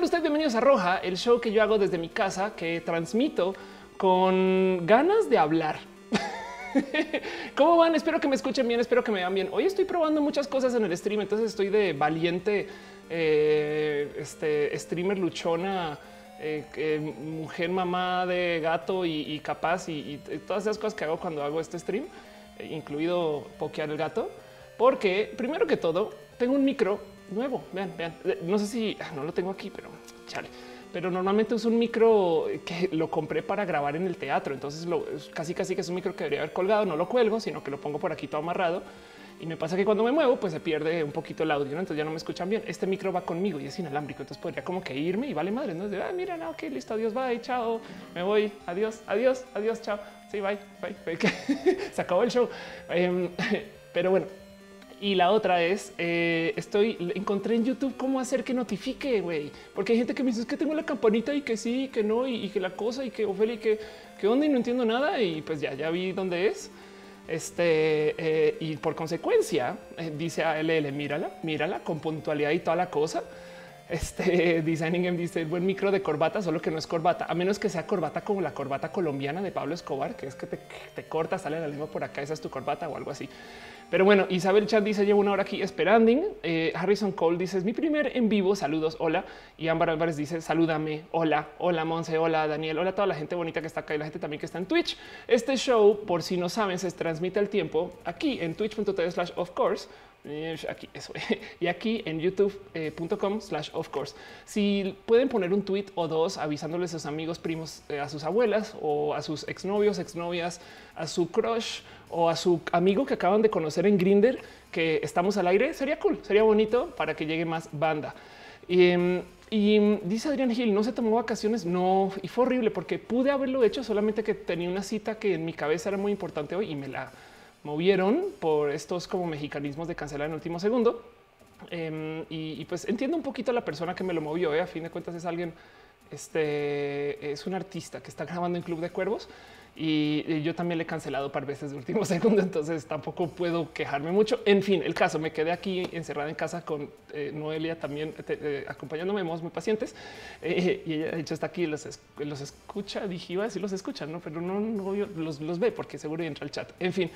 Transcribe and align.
sean 0.00 0.04
ustedes 0.04 0.22
bienvenidos 0.22 0.54
a 0.54 0.60
Roja, 0.60 0.96
el 0.96 1.18
show 1.18 1.42
que 1.42 1.52
yo 1.52 1.62
hago 1.62 1.76
desde 1.76 1.98
mi 1.98 2.08
casa, 2.08 2.54
que 2.56 2.80
transmito 2.80 3.54
con 3.98 4.86
ganas 4.86 5.28
de 5.28 5.36
hablar. 5.36 5.78
¿Cómo 7.54 7.76
van? 7.76 7.94
Espero 7.94 8.18
que 8.18 8.26
me 8.26 8.34
escuchen 8.34 8.66
bien, 8.66 8.80
espero 8.80 9.04
que 9.04 9.12
me 9.12 9.18
vean 9.18 9.34
bien. 9.34 9.50
Hoy 9.52 9.66
estoy 9.66 9.84
probando 9.84 10.22
muchas 10.22 10.48
cosas 10.48 10.74
en 10.74 10.86
el 10.86 10.96
stream, 10.96 11.20
entonces 11.20 11.50
estoy 11.50 11.68
de 11.68 11.92
valiente 11.92 12.66
eh, 13.10 14.10
este 14.16 14.78
streamer 14.78 15.18
luchona, 15.18 15.98
eh, 16.40 17.14
mujer 17.22 17.68
mamá 17.68 18.24
de 18.24 18.60
gato 18.62 19.04
y, 19.04 19.38
capaz 19.40 19.90
y, 19.90 20.18
todas 20.46 20.62
esas 20.62 20.78
cosas 20.78 20.94
que 20.94 21.04
hago 21.04 21.18
cuando 21.18 21.42
hago 21.42 21.60
este 21.60 21.78
stream, 21.78 22.06
eh, 22.58 22.68
incluido 22.70 23.48
pokear 23.58 23.90
el 23.90 23.98
gato, 23.98 24.30
porque 24.78 25.30
primero 25.36 25.66
que 25.66 25.76
todo 25.76 26.08
tengo 26.38 26.54
un 26.54 26.64
micro 26.64 27.09
nuevo. 27.30 27.64
Vean, 27.72 27.92
vean, 27.96 28.14
no 28.42 28.58
sé 28.58 28.66
si 28.66 28.96
ah, 29.00 29.12
no 29.14 29.24
lo 29.24 29.32
tengo 29.32 29.50
aquí, 29.50 29.70
pero 29.70 29.88
chale 30.26 30.48
pero 30.92 31.10
normalmente 31.10 31.54
es 31.54 31.64
un 31.64 31.78
micro 31.78 32.46
que 32.64 32.88
lo 32.92 33.10
compré 33.10 33.42
para 33.42 33.64
grabar 33.64 33.96
en 33.96 34.06
el 34.06 34.16
teatro. 34.16 34.54
Entonces 34.54 34.86
lo, 34.86 35.04
casi 35.32 35.54
casi 35.54 35.74
que 35.74 35.80
es 35.82 35.88
un 35.88 35.94
micro 35.94 36.14
que 36.14 36.24
debería 36.24 36.40
haber 36.40 36.52
colgado. 36.52 36.84
No 36.84 36.96
lo 36.96 37.08
cuelgo, 37.08 37.40
sino 37.40 37.62
que 37.62 37.70
lo 37.70 37.80
pongo 37.80 37.98
por 37.98 38.12
aquí 38.12 38.26
todo 38.26 38.40
amarrado. 38.40 38.82
Y 39.40 39.46
me 39.46 39.56
pasa 39.56 39.74
que 39.74 39.86
cuando 39.86 40.04
me 40.04 40.12
muevo, 40.12 40.36
pues 40.36 40.52
se 40.52 40.60
pierde 40.60 41.02
un 41.02 41.12
poquito 41.12 41.44
el 41.44 41.50
audio. 41.50 41.72
Entonces 41.72 41.96
ya 41.96 42.04
no 42.04 42.10
me 42.10 42.16
escuchan 42.16 42.48
bien. 42.50 42.62
Este 42.66 42.86
micro 42.86 43.12
va 43.12 43.22
conmigo 43.22 43.58
y 43.58 43.66
es 43.66 43.78
inalámbrico. 43.78 44.22
Entonces 44.22 44.42
podría 44.42 44.62
como 44.62 44.82
que 44.82 44.94
irme 44.94 45.28
y 45.28 45.34
vale 45.34 45.50
madre. 45.50 45.74
No 45.74 45.84
es 45.84 45.90
de 45.90 46.02
ah, 46.02 46.12
mira, 46.14 46.36
no, 46.36 46.50
ok, 46.50 46.62
listo, 46.70 46.94
adiós, 46.94 47.14
bye, 47.14 47.40
chao, 47.40 47.80
me 48.14 48.22
voy, 48.22 48.52
adiós, 48.66 49.00
adiós, 49.06 49.44
adiós, 49.54 49.80
chao. 49.80 49.98
Sí, 50.30 50.40
bye, 50.40 50.58
bye. 50.80 51.16
se 51.92 52.02
acabó 52.02 52.22
el 52.22 52.30
show. 52.30 52.48
Em, 52.90 53.30
pero 53.94 54.10
bueno, 54.10 54.26
y 55.00 55.14
la 55.14 55.30
otra 55.30 55.62
es, 55.62 55.94
eh, 55.96 56.52
estoy, 56.56 57.12
encontré 57.14 57.54
en 57.54 57.64
YouTube 57.64 57.96
cómo 57.96 58.20
hacer 58.20 58.44
que 58.44 58.52
notifique, 58.52 59.22
güey. 59.22 59.50
Porque 59.74 59.92
hay 59.92 59.98
gente 59.98 60.14
que 60.14 60.22
me 60.22 60.28
dice, 60.30 60.42
es 60.42 60.46
que 60.46 60.58
tengo 60.58 60.74
la 60.74 60.84
campanita 60.84 61.32
y 61.34 61.40
que 61.40 61.56
sí, 61.56 61.88
que 61.90 62.04
no, 62.04 62.28
y, 62.28 62.50
que 62.50 62.60
la 62.60 62.76
cosa, 62.76 63.02
y 63.02 63.10
que 63.10 63.24
Ophelia, 63.24 63.54
y 63.54 63.58
que, 63.58 63.78
que 64.20 64.28
onda, 64.28 64.44
y 64.44 64.50
no 64.50 64.58
entiendo 64.58 64.84
nada. 64.84 65.20
Y 65.20 65.40
pues 65.40 65.60
ya, 65.60 65.72
ya 65.72 65.90
vi 65.90 66.12
dónde 66.12 66.48
es. 66.48 66.70
Este, 67.26 68.14
eh, 68.18 68.56
y 68.60 68.76
por 68.76 68.94
consecuencia, 68.94 69.78
eh, 69.96 70.12
dice 70.16 70.44
a 70.44 70.62
LL, 70.62 70.92
mírala, 70.92 71.30
mírala, 71.42 71.80
con 71.80 72.00
puntualidad 72.00 72.50
y 72.50 72.58
toda 72.58 72.76
la 72.76 72.90
cosa. 72.90 73.22
Este 73.90 74.62
Designing 74.64 75.06
M 75.06 75.18
dice 75.18 75.44
buen 75.44 75.66
micro 75.66 75.90
de 75.90 76.00
corbata, 76.00 76.40
solo 76.40 76.60
que 76.60 76.70
no 76.70 76.78
es 76.78 76.86
corbata, 76.86 77.26
a 77.28 77.34
menos 77.34 77.58
que 77.58 77.68
sea 77.68 77.86
corbata 77.86 78.22
como 78.22 78.40
la 78.40 78.54
corbata 78.54 78.92
colombiana 78.92 79.42
de 79.42 79.50
Pablo 79.50 79.74
Escobar, 79.74 80.16
que 80.16 80.26
es 80.26 80.34
que 80.34 80.46
te, 80.46 80.58
te 80.94 81.04
corta, 81.04 81.38
sale 81.38 81.58
la 81.60 81.68
lengua 81.68 81.88
por 81.88 82.04
acá, 82.04 82.22
esa 82.22 82.34
es 82.34 82.40
tu 82.40 82.50
corbata 82.50 82.88
o 82.88 82.96
algo 82.96 83.10
así. 83.10 83.28
Pero 83.90 84.04
bueno, 84.04 84.26
Isabel 84.28 84.68
Chat 84.68 84.84
dice 84.84 85.04
llevo 85.04 85.18
una 85.18 85.32
hora 85.32 85.42
aquí 85.42 85.60
esperando. 85.60 86.36
Eh, 86.44 86.72
Harrison 86.76 87.10
Cole 87.10 87.36
dice 87.36 87.58
es 87.58 87.64
mi 87.64 87.72
primer 87.72 88.16
en 88.16 88.28
vivo. 88.28 88.54
Saludos. 88.54 88.96
Hola. 89.00 89.24
Y 89.58 89.66
Ámbar 89.66 89.90
Álvarez 89.90 90.16
dice 90.16 90.40
salúdame. 90.40 91.02
Hola. 91.10 91.48
Hola 91.58 91.84
Monse. 91.84 92.16
Hola 92.16 92.46
Daniel. 92.46 92.78
Hola 92.78 92.90
a 92.90 92.94
toda 92.94 93.08
la 93.08 93.16
gente 93.16 93.34
bonita 93.34 93.60
que 93.60 93.66
está 93.66 93.80
acá 93.80 93.96
y 93.96 93.98
la 93.98 94.04
gente 94.04 94.20
también 94.20 94.38
que 94.38 94.46
está 94.46 94.58
en 94.58 94.66
Twitch. 94.66 94.96
Este 95.26 95.56
show, 95.56 96.04
por 96.06 96.22
si 96.22 96.36
no 96.36 96.48
saben, 96.48 96.78
se 96.78 96.88
transmite 96.92 97.40
al 97.40 97.48
tiempo 97.48 97.90
aquí 98.04 98.38
en 98.40 98.54
twitch.tv 98.54 99.10
slash 99.10 99.32
of 99.34 99.50
course 99.50 99.88
aquí 100.68 100.88
eso. 100.92 101.12
Y 101.60 101.66
aquí 101.66 102.02
en 102.04 102.20
youtube.com 102.20 103.40
eh, 103.40 103.90
course. 103.90 104.14
Si 104.44 104.96
pueden 105.06 105.28
poner 105.28 105.52
un 105.52 105.62
tweet 105.62 105.86
o 105.94 106.08
dos 106.08 106.38
avisándoles 106.38 106.94
a 106.94 106.98
sus 106.98 107.06
amigos 107.06 107.38
primos 107.38 107.82
eh, 107.88 108.00
a 108.00 108.08
sus 108.08 108.24
abuelas 108.24 108.76
o 108.80 109.14
a 109.14 109.22
sus 109.22 109.48
exnovios 109.48 109.98
exnovias 109.98 110.60
a 110.94 111.06
su 111.06 111.30
crush 111.30 111.80
o 112.10 112.28
a 112.28 112.36
su 112.36 112.60
amigo 112.72 113.06
que 113.06 113.14
acaban 113.14 113.42
de 113.42 113.50
conocer 113.50 113.86
en 113.86 113.96
Grinder 113.96 114.40
que 114.70 115.00
estamos 115.02 115.36
al 115.36 115.46
aire, 115.46 115.74
sería 115.74 115.98
cool, 115.98 116.18
sería 116.22 116.42
bonito 116.42 116.94
para 116.96 117.14
que 117.14 117.26
llegue 117.26 117.44
más 117.44 117.68
banda. 117.72 118.14
Y, 118.68 118.90
em, 118.90 119.22
y 119.50 119.96
dice 120.04 120.28
Adrián 120.28 120.50
Gil, 120.50 120.72
no 120.72 120.84
se 120.84 120.92
tomó 120.92 121.10
vacaciones, 121.16 121.66
no, 121.66 122.12
y 122.22 122.28
fue 122.28 122.44
horrible 122.44 122.70
porque 122.70 122.98
pude 123.00 123.32
haberlo 123.32 123.64
hecho, 123.64 123.82
solamente 123.82 124.22
que 124.22 124.34
tenía 124.34 124.70
una 124.70 124.82
cita 124.82 125.18
que 125.18 125.34
en 125.34 125.44
mi 125.44 125.52
cabeza 125.52 125.88
era 125.88 125.98
muy 125.98 126.12
importante 126.12 126.54
hoy 126.54 126.70
y 126.70 126.76
me 126.76 126.86
la 126.86 127.10
movieron 127.62 128.26
por 128.38 128.70
estos 128.70 129.06
como 129.06 129.26
mexicanismos 129.26 129.88
de 129.88 129.94
cancelar 129.94 130.28
en 130.28 130.34
último 130.34 130.58
segundo. 130.58 131.02
Em, 131.70 132.24
y, 132.30 132.64
pues 132.64 132.88
entiendo 132.88 133.16
un 133.16 133.22
poquito 133.22 133.50
a 133.50 133.54
la 133.54 133.64
persona 133.64 133.94
que 133.94 134.04
me 134.04 134.12
lo 134.12 134.20
movió. 134.20 134.54
¿eh? 134.54 134.60
A 134.60 134.66
fin 134.66 134.82
de 134.82 134.90
cuentas 134.90 135.14
es 135.14 135.24
alguien, 135.24 135.52
este 136.10 137.32
es 137.32 137.46
un 137.46 137.54
artista 137.54 138.02
que 138.02 138.08
está 138.08 138.24
grabando 138.24 138.56
en 138.56 138.62
Club 138.62 138.80
de 138.80 138.90
Cuervos 138.90 139.28
y 139.82 140.42
yo 140.42 140.54
también 140.54 140.76
le 140.76 140.84
he 140.84 140.86
cancelado 140.86 141.32
par 141.32 141.46
veces 141.46 141.70
de 141.70 141.76
último 141.78 142.04
segundo, 142.04 142.42
entonces 142.42 142.84
tampoco 142.84 143.28
puedo 143.28 143.72
quejarme 143.72 144.12
mucho. 144.12 144.40
En 144.44 144.62
fin, 144.62 144.82
el 144.84 144.92
caso 144.92 145.18
me 145.18 145.32
quedé 145.32 145.52
aquí 145.52 145.88
encerrada 145.92 146.28
en 146.28 146.34
casa 146.34 146.62
con 146.64 146.90
eh, 147.14 147.30
Noelia 147.32 147.78
también 147.78 148.14
eh, 148.28 148.66
acompañándome, 148.68 149.24
muy 149.24 149.50
pacientes 149.50 149.94
eh, 150.42 150.82
y 150.84 150.92
ella 150.92 151.12
de 151.12 151.20
hecho 151.20 151.32
está 151.32 151.46
aquí, 151.46 151.66
los, 151.66 151.88
los 152.18 152.40
escucha, 152.40 153.06
dije 153.06 153.32
iba 153.32 153.44
a 153.44 153.46
decir 153.46 153.62
los 153.62 153.72
escuchan, 153.72 154.12
¿no? 154.12 154.20
pero 154.20 154.40
no, 154.40 154.60
no 154.60 154.94
los, 155.16 155.40
los 155.40 155.58
ve 155.58 155.72
porque 155.72 155.96
seguro 155.96 156.22
entra 156.24 156.44
al 156.44 156.50
chat. 156.50 156.72
En 156.78 156.92
fin, 156.92 157.10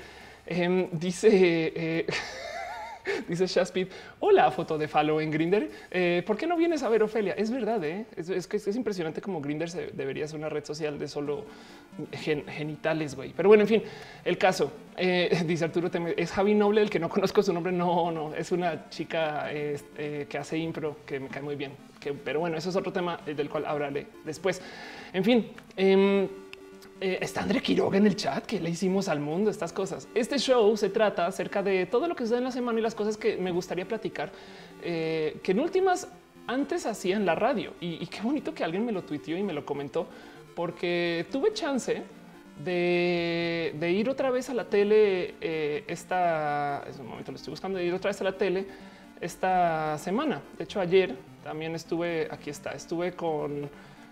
em, 0.47 0.89
dice 0.91 2.05
Dice 3.27 3.47
Shaspid, 3.47 3.87
hola, 4.19 4.49
foto 4.51 4.77
de 4.77 4.87
follow 4.87 5.19
en 5.19 5.31
Grinder. 5.31 5.69
Eh, 5.91 6.23
¿Por 6.25 6.37
qué 6.37 6.47
no 6.47 6.57
vienes 6.57 6.83
a 6.83 6.89
ver 6.89 7.03
Ofelia? 7.03 7.33
Es 7.33 7.51
verdad, 7.51 7.83
¿eh? 7.83 8.05
es, 8.15 8.47
que 8.47 8.57
es 8.57 8.75
impresionante 8.75 9.21
como 9.21 9.41
Grinder 9.41 9.69
debería 9.93 10.27
ser 10.27 10.39
una 10.39 10.49
red 10.49 10.65
social 10.65 10.97
de 10.97 11.07
solo 11.07 11.45
genitales, 12.11 13.15
güey. 13.15 13.33
Pero 13.35 13.49
bueno, 13.49 13.63
en 13.63 13.67
fin, 13.67 13.83
el 14.23 14.37
caso, 14.37 14.71
eh, 14.97 15.43
dice 15.45 15.65
Arturo, 15.65 15.89
es 16.17 16.31
Javi 16.31 16.53
Noble, 16.53 16.81
el 16.81 16.89
que 16.89 16.99
no 16.99 17.09
conozco 17.09 17.43
su 17.43 17.53
nombre. 17.53 17.71
No, 17.71 18.11
no, 18.11 18.33
es 18.35 18.51
una 18.51 18.89
chica 18.89 19.49
que 19.49 20.37
hace 20.37 20.57
impro 20.57 20.97
que 21.05 21.19
me 21.19 21.27
cae 21.29 21.41
muy 21.41 21.55
bien. 21.55 21.73
pero 22.23 22.39
bueno, 22.39 22.57
eso 22.57 22.69
es 22.69 22.75
otro 22.75 22.91
tema 22.91 23.19
del 23.25 23.49
cual 23.49 23.65
hablaré 23.65 24.07
después. 24.23 24.61
En 25.13 25.23
fin, 25.23 25.51
em, 25.77 26.27
eh, 27.01 27.19
está 27.21 27.41
André 27.41 27.61
Quiroga 27.61 27.97
en 27.97 28.07
el 28.07 28.15
chat 28.15 28.45
que 28.45 28.59
le 28.59 28.69
hicimos 28.69 29.09
al 29.09 29.19
mundo 29.19 29.49
estas 29.49 29.73
cosas. 29.73 30.07
Este 30.15 30.37
show 30.39 30.77
se 30.77 30.89
trata 30.89 31.27
acerca 31.27 31.61
de 31.61 31.85
todo 31.85 32.07
lo 32.07 32.15
que 32.15 32.23
sucede 32.23 32.37
en 32.37 32.45
la 32.45 32.51
semana 32.51 32.79
y 32.79 32.81
las 32.81 32.95
cosas 32.95 33.17
que 33.17 33.35
me 33.35 33.51
gustaría 33.51 33.85
platicar, 33.85 34.31
eh, 34.81 35.37
que 35.43 35.51
en 35.51 35.59
últimas 35.59 36.07
antes 36.47 36.85
hacía 36.85 37.17
en 37.17 37.25
la 37.25 37.35
radio. 37.35 37.73
Y, 37.81 38.05
qué 38.07 38.21
bonito 38.21 38.53
que 38.53 38.63
alguien 38.63 38.85
me 38.85 38.93
lo 38.93 39.03
tuiteó 39.03 39.37
y 39.37 39.43
me 39.43 39.51
lo 39.51 39.65
comentó, 39.65 40.07
porque 40.55 41.25
tuve 41.31 41.51
chance 41.51 42.01
de, 42.63 43.91
ir 43.91 44.09
otra 44.09 44.29
vez 44.29 44.49
a 44.49 44.53
la 44.53 44.69
tele. 44.69 45.35
Eh, 45.41 45.83
esta 45.87 46.85
es 46.89 46.97
un 46.99 47.07
momento, 47.07 47.31
lo 47.31 47.37
estoy 47.37 47.51
buscando, 47.51 47.77
de 47.77 47.85
ir 47.85 47.93
otra 47.93 48.09
vez 48.09 48.21
a 48.21 48.23
la 48.23 48.37
tele 48.37 48.67
esta 49.19 49.97
semana. 49.97 50.41
De 50.57 50.63
hecho, 50.63 50.79
ayer 50.79 51.15
también 51.43 51.75
estuve 51.75 52.29
aquí 52.31 52.49
está, 52.49 52.71
estuve 52.71 53.13
con 53.13 53.69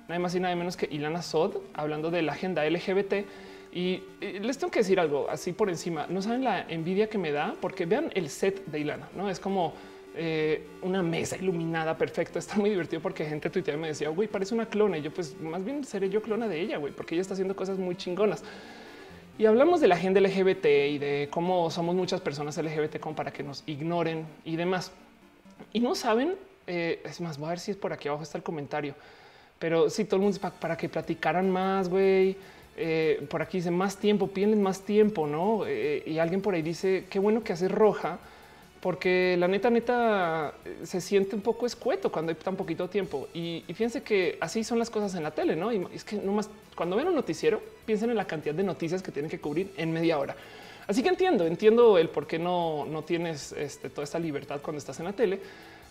nada 0.08 0.20
más 0.20 0.36
y 0.36 0.40
nada 0.40 0.56
menos 0.56 0.78
que 0.78 0.88
Ilana 0.92 1.22
Sod 1.22 1.58
hablando 1.74 2.12
de 2.12 2.22
la 2.22 2.34
agenda 2.34 2.68
LGBT. 2.68 3.26
Y 3.72 4.04
les 4.22 4.58
tengo 4.60 4.70
que 4.70 4.80
decir 4.80 5.00
algo 5.00 5.28
así 5.30 5.52
por 5.52 5.70
encima. 5.70 6.06
No 6.08 6.22
saben 6.22 6.44
la 6.44 6.62
envidia 6.70 7.10
que 7.10 7.18
me 7.18 7.32
da 7.32 7.56
porque 7.60 7.88
vean 7.88 8.12
el 8.14 8.30
set 8.30 8.64
de 8.68 8.80
Ilana. 8.80 9.10
No 9.16 9.30
es 9.30 9.40
como 9.40 9.74
eh, 10.16 10.68
una 10.84 11.02
mesa 11.02 11.38
iluminada 11.38 11.98
perfecta. 11.98 12.38
Está 12.40 12.56
muy 12.56 12.70
divertido 12.70 13.02
porque 13.02 13.26
gente 13.26 13.50
tuiteaba 13.50 13.82
me 13.82 13.88
decía, 13.88 14.10
güey, 14.10 14.28
parece 14.28 14.54
una 14.54 14.68
clona. 14.68 14.98
Y 15.00 15.02
yo, 15.02 15.12
pues 15.12 15.40
más 15.42 15.64
bien 15.64 15.84
seré 15.84 16.10
yo 16.10 16.22
clona 16.22 16.48
de 16.48 16.62
ella, 16.62 16.78
güey, 16.78 16.94
porque 16.94 17.16
ella 17.16 17.24
está 17.24 17.34
haciendo 17.34 17.56
cosas 17.56 17.80
muy 17.80 17.96
chingonas. 17.96 18.44
Y 19.40 19.46
hablamos 19.48 19.82
de 19.82 19.88
la 19.88 19.96
agenda 19.96 20.22
LGBT 20.22 20.66
y 20.66 20.98
de 21.00 21.28
cómo 21.32 21.72
somos 21.72 21.96
muchas 21.96 22.22
personas 22.22 22.56
LGBT 22.56 23.00
como 23.00 23.16
para 23.16 23.34
que 23.34 23.42
nos 23.42 23.64
ignoren 23.66 24.28
y 24.46 24.56
demás. 24.56 24.92
Y 25.72 25.80
no 25.80 25.96
saben, 25.96 26.36
eh, 26.68 27.02
es 27.04 27.20
más, 27.20 27.40
voy 27.40 27.48
a 27.48 27.50
ver 27.50 27.60
si 27.60 27.72
es 27.72 27.78
por 27.78 27.92
aquí 27.92 28.08
abajo 28.08 28.22
está 28.22 28.38
el 28.38 28.44
comentario. 28.44 28.94
Pero 29.64 29.90
sí, 29.90 30.04
todo 30.04 30.18
el 30.18 30.24
mundo 30.24 30.38
para, 30.60 30.76
que 30.76 30.90
platicaran 30.90 31.50
más, 31.50 31.88
güey. 31.88 32.36
Eh, 32.76 33.26
por 33.30 33.42
aquí 33.42 33.60
dice 33.60 33.72
más 33.72 33.96
tiempo, 33.96 34.28
piden 34.28 34.62
más 34.62 34.82
tiempo, 34.82 35.26
¿no? 35.26 35.66
Eh, 35.66 36.04
y 36.06 36.20
alguien 36.20 36.42
por 36.42 36.54
ahí 36.54 36.62
dice, 36.62 37.06
qué 37.10 37.18
bueno 37.18 37.46
que 37.46 37.54
hace 37.54 37.70
roja, 37.70 38.20
porque 38.82 39.38
la 39.40 39.48
neta, 39.48 39.70
neta, 39.70 40.54
se 40.84 41.00
siente 41.00 41.34
un 41.34 41.42
poco 41.42 41.66
escueto 41.66 42.12
cuando 42.12 42.32
hay 42.32 42.36
tan 42.36 42.58
poquito 42.58 42.90
tiempo. 42.90 43.30
Y, 43.34 43.64
fíjense 43.70 44.04
que 44.04 44.38
así 44.42 44.66
son 44.66 44.80
las 44.80 44.90
cosas 44.90 45.16
en 45.16 45.24
la 45.24 45.32
tele, 45.32 45.56
¿no? 45.56 45.72
Y 45.72 45.88
es 45.94 46.04
que 46.04 46.18
nomás 46.18 46.50
cuando 46.76 46.98
ven 46.98 47.08
un 47.08 47.16
noticiero, 47.16 47.62
piensen 47.86 48.10
en 48.10 48.18
la 48.18 48.28
cantidad 48.28 48.54
de 48.54 48.64
noticias 48.64 49.02
que 49.02 49.14
tienen 49.14 49.32
que 49.32 49.40
cubrir 49.40 49.72
en 49.78 49.94
media 49.94 50.20
hora. 50.20 50.36
Así 50.88 51.02
que 51.02 51.08
entiendo, 51.08 51.48
entiendo 51.48 51.98
el 51.98 52.10
por 52.10 52.28
qué 52.28 52.38
no, 52.38 52.84
no 52.84 53.04
tienes 53.04 53.54
este, 53.54 53.90
toda 53.90 54.04
esta 54.04 54.20
libertad 54.20 54.60
cuando 54.62 54.80
estás 54.80 55.00
en 55.00 55.06
la 55.06 55.14
tele, 55.14 55.40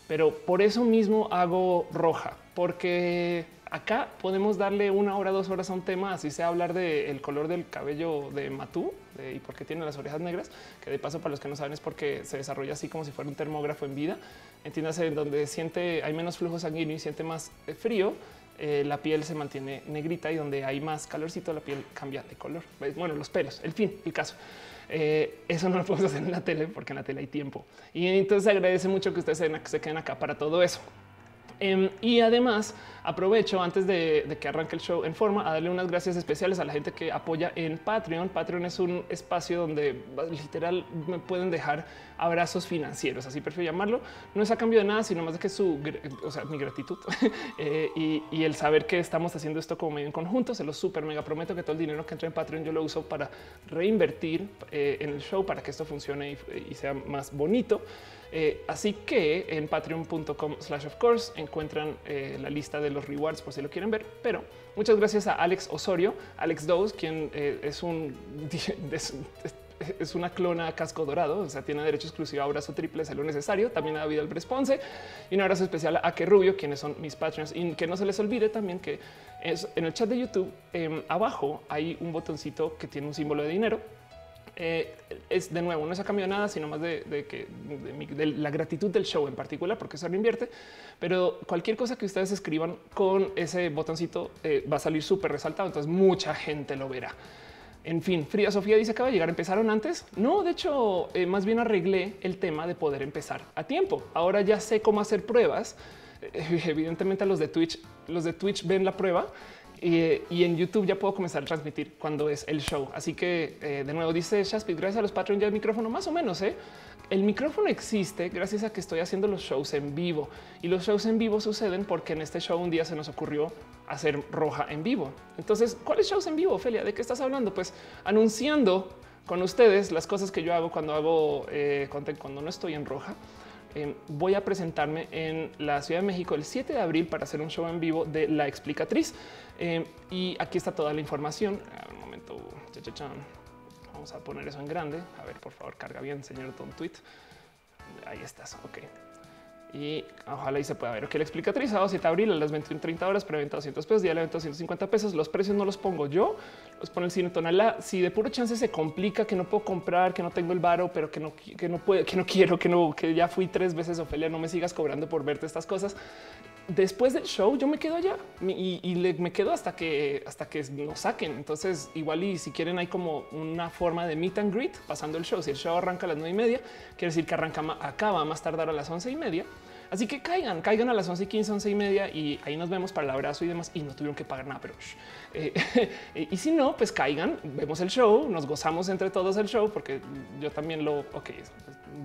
pero 0.09 0.35
por 0.35 0.63
eso 0.63 0.85
mismo 0.85 1.29
hago 1.31 1.89
roja, 1.93 2.37
porque 2.55 3.47
Acá 3.73 4.09
podemos 4.21 4.59
darle 4.59 4.91
una 4.91 5.17
hora, 5.17 5.31
dos 5.31 5.49
horas 5.49 5.71
a 5.71 5.73
un 5.73 5.81
tema, 5.81 6.13
así 6.13 6.31
sea 6.31 6.49
hablar 6.49 6.75
del 6.75 7.23
color 7.23 7.49
del 7.49 7.67
cabello 7.67 8.29
de 8.31 8.51
Matú 8.51 8.93
y 9.35 9.39
por 9.39 9.55
qué 9.55 9.65
tiene 9.65 9.83
las 9.83 9.97
orejas 9.97 10.21
negras, 10.21 10.51
que 10.85 10.91
de 10.91 10.99
paso 10.99 11.21
para 11.21 11.31
los 11.31 11.41
que 11.41 11.49
no 11.49 11.57
saben 11.57 11.73
es 11.73 11.81
porque 11.81 12.23
se 12.27 12.37
desarrolla 12.37 12.75
así 12.75 12.89
como 12.89 13.03
si 13.07 13.13
fuera 13.13 13.31
un 13.31 13.35
termógrafo 13.35 13.87
en 13.87 13.95
vida. 13.95 14.19
Entiéndase, 14.63 15.11
donde 15.13 15.47
siente 15.47 16.03
hay 16.05 16.13
menos 16.13 16.37
flujo 16.37 16.59
sanguíneo 16.59 16.97
y 16.97 16.99
siente 16.99 17.25
más 17.25 17.51
eh, 17.67 17.73
frío, 17.73 18.13
eh, 18.59 18.83
la 18.85 18.99
piel 18.99 19.25
se 19.25 19.35
mantiene 19.35 19.83
negrita 19.87 20.31
y 20.31 20.37
donde 20.37 20.67
hay 20.67 20.83
más 20.83 21.07
calorcito, 21.07 21.55
la 21.55 21.61
piel 21.61 21.83
cambia 21.95 22.23
de 22.25 22.37
color. 22.37 22.65
Bueno, 22.95 23.15
los 23.15 23.31
pelos, 23.31 23.63
el 23.65 23.73
fin, 23.73 24.03
el 24.05 24.13
caso. 24.13 24.35
Eh, 24.95 25.39
eso 25.49 25.71
no 25.71 25.79
lo 25.79 25.85
podemos 25.87 26.13
hacer 26.13 26.23
en 26.23 26.31
la 26.31 26.43
tele 26.45 26.69
porque 26.69 26.93
en 26.93 26.97
la 26.97 27.03
tele 27.03 27.21
hay 27.21 27.27
tiempo. 27.27 27.65
Y 27.95 28.07
entonces 28.07 28.47
agradece 28.47 28.89
mucho 28.89 29.15
que 29.15 29.21
ustedes 29.21 29.39
se 29.65 29.81
queden 29.81 29.97
acá 29.97 30.19
para 30.19 30.37
todo 30.37 30.63
eso. 30.63 30.81
Em, 31.63 31.91
y 32.01 32.19
además 32.19 32.75
aprovecho 33.05 33.63
antes 33.63 33.87
de, 33.87 34.37
que 34.41 34.49
arranque 34.49 34.75
el 34.75 34.83
show 34.83 35.05
en 35.05 35.15
forma 35.15 35.49
a 35.49 35.53
darle 35.53 35.71
unas 35.71 35.87
gracias 35.87 36.17
especiales 36.17 36.59
a 36.59 36.65
la 36.65 36.73
gente 36.73 36.91
que 36.91 37.13
apoya 37.13 37.53
en 37.55 37.79
Patreon. 37.79 38.31
Patreon 38.31 38.67
es 38.67 38.81
un 38.81 39.05
espacio 39.09 39.61
donde 39.61 40.05
literal 40.29 40.85
me 41.07 41.21
pueden 41.21 41.53
dejar 41.53 41.87
abrazos 42.19 42.67
financieros, 42.67 43.27
así 43.27 43.41
prefiero 43.41 43.71
llamarlo. 43.71 44.01
No 44.35 44.43
es 44.43 44.51
a 44.51 44.57
cambio 44.57 44.81
de 44.81 44.87
nada, 44.87 45.05
sino 45.05 45.23
más 45.23 45.35
de 45.35 45.39
que 45.39 45.49
su, 45.49 45.79
o 46.25 46.33
sea, 46.33 46.45
mi 46.47 46.59
gratitud 46.59 46.99
eh, 47.59 47.91
y, 47.95 48.43
el 48.43 48.57
saber 48.57 48.87
que 48.87 48.99
estamos 48.99 49.37
haciendo 49.37 49.61
esto 49.61 49.79
como 49.79 49.93
medio 49.93 50.07
en 50.07 50.13
conjunto. 50.13 50.53
Se 50.53 50.65
lo 50.65 50.73
súper 50.73 51.05
mega 51.05 51.23
prometo 51.23 51.55
que 51.55 51.63
todo 51.63 51.75
el 51.75 51.79
dinero 51.79 52.05
que 52.05 52.15
entra 52.15 52.27
en 52.27 52.33
Patreon 52.35 52.65
yo 52.65 52.73
lo 52.73 52.83
uso 52.83 53.03
para 53.03 53.31
reinvertir 53.69 54.49
eh, 54.73 54.97
en 54.99 55.11
el 55.11 55.21
show 55.21 55.47
para 55.47 55.63
que 55.63 55.71
esto 55.71 55.85
funcione 55.85 56.37
y 56.69 56.75
sea 56.75 56.93
más 56.93 57.33
bonito. 57.33 57.83
Eh, 58.35 58.65
así 58.67 58.95
que 58.95 59.47
en 59.51 59.69
patreon.com 59.69 60.57
slash 60.59 60.87
of 60.87 60.97
course 60.97 61.33
encuentran 61.37 61.99
eh, 62.07 62.39
la 62.41 62.49
lista 62.49 62.81
de 62.81 62.89
los 62.89 63.07
rewards 63.07 63.43
por 63.43 63.53
si 63.53 63.61
lo 63.61 63.69
quieren 63.69 63.91
ver. 63.91 64.07
Pero 64.23 64.43
muchas 64.75 64.97
gracias 64.97 65.27
a 65.27 65.35
Alex 65.35 65.69
Osorio, 65.71 66.15
Alex 66.39 66.67
Dose, 66.67 66.97
quien 66.97 67.31
eh, 67.35 67.61
es 67.63 67.83
un 67.83 68.17
una 70.15 70.31
clona 70.31 70.73
casco 70.75 71.05
dorado, 71.05 71.41
o 71.41 71.49
sea, 71.49 71.63
tiene 71.63 71.83
derecho 71.83 72.07
exclusivo 72.07 72.43
a 72.43 72.45
abrazo 72.47 72.73
triple, 72.73 73.03
es 73.03 73.15
lo 73.15 73.25
necesario. 73.25 73.71
También 73.71 73.97
a 73.97 74.01
David 74.01 74.21
al 74.21 74.31
Response 74.31 74.81
y 75.31 75.35
un 75.35 75.43
abrazo 75.43 75.65
especial 75.65 76.01
a 76.03 76.15
Que 76.15 76.25
Rubio, 76.25 76.57
quienes 76.57 76.81
son 76.81 76.97
mis 77.01 77.17
patrons. 77.17 77.53
Y 77.55 77.73
que 77.75 77.87
no 77.87 77.97
se 77.97 78.07
les 78.07 78.19
olvide 78.19 78.49
también 78.49 78.79
que 78.79 78.99
en 79.43 79.85
el 79.85 79.93
chat 79.93 80.09
de 80.09 80.19
YouTube, 80.19 80.51
em, 80.73 81.03
abajo 81.09 81.63
hay 81.69 81.97
un 82.01 82.13
botoncito 82.13 82.79
que 82.79 82.87
tiene 82.87 83.09
un 83.09 83.15
símbolo 83.15 83.43
de 83.43 83.49
dinero 83.49 83.81
eh, 84.65 84.95
es 85.29 85.53
de 85.53 85.61
nuevo, 85.61 85.85
no 85.85 85.93
es 85.93 85.99
a 85.99 86.05
cambio 86.05 86.25
de 86.25 86.29
nada, 86.29 86.47
sino 86.47 86.69
más 86.69 86.81
de, 86.81 87.03
que 87.29 87.49
de, 88.15 88.27
la 88.27 88.49
gratitud 88.49 88.91
del 88.91 89.05
show 89.05 89.27
en 89.27 89.35
particular, 89.35 89.77
porque 89.77 89.97
eso 89.97 90.09
lo 90.09 90.15
invierte. 90.15 90.49
Pero 91.01 91.41
cualquier 91.49 91.77
cosa 91.77 91.97
que 91.97 92.07
ustedes 92.07 92.31
escriban 92.31 92.77
con 92.95 93.33
ese 93.35 93.71
botoncito 93.71 94.31
eh, 94.45 94.65
va 94.73 94.77
a 94.77 94.79
salir 94.79 95.03
súper 95.03 95.33
resaltado. 95.33 95.67
Entonces 95.67 95.91
mucha 95.91 96.33
gente 96.33 96.77
lo 96.77 96.89
verá. 96.89 97.13
En 97.83 98.03
fin, 98.03 98.25
Frida 98.25 98.53
Sofía 98.53 98.77
dice 98.77 98.95
que 98.95 99.03
va 99.03 99.09
a 99.09 99.11
llegar. 99.11 99.29
¿Empezaron 99.29 99.69
antes? 99.69 100.05
No, 100.15 100.45
de 100.45 100.53
hecho, 100.53 101.09
eh, 101.13 101.27
más 101.27 101.45
bien 101.45 101.59
arreglé 101.59 102.15
el 102.21 102.39
tema 102.39 102.69
de 102.69 102.77
poder 102.77 103.03
empezar 103.03 103.43
a 103.57 103.65
tiempo. 103.65 104.05
Ahora 104.15 104.43
ya 104.43 104.61
sé 104.61 104.81
cómo 104.81 105.01
hacer 105.01 105.27
pruebas. 105.27 105.77
Evidentemente, 106.33 107.27
los 107.27 107.41
de 107.41 107.49
Twitch, 107.49 107.81
los 108.07 108.23
de 108.23 108.33
Twitch 108.33 108.65
ven 108.65 108.85
la 108.85 108.97
prueba 108.97 109.27
y, 109.83 110.45
en 110.45 110.57
YouTube 110.57 110.87
ya 110.87 110.95
puedo 110.95 111.15
comenzar 111.15 111.43
a 111.43 111.47
transmitir 111.47 111.95
cuando 111.99 112.29
es 112.29 112.45
el 112.47 112.61
show. 112.61 112.89
Así 112.95 113.15
que 113.15 113.59
eh, 113.61 113.83
de 113.85 113.93
nuevo 113.93 114.13
dice 114.13 114.43
Shaspit, 114.45 114.77
gracias 114.77 114.99
a 114.99 115.03
los 115.03 115.11
Patreon 115.11 115.41
ya 115.41 115.49
el 115.49 115.53
micrófono, 115.53 115.91
más 115.91 116.07
o 116.07 116.13
menos. 116.13 116.41
¿eh? 116.43 116.55
El 117.11 117.25
micrófono 117.25 117.69
existe 117.69 118.29
gracias 118.29 118.63
a 118.63 118.73
que 118.73 118.79
estoy 118.79 119.01
haciendo 119.01 119.27
los 119.27 119.43
shows 119.43 119.75
en 119.75 119.95
vivo 119.95 120.29
y 120.63 120.69
los 120.69 120.85
shows 120.85 121.07
en 121.07 121.19
vivo 121.19 121.41
suceden 121.41 121.85
porque 121.85 122.13
en 122.13 122.23
este 122.23 122.39
show 122.39 122.61
un 122.61 122.71
día 122.71 122.85
se 122.85 122.95
nos 122.95 123.09
ocurrió 123.09 123.53
hacer 123.89 124.23
roja 124.31 124.67
en 124.71 124.85
vivo. 124.85 125.11
Entonces, 125.37 125.77
¿cuáles 125.83 126.09
shows 126.09 126.29
en 126.29 126.37
vivo, 126.37 126.55
Ophelia? 126.55 126.85
¿De 126.85 126.95
qué 126.95 127.03
estás 127.03 127.21
hablando? 127.21 127.53
Pues 127.53 127.75
anunciando 128.05 128.89
con 129.27 129.43
ustedes 129.43 129.91
las 129.91 130.07
cosas 130.07 130.31
que 130.31 130.45
yo 130.45 130.55
hago 130.55 130.71
cuando 130.71 130.95
hago 130.95 131.47
eh, 131.51 131.89
cuando 131.91 132.41
no 132.41 132.49
estoy 132.49 132.75
en 132.75 132.87
roja. 132.87 133.17
Em, 133.75 133.95
voy 134.09 134.35
a 134.35 134.45
presentarme 134.45 135.09
en 135.11 135.51
la 135.59 135.83
Ciudad 135.83 136.01
de 136.01 136.07
México 136.07 136.35
el 136.35 136.45
7 136.45 136.73
de 136.73 136.81
abril 136.81 137.07
para 137.07 137.25
hacer 137.25 137.41
un 137.41 137.49
show 137.49 137.67
en 137.69 137.81
vivo 137.81 138.05
de 138.05 138.29
La 138.29 138.47
Explicatriz. 138.47 139.15
Em, 139.59 139.85
y 140.11 140.37
aquí 140.39 140.59
está 140.59 140.73
toda 140.73 140.93
la 140.93 141.01
información. 141.01 141.61
un 141.91 142.01
momento, 142.01 142.39
vamos 143.93 144.13
a 144.13 144.19
poner 144.19 144.47
eso 144.49 144.61
en 144.61 144.67
grande. 144.67 145.01
A 145.21 145.25
ver, 145.25 145.41
por 145.41 145.53
favor, 145.53 145.77
carga 145.77 146.01
bien, 146.01 146.23
señor 146.25 146.53
Tom 146.53 146.71
Tweet. 146.71 146.93
Ahí 148.07 148.21
estás. 148.23 148.57
Ok 148.65 149.02
y 149.73 150.05
ojalá 150.27 150.59
y 150.59 150.65
se 150.65 150.75
pueda 150.75 150.93
ver. 150.93 151.09
que 151.09 151.19
la 151.19 151.25
explicatriz 151.25 151.71
sábado 151.71 151.89
7 151.89 152.03
de 152.03 152.09
abril 152.09 152.33
a 152.33 152.35
las 152.35 152.53
21 152.53 152.81
30 152.81 153.09
horas, 153.09 153.25
preventa 153.25 153.57
200 153.57 153.87
pesos, 153.87 154.03
día 154.03 154.13
de 154.13 154.21
evento 154.21 154.39
150 154.39 154.87
pesos. 154.89 155.15
Los 155.15 155.29
precios 155.29 155.57
no 155.57 155.65
los 155.65 155.79
pongo 155.79 156.07
yo, 156.07 156.37
los 156.79 156.91
pone 156.91 157.07
el 157.07 157.11
cine 157.11 157.31
tonalá. 157.31 157.77
Si 157.81 158.01
de 158.01 158.11
puro 158.11 158.29
chance 158.29 158.55
se 158.57 158.71
complica 158.71 159.25
que 159.25 159.35
no 159.35 159.45
puedo 159.45 159.65
comprar, 159.65 160.13
que 160.13 160.23
no 160.23 160.31
tengo 160.31 160.53
el 160.53 160.59
varo, 160.59 160.91
pero 160.93 161.11
que 161.11 161.21
no, 161.21 161.33
que 161.35 161.69
no 161.69 161.79
puedo, 161.79 162.05
que 162.05 162.17
no 162.17 162.27
quiero, 162.27 162.59
que 162.59 162.69
no, 162.69 162.95
que 162.95 163.15
ya 163.15 163.29
fui 163.29 163.47
tres 163.47 163.75
veces, 163.75 163.99
Ofelia, 163.99 164.29
no 164.29 164.39
me 164.39 164.49
sigas 164.49 164.75
cobrando 164.75 165.09
por 165.09 165.25
verte 165.25 165.47
estas 165.47 165.67
cosas. 165.67 165.97
Después 166.69 167.13
del 167.13 167.25
show, 167.25 167.57
yo 167.59 167.67
me 167.67 167.79
quedo 167.79 167.97
allá 167.97 168.17
y, 168.41 169.15
me 169.19 169.33
quedo 169.33 169.53
hasta 169.53 169.75
que 169.75 170.23
hasta 170.27 170.49
que 170.49 170.63
nos 170.71 171.01
saquen. 171.01 171.33
Entonces, 171.33 171.91
igual 171.95 172.23
y 172.23 172.39
si 172.39 172.51
quieren, 172.51 172.79
hay 172.79 172.87
como 172.87 173.25
una 173.33 173.69
forma 173.69 174.07
de 174.07 174.17
meet 174.17 174.39
and 174.39 174.55
greet 174.55 174.77
pasando 174.87 175.19
el 175.19 175.25
show. 175.25 175.43
Si 175.43 175.51
el 175.51 175.57
show 175.57 175.77
arranca 175.77 176.07
a 176.07 176.09
las 176.09 176.17
nueve 176.17 176.31
y 176.31 176.35
media, 176.35 176.61
quiere 176.97 177.11
decir 177.11 177.27
que 177.27 177.35
arranca 177.35 177.63
acaba 177.81 178.25
más 178.25 178.43
tardar 178.43 178.69
a 178.69 178.73
las 178.73 178.89
once 178.91 179.11
y 179.11 179.17
media 179.17 179.45
Así 179.93 180.07
que 180.07 180.23
caigan, 180.23 180.63
caigan 180.63 180.89
a 180.89 180.95
las 180.95 181.07
11 181.07 181.25
y 181.25 181.27
15, 181.27 181.53
11 181.53 181.71
y 181.71 181.75
media 181.75 182.09
y 182.09 182.41
ahí 182.47 182.57
nos 182.57 182.71
vemos 182.71 182.95
para 182.95 183.05
el 183.05 183.11
abrazo 183.11 183.45
y 183.45 183.49
demás. 183.49 183.71
Y 183.75 183.83
no 183.83 183.95
tuvieron 183.95 184.15
que 184.15 184.25
pagar 184.25 184.47
nada, 184.47 184.59
pero 184.59 184.73
eh, 185.35 185.53
y 186.31 186.37
si 186.39 186.51
no, 186.51 186.75
pues 186.79 186.91
caigan, 186.91 187.39
vemos 187.43 187.79
el 187.83 187.91
show, 187.91 188.27
nos 188.27 188.47
gozamos 188.47 188.89
entre 188.89 189.11
todos 189.11 189.37
el 189.37 189.49
show, 189.49 189.71
porque 189.71 190.01
yo 190.41 190.51
también 190.51 190.83
lo, 190.83 191.01
ok, 191.01 191.29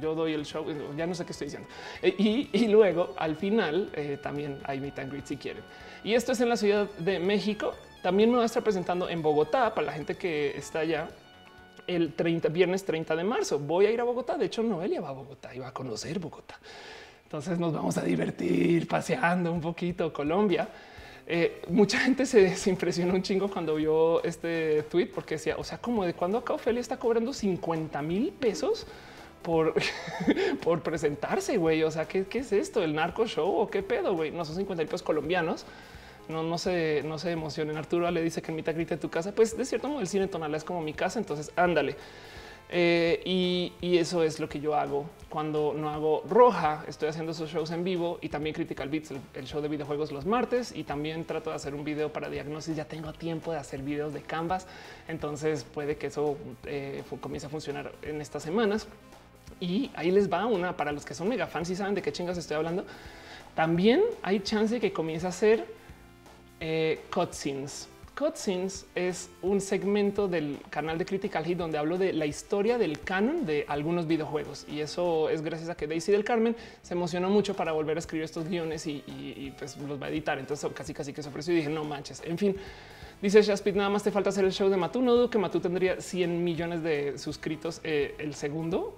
yo 0.01 0.15
doy 0.15 0.33
el 0.33 0.45
show, 0.45 0.65
ya 0.97 1.07
no 1.07 1.15
sé 1.15 1.23
qué 1.23 1.31
estoy 1.31 1.45
diciendo. 1.45 1.69
Eh, 2.01 2.13
y, 2.51 2.67
luego 2.67 3.13
al 3.17 3.37
final 3.37 3.89
eh, 3.93 4.19
también 4.21 4.59
hay 4.65 4.81
meet 4.81 4.99
and 4.99 5.09
greet 5.09 5.25
si 5.25 5.37
quieren. 5.37 5.63
Y 6.03 6.13
esto 6.13 6.33
es 6.33 6.41
en 6.41 6.49
la 6.49 6.57
Ciudad 6.57 6.89
de 6.97 7.19
México. 7.19 7.73
También 8.03 8.29
me 8.29 8.35
voy 8.35 8.43
a 8.43 8.47
estar 8.47 8.63
presentando 8.63 9.07
en 9.07 9.21
Bogotá 9.21 9.73
para 9.73 9.87
la 9.87 9.93
gente 9.93 10.17
que 10.17 10.57
está 10.57 10.79
allá 10.79 11.07
el 11.87 12.13
30, 12.13 12.49
viernes 12.49 12.83
30 12.83 13.15
de 13.15 13.23
marzo. 13.23 13.59
Voy 13.59 13.85
a 13.85 13.91
ir 13.91 14.01
a 14.01 14.03
Bogotá. 14.03 14.37
De 14.37 14.47
hecho, 14.47 14.61
Noelia 14.61 14.99
va 14.99 15.09
a 15.09 15.13
Bogotá 15.13 15.55
y 15.55 15.59
va 15.59 15.69
a 15.69 15.73
conocer 15.73 16.19
Bogotá. 16.19 16.59
Entonces 17.27 17.59
nos 17.59 17.73
vamos 17.73 17.97
a 17.97 18.03
divertir 18.03 18.87
paseando 18.87 19.51
un 19.51 19.59
poquito 19.59 20.13
Colombia. 20.13 20.69
Eh, 21.27 21.61
mucha 21.67 21.99
gente 21.99 22.25
se, 22.25 22.55
impresionó 22.69 23.15
un 23.15 23.21
chingo 23.21 23.49
cuando 23.49 23.75
vio 23.75 24.23
este 24.23 24.83
tweet 24.83 25.07
porque 25.07 25.35
decía, 25.35 25.57
o 25.57 25.63
sea, 25.65 25.77
como 25.77 26.05
de 26.05 26.13
cuando 26.13 26.37
acá 26.37 26.53
Ophelia 26.53 26.79
está 26.79 26.95
cobrando 26.95 27.33
50 27.33 28.01
mil 28.01 28.31
pesos 28.31 28.87
por, 29.41 29.73
por 30.63 30.81
presentarse, 30.83 31.57
güey. 31.57 31.83
O 31.83 31.91
sea, 31.91 32.07
¿qué, 32.07 32.25
es 32.31 32.53
esto? 32.53 32.81
¿El 32.81 32.95
narco 32.95 33.27
show 33.27 33.57
o 33.57 33.69
qué 33.69 33.83
pedo, 33.83 34.15
güey? 34.15 34.31
No 34.31 34.45
son 34.45 34.55
50 34.55 34.83
mil 34.83 34.87
pesos 34.87 35.03
colombianos. 35.03 35.65
No, 36.29 36.43
no 36.43 36.57
se, 36.57 37.03
no 37.03 37.19
se 37.19 37.31
emocionen. 37.31 37.75
Arturo 37.75 38.09
le 38.09 38.23
dice 38.23 38.41
que 38.41 38.51
en 38.51 38.55
mitad 38.55 38.73
grita 38.73 38.95
tu 38.95 39.09
casa. 39.09 39.33
Pues 39.35 39.57
de 39.57 39.65
cierto 39.65 39.89
modo 39.89 39.99
el 39.99 40.07
cine 40.07 40.29
tonal 40.29 40.55
es 40.55 40.63
como 40.63 40.81
mi 40.81 40.93
casa. 40.93 41.19
Entonces 41.19 41.51
ándale. 41.57 41.97
Eh, 42.69 43.71
y, 43.81 43.97
eso 43.97 44.23
es 44.23 44.39
lo 44.39 44.49
que 44.49 44.59
yo 44.59 44.75
hago 44.75 45.09
cuando 45.29 45.73
no 45.73 45.89
hago 45.89 46.23
roja. 46.29 46.83
Estoy 46.87 47.09
haciendo 47.09 47.31
esos 47.31 47.49
shows 47.49 47.71
en 47.71 47.83
vivo 47.83 48.19
y 48.21 48.29
también 48.29 48.53
Critical 48.53 48.89
Beats, 48.89 49.11
el, 49.33 49.45
show 49.45 49.61
de 49.61 49.67
videojuegos 49.67 50.11
los 50.11 50.25
martes. 50.25 50.73
Y 50.75 50.83
también 50.83 51.25
trato 51.25 51.49
de 51.49 51.55
hacer 51.55 51.73
un 51.73 51.83
video 51.83 52.11
para 52.11 52.29
diagnosis. 52.29 52.75
Ya 52.75 52.85
tengo 52.85 53.13
tiempo 53.13 53.51
de 53.51 53.57
hacer 53.57 53.81
videos 53.81 54.13
de 54.13 54.21
Canvas, 54.21 54.67
entonces 55.07 55.63
puede 55.63 55.97
que 55.97 56.07
eso 56.07 56.37
eh, 56.65 57.03
comience 57.21 57.47
a 57.47 57.49
funcionar 57.49 57.91
en 58.01 58.21
estas 58.21 58.43
semanas. 58.43 58.87
Y 59.59 59.89
ahí 59.95 60.11
les 60.11 60.31
va 60.31 60.45
una 60.45 60.75
para 60.77 60.91
los 60.91 61.05
que 61.05 61.13
son 61.13 61.29
mega 61.29 61.47
fans 61.47 61.69
y 61.69 61.75
saben 61.75 61.95
de 61.95 62.01
qué 62.01 62.11
chingas 62.11 62.37
estoy 62.37 62.57
hablando. 62.57 62.85
También 63.55 64.03
hay 64.21 64.39
chance 64.41 64.79
que 64.79 64.93
comience 64.93 65.25
a 65.25 65.29
hacer 65.29 65.65
eh, 66.59 67.01
cutscenes 67.11 67.89
Cutscenes 68.17 68.87
es 68.95 69.29
un 69.43 69.61
segmento 69.61 70.27
del 70.27 70.57
canal 70.71 70.97
de 70.97 71.05
Critical 71.05 71.45
Hit 71.45 71.59
donde 71.59 71.77
hablo 71.77 71.99
de 71.99 72.13
la 72.13 72.25
historia 72.25 72.79
del 72.79 72.99
canon 73.01 73.45
de 73.45 73.63
algunos 73.67 74.07
videojuegos 74.07 74.65
y 74.67 74.79
eso 74.79 75.29
es 75.29 75.43
gracias 75.43 75.69
a 75.69 75.75
que 75.75 75.85
Daisy 75.85 76.11
del 76.11 76.23
Carmen 76.23 76.55
se 76.81 76.95
emocionó 76.95 77.29
mucho 77.29 77.55
para 77.55 77.73
volver 77.73 77.95
a 77.95 77.99
escribir 77.99 78.23
estos 78.23 78.49
guiones 78.49 78.87
y, 78.87 79.53
pues 79.59 79.77
los 79.77 80.01
va 80.01 80.07
a 80.07 80.09
editar. 80.09 80.39
Entonces 80.39 80.67
casi 80.73 80.95
casi 80.95 81.13
que 81.13 81.21
se 81.21 81.29
ofreció 81.29 81.53
y 81.53 81.57
dije 81.57 81.69
no 81.69 81.83
manches. 81.83 82.23
En 82.25 82.39
fin, 82.39 82.55
dice 83.21 83.39
Shaspit, 83.43 83.75
nada 83.75 83.89
más 83.89 84.01
te 84.01 84.09
falta 84.09 84.31
hacer 84.31 84.45
el 84.45 84.51
show 84.51 84.67
de 84.67 84.77
Matú. 84.77 84.99
No 85.03 85.13
dudo 85.13 85.29
que 85.29 85.37
Matú 85.37 85.59
tendría 85.59 86.01
100 86.01 86.43
millones 86.43 86.81
de 86.81 87.19
suscritos 87.19 87.81
eh, 87.83 88.15
el 88.17 88.33
segundo. 88.33 88.97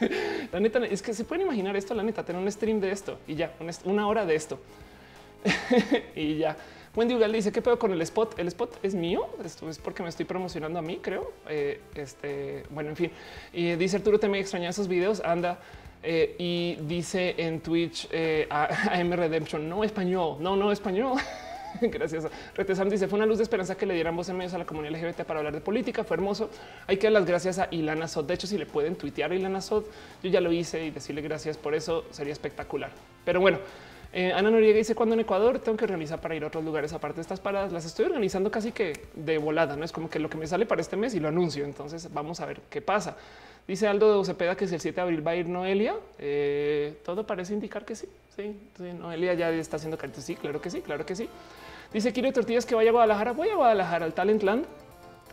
la 0.52 0.60
neta 0.60 0.78
es 0.86 1.02
que 1.02 1.12
se 1.12 1.24
pueden 1.24 1.46
imaginar 1.46 1.76
esto. 1.76 1.92
La 1.92 2.04
neta, 2.04 2.24
tener 2.24 2.40
un 2.40 2.52
stream 2.52 2.78
de 2.78 2.92
esto 2.92 3.18
y 3.26 3.34
ya 3.34 3.52
una 3.84 4.06
hora 4.06 4.24
de 4.24 4.36
esto 4.36 4.60
y 6.14 6.36
ya. 6.38 6.56
Wendy 6.96 7.14
Ugal 7.14 7.32
dice 7.32 7.50
qué 7.50 7.60
pedo 7.60 7.78
con 7.78 7.92
el 7.92 8.00
spot. 8.02 8.38
El 8.38 8.48
spot 8.48 8.78
es 8.82 8.94
mío. 8.94 9.26
Esto 9.44 9.68
es 9.68 9.78
porque 9.78 10.02
me 10.02 10.08
estoy 10.08 10.24
promocionando 10.24 10.78
a 10.78 10.82
mí, 10.82 10.98
creo. 11.02 11.32
Eh, 11.48 11.80
este, 11.94 12.64
bueno, 12.70 12.90
en 12.90 12.96
fin. 12.96 13.10
Y 13.52 13.74
dice 13.74 13.96
Arturo, 13.96 14.18
te 14.18 14.28
me 14.28 14.38
extraña 14.38 14.68
esos 14.68 14.86
videos. 14.86 15.20
Anda. 15.24 15.58
Eh, 16.06 16.36
y 16.38 16.76
dice 16.82 17.34
en 17.38 17.60
Twitch 17.60 18.08
eh, 18.10 18.46
a, 18.50 18.68
M 19.00 19.16
Redemption, 19.16 19.66
no 19.66 19.82
español, 19.82 20.36
no, 20.38 20.54
no 20.54 20.70
español. 20.70 21.18
Gracias. 21.80 22.26
Retesam 22.54 22.90
dice 22.90 23.08
fue 23.08 23.16
una 23.16 23.24
luz 23.24 23.38
de 23.38 23.44
esperanza 23.44 23.74
que 23.74 23.86
le 23.86 23.94
dieran 23.94 24.14
voz 24.14 24.28
en 24.28 24.36
medios 24.36 24.52
a 24.52 24.58
la 24.58 24.66
comunidad 24.66 25.00
LGBT 25.00 25.22
para 25.22 25.40
hablar 25.40 25.54
de 25.54 25.62
política. 25.62 26.04
Fue 26.04 26.16
hermoso. 26.16 26.50
Hay 26.86 26.98
que 26.98 27.06
dar 27.06 27.14
las 27.14 27.24
gracias 27.24 27.58
a 27.58 27.68
Ilana 27.70 28.06
Sot. 28.06 28.26
De 28.26 28.34
hecho, 28.34 28.46
si 28.46 28.58
le 28.58 28.66
pueden 28.66 28.96
tuitear 28.96 29.32
a 29.32 29.34
Ilana 29.34 29.62
Sot, 29.62 29.90
yo 30.22 30.30
ya 30.30 30.42
lo 30.42 30.52
hice 30.52 30.84
y 30.84 30.90
decirle 30.90 31.22
gracias 31.22 31.56
por 31.56 31.74
eso 31.74 32.04
sería 32.10 32.34
espectacular. 32.34 32.90
Pero 33.24 33.40
bueno, 33.40 33.58
eh, 34.16 34.32
Ana 34.32 34.48
Noriega 34.48 34.78
dice 34.78 34.94
cuando 34.94 35.14
en 35.14 35.20
Ecuador 35.22 35.58
tengo 35.58 35.76
que 35.76 35.84
organizar 35.86 36.20
para 36.20 36.36
ir 36.36 36.44
a 36.44 36.46
otros 36.46 36.64
lugares 36.64 36.92
aparte 36.92 37.16
de 37.16 37.22
estas 37.22 37.40
paradas. 37.40 37.72
Las 37.72 37.84
estoy 37.84 38.04
organizando 38.04 38.48
casi 38.48 38.70
que 38.70 38.92
de 39.12 39.38
volada. 39.38 39.74
No 39.74 39.84
es 39.84 39.90
como 39.90 40.08
que 40.08 40.20
lo 40.20 40.30
que 40.30 40.38
me 40.38 40.46
sale 40.46 40.66
para 40.66 40.80
este 40.80 40.96
mes 40.96 41.16
y 41.16 41.20
lo 41.20 41.26
anuncio. 41.26 41.64
Entonces 41.64 42.14
vamos 42.14 42.38
a 42.38 42.46
ver 42.46 42.60
qué 42.70 42.80
pasa. 42.80 43.16
Dice 43.66 43.88
Aldo 43.88 44.20
de 44.20 44.24
Cepeda 44.24 44.56
que 44.56 44.68
si 44.68 44.74
el 44.76 44.80
7 44.80 44.94
de 44.94 45.02
abril 45.02 45.26
va 45.26 45.32
a 45.32 45.36
ir 45.36 45.48
Noelia, 45.48 45.96
eh, 46.18 47.00
todo 47.04 47.26
parece 47.26 47.54
indicar 47.54 47.84
que 47.84 47.96
sí. 47.96 48.08
Sí, 48.36 48.56
Noelia 48.78 49.34
ya 49.34 49.50
está 49.50 49.78
haciendo 49.78 49.98
cartas. 49.98 50.22
Sí, 50.22 50.36
claro 50.36 50.60
que 50.60 50.70
sí, 50.70 50.80
claro 50.80 51.04
que 51.04 51.16
sí. 51.16 51.28
Dice 51.92 52.12
Kiro 52.12 52.32
Tortillas 52.32 52.66
que 52.66 52.76
vaya 52.76 52.90
a 52.90 52.92
Guadalajara. 52.92 53.32
Voy 53.32 53.48
a 53.48 53.56
Guadalajara 53.56 54.04
al 54.04 54.14
Talentland, 54.14 54.64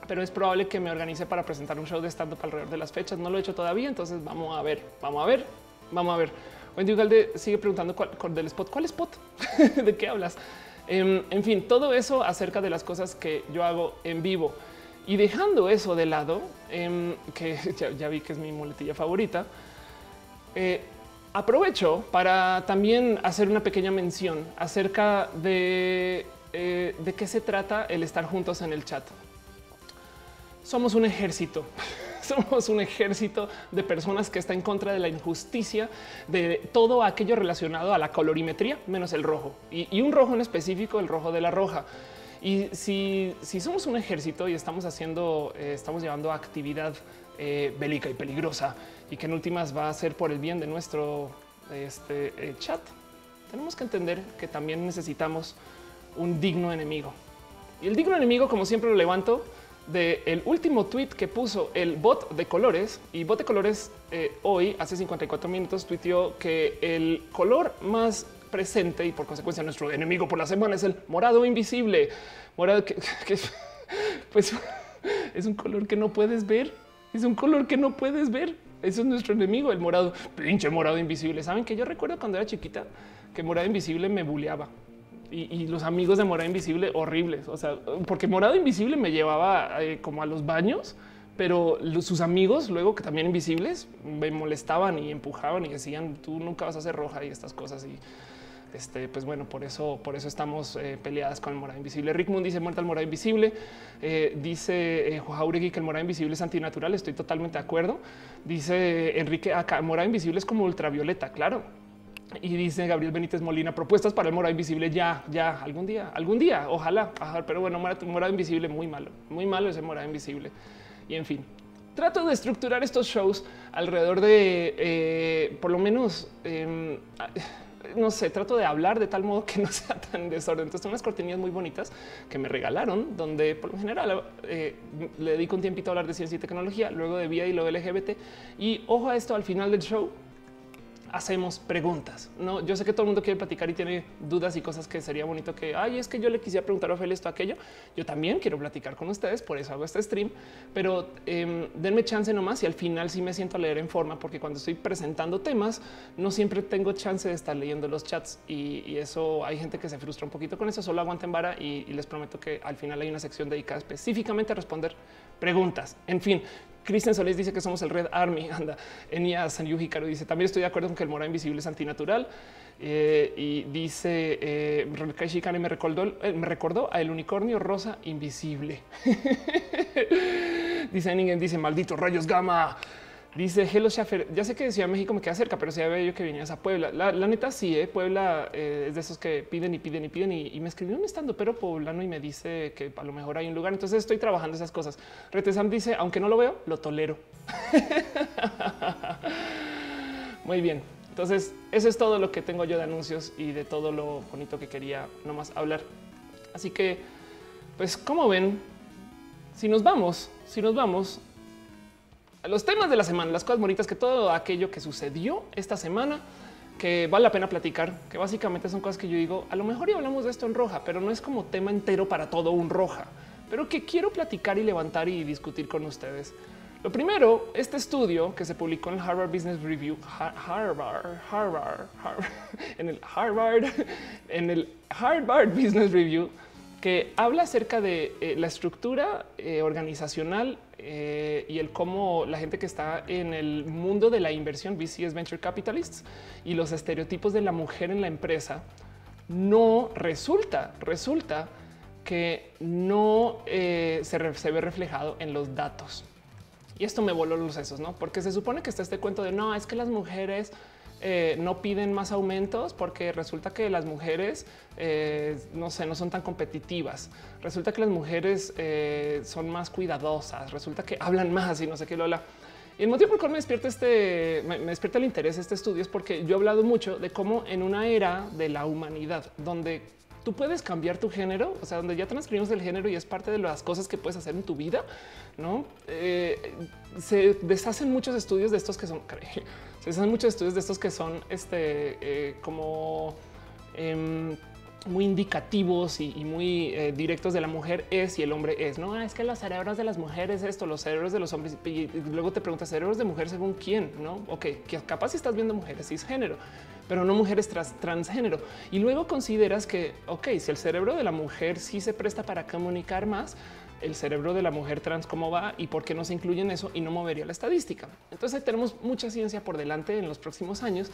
pero 0.07 0.23
es 0.23 0.31
probable 0.31 0.67
que 0.67 0.79
me 0.79 0.89
organice 0.89 1.27
para 1.27 1.45
presentar 1.45 1.77
un 1.77 1.85
show 1.85 2.01
de 2.01 2.09
stand-up 2.09 2.39
alrededor 2.41 2.71
de 2.71 2.77
las 2.77 2.91
fechas. 2.91 3.19
No 3.19 3.29
lo 3.29 3.37
he 3.37 3.41
hecho 3.41 3.53
todavía, 3.53 3.87
entonces 3.87 4.23
vamos 4.23 4.57
a 4.57 4.63
ver, 4.63 4.81
vamos 5.03 5.21
a 5.21 5.27
ver, 5.27 5.45
vamos 5.91 6.15
a 6.15 6.17
ver. 6.17 6.31
Wendy 6.75 6.93
Ugalde 6.93 7.31
sigue 7.35 7.57
preguntando 7.57 7.95
cuál, 7.95 8.33
del 8.33 8.47
spot. 8.47 8.69
¿Cuál 8.69 8.85
spot? 8.85 9.09
¿De 9.83 9.95
qué 9.95 10.07
hablas? 10.07 10.37
Em, 10.87 11.23
en 11.29 11.43
fin, 11.43 11.67
todo 11.67 11.93
eso 11.93 12.23
acerca 12.23 12.61
de 12.61 12.69
las 12.69 12.83
cosas 12.83 13.15
que 13.15 13.43
yo 13.53 13.63
hago 13.63 13.95
en 14.03 14.21
vivo. 14.21 14.53
Y 15.07 15.17
dejando 15.17 15.69
eso 15.69 15.95
de 15.95 16.05
lado, 16.05 16.41
em, 16.69 17.15
que 17.33 17.57
ya, 17.97 18.07
vi 18.07 18.21
que 18.21 18.33
es 18.33 18.39
mi 18.39 18.51
muletilla 18.51 18.93
favorita, 18.93 19.45
eh, 20.55 20.81
aprovecho 21.33 22.03
para 22.11 22.63
también 22.65 23.19
hacer 23.23 23.49
una 23.49 23.61
pequeña 23.61 23.91
mención 23.91 24.45
acerca 24.57 25.29
de, 25.41 26.25
eh, 26.53 26.95
de 26.99 27.13
qué 27.13 27.27
se 27.27 27.41
trata 27.41 27.85
el 27.85 28.03
estar 28.03 28.25
juntos 28.25 28.61
en 28.61 28.73
el 28.73 28.85
chat. 28.85 29.03
Somos 30.63 30.93
un 30.95 31.05
ejército. 31.05 31.65
Somos 32.31 32.69
un 32.69 32.79
ejército 32.79 33.49
de 33.71 33.83
personas 33.83 34.29
que 34.29 34.39
está 34.39 34.53
en 34.53 34.61
contra 34.61 34.93
de 34.93 34.99
la 34.99 35.09
injusticia, 35.09 35.89
de 36.29 36.69
todo 36.71 37.03
aquello 37.03 37.35
relacionado 37.35 37.93
a 37.93 37.97
la 37.97 38.13
colorimetría, 38.13 38.79
menos 38.87 39.11
el 39.11 39.23
rojo 39.23 39.53
y 39.69 39.99
un 39.99 40.13
rojo 40.13 40.33
en 40.33 40.39
específico, 40.39 41.01
el 41.01 41.09
rojo 41.09 41.33
de 41.33 41.41
la 41.41 41.51
roja. 41.51 41.83
Y 42.41 42.69
si, 42.71 43.35
somos 43.59 43.85
un 43.85 43.97
ejército 43.97 44.47
y 44.47 44.53
estamos 44.53 44.85
haciendo, 44.85 45.53
eh, 45.57 45.73
estamos 45.75 46.01
llevando 46.01 46.31
actividad 46.31 46.95
eh, 47.37 47.75
bélica 47.77 48.09
y 48.09 48.13
peligrosa 48.13 48.75
y 49.09 49.17
que 49.17 49.25
en 49.25 49.33
últimas 49.33 49.75
va 49.75 49.89
a 49.89 49.93
ser 49.93 50.15
por 50.15 50.31
el 50.31 50.39
bien 50.39 50.59
de 50.59 50.67
nuestro 50.67 51.31
este, 51.71 52.33
eh, 52.37 52.55
chat, 52.59 52.79
tenemos 53.51 53.75
que 53.75 53.83
entender 53.83 54.21
que 54.39 54.47
también 54.47 54.85
necesitamos 54.85 55.55
un 56.15 56.39
digno 56.39 56.71
enemigo. 56.71 57.13
Y 57.81 57.87
el 57.87 57.95
digno 57.95 58.15
enemigo, 58.15 58.47
como 58.47 58.65
siempre 58.65 58.89
lo 58.89 58.95
levanto, 58.95 59.43
del 59.87 60.41
último 60.45 60.85
tweet 60.85 61.09
que 61.09 61.27
puso 61.27 61.71
el 61.73 61.95
bot 61.95 62.31
de 62.35 62.45
colores 62.45 62.99
y 63.11 63.23
bot 63.23 63.39
de 63.39 63.45
colores 63.45 63.91
hoy, 64.43 64.75
hace 64.79 64.95
54 64.95 65.49
minutos, 65.49 65.85
tuiteó 65.85 66.37
que 66.37 66.77
el 66.81 67.23
color 67.31 67.73
más 67.81 68.25
presente 68.51 69.05
y 69.05 69.11
por 69.11 69.25
consecuencia 69.25 69.63
nuestro 69.63 69.91
enemigo 69.91 70.27
por 70.27 70.37
la 70.37 70.45
semana 70.45 70.75
es 70.75 70.83
el 70.83 70.95
morado 71.07 71.43
invisible. 71.45 72.09
Morado 72.57 72.85
que, 72.85 72.95
pues 74.31 74.53
es 75.33 75.45
un 75.45 75.55
color 75.55 75.87
que 75.87 75.95
no 75.95 76.13
puedes 76.13 76.45
ver. 76.45 76.71
Es 77.13 77.23
un 77.23 77.33
color 77.33 77.65
que 77.65 77.77
no 77.77 77.97
puedes 77.97 78.29
ver. 78.29 78.55
Eso 78.83 79.01
es 79.01 79.07
nuestro 79.07 79.33
enemigo, 79.33 79.71
el 79.71 79.79
morado. 79.79 80.13
Pinche 80.35 80.69
morado 80.69 80.97
invisible. 80.97 81.41
Saben 81.41 81.65
que 81.65 81.75
yo 81.75 81.85
recuerdo 81.85 82.19
cuando 82.19 82.37
era 82.37 82.45
chiquita 82.45 82.85
que 83.33 83.41
morado 83.41 83.65
invisible 83.65 84.09
me 84.09 84.23
buleaba. 84.23 84.67
Y, 85.31 85.67
los 85.67 85.83
amigos 85.83 86.17
de 86.17 86.25
morado 86.25 86.47
invisible 86.47 86.91
horribles. 86.93 87.47
O 87.47 87.55
sea, 87.55 87.77
porque 88.05 88.27
morado 88.27 88.55
invisible 88.55 88.97
me 88.97 89.11
llevaba 89.11 89.81
eh, 89.81 89.99
como 90.01 90.21
a 90.21 90.25
los 90.25 90.45
baños 90.45 90.95
pero 91.37 91.79
sus 92.01 92.21
amigos 92.21 92.69
luego 92.69 92.93
que 92.93 93.03
también 93.03 93.25
invisibles 93.25 93.87
me 94.03 94.29
molestaban 94.29 94.99
y 94.99 95.09
empujaban 95.09 95.65
y 95.65 95.69
decían 95.69 96.17
tú 96.21 96.37
nunca 96.39 96.65
vas 96.65 96.75
a 96.75 96.81
ser 96.81 96.95
roja 96.95 97.23
y 97.23 97.29
estas 97.29 97.53
cosas 97.53 97.83
y 97.85 97.97
este, 98.73 99.07
pues 99.09 99.25
bueno, 99.25 99.45
por 99.49 99.63
eso, 99.63 99.99
por 100.01 100.15
eso 100.15 100.27
estamos 100.27 100.77
eh, 100.77 100.97
peleadas 101.01 101.41
con 101.41 101.53
el 101.53 101.59
morado 101.59 101.77
invisible. 101.77 102.13
Rick 102.13 102.29
Moon 102.29 102.43
dice 102.43 102.59
muerta 102.59 102.79
el 102.79 102.87
morado 102.87 103.03
invisible. 103.03 103.53
Eh, 104.01 104.37
dice 104.41 105.15
eh, 105.15 105.21
que 105.71 105.79
el 105.79 105.83
morado 105.83 106.01
invisible 106.01 106.33
es 106.33 106.41
antinatural. 106.41 106.93
Estoy 106.93 107.13
totalmente 107.13 107.57
de 107.57 107.63
acuerdo. 107.63 107.99
Dice 108.45 109.19
Enrique 109.19 109.53
acá, 109.53 109.81
morado 109.81 110.05
invisible 110.05 110.39
es 110.39 110.45
como 110.45 110.63
ultravioleta. 110.63 111.31
Claro. 111.31 111.63
Y 112.41 112.55
dice 112.55 112.87
Gabriel 112.87 113.11
Benítez 113.11 113.41
Molina, 113.41 113.75
propuestas 113.75 114.13
para 114.13 114.29
el 114.29 114.35
morado 114.35 114.51
invisible 114.51 114.89
ya, 114.89 115.23
ya, 115.29 115.61
algún 115.61 115.85
día, 115.85 116.11
algún 116.13 116.39
día, 116.39 116.67
ojalá. 116.69 117.11
pero 117.45 117.61
bueno, 117.61 117.77
morado 117.79 118.29
invisible 118.29 118.67
muy 118.69 118.87
malo, 118.87 119.11
muy 119.29 119.45
malo 119.45 119.69
ese 119.69 119.81
morado 119.81 120.07
invisible. 120.07 120.51
Y 121.09 121.15
en 121.15 121.25
fin, 121.25 121.43
trato 121.95 122.25
de 122.25 122.33
estructurar 122.33 122.83
estos 122.83 123.07
shows 123.07 123.43
alrededor 123.73 124.21
de 124.21 124.75
eh, 124.77 125.57
por 125.59 125.71
lo 125.71 125.79
menos 125.79 126.31
em, 126.43 126.97
no 127.95 128.11
sé, 128.11 128.29
trato 128.29 128.57
de 128.57 128.65
hablar 128.65 128.99
de 128.99 129.07
tal 129.07 129.23
modo 129.23 129.45
que 129.45 129.61
no 129.61 129.67
sea 129.71 129.99
tan 129.99 130.29
desorden. 130.29 130.65
Entonces, 130.65 130.85
unas 130.87 131.01
cortinillas 131.01 131.39
muy 131.39 131.51
bonitas 131.51 131.91
que 132.29 132.37
me 132.37 132.47
regalaron, 132.47 133.17
donde 133.17 133.55
por 133.55 133.73
lo 133.73 133.79
general 133.79 134.23
eh, 134.43 134.75
le 135.19 135.31
dedico 135.31 135.55
un 135.55 135.61
tiempito 135.61 135.89
a 135.89 135.91
hablar 135.91 136.07
de 136.07 136.13
ciencia 136.13 136.35
y 136.35 136.39
tecnología, 136.39 136.91
luego 136.91 137.17
de 137.17 137.27
vida 137.27 137.45
y 137.45 137.53
luego 137.53 137.69
LGBT. 137.69 138.11
Y 138.59 138.83
ojo 138.87 139.09
a 139.09 139.15
esto 139.15 139.35
al 139.35 139.43
final 139.43 139.71
del 139.71 139.81
show 139.81 140.09
hacemos 141.11 141.59
preguntas. 141.59 142.29
No, 142.39 142.65
yo 142.65 142.75
sé 142.75 142.85
que 142.85 142.93
todo 142.93 143.03
el 143.03 143.07
mundo 143.07 143.21
quiere 143.21 143.37
platicar 143.37 143.69
y 143.69 143.73
tiene 143.73 144.03
dudas 144.19 144.55
y 144.55 144.61
cosas 144.61 144.87
que 144.87 145.01
sería 145.01 145.25
bonito 145.25 145.53
que 145.53 145.75
ay, 145.75 145.97
es 145.97 146.07
que 146.07 146.19
yo 146.19 146.29
le 146.29 146.39
quisiera 146.39 146.65
preguntar 146.65 146.91
a 146.91 146.93
Ophelia 146.93 147.13
esto, 147.13 147.27
aquello. 147.29 147.55
Yo 147.95 148.05
también 148.05 148.39
quiero 148.39 148.57
platicar 148.57 148.95
con 148.95 149.09
ustedes, 149.09 149.41
por 149.41 149.57
eso 149.57 149.73
hago 149.73 149.83
este 149.83 150.01
stream, 150.01 150.29
pero 150.73 151.09
eh, 151.25 151.69
denme 151.75 152.03
chance 152.03 152.33
nomás 152.33 152.63
y 152.63 152.65
al 152.65 152.73
final 152.73 153.09
sí 153.09 153.21
me 153.21 153.33
siento 153.33 153.57
a 153.57 153.59
leer 153.59 153.77
en 153.77 153.89
forma, 153.89 154.17
porque 154.17 154.39
cuando 154.39 154.57
estoy 154.57 154.75
presentando 154.75 155.41
temas, 155.41 155.81
no 156.17 156.31
siempre 156.31 156.61
tengo 156.61 156.93
chance 156.93 157.27
de 157.27 157.35
estar 157.35 157.55
leyendo 157.55 157.87
los 157.87 158.03
chats 158.03 158.39
y, 158.47 158.81
eso 159.01 159.43
hay 159.43 159.57
gente 159.57 159.79
que 159.79 159.89
se 159.89 159.97
frustra 159.97 160.25
un 160.25 160.31
poquito 160.31 160.57
con 160.57 160.69
eso. 160.69 160.81
Solo 160.81 161.01
aguanten 161.01 161.31
vara 161.31 161.55
y, 161.57 161.85
y 161.87 161.93
les 161.93 162.05
prometo 162.05 162.39
que 162.39 162.61
al 162.63 162.75
final 162.75 163.01
hay 163.01 163.09
una 163.09 163.19
sección 163.19 163.49
dedicada 163.49 163.79
específicamente 163.79 164.51
a 164.51 164.55
responder 164.55 164.95
preguntas. 165.39 165.97
En 166.05 166.21
fin, 166.21 166.43
Cristian 166.83 167.15
Solís 167.15 167.37
dice 167.37 167.53
que 167.53 167.61
somos 167.61 167.81
el 167.81 167.89
Red 167.89 168.07
Army. 168.11 168.49
Anda, 168.51 168.77
Enia 169.09 169.49
Sanyuji 169.49 169.87
Caro 169.87 170.05
dice 170.05 170.25
también 170.25 170.45
estoy 170.45 170.61
de 170.61 170.67
acuerdo 170.67 170.89
con 170.89 170.95
que 170.95 171.03
el 171.03 171.09
morado 171.09 171.27
invisible 171.27 171.59
es 171.59 171.67
antinatural. 171.67 172.27
Eh, 172.83 173.33
y 173.37 173.63
dice 173.71 174.39
eh, 174.41 174.87
me 174.89 175.69
recordó, 175.69 176.15
eh, 176.23 176.33
me 176.33 176.47
recordó 176.47 176.91
a 176.91 176.99
el 176.99 177.11
unicornio 177.11 177.59
rosa 177.59 177.99
invisible. 178.03 178.79
dice 180.91 181.15
Ningen, 181.15 181.39
dice 181.39 181.57
maldito 181.57 181.95
rayos 181.95 182.25
gamma. 182.25 182.77
Dice 183.33 183.63
Hello 183.63 183.89
Schaffer, 183.89 184.27
ya 184.33 184.43
sé 184.43 184.55
que 184.55 184.65
decía 184.65 184.87
México 184.87 185.13
me 185.13 185.21
queda 185.21 185.35
cerca, 185.35 185.57
pero 185.57 185.71
si 185.71 185.81
había 185.81 186.03
yo 186.03 186.13
que 186.13 186.23
venías 186.23 186.51
a 186.51 186.57
Puebla. 186.57 186.91
La, 186.91 187.27
neta 187.27 187.49
sí, 187.49 187.77
¿eh? 187.77 187.87
Puebla 187.87 188.49
eh, 188.51 188.87
es 188.89 188.95
de 188.95 188.99
esos 188.99 189.17
que 189.17 189.47
piden 189.49 189.73
y 189.73 189.79
piden 189.79 190.03
y 190.03 190.09
piden 190.09 190.33
y, 190.33 190.59
me 190.59 190.67
escribió 190.67 190.97
un 190.97 191.05
estando 191.05 191.37
pero 191.37 191.57
poblano 191.57 192.03
y 192.03 192.07
me 192.07 192.19
dice 192.19 192.73
que 192.75 192.91
a 192.93 193.03
lo 193.05 193.13
mejor 193.13 193.37
hay 193.37 193.47
un 193.47 193.55
lugar. 193.55 193.71
Entonces 193.71 193.99
estoy 193.99 194.17
trabajando 194.17 194.57
esas 194.57 194.73
cosas. 194.73 194.99
Retesam 195.31 195.69
dice, 195.69 195.95
aunque 195.95 196.19
no 196.19 196.27
lo 196.27 196.35
veo, 196.35 196.57
lo 196.65 196.77
tolero. 196.77 197.17
Muy 200.43 200.59
bien. 200.59 200.81
Entonces 201.07 201.53
eso 201.71 201.87
es 201.87 201.97
todo 201.97 202.19
lo 202.19 202.33
que 202.33 202.41
tengo 202.41 202.65
yo 202.65 202.75
de 202.75 202.83
anuncios 202.83 203.31
y 203.37 203.53
de 203.53 203.63
todo 203.63 203.93
lo 203.93 204.23
bonito 204.29 204.59
que 204.59 204.67
quería 204.67 205.07
nomás 205.23 205.53
hablar. 205.55 205.79
Así 206.53 206.69
que, 206.69 206.97
pues 207.77 207.95
como 207.95 208.27
ven, 208.27 208.59
si 209.55 209.69
nos 209.69 209.83
vamos, 209.83 210.29
si 210.45 210.61
nos 210.61 210.75
vamos, 210.75 211.21
los 212.43 212.65
temas 212.65 212.89
de 212.89 212.95
la 212.95 213.03
semana, 213.03 213.31
las 213.31 213.43
cosas 213.43 213.59
bonitas, 213.59 213.85
que 213.85 213.95
todo 213.95 214.31
aquello 214.31 214.71
que 214.71 214.79
sucedió 214.79 215.43
esta 215.55 215.77
semana, 215.77 216.21
que 216.79 217.07
vale 217.07 217.23
la 217.23 217.31
pena 217.31 217.47
platicar, 217.47 217.99
que 218.09 218.17
básicamente 218.17 218.67
son 218.67 218.81
cosas 218.81 218.97
que 218.97 219.07
yo 219.07 219.15
digo, 219.15 219.45
a 219.51 219.55
lo 219.55 219.63
mejor 219.63 219.89
ya 219.89 219.95
hablamos 219.95 220.23
de 220.23 220.31
esto 220.31 220.47
en 220.47 220.55
roja, 220.55 220.83
pero 220.83 220.99
no 220.99 221.11
es 221.11 221.21
como 221.21 221.45
tema 221.45 221.69
entero 221.69 222.09
para 222.09 222.29
todo 222.31 222.51
un 222.51 222.69
roja, 222.69 223.05
pero 223.49 223.69
que 223.69 223.85
quiero 223.85 224.11
platicar 224.11 224.57
y 224.57 224.63
levantar 224.63 225.07
y 225.07 225.23
discutir 225.23 225.67
con 225.67 225.85
ustedes. 225.85 226.33
Lo 226.83 226.91
primero, 226.91 227.51
este 227.53 227.77
estudio 227.77 228.33
que 228.33 228.43
se 228.43 228.55
publicó 228.55 228.89
en 228.89 228.95
el 228.95 229.01
Harvard 229.01 229.29
Business 229.29 229.61
Review, 229.61 229.97
Harvard, 230.17 231.19
Harvard, 231.29 231.87
Harvard 232.01 232.25
en 232.79 232.89
el 232.89 232.99
Harvard, 233.15 233.65
en 234.29 234.49
el 234.49 234.73
Harvard 234.89 235.49
Business 235.49 235.91
Review, 235.91 236.31
que 236.81 237.13
habla 237.15 237.43
acerca 237.43 237.79
de 237.79 238.15
eh, 238.19 238.33
la 238.35 238.47
estructura 238.47 239.27
eh, 239.37 239.61
organizacional 239.61 240.57
eh, 240.83 241.45
y 241.47 241.59
el 241.59 241.71
cómo 241.71 242.25
la 242.25 242.39
gente 242.39 242.57
que 242.57 242.65
está 242.65 243.03
en 243.07 243.33
el 243.33 243.65
mundo 243.65 244.09
de 244.09 244.19
la 244.19 244.31
inversión, 244.31 244.77
VCs, 244.77 245.13
Venture 245.13 245.39
Capitalists, 245.39 246.03
y 246.43 246.53
los 246.53 246.71
estereotipos 246.71 247.33
de 247.33 247.41
la 247.41 247.51
mujer 247.51 247.91
en 247.91 248.01
la 248.01 248.07
empresa, 248.07 248.63
no 249.27 249.89
resulta, 249.95 250.73
resulta 250.79 251.47
que 252.03 252.51
no 252.59 253.43
se, 253.45 254.03
se, 254.03 254.51
ve 254.51 254.61
reflejado 254.61 255.15
en 255.19 255.33
los 255.33 255.55
datos. 255.55 256.03
Y 256.77 256.83
esto 256.83 257.01
me 257.01 257.11
voló 257.11 257.37
los 257.37 257.53
sesos, 257.53 257.79
¿no? 257.79 257.93
Porque 257.93 258.21
se 258.21 258.31
supone 258.31 258.63
que 258.63 258.71
está 258.71 258.81
este 258.81 258.97
cuento 258.97 259.23
de 259.23 259.31
no, 259.31 259.53
es 259.53 259.67
que 259.67 259.75
las 259.75 259.87
mujeres 259.87 260.51
eh, 261.01 261.35
no 261.39 261.61
piden 261.61 261.93
más 261.93 262.11
aumentos 262.11 262.73
porque 262.73 263.11
resulta 263.11 263.51
que 263.51 263.69
las 263.69 263.85
mujeres, 263.85 264.45
eh, 264.77 265.37
no 265.53 265.71
sé, 265.71 265.85
no 265.85 265.95
son 265.95 266.09
tan 266.09 266.21
competitivas. 266.21 267.09
Resulta 267.41 267.71
que 267.71 267.81
las 267.81 267.89
mujeres 267.89 268.53
eh, 268.57 269.21
son 269.23 269.49
más 269.49 269.69
cuidadosas. 269.69 270.51
Resulta 270.51 270.83
que 270.83 270.97
hablan 270.99 271.33
más 271.33 271.59
y 271.61 271.67
no 271.67 271.75
sé 271.75 271.87
qué 271.87 271.97
lo 271.97 272.03
habla. 272.03 272.21
Y 272.77 272.83
el 272.83 272.89
motivo 272.89 273.09
por 273.09 273.15
el 273.15 273.19
cual 273.19 273.31
me 273.31 273.37
despierta 273.37 273.67
este, 273.67 274.43
me, 274.47 274.59
despierta 274.59 274.97
el 274.97 275.05
interés 275.05 275.35
de 275.35 275.41
este 275.41 275.55
estudio 275.55 275.81
es 275.81 275.87
porque 275.87 276.25
yo 276.25 276.35
he 276.35 276.37
hablado 276.37 276.63
mucho 276.63 276.97
de 276.97 277.09
cómo 277.09 277.43
en 277.47 277.63
una 277.63 277.87
era 277.87 278.27
de 278.33 278.49
la 278.49 278.65
humanidad 278.65 279.25
donde 279.37 279.81
tú 280.23 280.33
puedes 280.33 280.61
cambiar 280.61 280.97
tu 280.97 281.09
género, 281.09 281.55
o 281.61 281.65
sea, 281.65 281.77
donde 281.77 281.95
ya 281.95 282.07
transcribimos 282.07 282.51
el 282.51 282.61
género 282.61 282.89
y 282.89 282.95
es 282.95 283.05
parte 283.05 283.31
de 283.31 283.37
las 283.37 283.63
cosas 283.63 283.87
que 283.87 283.97
puedes 283.97 284.17
hacer 284.17 284.35
en 284.35 284.43
tu 284.43 284.55
vida, 284.55 284.83
no 285.37 285.65
eh, 285.87 286.53
se 286.99 287.33
deshacen 287.41 287.91
muchos 287.91 288.15
estudios 288.15 288.51
de 288.51 288.57
estos 288.57 288.77
que 288.77 288.87
son, 288.87 289.01
se 289.79 289.85
deshacen 289.85 290.09
muchos 290.09 290.29
estudios 290.29 290.53
de 290.53 290.59
estos 290.59 290.79
que 290.79 290.91
son 290.91 291.21
este 291.29 291.97
eh, 292.01 292.35
como 292.41 293.15
em, 293.75 294.37
muy 294.85 295.05
indicativos 295.05 296.01
y, 296.01 296.25
muy 296.25 296.73
eh, 296.73 296.91
directos 296.91 297.33
de 297.33 297.41
la 297.41 297.47
mujer 297.47 297.85
es 297.91 298.17
y 298.17 298.23
el 298.23 298.31
hombre 298.31 298.55
es. 298.67 298.79
No 298.79 298.99
es 298.99 299.13
que 299.13 299.23
los 299.23 299.39
cerebros 299.39 299.77
de 299.77 299.83
las 299.83 299.97
mujeres, 299.97 300.41
esto, 300.43 300.65
los 300.65 300.81
cerebros 300.81 301.11
de 301.11 301.19
los 301.19 301.33
hombres. 301.33 301.55
Y, 301.65 301.87
luego 302.11 302.31
te 302.31 302.41
preguntas 302.41 302.69
cerebros 302.69 302.97
de 302.97 303.03
mujer 303.03 303.29
según 303.29 303.53
quién, 303.53 303.91
no? 303.99 304.21
Ok, 304.27 304.45
que 304.67 304.79
capaz 304.85 305.09
si 305.09 305.17
estás 305.17 305.35
viendo 305.35 305.53
mujeres 305.53 305.87
cisgénero, 305.87 306.37
pero 306.87 307.05
no 307.05 307.13
mujeres 307.13 307.49
transgénero. 307.79 308.39
Y 308.71 308.79
luego 308.79 309.07
consideras 309.07 309.67
que, 309.67 309.93
ok, 310.07 310.27
si 310.39 310.51
el 310.51 310.57
cerebro 310.57 310.95
de 310.95 311.03
la 311.03 311.11
mujer 311.11 311.59
sí 311.59 311.81
se 311.81 311.93
presta 311.93 312.23
para 312.23 312.47
comunicar 312.47 313.05
más, 313.05 313.35
el 313.81 313.95
cerebro 313.95 314.33
de 314.33 314.41
la 314.41 314.51
mujer 314.51 314.79
trans 314.79 315.07
cómo 315.07 315.31
va 315.31 315.53
y 315.57 315.67
por 315.67 315.83
qué 315.83 315.93
no 315.93 316.05
se 316.05 316.13
incluye 316.13 316.41
en 316.41 316.51
eso 316.51 316.71
y 316.73 316.81
no 316.81 316.91
movería 316.91 317.25
la 317.25 317.31
estadística. 317.31 317.89
Entonces 318.11 318.43
tenemos 318.43 318.75
mucha 318.81 319.09
ciencia 319.09 319.43
por 319.43 319.57
delante 319.57 319.97
en 319.97 320.07
los 320.07 320.19
próximos 320.19 320.63
años 320.63 320.91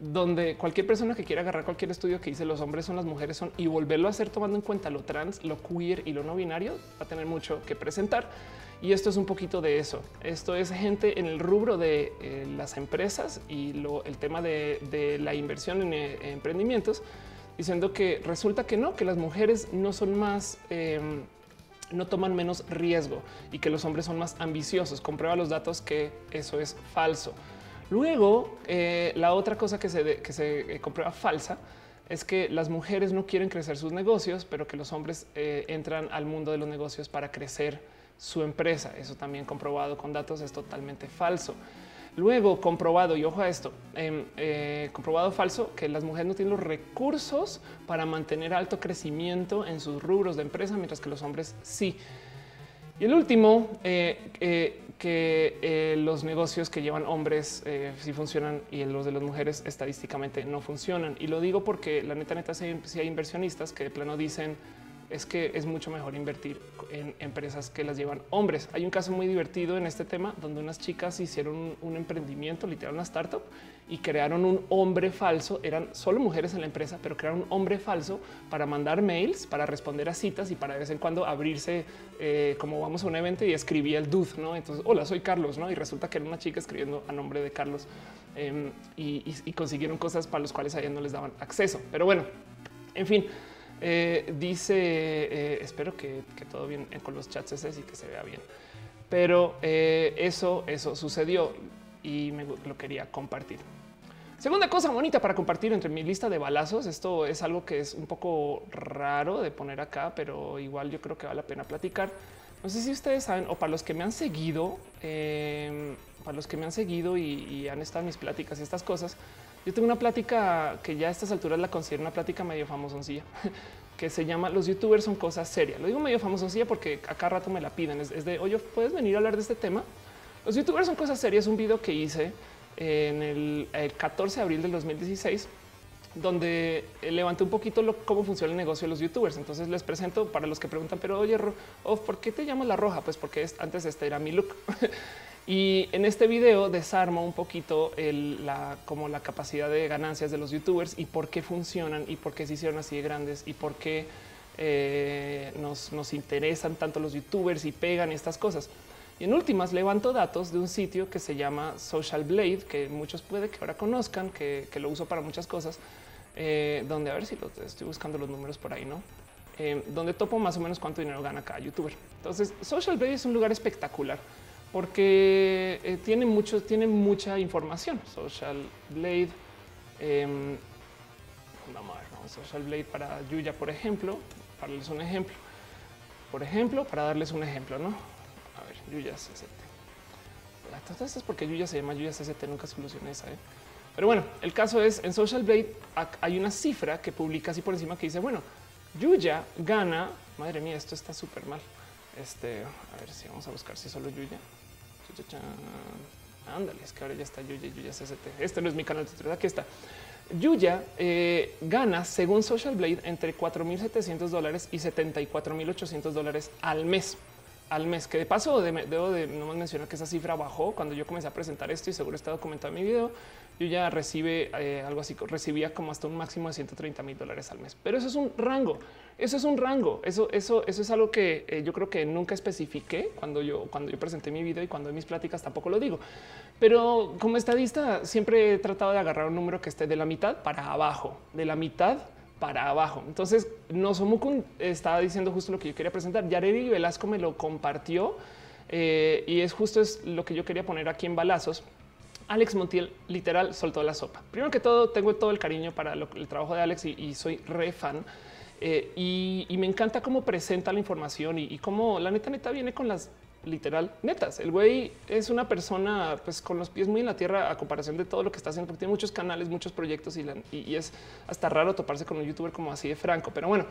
donde 0.00 0.56
cualquier 0.56 0.86
persona 0.86 1.14
que 1.14 1.24
quiera 1.24 1.42
agarrar 1.42 1.64
cualquier 1.64 1.90
estudio 1.90 2.20
que 2.20 2.30
dice 2.30 2.44
los 2.44 2.60
hombres 2.60 2.84
son 2.84 2.96
las 2.96 3.04
mujeres 3.04 3.36
son 3.36 3.52
y 3.56 3.66
volverlo 3.66 4.08
a 4.08 4.10
hacer 4.10 4.28
tomando 4.28 4.56
en 4.56 4.62
cuenta 4.62 4.90
lo 4.90 5.02
trans, 5.02 5.44
lo 5.44 5.56
queer 5.62 6.02
y 6.04 6.12
lo 6.12 6.22
no 6.24 6.34
binario 6.34 6.74
va 7.00 7.04
a 7.04 7.08
tener 7.08 7.26
mucho 7.26 7.62
que 7.66 7.74
presentar. 7.74 8.28
Y 8.82 8.92
esto 8.92 9.08
es 9.08 9.16
un 9.16 9.24
poquito 9.24 9.62
de 9.62 9.78
eso. 9.78 10.02
Esto 10.22 10.54
es 10.54 10.70
gente 10.70 11.18
en 11.18 11.24
el 11.24 11.38
rubro 11.38 11.78
de 11.78 12.12
eh, 12.20 12.46
las 12.56 12.76
empresas 12.76 13.40
y 13.48 13.70
el 14.04 14.18
tema 14.18 14.42
de, 14.42 15.18
la 15.20 15.34
inversión 15.34 15.80
en, 15.80 15.94
eh, 15.94 16.18
emprendimientos, 16.32 17.02
diciendo 17.56 17.94
que 17.94 18.20
resulta 18.26 18.66
que 18.66 18.76
no, 18.76 18.94
que 18.94 19.06
las 19.06 19.16
mujeres 19.16 19.68
no 19.72 19.94
son 19.94 20.18
más, 20.18 20.58
em, 20.68 21.22
no 21.92 22.06
toman 22.06 22.34
menos 22.34 22.68
riesgo 22.68 23.22
y 23.52 23.58
que 23.58 23.70
los 23.70 23.86
hombres 23.86 24.04
son 24.04 24.18
más 24.18 24.36
ambiciosos. 24.38 25.00
Comprueba 25.00 25.34
los 25.34 25.48
datos 25.48 25.80
que 25.80 26.10
eso 26.30 26.60
es 26.60 26.76
falso. 26.92 27.32
Luego, 27.90 28.58
eh, 28.66 29.12
la 29.16 29.34
otra 29.34 29.56
cosa 29.56 29.78
que 29.78 29.88
se, 29.88 30.22
eh, 30.22 30.80
comprueba 30.80 31.12
falsa 31.12 31.58
es 32.08 32.24
que 32.24 32.48
las 32.48 32.68
mujeres 32.68 33.12
no 33.12 33.26
quieren 33.26 33.48
crecer 33.48 33.76
sus 33.76 33.92
negocios, 33.92 34.44
pero 34.44 34.66
que 34.66 34.76
los 34.76 34.92
hombres 34.92 35.26
eh, 35.34 35.64
entran 35.68 36.08
al 36.10 36.24
mundo 36.26 36.50
de 36.50 36.58
los 36.58 36.68
negocios 36.68 37.08
para 37.08 37.30
crecer 37.30 37.80
su 38.18 38.42
empresa. 38.42 38.94
Eso 38.98 39.14
también 39.16 39.44
comprobado 39.44 39.96
con 39.96 40.12
datos 40.12 40.40
es 40.40 40.52
totalmente 40.52 41.08
falso. 41.08 41.54
Luego 42.16 42.60
comprobado, 42.60 43.16
y 43.16 43.24
ojo 43.24 43.40
a 43.40 43.48
esto, 43.48 43.72
em, 43.94 44.24
comprobado 44.92 45.32
falso, 45.32 45.72
que 45.74 45.88
las 45.88 46.04
mujeres 46.04 46.28
no 46.28 46.34
tienen 46.34 46.52
los 46.54 46.62
recursos 46.62 47.60
para 47.88 48.06
mantener 48.06 48.54
alto 48.54 48.78
crecimiento 48.78 49.66
en 49.66 49.80
sus 49.80 50.00
rubros 50.00 50.36
de 50.36 50.42
empresa, 50.42 50.76
mientras 50.76 51.00
que 51.00 51.10
los 51.10 51.22
hombres 51.22 51.56
sí. 51.62 51.96
Y 53.00 53.06
el 53.06 53.14
último, 53.14 53.68
que 54.98 55.58
eh, 55.62 55.96
los 55.98 56.24
negocios 56.24 56.70
que 56.70 56.82
llevan 56.82 57.04
hombres 57.04 57.62
eh, 57.66 57.92
sí 57.98 58.12
funcionan 58.12 58.62
y 58.70 58.84
los 58.84 59.04
de 59.04 59.12
las 59.12 59.22
mujeres 59.22 59.62
estadísticamente 59.66 60.44
no 60.44 60.60
funcionan. 60.60 61.16
Y 61.18 61.26
lo 61.26 61.40
digo 61.40 61.64
porque 61.64 62.02
la 62.02 62.14
neta, 62.14 62.34
neta, 62.34 62.54
si 62.54 62.64
hay 62.64 63.06
inversionistas 63.06 63.72
que 63.72 63.84
de 63.84 63.90
plano 63.90 64.16
dicen 64.16 64.56
es 65.14 65.26
que 65.26 65.52
es 65.54 65.64
mucho 65.64 65.92
mejor 65.92 66.16
invertir 66.16 66.60
en 66.90 67.14
empresas 67.20 67.70
que 67.70 67.84
las 67.84 67.96
llevan 67.96 68.20
hombres. 68.30 68.68
Hay 68.72 68.84
un 68.84 68.90
caso 68.90 69.12
muy 69.12 69.28
divertido 69.28 69.78
en 69.78 69.86
este 69.86 70.04
tema 70.04 70.34
donde 70.40 70.60
unas 70.60 70.80
chicas 70.80 71.20
hicieron 71.20 71.76
un, 71.80 71.96
emprendimiento, 71.96 72.66
literal 72.66 72.94
una 72.94 73.04
startup, 73.04 73.42
y 73.88 73.98
crearon 73.98 74.44
un 74.44 74.66
hombre 74.70 75.12
falso. 75.12 75.60
Eran 75.62 75.94
solo 75.94 76.18
mujeres 76.18 76.54
en 76.54 76.60
la 76.60 76.66
empresa, 76.66 76.98
pero 77.00 77.16
crearon 77.16 77.42
un 77.42 77.46
hombre 77.50 77.78
falso 77.78 78.18
para 78.50 78.66
mandar 78.66 79.02
mails, 79.02 79.46
para 79.46 79.66
responder 79.66 80.08
a 80.08 80.14
citas 80.14 80.50
y 80.50 80.56
para 80.56 80.74
de 80.74 80.80
vez 80.80 80.90
en 80.90 80.98
cuando 80.98 81.24
abrirse 81.24 81.84
eh, 82.18 82.56
como 82.58 82.80
vamos 82.80 83.04
a 83.04 83.06
un 83.06 83.14
evento 83.14 83.44
y 83.44 83.52
escribía 83.52 83.98
el 83.98 84.10
dude, 84.10 84.30
¿no? 84.38 84.56
Entonces, 84.56 84.84
hola, 84.84 85.06
soy 85.06 85.20
Carlos, 85.20 85.58
¿no? 85.58 85.70
Y 85.70 85.76
resulta 85.76 86.10
que 86.10 86.18
era 86.18 86.26
una 86.26 86.40
chica 86.40 86.58
escribiendo 86.58 87.04
a 87.06 87.12
nombre 87.12 87.40
de 87.40 87.52
Carlos 87.52 87.86
em, 88.34 88.72
y, 88.96 89.52
consiguieron 89.52 89.96
cosas 89.96 90.26
para 90.26 90.42
las 90.42 90.52
cuales 90.52 90.74
a 90.74 90.80
ella 90.80 90.90
no 90.90 91.00
les 91.00 91.12
daban 91.12 91.30
acceso. 91.38 91.80
Pero 91.92 92.04
bueno, 92.04 92.24
en 92.96 93.06
fin. 93.06 93.26
Eh, 93.86 94.32
dice, 94.38 94.74
eh, 94.74 95.58
espero 95.60 95.94
que, 95.94 96.22
todo 96.50 96.66
bien 96.66 96.86
con 97.02 97.14
los 97.14 97.28
chats 97.28 97.52
ese 97.52 97.68
y 97.68 97.82
que 97.82 97.94
se 97.94 98.06
vea 98.06 98.22
bien. 98.22 98.40
Pero 99.10 99.56
eh, 99.60 100.14
eso, 100.16 100.64
eso 100.66 100.96
sucedió 100.96 101.52
y 102.02 102.32
me 102.32 102.44
lo 102.44 102.78
quería 102.78 103.12
compartir. 103.12 103.58
Segunda 104.38 104.70
cosa 104.70 104.90
bonita 104.90 105.20
para 105.20 105.34
compartir 105.34 105.74
entre 105.74 105.90
mi 105.90 106.02
lista 106.02 106.30
de 106.30 106.38
balazos. 106.38 106.86
Esto 106.86 107.26
es 107.26 107.42
algo 107.42 107.66
que 107.66 107.80
es 107.80 107.92
un 107.92 108.06
poco 108.06 108.62
raro 108.70 109.42
de 109.42 109.50
poner 109.50 109.82
acá, 109.82 110.14
pero 110.16 110.58
igual 110.58 110.90
yo 110.90 110.98
creo 111.02 111.18
que 111.18 111.26
vale 111.26 111.42
la 111.42 111.46
pena 111.46 111.64
platicar. 111.64 112.08
No 112.62 112.70
sé 112.70 112.80
si 112.80 112.90
ustedes 112.90 113.24
saben 113.24 113.44
o 113.50 113.56
para 113.56 113.70
los 113.70 113.82
que 113.82 113.92
me 113.92 114.02
han 114.02 114.12
seguido, 114.12 114.78
em, 115.02 115.94
para 116.24 116.34
los 116.34 116.46
que 116.46 116.56
me 116.56 116.64
han 116.64 116.72
seguido 116.72 117.18
y, 117.18 117.44
y 117.44 117.68
han 117.68 117.82
estado 117.82 118.00
en 118.00 118.06
mis 118.06 118.16
pláticas 118.16 118.58
y 118.60 118.62
estas 118.62 118.82
cosas, 118.82 119.18
yo 119.64 119.72
tengo 119.72 119.86
una 119.86 119.98
plática 119.98 120.78
que 120.82 120.96
ya 120.96 121.08
a 121.08 121.10
estas 121.10 121.32
alturas 121.32 121.58
la 121.58 121.68
considero 121.68 122.02
una 122.02 122.10
plática 122.10 122.44
medio 122.44 122.66
famosoncilla, 122.66 123.22
que 123.96 124.10
se 124.10 124.26
llama 124.26 124.50
Los 124.50 124.66
youtubers 124.66 125.04
son 125.04 125.14
cosas 125.14 125.48
serias. 125.48 125.80
Lo 125.80 125.86
digo 125.86 126.00
medio 126.00 126.18
famosoncilla 126.18 126.66
porque 126.66 127.00
acá 127.08 127.28
rato 127.28 127.50
me 127.50 127.60
la 127.60 127.70
piden. 127.70 128.00
Es, 128.00 128.24
de, 128.24 128.38
oye, 128.38 128.58
¿puedes 128.58 128.92
venir 128.92 129.14
a 129.14 129.18
hablar 129.18 129.36
de 129.36 129.42
este 129.42 129.54
tema? 129.54 129.82
Los 130.44 130.54
youtubers 130.54 130.86
son 130.86 130.96
cosas 130.96 131.18
serias. 131.18 131.46
Un 131.46 131.56
video 131.56 131.80
que 131.80 131.92
hice 131.92 132.32
en 132.76 133.22
el, 133.22 133.92
14 133.96 134.36
de 134.36 134.42
abril 134.42 134.62
del 134.62 134.72
2016 134.72 135.48
donde 136.16 136.84
levanté 137.02 137.42
un 137.42 137.50
poquito 137.50 137.82
cómo 138.04 138.22
funciona 138.22 138.52
el 138.52 138.56
negocio 138.56 138.86
de 138.86 138.90
los 138.90 139.00
youtubers. 139.00 139.36
Entonces 139.36 139.66
les 139.66 139.82
presento 139.82 140.30
para 140.30 140.46
los 140.46 140.60
que 140.60 140.68
preguntan, 140.68 141.00
pero 141.00 141.18
oye, 141.18 141.36
¿por 141.82 142.18
qué 142.18 142.30
te 142.30 142.46
llamas 142.46 142.68
la 142.68 142.76
roja? 142.76 143.00
Pues 143.00 143.16
porque 143.16 143.48
antes 143.58 143.84
este 143.84 144.06
era 144.06 144.20
mi 144.20 144.30
look. 144.30 144.54
Y 145.46 145.90
en 145.92 146.06
este 146.06 146.26
video 146.26 146.70
desarmo 146.70 147.24
un 147.24 147.34
poquito 147.34 147.92
la, 147.96 148.78
como 148.86 149.08
la 149.08 149.20
capacidad 149.20 149.68
de 149.68 149.88
ganancias 149.88 150.30
de 150.30 150.38
los 150.38 150.50
youtubers 150.50 150.98
y 150.98 151.04
por 151.04 151.28
qué 151.28 151.42
funcionan 151.42 152.04
y 152.08 152.16
por 152.16 152.32
qué 152.32 152.46
se 152.46 152.54
hicieron 152.54 152.78
así 152.78 152.96
de 152.96 153.02
grandes 153.02 153.42
y 153.44 153.52
por 153.52 153.74
qué 153.74 154.06
eh, 154.56 155.52
nos, 155.60 155.92
nos, 155.92 156.14
interesan 156.14 156.76
tanto 156.76 156.98
los 156.98 157.12
youtubers 157.12 157.66
y 157.66 157.72
pegan 157.72 158.10
estas 158.10 158.38
cosas. 158.38 158.70
Y 159.18 159.24
en 159.24 159.34
últimas 159.34 159.74
levanto 159.74 160.14
datos 160.14 160.50
de 160.50 160.58
un 160.58 160.68
sitio 160.68 161.10
que 161.10 161.18
se 161.18 161.36
llama 161.36 161.78
Social 161.78 162.24
Blade, 162.24 162.60
que 162.60 162.88
muchos 162.88 163.20
puede 163.20 163.50
que 163.50 163.58
ahora 163.60 163.76
conozcan, 163.76 164.30
que, 164.30 164.66
lo 164.76 164.88
uso 164.88 165.04
para 165.04 165.20
muchas 165.20 165.46
cosas, 165.46 165.78
eh, 166.36 166.84
donde 166.88 167.10
a 167.10 167.14
ver 167.14 167.26
si 167.26 167.36
lo 167.36 167.50
estoy 167.64 167.86
buscando 167.86 168.16
los 168.16 168.30
números 168.30 168.56
por 168.56 168.72
ahí, 168.72 168.86
no? 168.86 169.02
Eh, 169.58 169.84
donde 169.88 170.14
topo 170.14 170.38
más 170.38 170.56
o 170.56 170.60
menos 170.60 170.80
cuánto 170.80 171.02
dinero 171.02 171.22
gana 171.22 171.42
cada 171.42 171.60
youtuber. 171.60 171.92
Entonces, 172.16 172.54
Social 172.62 172.96
Blade 172.96 173.14
es 173.14 173.24
un 173.24 173.34
lugar 173.34 173.52
espectacular 173.52 174.18
porque 174.74 175.78
eh, 175.84 175.98
tiene 176.04 176.26
mucho, 176.26 176.60
tiene 176.60 176.88
mucha 176.88 177.38
información. 177.38 178.00
Social 178.12 178.56
Blade, 178.90 179.28
vamos 181.72 181.96
a 181.96 182.00
ver, 182.00 182.28
Social 182.28 182.64
Blade 182.64 182.82
para 182.82 183.22
Yuya, 183.30 183.52
por 183.52 183.70
ejemplo, 183.70 184.18
para 184.58 184.72
darles 184.72 184.88
un 184.88 185.00
ejemplo. 185.00 185.32
Por 186.32 186.42
ejemplo, 186.42 186.84
para 186.84 187.04
darles 187.04 187.30
un 187.30 187.44
ejemplo, 187.44 187.78
¿no? 187.78 187.90
A 187.90 188.64
ver, 188.66 188.76
Yuya 188.90 189.14
CST. 189.14 189.44
Esto 190.90 191.04
es 191.04 191.22
porque 191.22 191.46
Yuya 191.46 191.68
se 191.68 191.76
llama 191.76 191.94
Yuya 191.94 192.10
CST, 192.10 192.42
nunca 192.48 192.66
solucioné 192.66 193.12
esa. 193.12 193.28
¿eh? 193.28 193.36
Pero 193.94 194.08
bueno, 194.08 194.24
el 194.42 194.52
caso 194.52 194.82
es 194.82 195.04
en 195.04 195.12
Social 195.12 195.44
Blade 195.44 195.72
hay 196.20 196.36
una 196.36 196.50
cifra 196.50 197.00
que 197.00 197.12
publica 197.12 197.52
así 197.52 197.62
por 197.62 197.74
encima 197.74 197.96
que 197.96 198.06
dice, 198.06 198.18
bueno, 198.18 198.42
Yuya 198.98 199.44
gana, 199.56 200.10
madre 200.36 200.60
mía, 200.60 200.74
esto 200.74 200.96
está 200.96 201.14
súper 201.14 201.46
mal. 201.46 201.60
Este, 202.20 202.64
a 202.64 203.00
ver 203.00 203.12
si 203.12 203.28
vamos 203.28 203.46
a 203.46 203.52
buscar 203.52 203.76
si 203.76 203.88
solo 203.88 204.10
Yuya. 204.10 204.36
Ándale, 206.54 206.78
es 206.82 206.92
que 206.92 207.02
ahora 207.02 207.14
ya 207.14 207.22
está 207.22 207.40
Yuya, 207.42 207.68
Yuya 207.74 207.90
CST. 207.90 208.40
Este 208.40 208.60
no 208.60 208.68
es 208.68 208.74
mi 208.74 208.84
canal 208.84 209.04
de 209.04 209.10
Twitter, 209.10 209.32
aquí 209.32 209.46
está. 209.46 209.64
Yuya 210.38 210.84
eh, 210.98 211.56
gana, 211.60 212.04
según 212.04 212.42
Social 212.42 212.74
Blade, 212.76 213.00
entre 213.04 213.36
4.700 213.36 214.28
dólares 214.28 214.68
y 214.72 214.78
74.800 214.78 216.00
dólares 216.12 216.50
al 216.60 216.84
mes. 216.84 217.16
Al 217.70 217.86
mes, 217.86 218.06
que 218.06 218.18
de 218.18 218.26
paso 218.26 218.60
debo 218.60 219.10
de 219.10 219.26
no 219.26 219.52
mencionar 219.54 219.88
que 219.88 219.96
esa 219.96 220.06
cifra 220.06 220.36
bajó 220.36 220.72
cuando 220.72 220.94
yo 220.94 221.06
comencé 221.06 221.28
a 221.28 221.32
presentar 221.32 221.70
esto 221.70 221.88
y 221.90 221.92
seguro 221.92 222.14
está 222.14 222.30
documentado 222.30 222.68
en 222.68 222.74
mi 222.74 222.86
video. 222.86 223.10
Yuya 223.58 223.88
recibe 223.88 224.50
eh, 224.58 224.82
algo 224.86 225.00
así, 225.00 225.16
recibía 225.26 225.72
como 225.72 225.92
hasta 225.92 226.06
un 226.06 226.16
máximo 226.16 226.48
de 226.48 226.54
130 226.54 227.02
mil 227.02 227.16
dólares 227.16 227.50
al 227.50 227.58
mes, 227.58 227.76
pero 227.82 227.96
eso 227.98 228.08
es 228.08 228.14
un 228.16 228.32
rango. 228.36 228.78
Eso 229.16 229.36
es 229.36 229.44
un 229.44 229.56
rango. 229.56 230.00
Eso, 230.04 230.28
eso, 230.32 230.66
eso 230.66 230.82
es 230.82 230.90
algo 230.90 231.10
que 231.10 231.44
eh, 231.48 231.62
yo 231.64 231.72
creo 231.72 231.88
que 231.88 232.04
nunca 232.04 232.34
especifiqué 232.34 233.12
cuando 233.14 233.42
yo, 233.42 233.66
cuando 233.70 233.90
yo 233.90 233.98
presenté 233.98 234.30
mi 234.30 234.42
video 234.42 234.64
y 234.64 234.68
cuando 234.68 234.92
mis 234.92 235.04
pláticas 235.04 235.42
tampoco 235.42 235.70
lo 235.70 235.78
digo. 235.78 236.00
Pero 236.58 237.14
como 237.20 237.36
estadista 237.36 238.04
siempre 238.04 238.54
he 238.54 238.58
tratado 238.58 238.92
de 238.92 238.98
agarrar 238.98 239.28
un 239.28 239.34
número 239.34 239.60
que 239.60 239.68
esté 239.68 239.86
de 239.86 239.96
la 239.96 240.04
mitad 240.04 240.42
para 240.42 240.72
abajo, 240.72 241.16
de 241.32 241.44
la 241.44 241.54
mitad 241.54 241.98
para 242.40 242.68
abajo. 242.68 243.04
Entonces, 243.06 243.48
Nosomukun 243.70 244.44
estaba 244.58 245.00
diciendo 245.00 245.30
justo 245.30 245.52
lo 245.52 245.58
que 245.58 245.68
yo 245.68 245.74
quería 245.74 245.92
presentar. 245.92 246.28
Yareri 246.28 246.68
Velasco 246.68 247.06
me 247.06 247.18
lo 247.18 247.36
compartió 247.36 248.16
eh, 248.68 249.22
y 249.28 249.40
es 249.40 249.52
justo 249.52 249.80
es 249.80 250.04
lo 250.04 250.24
que 250.24 250.34
yo 250.34 250.44
quería 250.44 250.64
poner 250.64 250.88
aquí 250.88 251.06
en 251.06 251.14
balazos. 251.14 251.62
Alex 252.26 252.54
Montiel 252.54 252.90
literal 253.06 253.54
soltó 253.54 253.82
la 253.82 253.94
sopa. 253.94 254.22
Primero 254.30 254.50
que 254.50 254.58
todo, 254.58 254.90
tengo 254.90 255.14
todo 255.14 255.30
el 255.30 255.38
cariño 255.38 255.72
para 255.72 255.92
el 255.92 256.26
trabajo 256.26 256.54
de 256.54 256.62
Alex 256.62 256.86
y, 256.86 256.94
y 256.98 257.14
soy 257.14 257.36
re 257.46 257.70
fan 257.70 258.04
Eh, 258.60 258.92
y, 258.96 259.56
me 259.58 259.66
encanta 259.66 260.00
cómo 260.00 260.22
presenta 260.22 260.72
la 260.72 260.78
información 260.78 261.38
y, 261.38 261.58
cómo 261.58 261.98
la 262.00 262.10
neta 262.10 262.30
neta 262.30 262.50
viene 262.50 262.72
con 262.72 262.88
las 262.88 263.10
literal 263.44 263.90
netas. 264.02 264.40
El 264.40 264.50
güey 264.50 264.92
es 265.08 265.28
una 265.28 265.48
persona 265.48 266.16
pues 266.24 266.40
con 266.40 266.58
los 266.58 266.70
pies 266.70 266.88
muy 266.88 267.00
en 267.00 267.06
la 267.06 267.16
tierra 267.16 267.50
a 267.50 267.56
comparación 267.58 267.96
de 267.96 268.04
todo 268.04 268.22
lo 268.22 268.32
que 268.32 268.38
está 268.38 268.50
haciendo, 268.50 268.68
porque 268.68 268.80
tiene 268.80 268.92
muchos 268.92 269.12
canales, 269.12 269.48
muchos 269.48 269.72
proyectos 269.72 270.16
y, 270.16 270.74
es 270.74 270.92
hasta 271.26 271.48
raro 271.48 271.74
toparse 271.74 272.04
con 272.04 272.16
un 272.16 272.24
youtuber 272.24 272.52
como 272.52 272.72
así 272.72 272.88
de 272.88 272.96
franco. 272.96 273.32
Pero 273.34 273.48
bueno, 273.48 273.66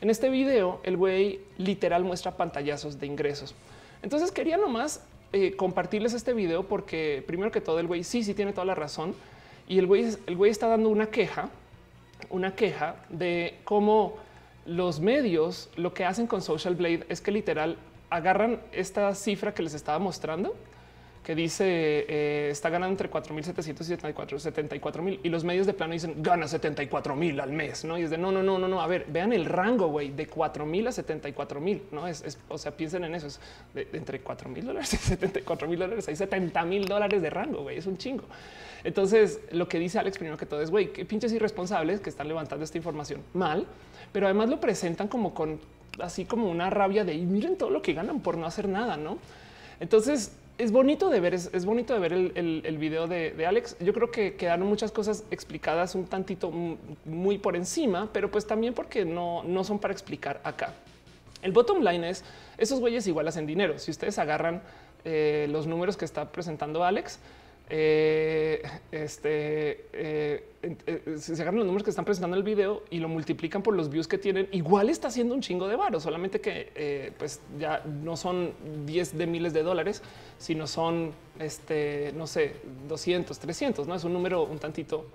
en 0.00 0.10
este 0.10 0.28
video 0.30 0.80
el 0.82 0.96
güey 0.96 1.40
literal 1.58 2.04
muestra 2.04 2.36
pantallazos 2.36 2.98
de 2.98 3.06
ingresos. 3.06 3.54
Entonces 4.02 4.32
quería 4.32 4.56
nomás 4.56 5.02
eh, 5.32 5.54
compartirles 5.56 6.14
este 6.14 6.32
video 6.32 6.62
porque 6.62 7.22
primero 7.26 7.50
que 7.50 7.60
todo 7.60 7.80
el 7.80 7.86
güey 7.86 8.04
sí, 8.04 8.22
sí 8.22 8.34
tiene 8.34 8.52
toda 8.52 8.64
la 8.64 8.74
razón 8.74 9.14
y 9.68 9.78
el 9.78 9.86
güey, 9.86 10.06
el 10.26 10.36
güey 10.36 10.50
está 10.50 10.68
dando 10.68 10.88
una 10.88 11.06
queja, 11.06 11.50
una 12.30 12.54
queja 12.54 12.96
de 13.10 13.58
cómo 13.64 14.16
los 14.68 15.00
medios 15.00 15.70
lo 15.76 15.94
que 15.94 16.04
hacen 16.04 16.26
con 16.26 16.42
Social 16.42 16.74
Blade 16.74 17.06
es 17.08 17.22
que 17.22 17.32
literal 17.32 17.78
agarran 18.10 18.60
esta 18.70 19.14
cifra 19.14 19.54
que 19.54 19.62
les 19.62 19.72
estaba 19.72 19.98
mostrando, 19.98 20.54
que 21.28 21.34
dice 21.34 22.06
eh, 22.08 22.48
está 22.50 22.70
ganando 22.70 22.92
entre 22.92 23.10
4.774 23.10 24.36
y 24.36 24.40
74 24.40 25.02
mil 25.02 25.20
y 25.22 25.28
los 25.28 25.44
medios 25.44 25.66
de 25.66 25.74
plano 25.74 25.92
dicen 25.92 26.22
gana 26.22 26.48
74 26.48 27.14
mil 27.14 27.38
al 27.38 27.52
mes, 27.52 27.84
no? 27.84 27.98
Y 27.98 28.02
es 28.04 28.08
de 28.08 28.16
no, 28.16 28.32
no, 28.32 28.42
no, 28.42 28.58
no, 28.58 28.66
no. 28.66 28.80
A 28.80 28.86
ver, 28.86 29.04
vean 29.08 29.34
el 29.34 29.44
rango 29.44 29.88
güey 29.88 30.10
de 30.10 30.26
4 30.26 30.64
mil 30.64 30.86
a 30.86 30.92
74 30.92 31.60
mil, 31.60 31.82
no 31.92 32.08
es, 32.08 32.38
o 32.48 32.56
sea, 32.56 32.74
piensen 32.74 33.04
en 33.04 33.14
eso. 33.14 33.26
Es 33.26 33.40
de, 33.74 33.86
entre 33.92 34.20
4 34.20 34.48
mil 34.48 34.64
dólares 34.64 34.90
y 34.94 34.96
74 34.96 35.68
mil 35.68 35.78
dólares. 35.78 36.08
Hay 36.08 36.16
70 36.16 36.64
mil 36.64 36.86
dólares 36.86 37.20
de 37.20 37.28
rango, 37.28 37.60
güey. 37.60 37.76
Es 37.76 37.86
un 37.86 37.98
chingo. 37.98 38.24
Entonces, 38.82 39.42
lo 39.50 39.68
que 39.68 39.78
dice 39.78 39.98
Alex 39.98 40.16
primero 40.16 40.38
que 40.38 40.46
todo 40.46 40.62
es 40.62 40.70
güey, 40.70 40.94
qué 40.94 41.04
pinches 41.04 41.30
irresponsables 41.34 42.00
que 42.00 42.08
están 42.08 42.28
levantando 42.28 42.64
esta 42.64 42.78
información 42.78 43.20
mal, 43.34 43.66
pero 44.12 44.24
además 44.24 44.48
lo 44.48 44.60
presentan 44.60 45.08
como 45.08 45.34
con 45.34 45.60
así 46.00 46.24
como 46.24 46.48
una 46.48 46.70
rabia 46.70 47.04
de 47.04 47.18
miren 47.18 47.58
todo 47.58 47.68
lo 47.68 47.82
que 47.82 47.92
ganan 47.92 48.20
por 48.20 48.38
no 48.38 48.46
hacer 48.46 48.66
nada, 48.66 48.96
no? 48.96 49.18
Entonces 49.78 50.32
es 50.58 50.72
bonito 50.72 51.08
de 51.08 51.20
ver, 51.20 51.34
es, 51.34 51.64
bonito 51.64 51.94
de 51.94 52.00
ver 52.00 52.12
el, 52.12 52.78
video 52.78 53.06
de, 53.06 53.46
Alex. 53.46 53.76
Yo 53.80 53.92
creo 53.94 54.10
que 54.10 54.34
quedaron 54.34 54.66
muchas 54.66 54.90
cosas 54.90 55.24
explicadas 55.30 55.94
un 55.94 56.06
tantito 56.06 56.50
muy 57.04 57.38
por 57.38 57.54
encima, 57.54 58.10
pero 58.12 58.30
pues 58.30 58.46
también 58.46 58.74
porque 58.74 59.04
no, 59.04 59.44
no 59.44 59.62
son 59.62 59.78
para 59.78 59.92
explicar 59.92 60.40
acá. 60.42 60.74
El 61.42 61.52
bottom 61.52 61.82
line 61.82 62.10
es 62.10 62.24
esos 62.58 62.80
güeyes 62.80 63.06
igual 63.06 63.28
hacen 63.28 63.46
dinero. 63.46 63.78
Si 63.78 63.92
ustedes 63.92 64.18
agarran 64.18 64.60
eh, 65.04 65.46
los 65.48 65.68
números 65.68 65.96
que 65.96 66.04
está 66.04 66.30
presentando 66.32 66.82
Alex, 66.82 67.20
eh, 67.70 68.62
este 68.90 69.86
eh, 69.92 70.44
se 71.16 71.32
agarran 71.34 71.56
los 71.56 71.66
números 71.66 71.84
que 71.84 71.90
están 71.90 72.04
presentando 72.04 72.36
en 72.36 72.40
el 72.40 72.44
video 72.44 72.82
y 72.90 72.98
lo 72.98 73.08
multiplican 73.08 73.62
por 73.62 73.74
los 73.74 73.90
views 73.90 74.08
que 74.08 74.18
tienen, 74.18 74.48
igual 74.52 74.90
está 74.90 75.08
haciendo 75.08 75.34
un 75.34 75.40
chingo 75.40 75.68
de 75.68 75.76
varo, 75.76 76.00
solamente 76.00 76.40
que 76.40 77.12
pues 77.18 77.40
ya 77.58 77.82
no 77.84 78.16
son 78.16 78.52
10 78.86 79.18
de 79.18 79.26
miles 79.26 79.52
de 79.52 79.62
dólares, 79.62 80.02
sino 80.38 80.66
son 80.66 81.12
este, 81.38 82.12
no 82.16 82.26
sé, 82.26 82.56
200, 82.88 83.38
300, 83.38 83.86
no 83.86 83.94
es 83.94 84.02
un 84.04 84.12
número 84.12 84.42
un 84.42 84.58
tantito 84.58 85.06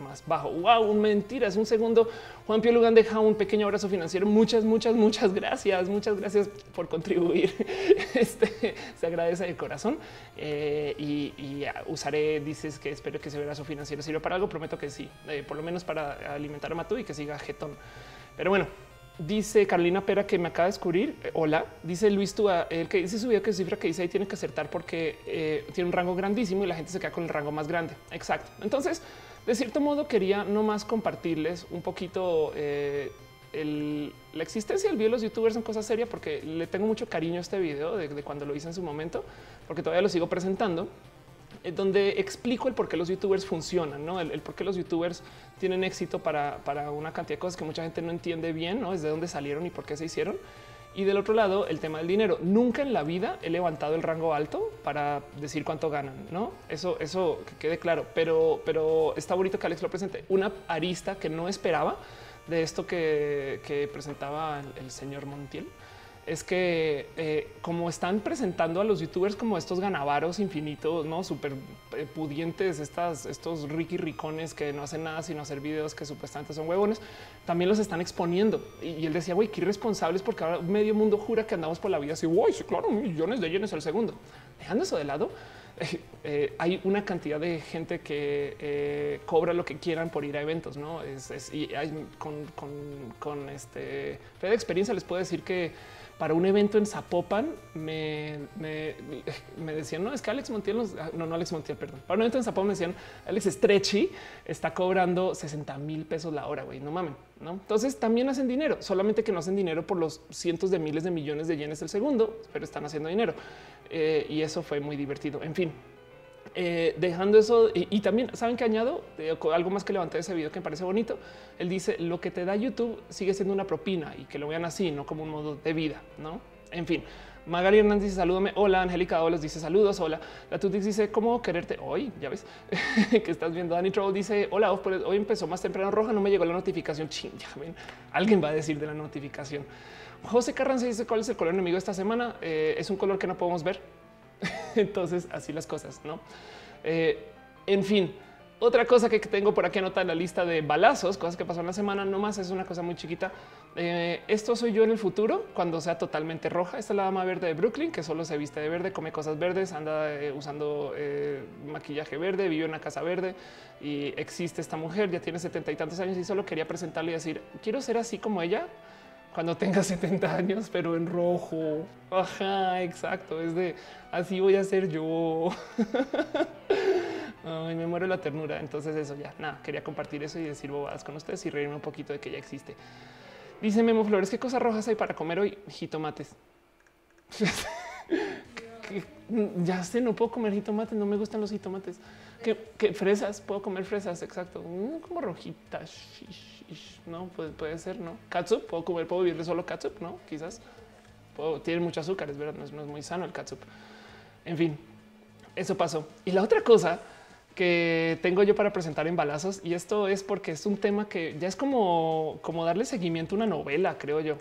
más 0.00 0.24
bajo. 0.26 0.50
Wow, 0.50 0.92
mentira. 0.94 1.48
Es 1.48 1.56
un 1.56 1.66
segundo. 1.66 2.08
Juan 2.46 2.60
Pio 2.60 2.72
Lugan 2.72 2.94
deja 2.94 3.20
un 3.20 3.34
pequeño 3.34 3.66
abrazo 3.66 3.88
financiero. 3.88 4.26
Muchas, 4.26 4.64
muchas, 4.64 4.94
muchas 4.94 5.32
gracias. 5.32 5.88
Muchas 5.88 6.18
gracias 6.18 6.48
por 6.74 6.88
contribuir. 6.88 7.54
Este 8.14 8.74
se 8.98 9.06
agradece 9.06 9.46
de 9.46 9.56
corazón 9.56 9.98
y, 10.36 11.32
y 11.36 11.64
usaré, 11.86 12.40
dices 12.40 12.78
que 12.78 12.90
espero 12.90 13.20
que 13.20 13.28
ese 13.28 13.38
abrazo 13.38 13.64
financiero 13.64 14.02
sirva 14.02 14.20
para 14.20 14.36
algo. 14.36 14.48
Prometo 14.48 14.71
que 14.78 14.90
sí, 14.90 15.08
eh, 15.28 15.44
por 15.46 15.56
lo 15.56 15.62
menos 15.62 15.84
para 15.84 16.34
alimentar 16.34 16.72
a 16.72 16.74
Matú 16.74 16.98
y 16.98 17.04
que 17.04 17.14
siga 17.14 17.38
jetón. 17.38 17.76
Pero 18.36 18.50
bueno, 18.50 18.66
dice 19.18 19.66
Carolina 19.66 20.00
Pera 20.04 20.26
que 20.26 20.38
me 20.38 20.48
acaba 20.48 20.66
de 20.66 20.72
descubrir. 20.72 21.16
Eh, 21.22 21.30
hola, 21.34 21.64
dice 21.82 22.10
Luis 22.10 22.34
Tua, 22.34 22.66
el 22.70 22.88
que 22.88 22.98
dice 22.98 23.18
su 23.18 23.28
video 23.28 23.42
que 23.42 23.52
cifra 23.52 23.76
que 23.76 23.88
dice 23.88 24.02
ahí 24.02 24.08
tiene 24.08 24.26
que 24.26 24.34
acertar 24.34 24.70
porque 24.70 25.18
eh, 25.26 25.66
tiene 25.72 25.88
un 25.88 25.92
rango 25.92 26.14
grandísimo 26.14 26.64
y 26.64 26.66
la 26.66 26.74
gente 26.74 26.90
se 26.90 27.00
queda 27.00 27.12
con 27.12 27.24
el 27.24 27.28
rango 27.28 27.52
más 27.52 27.68
grande. 27.68 27.94
Exacto. 28.10 28.50
Entonces, 28.62 29.02
de 29.46 29.54
cierto 29.54 29.80
modo, 29.80 30.08
quería 30.08 30.44
nomás 30.44 30.84
compartirles 30.84 31.66
un 31.70 31.82
poquito 31.82 32.52
la 32.54 34.42
existencia 34.42 34.88
del 34.88 34.96
video 34.96 35.10
de 35.10 35.12
los 35.12 35.22
youtubers 35.22 35.56
en 35.56 35.62
cosas 35.62 35.84
serias 35.84 36.08
porque 36.08 36.42
le 36.42 36.66
tengo 36.66 36.86
mucho 36.86 37.06
cariño 37.06 37.38
a 37.38 37.40
este 37.40 37.58
video 37.58 37.96
de, 37.96 38.08
de 38.08 38.22
cuando 38.22 38.46
lo 38.46 38.54
hice 38.54 38.68
en 38.68 38.74
su 38.74 38.82
momento, 38.82 39.24
porque 39.66 39.82
todavía 39.82 40.00
lo 40.00 40.08
sigo 40.08 40.28
presentando. 40.28 40.88
Eh, 41.64 41.72
donde 41.72 42.20
explico 42.20 42.68
el 42.68 42.74
por 42.74 42.88
qué 42.88 42.96
los 42.96 43.08
youtubers 43.08 43.46
funcionan, 43.46 44.04
¿no? 44.04 44.20
el, 44.20 44.40
por 44.40 44.54
qué 44.54 44.64
los 44.64 44.76
youtubers 44.76 45.22
tienen 45.60 45.84
éxito 45.84 46.18
para, 46.18 46.58
una 46.90 47.12
cantidad 47.12 47.36
de 47.36 47.40
cosas 47.40 47.56
que 47.56 47.64
mucha 47.64 47.82
gente 47.82 48.02
no 48.02 48.10
entiende 48.10 48.52
bien, 48.52 48.80
¿no? 48.80 48.92
Es 48.92 49.02
de 49.02 49.08
dónde 49.08 49.28
salieron 49.28 49.64
y 49.66 49.70
por 49.70 49.84
qué 49.84 49.96
se 49.96 50.04
hicieron. 50.04 50.36
Y 50.94 51.04
del 51.04 51.16
otro 51.16 51.32
lado, 51.32 51.66
el 51.68 51.80
tema 51.80 51.98
del 51.98 52.06
dinero. 52.06 52.38
Nunca 52.42 52.82
en 52.82 52.92
la 52.92 53.02
vida 53.02 53.38
he 53.40 53.48
levantado 53.48 53.94
el 53.94 54.02
rango 54.02 54.34
alto 54.34 54.70
para 54.84 55.22
decir 55.40 55.64
cuánto 55.64 55.88
ganan, 55.88 56.26
¿no? 56.30 56.52
Eso, 56.68 56.98
eso 57.00 57.40
que 57.46 57.54
quede 57.56 57.78
claro. 57.78 58.04
Pero, 58.14 58.60
pero 58.66 59.14
está 59.16 59.34
bonito 59.34 59.58
que 59.58 59.66
Alex 59.66 59.80
lo 59.82 59.88
presente. 59.88 60.24
Una 60.28 60.52
arista 60.68 61.14
que 61.14 61.30
no 61.30 61.48
esperaba 61.48 61.96
de 62.46 62.62
esto 62.62 62.86
que, 62.86 63.88
presentaba 63.92 64.60
el 64.78 64.90
señor 64.90 65.24
Montiel 65.24 65.66
es 66.24 66.44
que 66.44 67.08
eh, 67.16 67.48
como 67.62 67.88
están 67.88 68.20
presentando 68.20 68.80
a 68.80 68.84
los 68.84 69.00
youtubers 69.00 69.34
como 69.34 69.58
estos 69.58 69.80
ganavaros 69.80 70.38
infinitos, 70.38 71.04
no 71.04 71.24
súper 71.24 71.54
eh, 71.96 72.06
pudientes, 72.14 72.78
estas, 72.78 73.26
estos 73.26 73.68
Ricky 73.68 73.96
Ricones 73.96 74.54
que 74.54 74.72
no 74.72 74.84
hacen 74.84 75.02
nada 75.02 75.22
sino 75.22 75.42
hacer 75.42 75.60
videos 75.60 75.96
que 75.96 76.04
supuestamente 76.04 76.54
son 76.54 76.68
huevones, 76.68 77.00
también 77.44 77.68
los 77.68 77.80
están 77.80 78.00
exponiendo. 78.00 78.64
Y, 78.80 79.04
él 79.04 79.12
decía, 79.12 79.34
güey, 79.34 79.48
qué 79.48 79.62
irresponsables 79.62 80.22
porque 80.22 80.44
ahora 80.44 80.60
medio 80.60 80.94
mundo 80.94 81.18
jura 81.18 81.44
que 81.44 81.56
andamos 81.56 81.80
por 81.80 81.90
la 81.90 81.98
vida 81.98 82.12
así, 82.12 82.26
güey, 82.26 82.52
sí, 82.52 82.62
claro, 82.62 82.88
millones 82.90 83.40
de 83.40 83.50
yenes 83.50 83.72
al 83.72 83.82
segundo. 83.82 84.14
Dejando 84.60 84.84
eso 84.84 84.96
de 84.96 85.04
lado, 85.04 85.28
eh, 86.24 86.54
hay 86.58 86.80
una 86.84 87.04
cantidad 87.04 87.40
de 87.40 87.60
gente 87.60 88.00
que 88.00 89.20
cobra 89.26 89.52
lo 89.52 89.64
que 89.64 89.78
quieran 89.78 90.08
por 90.08 90.24
ir 90.24 90.36
a 90.36 90.42
eventos, 90.42 90.76
no 90.76 91.00
y 91.52 91.68
con, 92.18 92.44
con, 92.54 92.70
con 93.18 93.48
este 93.48 94.20
de 94.40 94.54
experiencia 94.54 94.94
les 94.94 95.02
puedo 95.02 95.18
decir 95.18 95.42
que 95.42 95.72
para 96.22 96.34
un 96.34 96.46
evento 96.46 96.78
en 96.78 96.86
Zapopan 96.86 97.50
me, 97.74 98.38
decían, 99.74 100.04
no, 100.04 100.14
es 100.14 100.22
que 100.22 100.30
Alex 100.30 100.50
Montiel, 100.50 100.80
ah, 100.96 101.10
no, 101.14 101.26
no 101.26 101.34
Alex 101.34 101.50
Montiel, 101.50 101.76
perdón. 101.76 102.00
Para 102.06 102.14
un 102.14 102.22
evento 102.22 102.38
en 102.38 102.44
Zapopan 102.44 102.68
me 102.68 102.74
decían, 102.74 102.94
Alex 103.26 103.46
Stretchy 103.46 104.08
está 104.44 104.72
cobrando 104.72 105.34
60 105.34 105.76
mil 105.78 106.04
pesos 106.04 106.32
la 106.32 106.46
hora, 106.46 106.62
güey, 106.62 106.78
no 106.78 106.92
mamen, 106.92 107.16
¿no? 107.40 107.50
Entonces 107.50 107.98
también 107.98 108.28
hacen 108.28 108.46
dinero, 108.46 108.76
solamente 108.78 109.24
que 109.24 109.32
no 109.32 109.40
hacen 109.40 109.56
dinero 109.56 109.84
por 109.84 109.98
los 109.98 110.20
cientos 110.30 110.70
de 110.70 110.78
miles 110.78 111.02
de 111.02 111.10
millones 111.10 111.48
de 111.48 111.56
yenes 111.56 111.82
el 111.82 111.88
segundo, 111.88 112.40
pero 112.52 112.64
están 112.64 112.84
haciendo 112.84 113.08
dinero. 113.08 113.34
Eh, 113.90 114.24
y 114.28 114.42
eso 114.42 114.62
fue 114.62 114.78
muy 114.78 114.96
divertido. 114.96 115.42
En 115.42 115.56
fin, 115.56 115.72
eh, 116.54 116.94
dejando 116.98 117.38
eso 117.38 117.70
y, 117.74 118.00
también 118.00 118.34
saben 118.34 118.56
que 118.56 118.64
añado 118.64 119.02
eh, 119.18 119.34
algo 119.52 119.70
más 119.70 119.84
que 119.84 119.92
levanté 119.92 120.18
de 120.18 120.20
ese 120.20 120.34
video 120.34 120.50
que 120.52 120.60
me 120.60 120.64
parece 120.64 120.84
bonito. 120.84 121.18
Él 121.58 121.68
dice 121.68 121.96
lo 121.98 122.20
que 122.20 122.30
te 122.30 122.44
da 122.44 122.56
YouTube 122.56 123.02
sigue 123.08 123.32
siendo 123.32 123.54
una 123.54 123.66
propina 123.66 124.14
y 124.18 124.24
que 124.24 124.38
lo 124.38 124.48
vean 124.48 124.64
así, 124.64 124.90
no 124.90 125.06
como 125.06 125.22
un 125.22 125.30
modo 125.30 125.56
de 125.56 125.72
vida. 125.72 126.02
No, 126.18 126.40
en 126.70 126.86
fin. 126.86 127.04
Magali 127.46 127.78
Hernández 127.78 128.04
dice 128.04 128.16
salúdame. 128.16 128.52
Hola, 128.54 128.82
Angélica 128.82 129.22
Olas 129.22 129.42
dice 129.42 129.58
saludos. 129.58 129.98
Hola, 129.98 130.20
la 130.50 130.58
Tutix 130.58 130.84
dice 130.84 131.10
cómo 131.10 131.42
quererte 131.42 131.78
hoy. 131.80 132.12
Ya 132.20 132.28
ves 132.28 132.44
que 133.10 133.30
estás 133.30 133.52
viendo. 133.52 133.74
Dani 133.74 133.90
Trouble 133.90 134.12
dice 134.12 134.48
hola. 134.50 134.72
Hoy 134.72 135.16
empezó 135.16 135.46
más 135.46 135.60
temprano 135.60 135.90
roja. 135.90 136.12
No 136.12 136.20
me 136.20 136.30
llegó 136.30 136.44
la 136.44 136.52
notificación. 136.52 137.08
Ching, 137.08 137.36
ya 137.38 137.48
ven. 137.56 137.74
Alguien 138.12 138.42
va 138.42 138.48
a 138.48 138.52
decir 138.52 138.78
de 138.78 138.86
la 138.86 138.94
notificación. 138.94 139.64
José 140.24 140.52
Carranza 140.52 140.86
dice 140.86 141.04
cuál 141.04 141.20
es 141.20 141.28
el 141.30 141.36
color 141.36 141.54
enemigo 141.54 141.76
esta 141.76 141.94
semana. 141.94 142.36
Eh, 142.40 142.76
es 142.78 142.90
un 142.90 142.96
color 142.96 143.18
que 143.18 143.26
no 143.26 143.36
podemos 143.36 143.64
ver 143.64 143.80
Entonces, 144.76 145.28
así 145.30 145.52
las 145.52 145.66
cosas, 145.66 146.00
¿no? 146.04 146.20
Eh, 146.84 147.28
en 147.66 147.84
fin, 147.84 148.14
otra 148.58 148.84
cosa 148.86 149.08
que 149.08 149.18
tengo 149.20 149.54
por 149.54 149.66
aquí 149.66 149.78
anotada 149.78 150.02
en 150.02 150.08
la 150.08 150.14
lista 150.14 150.44
de 150.44 150.60
balazos, 150.60 151.16
cosas 151.18 151.36
que 151.36 151.44
pasaron 151.44 151.66
la 151.66 151.72
semana, 151.72 152.04
no 152.04 152.18
más 152.18 152.38
es 152.38 152.50
una 152.50 152.64
cosa 152.64 152.82
muy 152.82 152.94
chiquita. 152.94 153.32
Eh, 153.74 154.20
esto 154.28 154.54
soy 154.54 154.72
yo 154.72 154.84
en 154.84 154.90
el 154.90 154.98
futuro 154.98 155.46
cuando 155.54 155.80
sea 155.80 155.96
totalmente 155.96 156.48
roja. 156.48 156.78
Esta 156.78 156.92
es 156.92 156.96
la 156.96 157.04
dama 157.04 157.24
verde 157.24 157.46
de 157.48 157.54
Brooklyn 157.54 157.90
que 157.90 158.02
solo 158.02 158.24
se 158.24 158.36
viste 158.36 158.60
de 158.60 158.68
verde, 158.68 158.92
come 158.92 159.12
cosas 159.12 159.38
verdes, 159.38 159.72
anda 159.72 160.12
eh, 160.12 160.32
usando 160.32 160.92
maquillaje 161.66 162.16
verde, 162.16 162.48
vive 162.48 162.64
en 162.64 162.70
una 162.70 162.80
casa 162.80 163.02
verde 163.02 163.34
y 163.80 164.14
existe 164.16 164.60
esta 164.60 164.76
mujer. 164.76 165.10
Ya 165.10 165.20
tiene 165.20 165.38
setenta 165.38 165.72
y 165.72 165.76
tantos 165.76 165.98
años 166.00 166.16
y 166.16 166.24
solo 166.24 166.44
quería 166.44 166.66
presentarle 166.66 167.12
y 167.12 167.14
decir 167.14 167.40
quiero 167.62 167.80
ser 167.80 167.96
así 167.96 168.18
como 168.18 168.42
ella 168.42 168.66
cuando 169.34 169.56
tenga 169.56 169.82
70 169.82 170.34
años, 170.34 170.70
pero 170.72 170.96
en 170.96 171.06
rojo. 171.06 171.86
Ajá, 172.10 172.82
exacto. 172.82 173.40
Es 173.40 173.54
de 173.54 173.74
así 174.10 174.40
voy 174.40 174.56
a 174.56 174.64
ser 174.64 174.88
yo. 174.88 175.50
Ay, 177.44 177.74
me 177.74 177.86
muero 177.86 178.06
la 178.06 178.20
ternura. 178.20 178.60
Entonces, 178.60 178.94
eso 178.94 179.16
ya 179.16 179.34
nada. 179.38 179.60
Quería 179.62 179.82
compartir 179.82 180.22
eso 180.22 180.38
y 180.38 180.44
decir 180.44 180.70
bobadas 180.70 181.02
con 181.02 181.16
ustedes 181.16 181.44
y 181.46 181.50
reírme 181.50 181.74
un 181.74 181.80
poquito 181.80 182.12
de 182.12 182.20
que 182.20 182.30
ya 182.30 182.38
existe. 182.38 182.76
Dice 183.60 183.82
Memo 183.82 184.04
Flores, 184.04 184.30
¿qué 184.30 184.38
cosas 184.38 184.62
rojas 184.62 184.86
hay 184.88 184.94
para 184.94 185.14
comer 185.14 185.40
hoy? 185.40 185.58
Jitomates. 185.68 186.34
ya 189.64 189.82
sé, 189.84 190.00
no 190.00 190.14
puedo 190.14 190.30
comer 190.30 190.52
jitomates, 190.52 190.98
no 190.98 191.06
me 191.06 191.16
gustan 191.16 191.40
los 191.40 191.50
jitomates. 191.50 191.98
¿Qué, 192.42 192.92
fresas? 192.92 193.40
Puedo 193.40 193.62
comer 193.62 193.84
fresas, 193.84 194.22
exacto. 194.22 194.62
Mm, 194.62 195.00
como 195.00 195.20
rojitas. 195.20 195.96
No, 197.06 197.26
puede, 197.28 197.50
puede 197.50 197.78
ser, 197.78 197.98
¿no? 198.00 198.16
Katsup, 198.28 198.66
puedo 198.66 198.84
comer, 198.84 199.06
puedo 199.06 199.22
vivir 199.22 199.44
solo 199.44 199.66
katsup, 199.66 200.00
¿no? 200.00 200.18
Quizás. 200.28 200.60
tiene 201.64 201.80
mucho 201.80 202.00
azúcar, 202.00 202.30
es 202.30 202.38
verdad, 202.38 202.54
no 202.54 202.64
es, 202.64 202.86
muy 202.86 203.02
sano 203.02 203.24
el 203.24 203.32
katsup. 203.32 203.58
En 204.44 204.56
fin, 204.56 204.78
eso 205.54 205.76
pasó. 205.76 206.08
Y 206.24 206.32
la 206.32 206.42
otra 206.42 206.62
cosa 206.62 207.00
que 207.54 208.18
tengo 208.22 208.42
yo 208.42 208.54
para 208.54 208.72
presentar 208.72 209.06
en 209.06 209.16
balazos, 209.16 209.60
y 209.62 209.74
esto 209.74 210.08
es 210.08 210.22
porque 210.22 210.52
es 210.52 210.64
un 210.64 210.78
tema 210.78 211.08
que 211.08 211.36
ya 211.38 211.48
es 211.48 211.56
como, 211.56 212.38
como 212.42 212.64
darle 212.64 212.84
seguimiento 212.84 213.34
a 213.34 213.36
una 213.36 213.46
novela, 213.46 213.98
creo 213.98 214.20
yo 214.20 214.38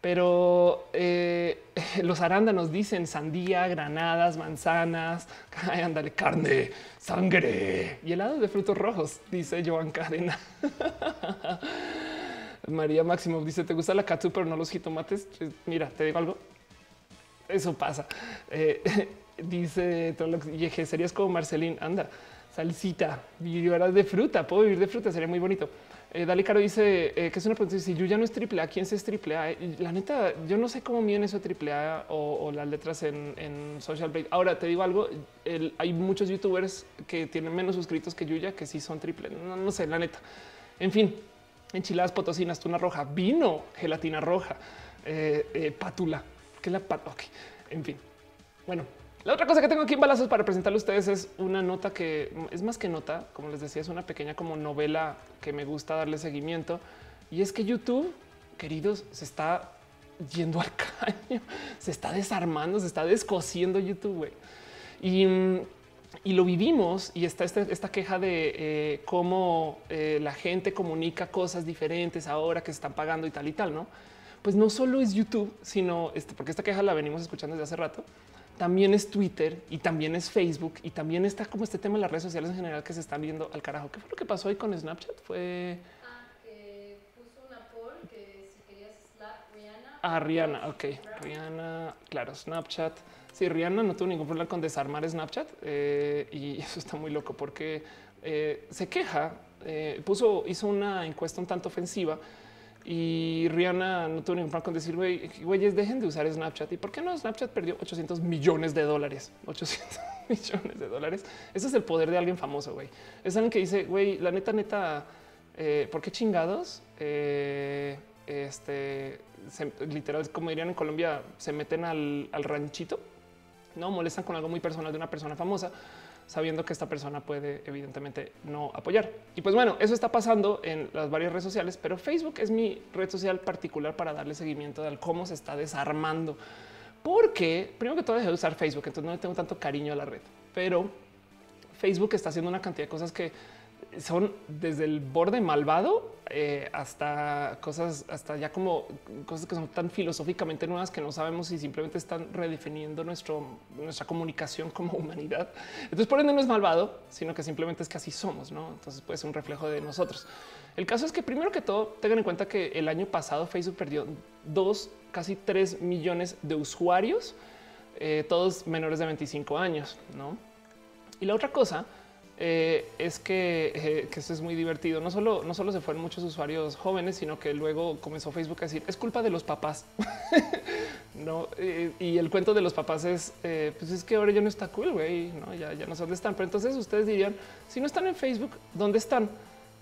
pero 0.00 0.88
eh, 0.92 1.62
los 2.02 2.20
arándanos 2.20 2.70
dicen 2.70 3.06
sandía, 3.06 3.66
granadas, 3.68 4.36
manzanas, 4.36 5.28
ay, 5.70 5.82
ándale, 5.82 6.12
carne, 6.12 6.70
sangre 6.98 7.98
y 8.04 8.12
helado 8.12 8.38
de 8.38 8.48
frutos 8.48 8.76
rojos, 8.76 9.20
dice 9.30 9.62
Joan 9.64 9.90
Cadena. 9.90 10.38
María 12.68 13.04
Máximo 13.04 13.40
dice: 13.42 13.64
¿Te 13.64 13.74
gusta 13.74 13.94
la 13.94 14.02
katsu, 14.02 14.32
pero 14.32 14.44
no 14.44 14.56
los 14.56 14.70
jitomates? 14.70 15.28
Mira, 15.66 15.88
te 15.88 16.04
digo 16.04 16.18
algo. 16.18 16.36
Eso 17.48 17.74
pasa. 17.74 18.06
Eh, 18.50 18.82
dice 19.38 20.16
serías 20.84 21.12
como 21.12 21.28
Marcelín. 21.28 21.76
Anda, 21.80 22.08
salsita, 22.54 23.20
vivirás 23.38 23.94
de 23.94 24.02
fruta. 24.02 24.46
Puedo 24.46 24.62
vivir 24.62 24.78
de 24.78 24.88
fruta, 24.88 25.12
sería 25.12 25.28
muy 25.28 25.38
bonito. 25.38 25.68
Eh, 26.16 26.24
Dali 26.24 26.42
Caro 26.42 26.60
dice 26.60 27.12
eh, 27.14 27.30
que 27.30 27.38
es 27.38 27.44
una 27.44 27.54
pregunta. 27.54 27.78
Si 27.78 27.92
yo 27.92 28.06
ya 28.06 28.16
no 28.16 28.24
es 28.24 28.32
triple 28.32 28.62
A, 28.62 28.68
¿quién 28.68 28.86
es 28.90 29.04
triple 29.04 29.36
A? 29.36 29.54
La 29.78 29.92
neta, 29.92 30.32
yo 30.46 30.56
no 30.56 30.66
sé 30.66 30.80
cómo 30.80 31.02
miden 31.02 31.24
eso 31.24 31.42
triple 31.42 31.74
A 31.74 32.06
o, 32.08 32.50
las 32.52 32.66
letras 32.66 33.02
en, 33.02 33.76
Social 33.80 34.08
Blade. 34.08 34.26
Ahora 34.30 34.58
te 34.58 34.66
digo 34.66 34.82
algo: 34.82 35.10
hay 35.76 35.92
muchos 35.92 36.30
youtubers 36.30 36.86
que 37.06 37.26
tienen 37.26 37.54
menos 37.54 37.74
suscritos 37.74 38.14
que 38.14 38.24
Yuya 38.24 38.52
que 38.52 38.64
sí 38.64 38.80
son 38.80 38.98
triple. 38.98 39.28
No, 39.28 39.70
sé, 39.70 39.86
la 39.86 39.98
neta. 39.98 40.18
En 40.80 40.90
fin, 40.90 41.14
enchiladas 41.74 42.12
potosinas, 42.12 42.60
tuna 42.60 42.78
roja, 42.78 43.04
vino, 43.04 43.64
gelatina 43.76 44.18
roja, 44.18 44.56
eh, 45.04 45.70
pátula, 45.78 46.22
que 46.62 46.70
la 46.70 46.80
pat. 46.80 47.06
Ok, 47.08 47.22
en 47.68 47.84
fin. 47.84 47.96
Bueno, 48.66 48.86
la 49.26 49.34
otra 49.34 49.44
cosa 49.44 49.60
que 49.60 49.66
tengo 49.66 49.82
aquí 49.82 49.94
en 49.94 49.98
balazos 49.98 50.28
para 50.28 50.44
presentarle 50.44 50.76
a 50.76 50.78
ustedes 50.78 51.08
es 51.08 51.28
una 51.36 51.60
nota 51.60 51.92
que 51.92 52.32
es 52.52 52.62
más 52.62 52.78
que 52.78 52.88
nota, 52.88 53.26
como 53.32 53.48
les 53.48 53.60
decía, 53.60 53.82
es 53.82 53.88
una 53.88 54.06
pequeña 54.06 54.34
como 54.34 54.54
novela 54.54 55.16
que 55.40 55.52
me 55.52 55.64
gusta 55.64 55.96
darle 55.96 56.16
seguimiento. 56.16 56.78
Y 57.28 57.42
es 57.42 57.52
que 57.52 57.64
YouTube, 57.64 58.14
queridos, 58.56 59.02
se 59.10 59.24
está 59.24 59.72
yendo 60.32 60.60
al 60.60 60.70
caño, 60.76 61.42
se 61.80 61.90
está 61.90 62.12
desarmando, 62.12 62.78
se 62.78 62.86
está 62.86 63.04
descosiendo 63.04 63.80
YouTube. 63.80 64.30
Y, 65.02 65.26
y, 66.22 66.32
lo 66.32 66.44
vivimos 66.44 67.10
y 67.12 67.24
está 67.24 67.42
este, 67.42 67.66
esta 67.72 67.90
queja 67.90 68.20
de 68.20 68.52
eh, 68.54 69.00
cómo 69.06 69.80
eh, 69.88 70.20
la 70.22 70.34
gente 70.34 70.72
comunica 70.72 71.26
cosas 71.32 71.66
diferentes 71.66 72.28
ahora 72.28 72.60
que 72.60 72.66
se 72.66 72.76
están 72.76 72.92
pagando 72.92 73.26
y 73.26 73.32
tal 73.32 73.48
y 73.48 73.52
tal, 73.52 73.74
¿no? 73.74 73.88
Pues 74.42 74.54
no 74.54 74.70
solo 74.70 75.00
es 75.00 75.14
YouTube, 75.14 75.52
sino 75.62 76.12
este, 76.14 76.32
porque 76.32 76.52
esta 76.52 76.62
queja 76.62 76.80
la 76.84 76.94
venimos 76.94 77.22
escuchando 77.22 77.56
desde 77.56 77.64
hace 77.64 77.74
rato, 77.74 78.04
también 78.56 78.94
es 78.94 79.10
Twitter 79.10 79.62
y 79.70 79.78
también 79.78 80.14
es 80.14 80.30
Facebook 80.30 80.74
y 80.82 80.90
también 80.90 81.24
está 81.24 81.44
como 81.46 81.64
este 81.64 81.78
tema 81.78 81.94
de 81.94 82.00
las 82.00 82.10
redes 82.10 82.24
sociales 82.24 82.50
en 82.50 82.56
general 82.56 82.82
que 82.82 82.92
se 82.92 83.00
están 83.00 83.20
viendo 83.20 83.50
al 83.52 83.62
carajo. 83.62 83.90
¿Qué 83.90 84.00
fue 84.00 84.10
lo 84.10 84.16
que 84.16 84.24
pasó 84.24 84.48
hoy 84.48 84.56
con 84.56 84.78
Snapchat? 84.78 85.20
Fue 85.22 85.78
ah, 86.04 86.24
que 86.42 86.98
puso 87.14 87.46
una 87.48 87.60
poll 87.68 87.94
que 88.08 88.50
si 88.52 88.60
querías 88.72 88.92
slap 89.16 89.54
Rihanna. 89.54 90.00
Ah, 90.02 90.20
Rihanna, 90.20 90.68
ok. 90.68 90.84
Rihanna, 91.22 91.94
claro, 92.08 92.34
Snapchat. 92.34 92.96
Sí, 93.32 93.48
Rihanna 93.48 93.82
no 93.82 93.94
tuvo 93.94 94.08
ningún 94.08 94.26
problema 94.26 94.48
con 94.48 94.60
desarmar 94.60 95.08
Snapchat 95.08 95.48
eh, 95.62 96.28
y 96.32 96.58
eso 96.60 96.78
está 96.78 96.96
muy 96.96 97.10
loco 97.10 97.34
porque 97.34 97.84
eh, 98.22 98.66
se 98.70 98.88
queja, 98.88 99.34
eh, 99.64 100.00
puso, 100.04 100.44
hizo 100.46 100.66
una 100.66 101.06
encuesta 101.06 101.40
un 101.40 101.46
tanto 101.46 101.68
ofensiva 101.68 102.18
y 102.88 103.48
Rihanna 103.48 104.06
no 104.06 104.22
tuvo 104.22 104.36
ningún 104.36 104.50
problema 104.52 104.62
con 104.64 104.74
decir, 104.74 104.94
güey, 104.94 105.28
güeyes, 105.42 105.74
dejen 105.74 105.98
de 105.98 106.06
usar 106.06 106.32
Snapchat. 106.32 106.70
¿Y 106.70 106.76
por 106.76 106.92
qué 106.92 107.02
no? 107.02 107.18
Snapchat 107.18 107.50
perdió 107.50 107.76
800 107.80 108.20
millones 108.20 108.74
de 108.74 108.82
dólares. 108.82 109.32
800 109.44 109.98
millones 110.28 110.78
de 110.78 110.86
dólares. 110.86 111.24
Ese 111.52 111.66
es 111.66 111.74
el 111.74 111.82
poder 111.82 112.12
de 112.12 112.18
alguien 112.18 112.38
famoso, 112.38 112.74
güey. 112.74 112.88
Es 113.24 113.36
alguien 113.36 113.50
que 113.50 113.58
dice, 113.58 113.82
güey, 113.82 114.18
la 114.18 114.30
neta, 114.30 114.52
neta, 114.52 115.04
eh, 115.56 115.88
¿por 115.90 116.00
qué 116.00 116.12
chingados? 116.12 116.80
Eh, 117.00 117.98
este, 118.24 119.18
literal, 119.88 120.30
como 120.30 120.50
dirían 120.50 120.68
en 120.68 120.74
Colombia, 120.74 121.22
se 121.38 121.52
meten 121.52 121.84
al, 121.84 122.28
al 122.30 122.44
ranchito, 122.44 123.00
no 123.74 123.90
molestan 123.90 124.22
con 124.22 124.36
algo 124.36 124.48
muy 124.48 124.60
personal 124.60 124.92
de 124.92 124.98
una 124.98 125.10
persona 125.10 125.34
famosa 125.34 125.72
sabiendo 126.26 126.64
que 126.64 126.72
esta 126.72 126.88
persona 126.88 127.20
puede 127.20 127.62
evidentemente 127.66 128.32
no 128.44 128.70
apoyar. 128.74 129.10
Y 129.34 129.42
pues 129.42 129.54
bueno, 129.54 129.76
eso 129.78 129.94
está 129.94 130.10
pasando 130.10 130.60
en 130.64 130.90
las 130.92 131.08
varias 131.08 131.32
redes 131.32 131.44
sociales, 131.44 131.78
pero 131.80 131.96
Facebook 131.96 132.34
es 132.38 132.50
mi 132.50 132.82
red 132.92 133.08
social 133.08 133.40
particular 133.40 133.96
para 133.96 134.12
darle 134.12 134.34
seguimiento 134.34 134.82
de 134.82 134.96
cómo 134.98 135.26
se 135.26 135.34
está 135.34 135.56
desarmando. 135.56 136.36
Porque 137.02 137.72
primero 137.78 137.96
que 137.96 138.02
todo 138.02 138.16
dejé 138.16 138.28
de 138.28 138.34
usar 138.34 138.56
Facebook, 138.56 138.84
entonces 138.86 139.04
no 139.04 139.12
le 139.12 139.18
tengo 139.18 139.34
tanto 139.34 139.58
cariño 139.58 139.92
a 139.92 139.96
la 139.96 140.04
red, 140.04 140.20
pero 140.52 140.90
Facebook 141.78 142.14
está 142.14 142.30
haciendo 142.30 142.48
una 142.48 142.60
cantidad 142.60 142.86
de 142.86 142.90
cosas 142.90 143.12
que 143.12 143.30
son 144.00 144.32
desde 144.48 144.84
el 144.84 145.00
borde 145.00 145.40
malvado 145.40 146.16
eh, 146.28 146.68
hasta 146.72 147.58
cosas, 147.60 148.04
hasta 148.08 148.36
ya 148.36 148.50
como 148.50 148.88
cosas 149.26 149.46
que 149.46 149.54
son 149.54 149.68
tan 149.68 149.90
filosóficamente 149.90 150.66
nuevas 150.66 150.90
que 150.90 151.00
no 151.00 151.12
sabemos 151.12 151.46
si 151.46 151.58
simplemente 151.58 151.98
están 151.98 152.32
redefiniendo 152.32 153.04
nuestro, 153.04 153.46
nuestra 153.76 154.06
comunicación 154.06 154.70
como 154.70 154.92
humanidad. 154.98 155.50
Entonces, 155.84 156.08
por 156.08 156.18
ende, 156.18 156.32
no 156.32 156.40
es 156.40 156.48
malvado, 156.48 156.98
sino 157.10 157.32
que 157.32 157.44
simplemente 157.44 157.84
es 157.84 157.88
que 157.88 157.98
así 157.98 158.10
somos. 158.10 158.50
¿no? 158.50 158.70
Entonces, 158.70 159.00
puede 159.02 159.18
ser 159.18 159.28
un 159.28 159.34
reflejo 159.34 159.68
de 159.68 159.80
nosotros. 159.80 160.26
El 160.76 160.84
caso 160.84 161.06
es 161.06 161.12
que, 161.12 161.22
primero 161.22 161.52
que 161.52 161.60
todo, 161.60 161.96
tengan 162.00 162.18
en 162.18 162.24
cuenta 162.24 162.48
que 162.48 162.68
el 162.74 162.88
año 162.88 163.06
pasado 163.06 163.46
Facebook 163.46 163.76
perdió 163.76 164.06
dos, 164.44 164.90
casi 165.12 165.36
tres 165.36 165.80
millones 165.80 166.36
de 166.42 166.56
usuarios, 166.56 167.36
eh, 168.00 168.26
todos 168.28 168.66
menores 168.66 168.98
de 168.98 169.06
25 169.06 169.56
años. 169.56 169.96
¿no? 170.16 170.36
Y 171.20 171.26
la 171.26 171.36
otra 171.36 171.52
cosa 171.52 171.86
eh, 172.38 172.90
es 172.98 173.18
que, 173.18 173.72
eh, 173.74 174.08
que, 174.10 174.20
esto 174.20 174.32
es 174.32 174.40
muy 174.40 174.54
divertido. 174.54 175.00
No 175.00 175.10
solo, 175.10 175.42
no 175.42 175.54
solo 175.54 175.72
se 175.72 175.80
fueron 175.80 176.02
muchos 176.02 176.22
usuarios 176.22 176.76
jóvenes, 176.76 177.16
sino 177.16 177.38
que 177.38 177.54
luego 177.54 177.98
comenzó 178.00 178.30
Facebook 178.30 178.58
a 178.60 178.66
decir 178.66 178.82
es 178.86 178.96
culpa 178.96 179.22
de 179.22 179.30
los 179.30 179.42
papás. 179.42 179.86
no, 181.14 181.48
eh, 181.56 181.92
y 181.98 182.18
el 182.18 182.28
cuento 182.28 182.52
de 182.52 182.60
los 182.60 182.74
papás 182.74 183.04
es 183.04 183.32
pues 183.40 183.90
es 183.90 184.04
que 184.04 184.16
ahora 184.16 184.32
ya 184.32 184.40
no 184.40 184.48
está 184.48 184.68
cool, 184.68 184.92
güey. 184.92 185.32
No, 185.32 185.54
ya, 185.54 185.72
ya 185.72 185.86
no 185.86 185.94
sé 185.94 186.02
dónde 186.02 186.14
están. 186.14 186.34
Pero 186.34 186.44
entonces 186.44 186.76
ustedes 186.76 187.06
dirían 187.06 187.34
si 187.68 187.80
no 187.80 187.86
están 187.86 188.06
en 188.06 188.14
Facebook, 188.14 188.50
¿dónde 188.74 188.98
están? 188.98 189.30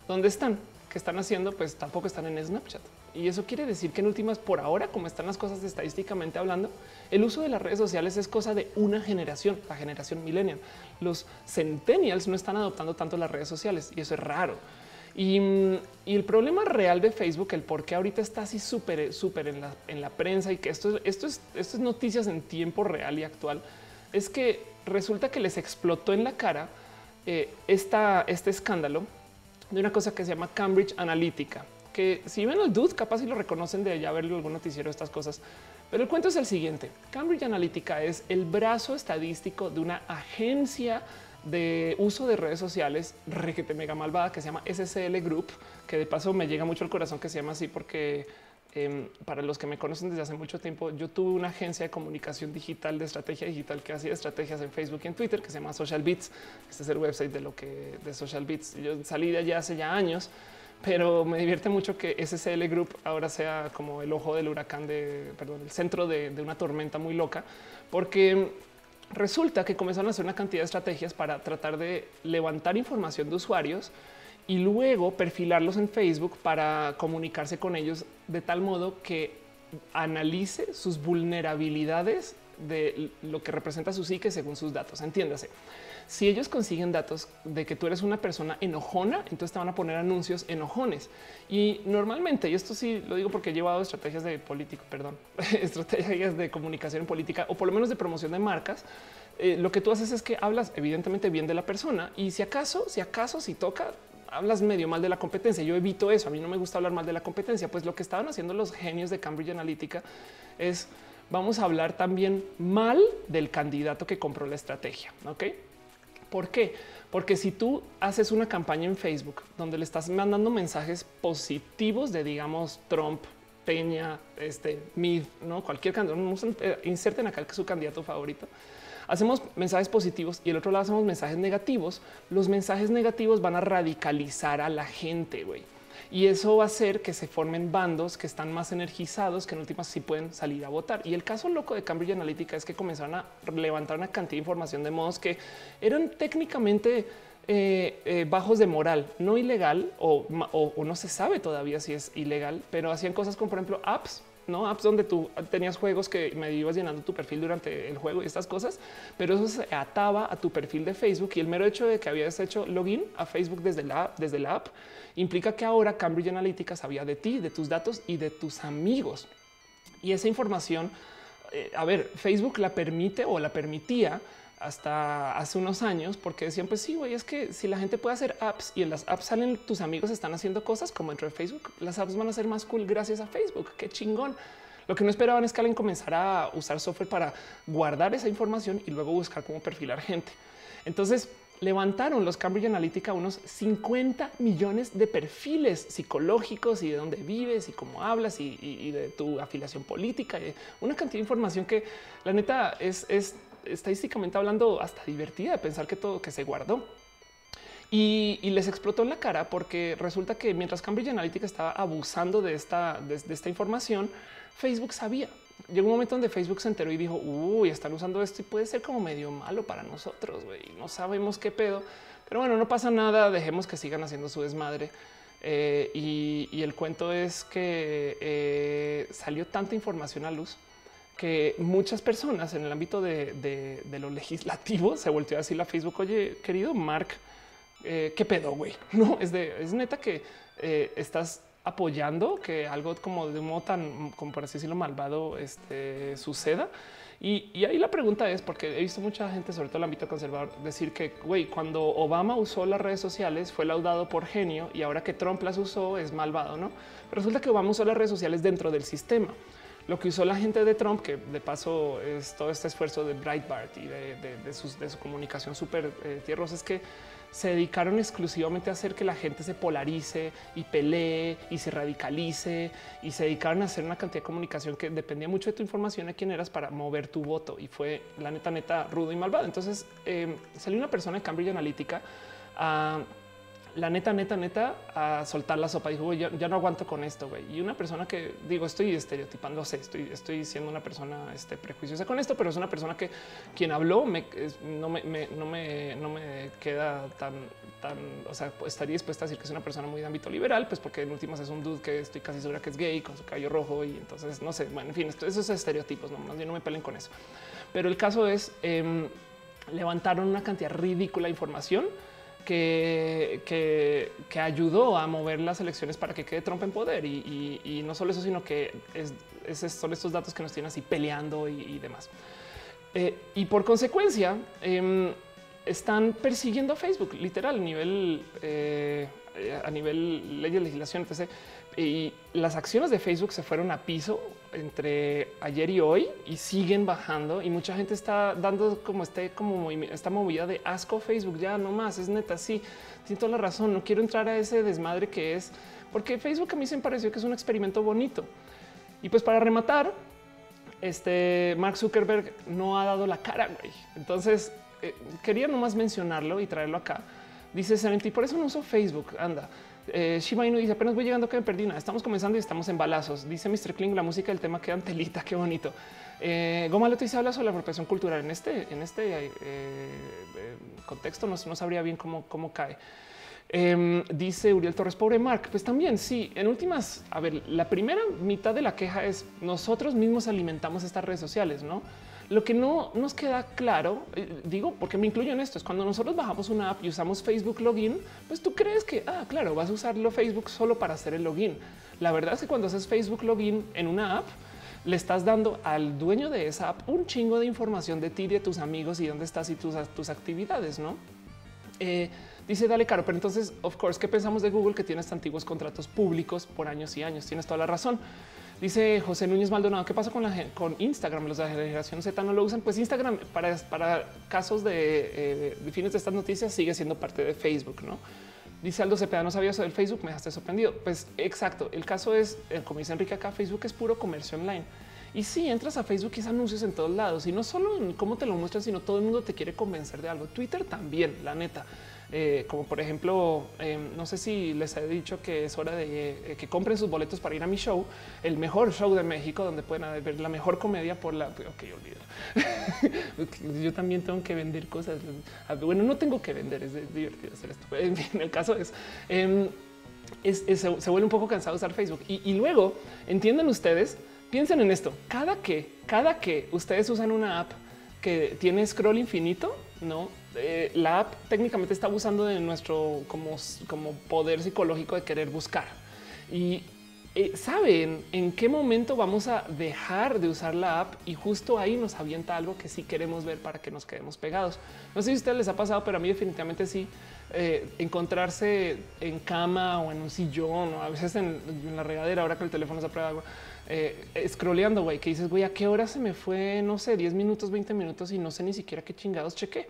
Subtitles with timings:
[0.07, 0.59] ¿Dónde están?
[0.89, 1.53] ¿Qué están haciendo?
[1.53, 2.83] Pues tampoco están en Snapchat.
[3.15, 6.71] Y eso quiere decir que en últimas, por ahora, como están las cosas estadísticamente hablando,
[7.13, 10.59] el uso de las redes sociales es cosa de una generación, la generación millennial.
[11.01, 14.57] Los centennials no están adoptando tanto las redes sociales y eso es raro.
[15.15, 15.37] Y,
[16.07, 19.75] el problema real de Facebook, el por qué ahorita está así súper, súper en la,
[19.87, 23.23] en la prensa y que esto, esto, es, esto es noticias en tiempo real y
[23.23, 23.63] actual,
[24.13, 26.69] es que resulta que les explotó en la cara
[27.27, 29.05] eh, este escándalo
[29.71, 33.27] de una cosa que se llama Cambridge Analytica que si ven el dude, capaz si
[33.27, 35.41] lo reconocen de ya ver algún noticiero estas cosas.
[35.91, 36.91] Pero el cuento es el siguiente.
[37.11, 41.03] Cambridge Analytica es el brazo estadístico de una agencia
[41.45, 45.53] de uso de redes sociales requete mega malvada que se llama SCL Group,
[45.87, 48.27] que de paso me llega mucho al corazón que se llama así porque
[48.75, 51.91] em, para los que me conocen desde hace mucho tiempo, yo tuve una agencia de
[51.91, 55.61] comunicación digital, de estrategia digital que hacía estrategias en Facebook y en Twitter que se
[55.61, 56.33] llama Social Beats.
[56.69, 58.75] Este es el website de lo que de Social Beats.
[58.83, 60.31] Yo salí de allá hace ya años
[60.85, 65.33] pero me divierte mucho que SSL Group ahora sea como el ojo del huracán de,
[65.39, 67.43] perdón, el centro de, una tormenta muy loca,
[67.91, 68.53] porque
[69.13, 73.37] resulta que comenzaron a hacer una cantidad de estrategias para tratar de levantar información de
[73.37, 73.93] usuarios
[74.47, 79.33] y luego perfilarlos en Facebook para comunicarse con ellos de tal modo que
[79.95, 85.01] analice sus vulnerabilidades de lo que representa su psique según sus datos.
[85.01, 85.49] Entiéndase.
[86.07, 89.75] Si ellos consiguen datos de que tú eres una persona enojona, entonces te van a
[89.75, 91.09] poner anuncios enojones.
[91.49, 95.17] Y normalmente, y esto sí lo digo porque he llevado estrategias de político, perdón,
[95.61, 98.85] estrategias de comunicación política o por lo menos de promoción de marcas,
[99.39, 102.43] eh, lo que tú haces es que hablas evidentemente bien de la persona y si
[102.43, 103.93] acaso, si acaso, si toca,
[104.35, 105.65] hablas medio mal de la competencia.
[105.65, 106.29] Yo evito eso.
[106.29, 107.69] A mí no me gusta hablar mal de la competencia.
[107.69, 110.03] Pues lo que estaban haciendo los genios de Cambridge Analytica
[110.59, 110.89] es
[111.31, 115.13] vamos a hablar también mal del candidato que compró la estrategia.
[115.27, 115.45] Ok.
[116.35, 116.75] ¿Por qué?
[117.13, 122.25] Porque si tú haces una campaña en Facebook donde le estás mandando mensajes positivos de,
[122.25, 123.21] digamos, Trump,
[123.65, 128.49] Peña, este, Mid, no cualquier candidato, eh, inserten acá que su candidato favorito.
[129.07, 132.03] Hacemos mensajes positivos y el otro lado hacemos mensajes negativos.
[132.31, 135.63] Los mensajes negativos van a radicalizar a la gente, güey.
[136.15, 139.61] Y eso va a hacer que se formen bandos que están más energizados, que en
[139.63, 141.01] últimas sí pueden salir a votar.
[141.03, 144.37] Y el caso loco de Cambridge Analytica es que comenzaron a levantar una cantidad de
[144.37, 145.39] información de modos que
[145.81, 147.09] eran técnicamente
[147.49, 152.13] eh, eh, bajos de moral, no ilegal o, o, no se sabe todavía si es
[152.15, 156.33] ilegal, pero hacían cosas como por ejemplo apps no apps donde tú tenías juegos que
[156.35, 158.79] me ibas llenando tu perfil durante el juego y estas cosas,
[159.17, 162.09] pero eso se ataba a tu perfil de Facebook y el mero hecho de que
[162.09, 164.69] habías hecho login a Facebook desde la, desde la app
[165.17, 169.29] implica que ahora Cambridge Analytica sabía de ti, de tus datos y de tus amigos.
[170.03, 170.91] Y esa información,
[171.53, 174.21] eh, a ver, Facebook la permite o la permitía
[174.65, 178.15] hasta hace unos años porque decían, pues sí, güey, es que si la gente puede
[178.15, 181.35] hacer apps y en las apps salen tus amigos están haciendo cosas como dentro de
[181.35, 183.71] Facebook, las apps van a ser más cool gracias a Facebook.
[183.77, 184.35] Qué chingón.
[184.89, 187.35] Lo que no esperaban es que alguien comenzara a usar software para
[187.67, 190.33] guardar esa información y luego buscar cómo perfilar gente.
[190.85, 191.29] Entonces
[191.61, 197.73] levantaron los Cambridge Analytica unos 50 millones de perfiles psicológicos y de dónde vives y
[197.73, 200.39] cómo hablas y, de tu afiliación política.
[200.81, 201.85] Una cantidad de información que
[202.25, 203.07] la neta es
[203.67, 206.85] estadísticamente hablando hasta divertida de pensar que todo que se guardó.
[207.91, 212.55] Y, les explotó en la cara porque resulta que mientras Cambridge Analytica estaba abusando de
[212.55, 214.11] esta, de, esta información,
[214.57, 215.29] Facebook sabía.
[215.69, 218.67] Llegó un momento donde Facebook se enteró y dijo, uy, están usando esto y puede
[218.67, 220.61] ser como medio malo para nosotros, güey.
[220.77, 221.83] No sabemos qué pedo,
[222.29, 224.91] pero bueno, no pasa nada, dejemos que sigan haciendo su desmadre.
[225.47, 230.57] Eh, y, el cuento es que eh, salió tanta información a luz
[231.17, 235.95] que muchas personas en el ámbito de, lo legislativo se volteó a decir a Facebook,
[235.99, 237.09] oye, querido Mark,
[237.85, 238.75] eh, ¿qué pedo, güey?
[238.93, 240.23] No, es, de, es neta que
[240.59, 245.39] eh, estás apoyando que algo como de un modo tan, como por así decirlo, malvado
[245.39, 246.69] este, suceda.
[247.21, 250.55] Y, ahí la pregunta es, porque he visto mucha gente, sobre todo el ámbito conservador,
[250.63, 255.03] decir que, güey, cuando Obama usó las redes sociales fue laudado por genio y ahora
[255.03, 256.71] que Trump las usó es malvado, ¿no?
[257.11, 259.29] Resulta que Obama usó las redes sociales dentro del sistema.
[259.87, 263.13] Lo que usó la gente de Trump, que de paso es todo este esfuerzo de
[263.13, 266.81] Breitbart y de, su comunicación súper eh, tierrosa, es que
[267.31, 272.71] se dedicaron exclusivamente a hacer que la gente se polarice y pelee y se radicalice
[273.03, 276.09] y se dedicaron a hacer una cantidad de comunicación que dependía mucho de tu información
[276.09, 279.45] a quién eras para mover tu voto y fue la neta, neta, rudo y malvado.
[279.45, 282.01] Entonces eh, salió una persona de Cambridge Analytica
[282.57, 283.01] a
[283.77, 285.91] la neta, neta, neta, a soltar la sopa.
[285.91, 287.57] Dijo, ya, no aguanto con esto, güey.
[287.57, 292.05] Y una persona que digo, estoy estereotipando, sé, estoy, estoy siendo una persona este, prejuiciosa
[292.05, 293.11] con esto, pero es una persona que
[293.55, 294.05] quien habló
[294.65, 297.35] no, me, no, me, no me queda tan,
[297.81, 300.69] tan, o sea, estaría dispuesta a decir que es una persona muy de ámbito liberal,
[300.69, 303.17] pues porque en últimas es un dude que estoy casi segura que es gay con
[303.17, 306.81] su cabello rojo y entonces no sé, bueno, en fin, esos estereotipos, no, me pelen
[306.81, 307.11] con eso.
[307.73, 309.09] Pero el caso es, em,
[309.73, 311.87] levantaron una cantidad ridícula de información
[312.45, 313.43] que,
[314.29, 317.05] que, ayudó a mover las elecciones para que quede Trump en poder.
[317.05, 321.49] Y, no solo eso, sino que es, son estos datos que nos tienen así peleando
[321.49, 322.11] y, demás.
[322.95, 325.13] Eh, y por consecuencia, em,
[325.67, 329.09] están persiguiendo a Facebook, literal, a nivel, eh,
[329.65, 331.29] a nivel ley de legislación, etc
[331.77, 334.21] y las acciones de Facebook se fueron a piso
[334.55, 339.71] entre ayer y hoy y siguen bajando y mucha gente está dando como este como
[339.71, 342.63] esta movida de asco Facebook ya no más es neta sí
[343.05, 345.53] siento la razón no quiero entrar a ese desmadre que es
[345.95, 348.25] porque Facebook a mí se me pareció que es un experimento bonito.
[349.01, 349.93] Y pues para rematar
[350.81, 353.73] este Mark Zuckerberg no ha dado la cara güey.
[353.95, 354.51] Entonces
[354.83, 357.03] eh, quería nomás mencionarlo y traerlo acá.
[357.53, 359.49] Dice Serenti por eso no uso Facebook anda
[359.89, 363.29] eh, Shiba Inu dice apenas voy llegando me perdí Estamos comenzando y estamos en balazos.
[363.29, 363.75] Dice Mr.
[363.75, 365.23] Kling, la música del tema queda telita.
[365.23, 365.73] Qué bonito.
[366.21, 368.21] Eh, Goma Loto dice habla sobre la apropiación cultural.
[368.21, 370.57] En este, en este eh, eh,
[370.87, 372.77] contexto no, no, sabría bien cómo, cómo cae.
[373.49, 375.49] Em, dice Uriel Torres, pobre Mark.
[375.51, 379.95] Pues también sí, en últimas, a ver, la primera mitad de la queja es nosotros
[379.95, 381.83] mismos alimentamos estas redes sociales, no?
[382.31, 385.85] Lo que no nos queda claro, eh, digo, porque me incluyo en esto, es cuando
[385.85, 387.99] nosotros bajamos una app y usamos Facebook Login,
[388.29, 391.59] pues tú crees que, ah, claro, vas a usarlo Facebook solo para hacer el login.
[392.01, 394.27] La verdad es que cuando haces Facebook Login en una app,
[394.85, 398.41] le estás dando al dueño de esa app un chingo de información de ti, de
[398.41, 400.97] tus amigos y dónde estás y tus, tus actividades, ¿no?
[401.81, 402.11] Eh,
[402.47, 405.89] dice, dale caro, pero entonces, of course, ¿qué pensamos de Google que tienes antiguos contratos
[405.89, 407.27] públicos por años y años?
[407.27, 407.99] Tienes toda la razón.
[408.61, 411.27] Dice José Núñez Maldonado, ¿qué pasa con, Instagram?
[411.27, 412.61] Los de la generación Z no lo usan.
[412.61, 414.73] Pues Instagram para, casos de,
[415.15, 417.99] eh, de fines de estas noticias sigue siendo parte de Facebook, ¿no?
[418.63, 420.73] Dice Aldo Cepeda, no sabía eso del Facebook, me dejaste sorprendido.
[420.85, 424.65] Pues exacto, el caso es, eh, como dice Enrique acá, Facebook es puro comercio online.
[425.13, 427.93] Y si entras a Facebook y es anuncios en todos lados y no solo en
[427.93, 430.25] cómo te lo muestran, sino todo el mundo te quiere convencer de algo.
[430.27, 431.67] Twitter también, la neta.
[432.17, 436.11] Eh, como por ejemplo, em, no sé si les he dicho que es hora de
[436.11, 437.85] eh, que compren sus boletos para ir a mi show,
[438.23, 441.27] el mejor show de México, donde pueden ver la mejor comedia por la.
[441.27, 443.61] Ok, olvido.
[443.61, 445.01] Yo también tengo que vender cosas.
[445.61, 447.67] Bueno, no tengo que vender, es divertido hacer esto.
[447.77, 448.73] En fin, el caso es.
[449.09, 449.49] Em,
[450.23, 452.75] se, vuelve un poco cansado usar Facebook y, y luego
[453.09, 453.99] entiendan ustedes,
[454.31, 454.93] piensen en esto.
[455.09, 457.51] Cada que, cada que ustedes usan una app
[458.01, 463.93] que tiene scroll infinito, no eh, la app técnicamente está abusando de nuestro como, como
[464.09, 465.67] poder psicológico de querer buscar
[466.31, 466.63] y
[467.15, 471.77] eh, saben en qué momento vamos a dejar de usar la app y justo ahí
[471.77, 474.59] nos avienta algo que sí queremos ver para que nos quedemos pegados.
[474.97, 476.89] No sé si a ustedes les ha pasado, pero a mí definitivamente sí.
[477.33, 481.41] Eh, encontrarse en cama o en un sillón o a veces en,
[481.75, 483.23] la regadera ahora que el teléfono se prueba
[484.29, 486.63] scrolleando, güey, que dices, güey, ¿a qué hora se me fue?
[486.63, 489.69] No sé, 10 minutos, 20 minutos y no sé ni siquiera qué chingados chequé.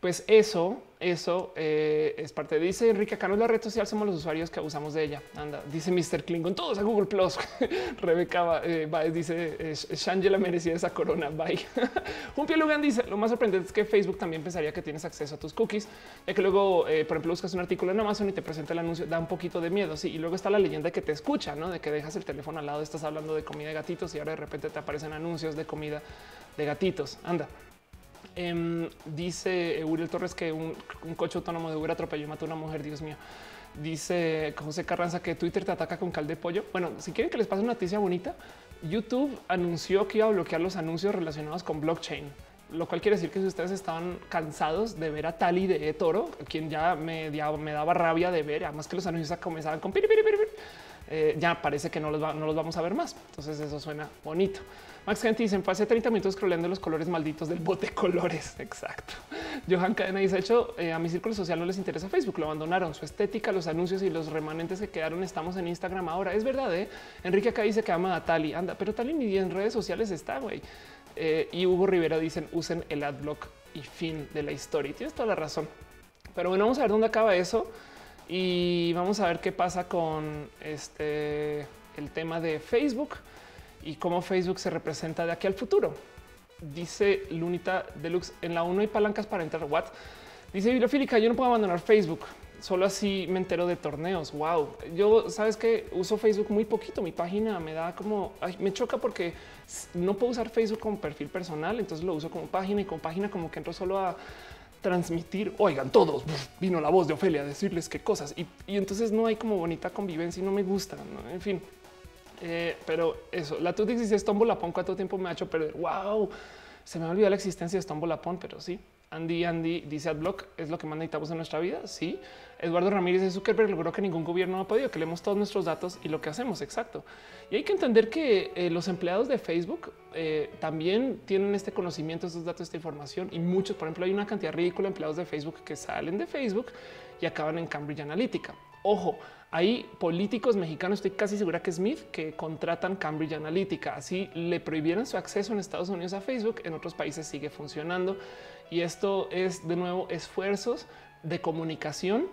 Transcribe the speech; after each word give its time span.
Pues 0.00 0.22
eso, 0.28 0.80
eso 1.00 1.52
eh, 1.56 2.14
es 2.18 2.32
parte. 2.32 2.60
Dice 2.60 2.88
Enrique, 2.88 3.16
acá 3.16 3.26
no 3.26 3.34
es 3.34 3.40
la 3.40 3.48
red 3.48 3.60
social, 3.60 3.84
somos 3.84 4.06
los 4.06 4.14
usuarios 4.14 4.48
que 4.48 4.60
abusamos 4.60 4.94
de 4.94 5.02
ella. 5.02 5.22
Anda, 5.34 5.60
dice 5.72 5.90
Mr. 5.90 6.22
Klingon, 6.22 6.54
todos 6.54 6.78
a 6.78 6.82
Google 6.82 7.06
Plus. 7.06 7.36
Rebeca 8.00 8.60
eh, 8.62 8.88
dice 9.12 9.56
eh, 9.58 9.74
Shangela 9.74 10.38
merecía 10.38 10.74
esa 10.74 10.90
corona. 10.90 11.30
Bye. 11.30 11.66
Un 12.36 12.46
Lugan 12.58 12.80
dice 12.80 13.02
lo 13.08 13.16
más 13.16 13.30
sorprendente 13.30 13.66
es 13.66 13.72
que 13.72 13.84
Facebook 13.84 14.18
también 14.18 14.42
pensaría 14.42 14.72
que 14.72 14.82
tienes 14.82 15.04
acceso 15.04 15.34
a 15.34 15.38
tus 15.38 15.52
cookies, 15.52 15.88
ya 16.26 16.32
que 16.32 16.42
luego, 16.42 16.82
por 16.82 16.90
ejemplo, 16.92 17.32
buscas 17.32 17.52
un 17.54 17.60
artículo 17.60 17.90
en 17.90 17.98
Amazon 17.98 18.28
y 18.28 18.32
te 18.32 18.42
presenta 18.42 18.74
el 18.74 18.78
anuncio, 18.78 19.04
da 19.06 19.18
un 19.18 19.26
poquito 19.26 19.60
de 19.60 19.70
miedo. 19.70 19.96
Sí, 19.96 20.10
y 20.10 20.18
luego 20.18 20.36
está 20.36 20.48
la 20.48 20.60
leyenda 20.60 20.92
que 20.92 21.02
te 21.02 21.10
escucha, 21.10 21.56
no 21.56 21.70
de 21.70 21.80
que 21.80 21.90
dejas 21.90 22.14
el 22.14 22.24
teléfono 22.24 22.60
al 22.60 22.66
lado, 22.66 22.82
estás 22.82 23.02
hablando 23.02 23.34
de 23.34 23.42
comida 23.42 23.68
de 23.68 23.74
gatitos 23.74 24.14
y 24.14 24.20
ahora 24.20 24.32
de 24.32 24.36
repente 24.36 24.70
te 24.70 24.78
aparecen 24.78 25.12
anuncios 25.12 25.56
de 25.56 25.64
comida 25.64 26.02
de 26.56 26.64
gatitos. 26.64 27.18
Anda. 27.24 27.48
Em, 28.40 28.88
dice 29.04 29.82
Uriel 29.84 30.08
Torres 30.08 30.32
que 30.32 30.52
un, 30.52 30.76
coche 31.16 31.38
autónomo 31.38 31.70
de 31.70 31.76
Uber 31.76 31.90
atropelló 31.90 32.22
y 32.22 32.28
mató 32.28 32.44
a 32.44 32.46
una 32.46 32.54
mujer. 32.54 32.84
Dios 32.84 33.02
mío. 33.02 33.16
Dice 33.82 34.54
José 34.56 34.84
Carranza 34.84 35.20
que 35.20 35.34
Twitter 35.34 35.64
te 35.64 35.72
ataca 35.72 35.98
con 35.98 36.12
cal 36.12 36.24
de 36.28 36.36
pollo. 36.36 36.64
Bueno, 36.70 36.92
si 36.98 37.10
quieren 37.10 37.32
que 37.32 37.36
les 37.36 37.48
pase 37.48 37.62
una 37.62 37.72
noticia 37.72 37.98
bonita, 37.98 38.36
YouTube 38.88 39.36
anunció 39.48 40.06
que 40.06 40.18
iba 40.18 40.28
a 40.28 40.30
bloquear 40.30 40.60
los 40.60 40.76
anuncios 40.76 41.16
relacionados 41.16 41.64
con 41.64 41.80
blockchain, 41.80 42.30
lo 42.74 42.86
cual 42.86 43.00
quiere 43.00 43.16
decir 43.16 43.32
que 43.32 43.40
si 43.40 43.46
ustedes 43.46 43.72
estaban 43.72 44.20
cansados 44.28 45.00
de 45.00 45.10
ver 45.10 45.26
a 45.26 45.36
Tali 45.36 45.66
de 45.66 45.92
Toro, 45.92 46.30
quien 46.48 46.70
ya 46.70 46.94
me, 46.94 47.32
daba 47.32 47.92
rabia 47.92 48.30
de 48.30 48.44
ver, 48.44 48.66
además 48.66 48.86
que 48.86 48.94
los 48.94 49.06
anuncios 49.08 49.36
comenzaban 49.40 49.80
con 49.80 49.90
piri, 49.90 50.06
eh, 51.10 51.36
ya 51.40 51.60
parece 51.60 51.90
que 51.90 51.98
no 51.98 52.12
los, 52.12 52.20
no 52.20 52.46
los 52.46 52.54
vamos 52.54 52.76
a 52.76 52.82
ver 52.82 52.94
más. 52.94 53.16
Entonces 53.30 53.58
eso 53.58 53.80
suena 53.80 54.08
bonito. 54.22 54.60
Max 55.08 55.22
Gente 55.22 55.42
dice, 55.42 55.58
pasé 55.60 55.86
30 55.86 56.10
minutos 56.10 56.34
scrollando 56.34 56.68
los 56.68 56.78
colores 56.78 57.08
malditos 57.08 57.48
del 57.48 57.60
bote 57.60 57.88
colores. 57.94 58.56
Exacto. 58.58 59.14
Johan 59.66 59.94
Cadena 59.94 60.20
dice, 60.20 60.38
hecho, 60.38 60.74
eh, 60.76 60.92
a 60.92 60.98
mi 60.98 61.08
círculo 61.08 61.34
social 61.34 61.58
no 61.58 61.64
les 61.64 61.78
interesa 61.78 62.10
Facebook, 62.10 62.38
lo 62.38 62.44
abandonaron. 62.44 62.92
Su 62.92 63.06
estética, 63.06 63.50
los 63.50 63.68
anuncios 63.68 64.02
y 64.02 64.10
los 64.10 64.30
remanentes 64.30 64.80
que 64.80 64.90
quedaron 64.90 65.24
estamos 65.24 65.56
en 65.56 65.66
Instagram 65.66 66.10
ahora. 66.10 66.34
Es 66.34 66.44
verdad, 66.44 66.76
¿eh? 66.76 66.90
Enrique 67.24 67.48
acá 67.48 67.62
dice 67.62 67.82
que 67.82 67.90
ama 67.90 68.14
a 68.14 68.26
Tali. 68.26 68.52
Anda, 68.52 68.74
pero 68.74 68.92
Tali 68.92 69.14
ni 69.14 69.34
en 69.38 69.50
redes 69.50 69.72
sociales 69.72 70.10
está, 70.10 70.40
güey. 70.40 70.60
Eh, 71.16 71.48
y 71.52 71.64
Hugo 71.64 71.86
Rivera 71.86 72.18
dicen, 72.18 72.46
usen 72.52 72.84
el 72.90 73.02
adblock 73.02 73.46
y 73.72 73.80
fin 73.80 74.28
de 74.34 74.42
la 74.42 74.52
historia. 74.52 74.90
Y 74.90 74.92
tienes 74.92 75.14
toda 75.14 75.28
la 75.28 75.34
razón. 75.34 75.66
Pero 76.34 76.50
bueno, 76.50 76.66
vamos 76.66 76.76
a 76.76 76.82
ver 76.82 76.90
dónde 76.90 77.06
acaba 77.06 77.34
eso. 77.34 77.72
Y 78.28 78.92
vamos 78.92 79.20
a 79.20 79.26
ver 79.26 79.40
qué 79.40 79.52
pasa 79.52 79.88
con 79.88 80.50
este 80.62 81.66
el 81.96 82.10
tema 82.12 82.42
de 82.42 82.60
Facebook 82.60 83.16
y 83.82 83.96
cómo 83.96 84.22
Facebook 84.22 84.58
se 84.58 84.70
representa 84.70 85.26
de 85.26 85.32
aquí 85.32 85.46
al 85.46 85.54
futuro. 85.54 85.94
Dice 86.60 87.22
Lunita 87.30 87.86
Deluxe 87.94 88.32
en 88.42 88.54
la 88.54 88.62
1 88.62 88.80
hay 88.80 88.86
palancas 88.88 89.26
para 89.26 89.42
entrar. 89.42 89.64
What 89.64 89.86
dice 90.52 90.70
Bibliofílica? 90.70 91.18
Yo 91.18 91.28
no 91.28 91.36
puedo 91.36 91.48
abandonar 91.48 91.78
Facebook. 91.80 92.20
Solo 92.60 92.86
así 92.86 93.26
me 93.28 93.38
entero 93.38 93.66
de 93.68 93.76
torneos. 93.76 94.32
Wow. 94.32 94.70
Yo 94.96 95.30
sabes 95.30 95.56
que 95.56 95.86
uso 95.92 96.16
Facebook 96.16 96.50
muy 96.50 96.64
poquito. 96.64 97.00
Mi 97.02 97.12
página 97.12 97.60
me 97.60 97.72
da 97.72 97.94
como 97.94 98.32
me 98.58 98.72
choca 98.72 98.98
porque 98.98 99.32
no 99.94 100.14
puedo 100.14 100.32
usar 100.32 100.50
Facebook 100.50 100.80
como 100.80 101.00
perfil 101.00 101.28
personal. 101.28 101.78
Entonces 101.78 102.04
lo 102.04 102.14
uso 102.14 102.28
como 102.30 102.46
página 102.46 102.80
y 102.80 102.84
como 102.84 103.00
página 103.00 103.30
como 103.30 103.50
que 103.50 103.60
entro 103.60 103.72
solo 103.72 103.98
a 103.98 104.16
transmitir, 104.80 105.54
oigan 105.58 105.90
todos, 105.90 106.22
vino 106.60 106.80
la 106.80 106.88
voz 106.88 107.08
de 107.08 107.14
Ofelia 107.14 107.42
a 107.42 107.44
decirles 107.44 107.88
qué 107.88 108.00
cosas 108.00 108.34
y, 108.36 108.46
entonces 108.68 109.10
no 109.10 109.26
hay 109.26 109.36
como 109.36 109.56
bonita 109.56 109.90
convivencia 109.90 110.40
y 110.40 110.44
no 110.44 110.52
me 110.52 110.62
gusta, 110.62 110.96
en 111.32 111.40
fin. 111.40 111.60
Eh, 112.40 112.76
pero 112.86 113.24
eso, 113.32 113.58
la 113.60 113.74
Tutix 113.74 114.00
dice 114.00 114.18
Stombo 114.18 114.44
Lapón, 114.44 114.72
cuánto 114.72 114.94
tiempo 114.94 115.18
me 115.18 115.28
ha 115.28 115.32
hecho 115.32 115.48
perder. 115.48 115.72
Wow, 115.74 116.30
se 116.84 116.98
me 116.98 117.06
ha 117.06 117.10
olvidado 117.10 117.30
la 117.30 117.36
existencia 117.36 117.76
de 117.76 117.82
Stombo 117.82 118.06
Lapón, 118.06 118.38
pero 118.38 118.60
sí. 118.60 118.78
Andy 119.10 119.44
Andy 119.44 119.80
dice 119.82 120.10
Adblock 120.10 120.46
es 120.58 120.68
lo 120.68 120.76
que 120.76 120.86
más 120.86 120.98
necesitamos 120.98 121.30
en 121.30 121.36
nuestra 121.36 121.60
vida. 121.60 121.86
Sí. 121.86 122.20
Eduardo 122.58 122.90
Ramírez 122.90 123.22
de 123.22 123.30
Zuckerberg 123.30 123.70
logró 123.70 123.90
que 123.90 124.02
ningún 124.02 124.24
gobierno 124.24 124.60
ha 124.60 124.68
podido, 124.68 124.90
que 124.90 124.98
leemos 124.98 125.22
todos 125.22 125.36
nuestros 125.36 125.64
datos 125.64 125.98
y 126.02 126.08
lo 126.08 126.20
que 126.20 126.28
hacemos. 126.28 126.60
Exacto. 126.60 127.04
Y 127.50 127.56
hay 127.56 127.64
que 127.64 127.72
entender 127.72 128.10
que 128.10 128.52
eh, 128.54 128.68
los 128.68 128.88
empleados 128.88 129.28
de 129.28 129.38
Facebook 129.38 129.92
eh, 130.12 130.50
también 130.60 131.20
tienen 131.24 131.54
este 131.54 131.72
conocimiento, 131.72 132.26
estos 132.26 132.44
datos, 132.44 132.62
esta 132.62 132.76
información 132.76 133.28
y 133.32 133.38
muchos, 133.38 133.76
por 133.76 133.88
ejemplo, 133.88 134.04
hay 134.04 134.12
una 134.12 134.26
cantidad 134.26 134.52
ridícula 134.52 134.88
de 134.88 134.88
empleados 134.88 135.16
de 135.16 135.24
Facebook 135.24 135.56
que 135.64 135.76
salen 135.76 136.18
de 136.18 136.26
Facebook 136.26 136.66
y 137.20 137.26
acaban 137.26 137.58
en 137.58 137.66
Cambridge 137.66 138.00
Analytica. 138.00 138.54
Ojo, 138.82 139.18
hay 139.50 139.88
políticos 139.98 140.56
mexicanos, 140.56 140.98
estoy 140.98 141.12
casi 141.12 141.38
segura 141.38 141.62
que 141.62 141.72
Smith, 141.72 142.10
que 142.10 142.32
contratan 142.32 142.96
Cambridge 142.96 143.32
Analytica. 143.32 143.94
Así 143.94 144.28
le 144.34 144.60
prohibieron 144.60 145.06
su 145.06 145.16
acceso 145.16 145.52
en 145.52 145.58
Estados 145.58 145.88
Unidos 145.88 146.12
a 146.12 146.20
Facebook, 146.20 146.60
en 146.64 146.74
otros 146.74 146.94
países 146.94 147.26
sigue 147.26 147.48
funcionando. 147.48 148.18
Y 148.70 148.82
esto 148.82 149.28
es 149.30 149.66
de 149.66 149.76
nuevo 149.76 150.06
esfuerzos 150.10 150.86
de 151.22 151.40
comunicación 151.40 152.26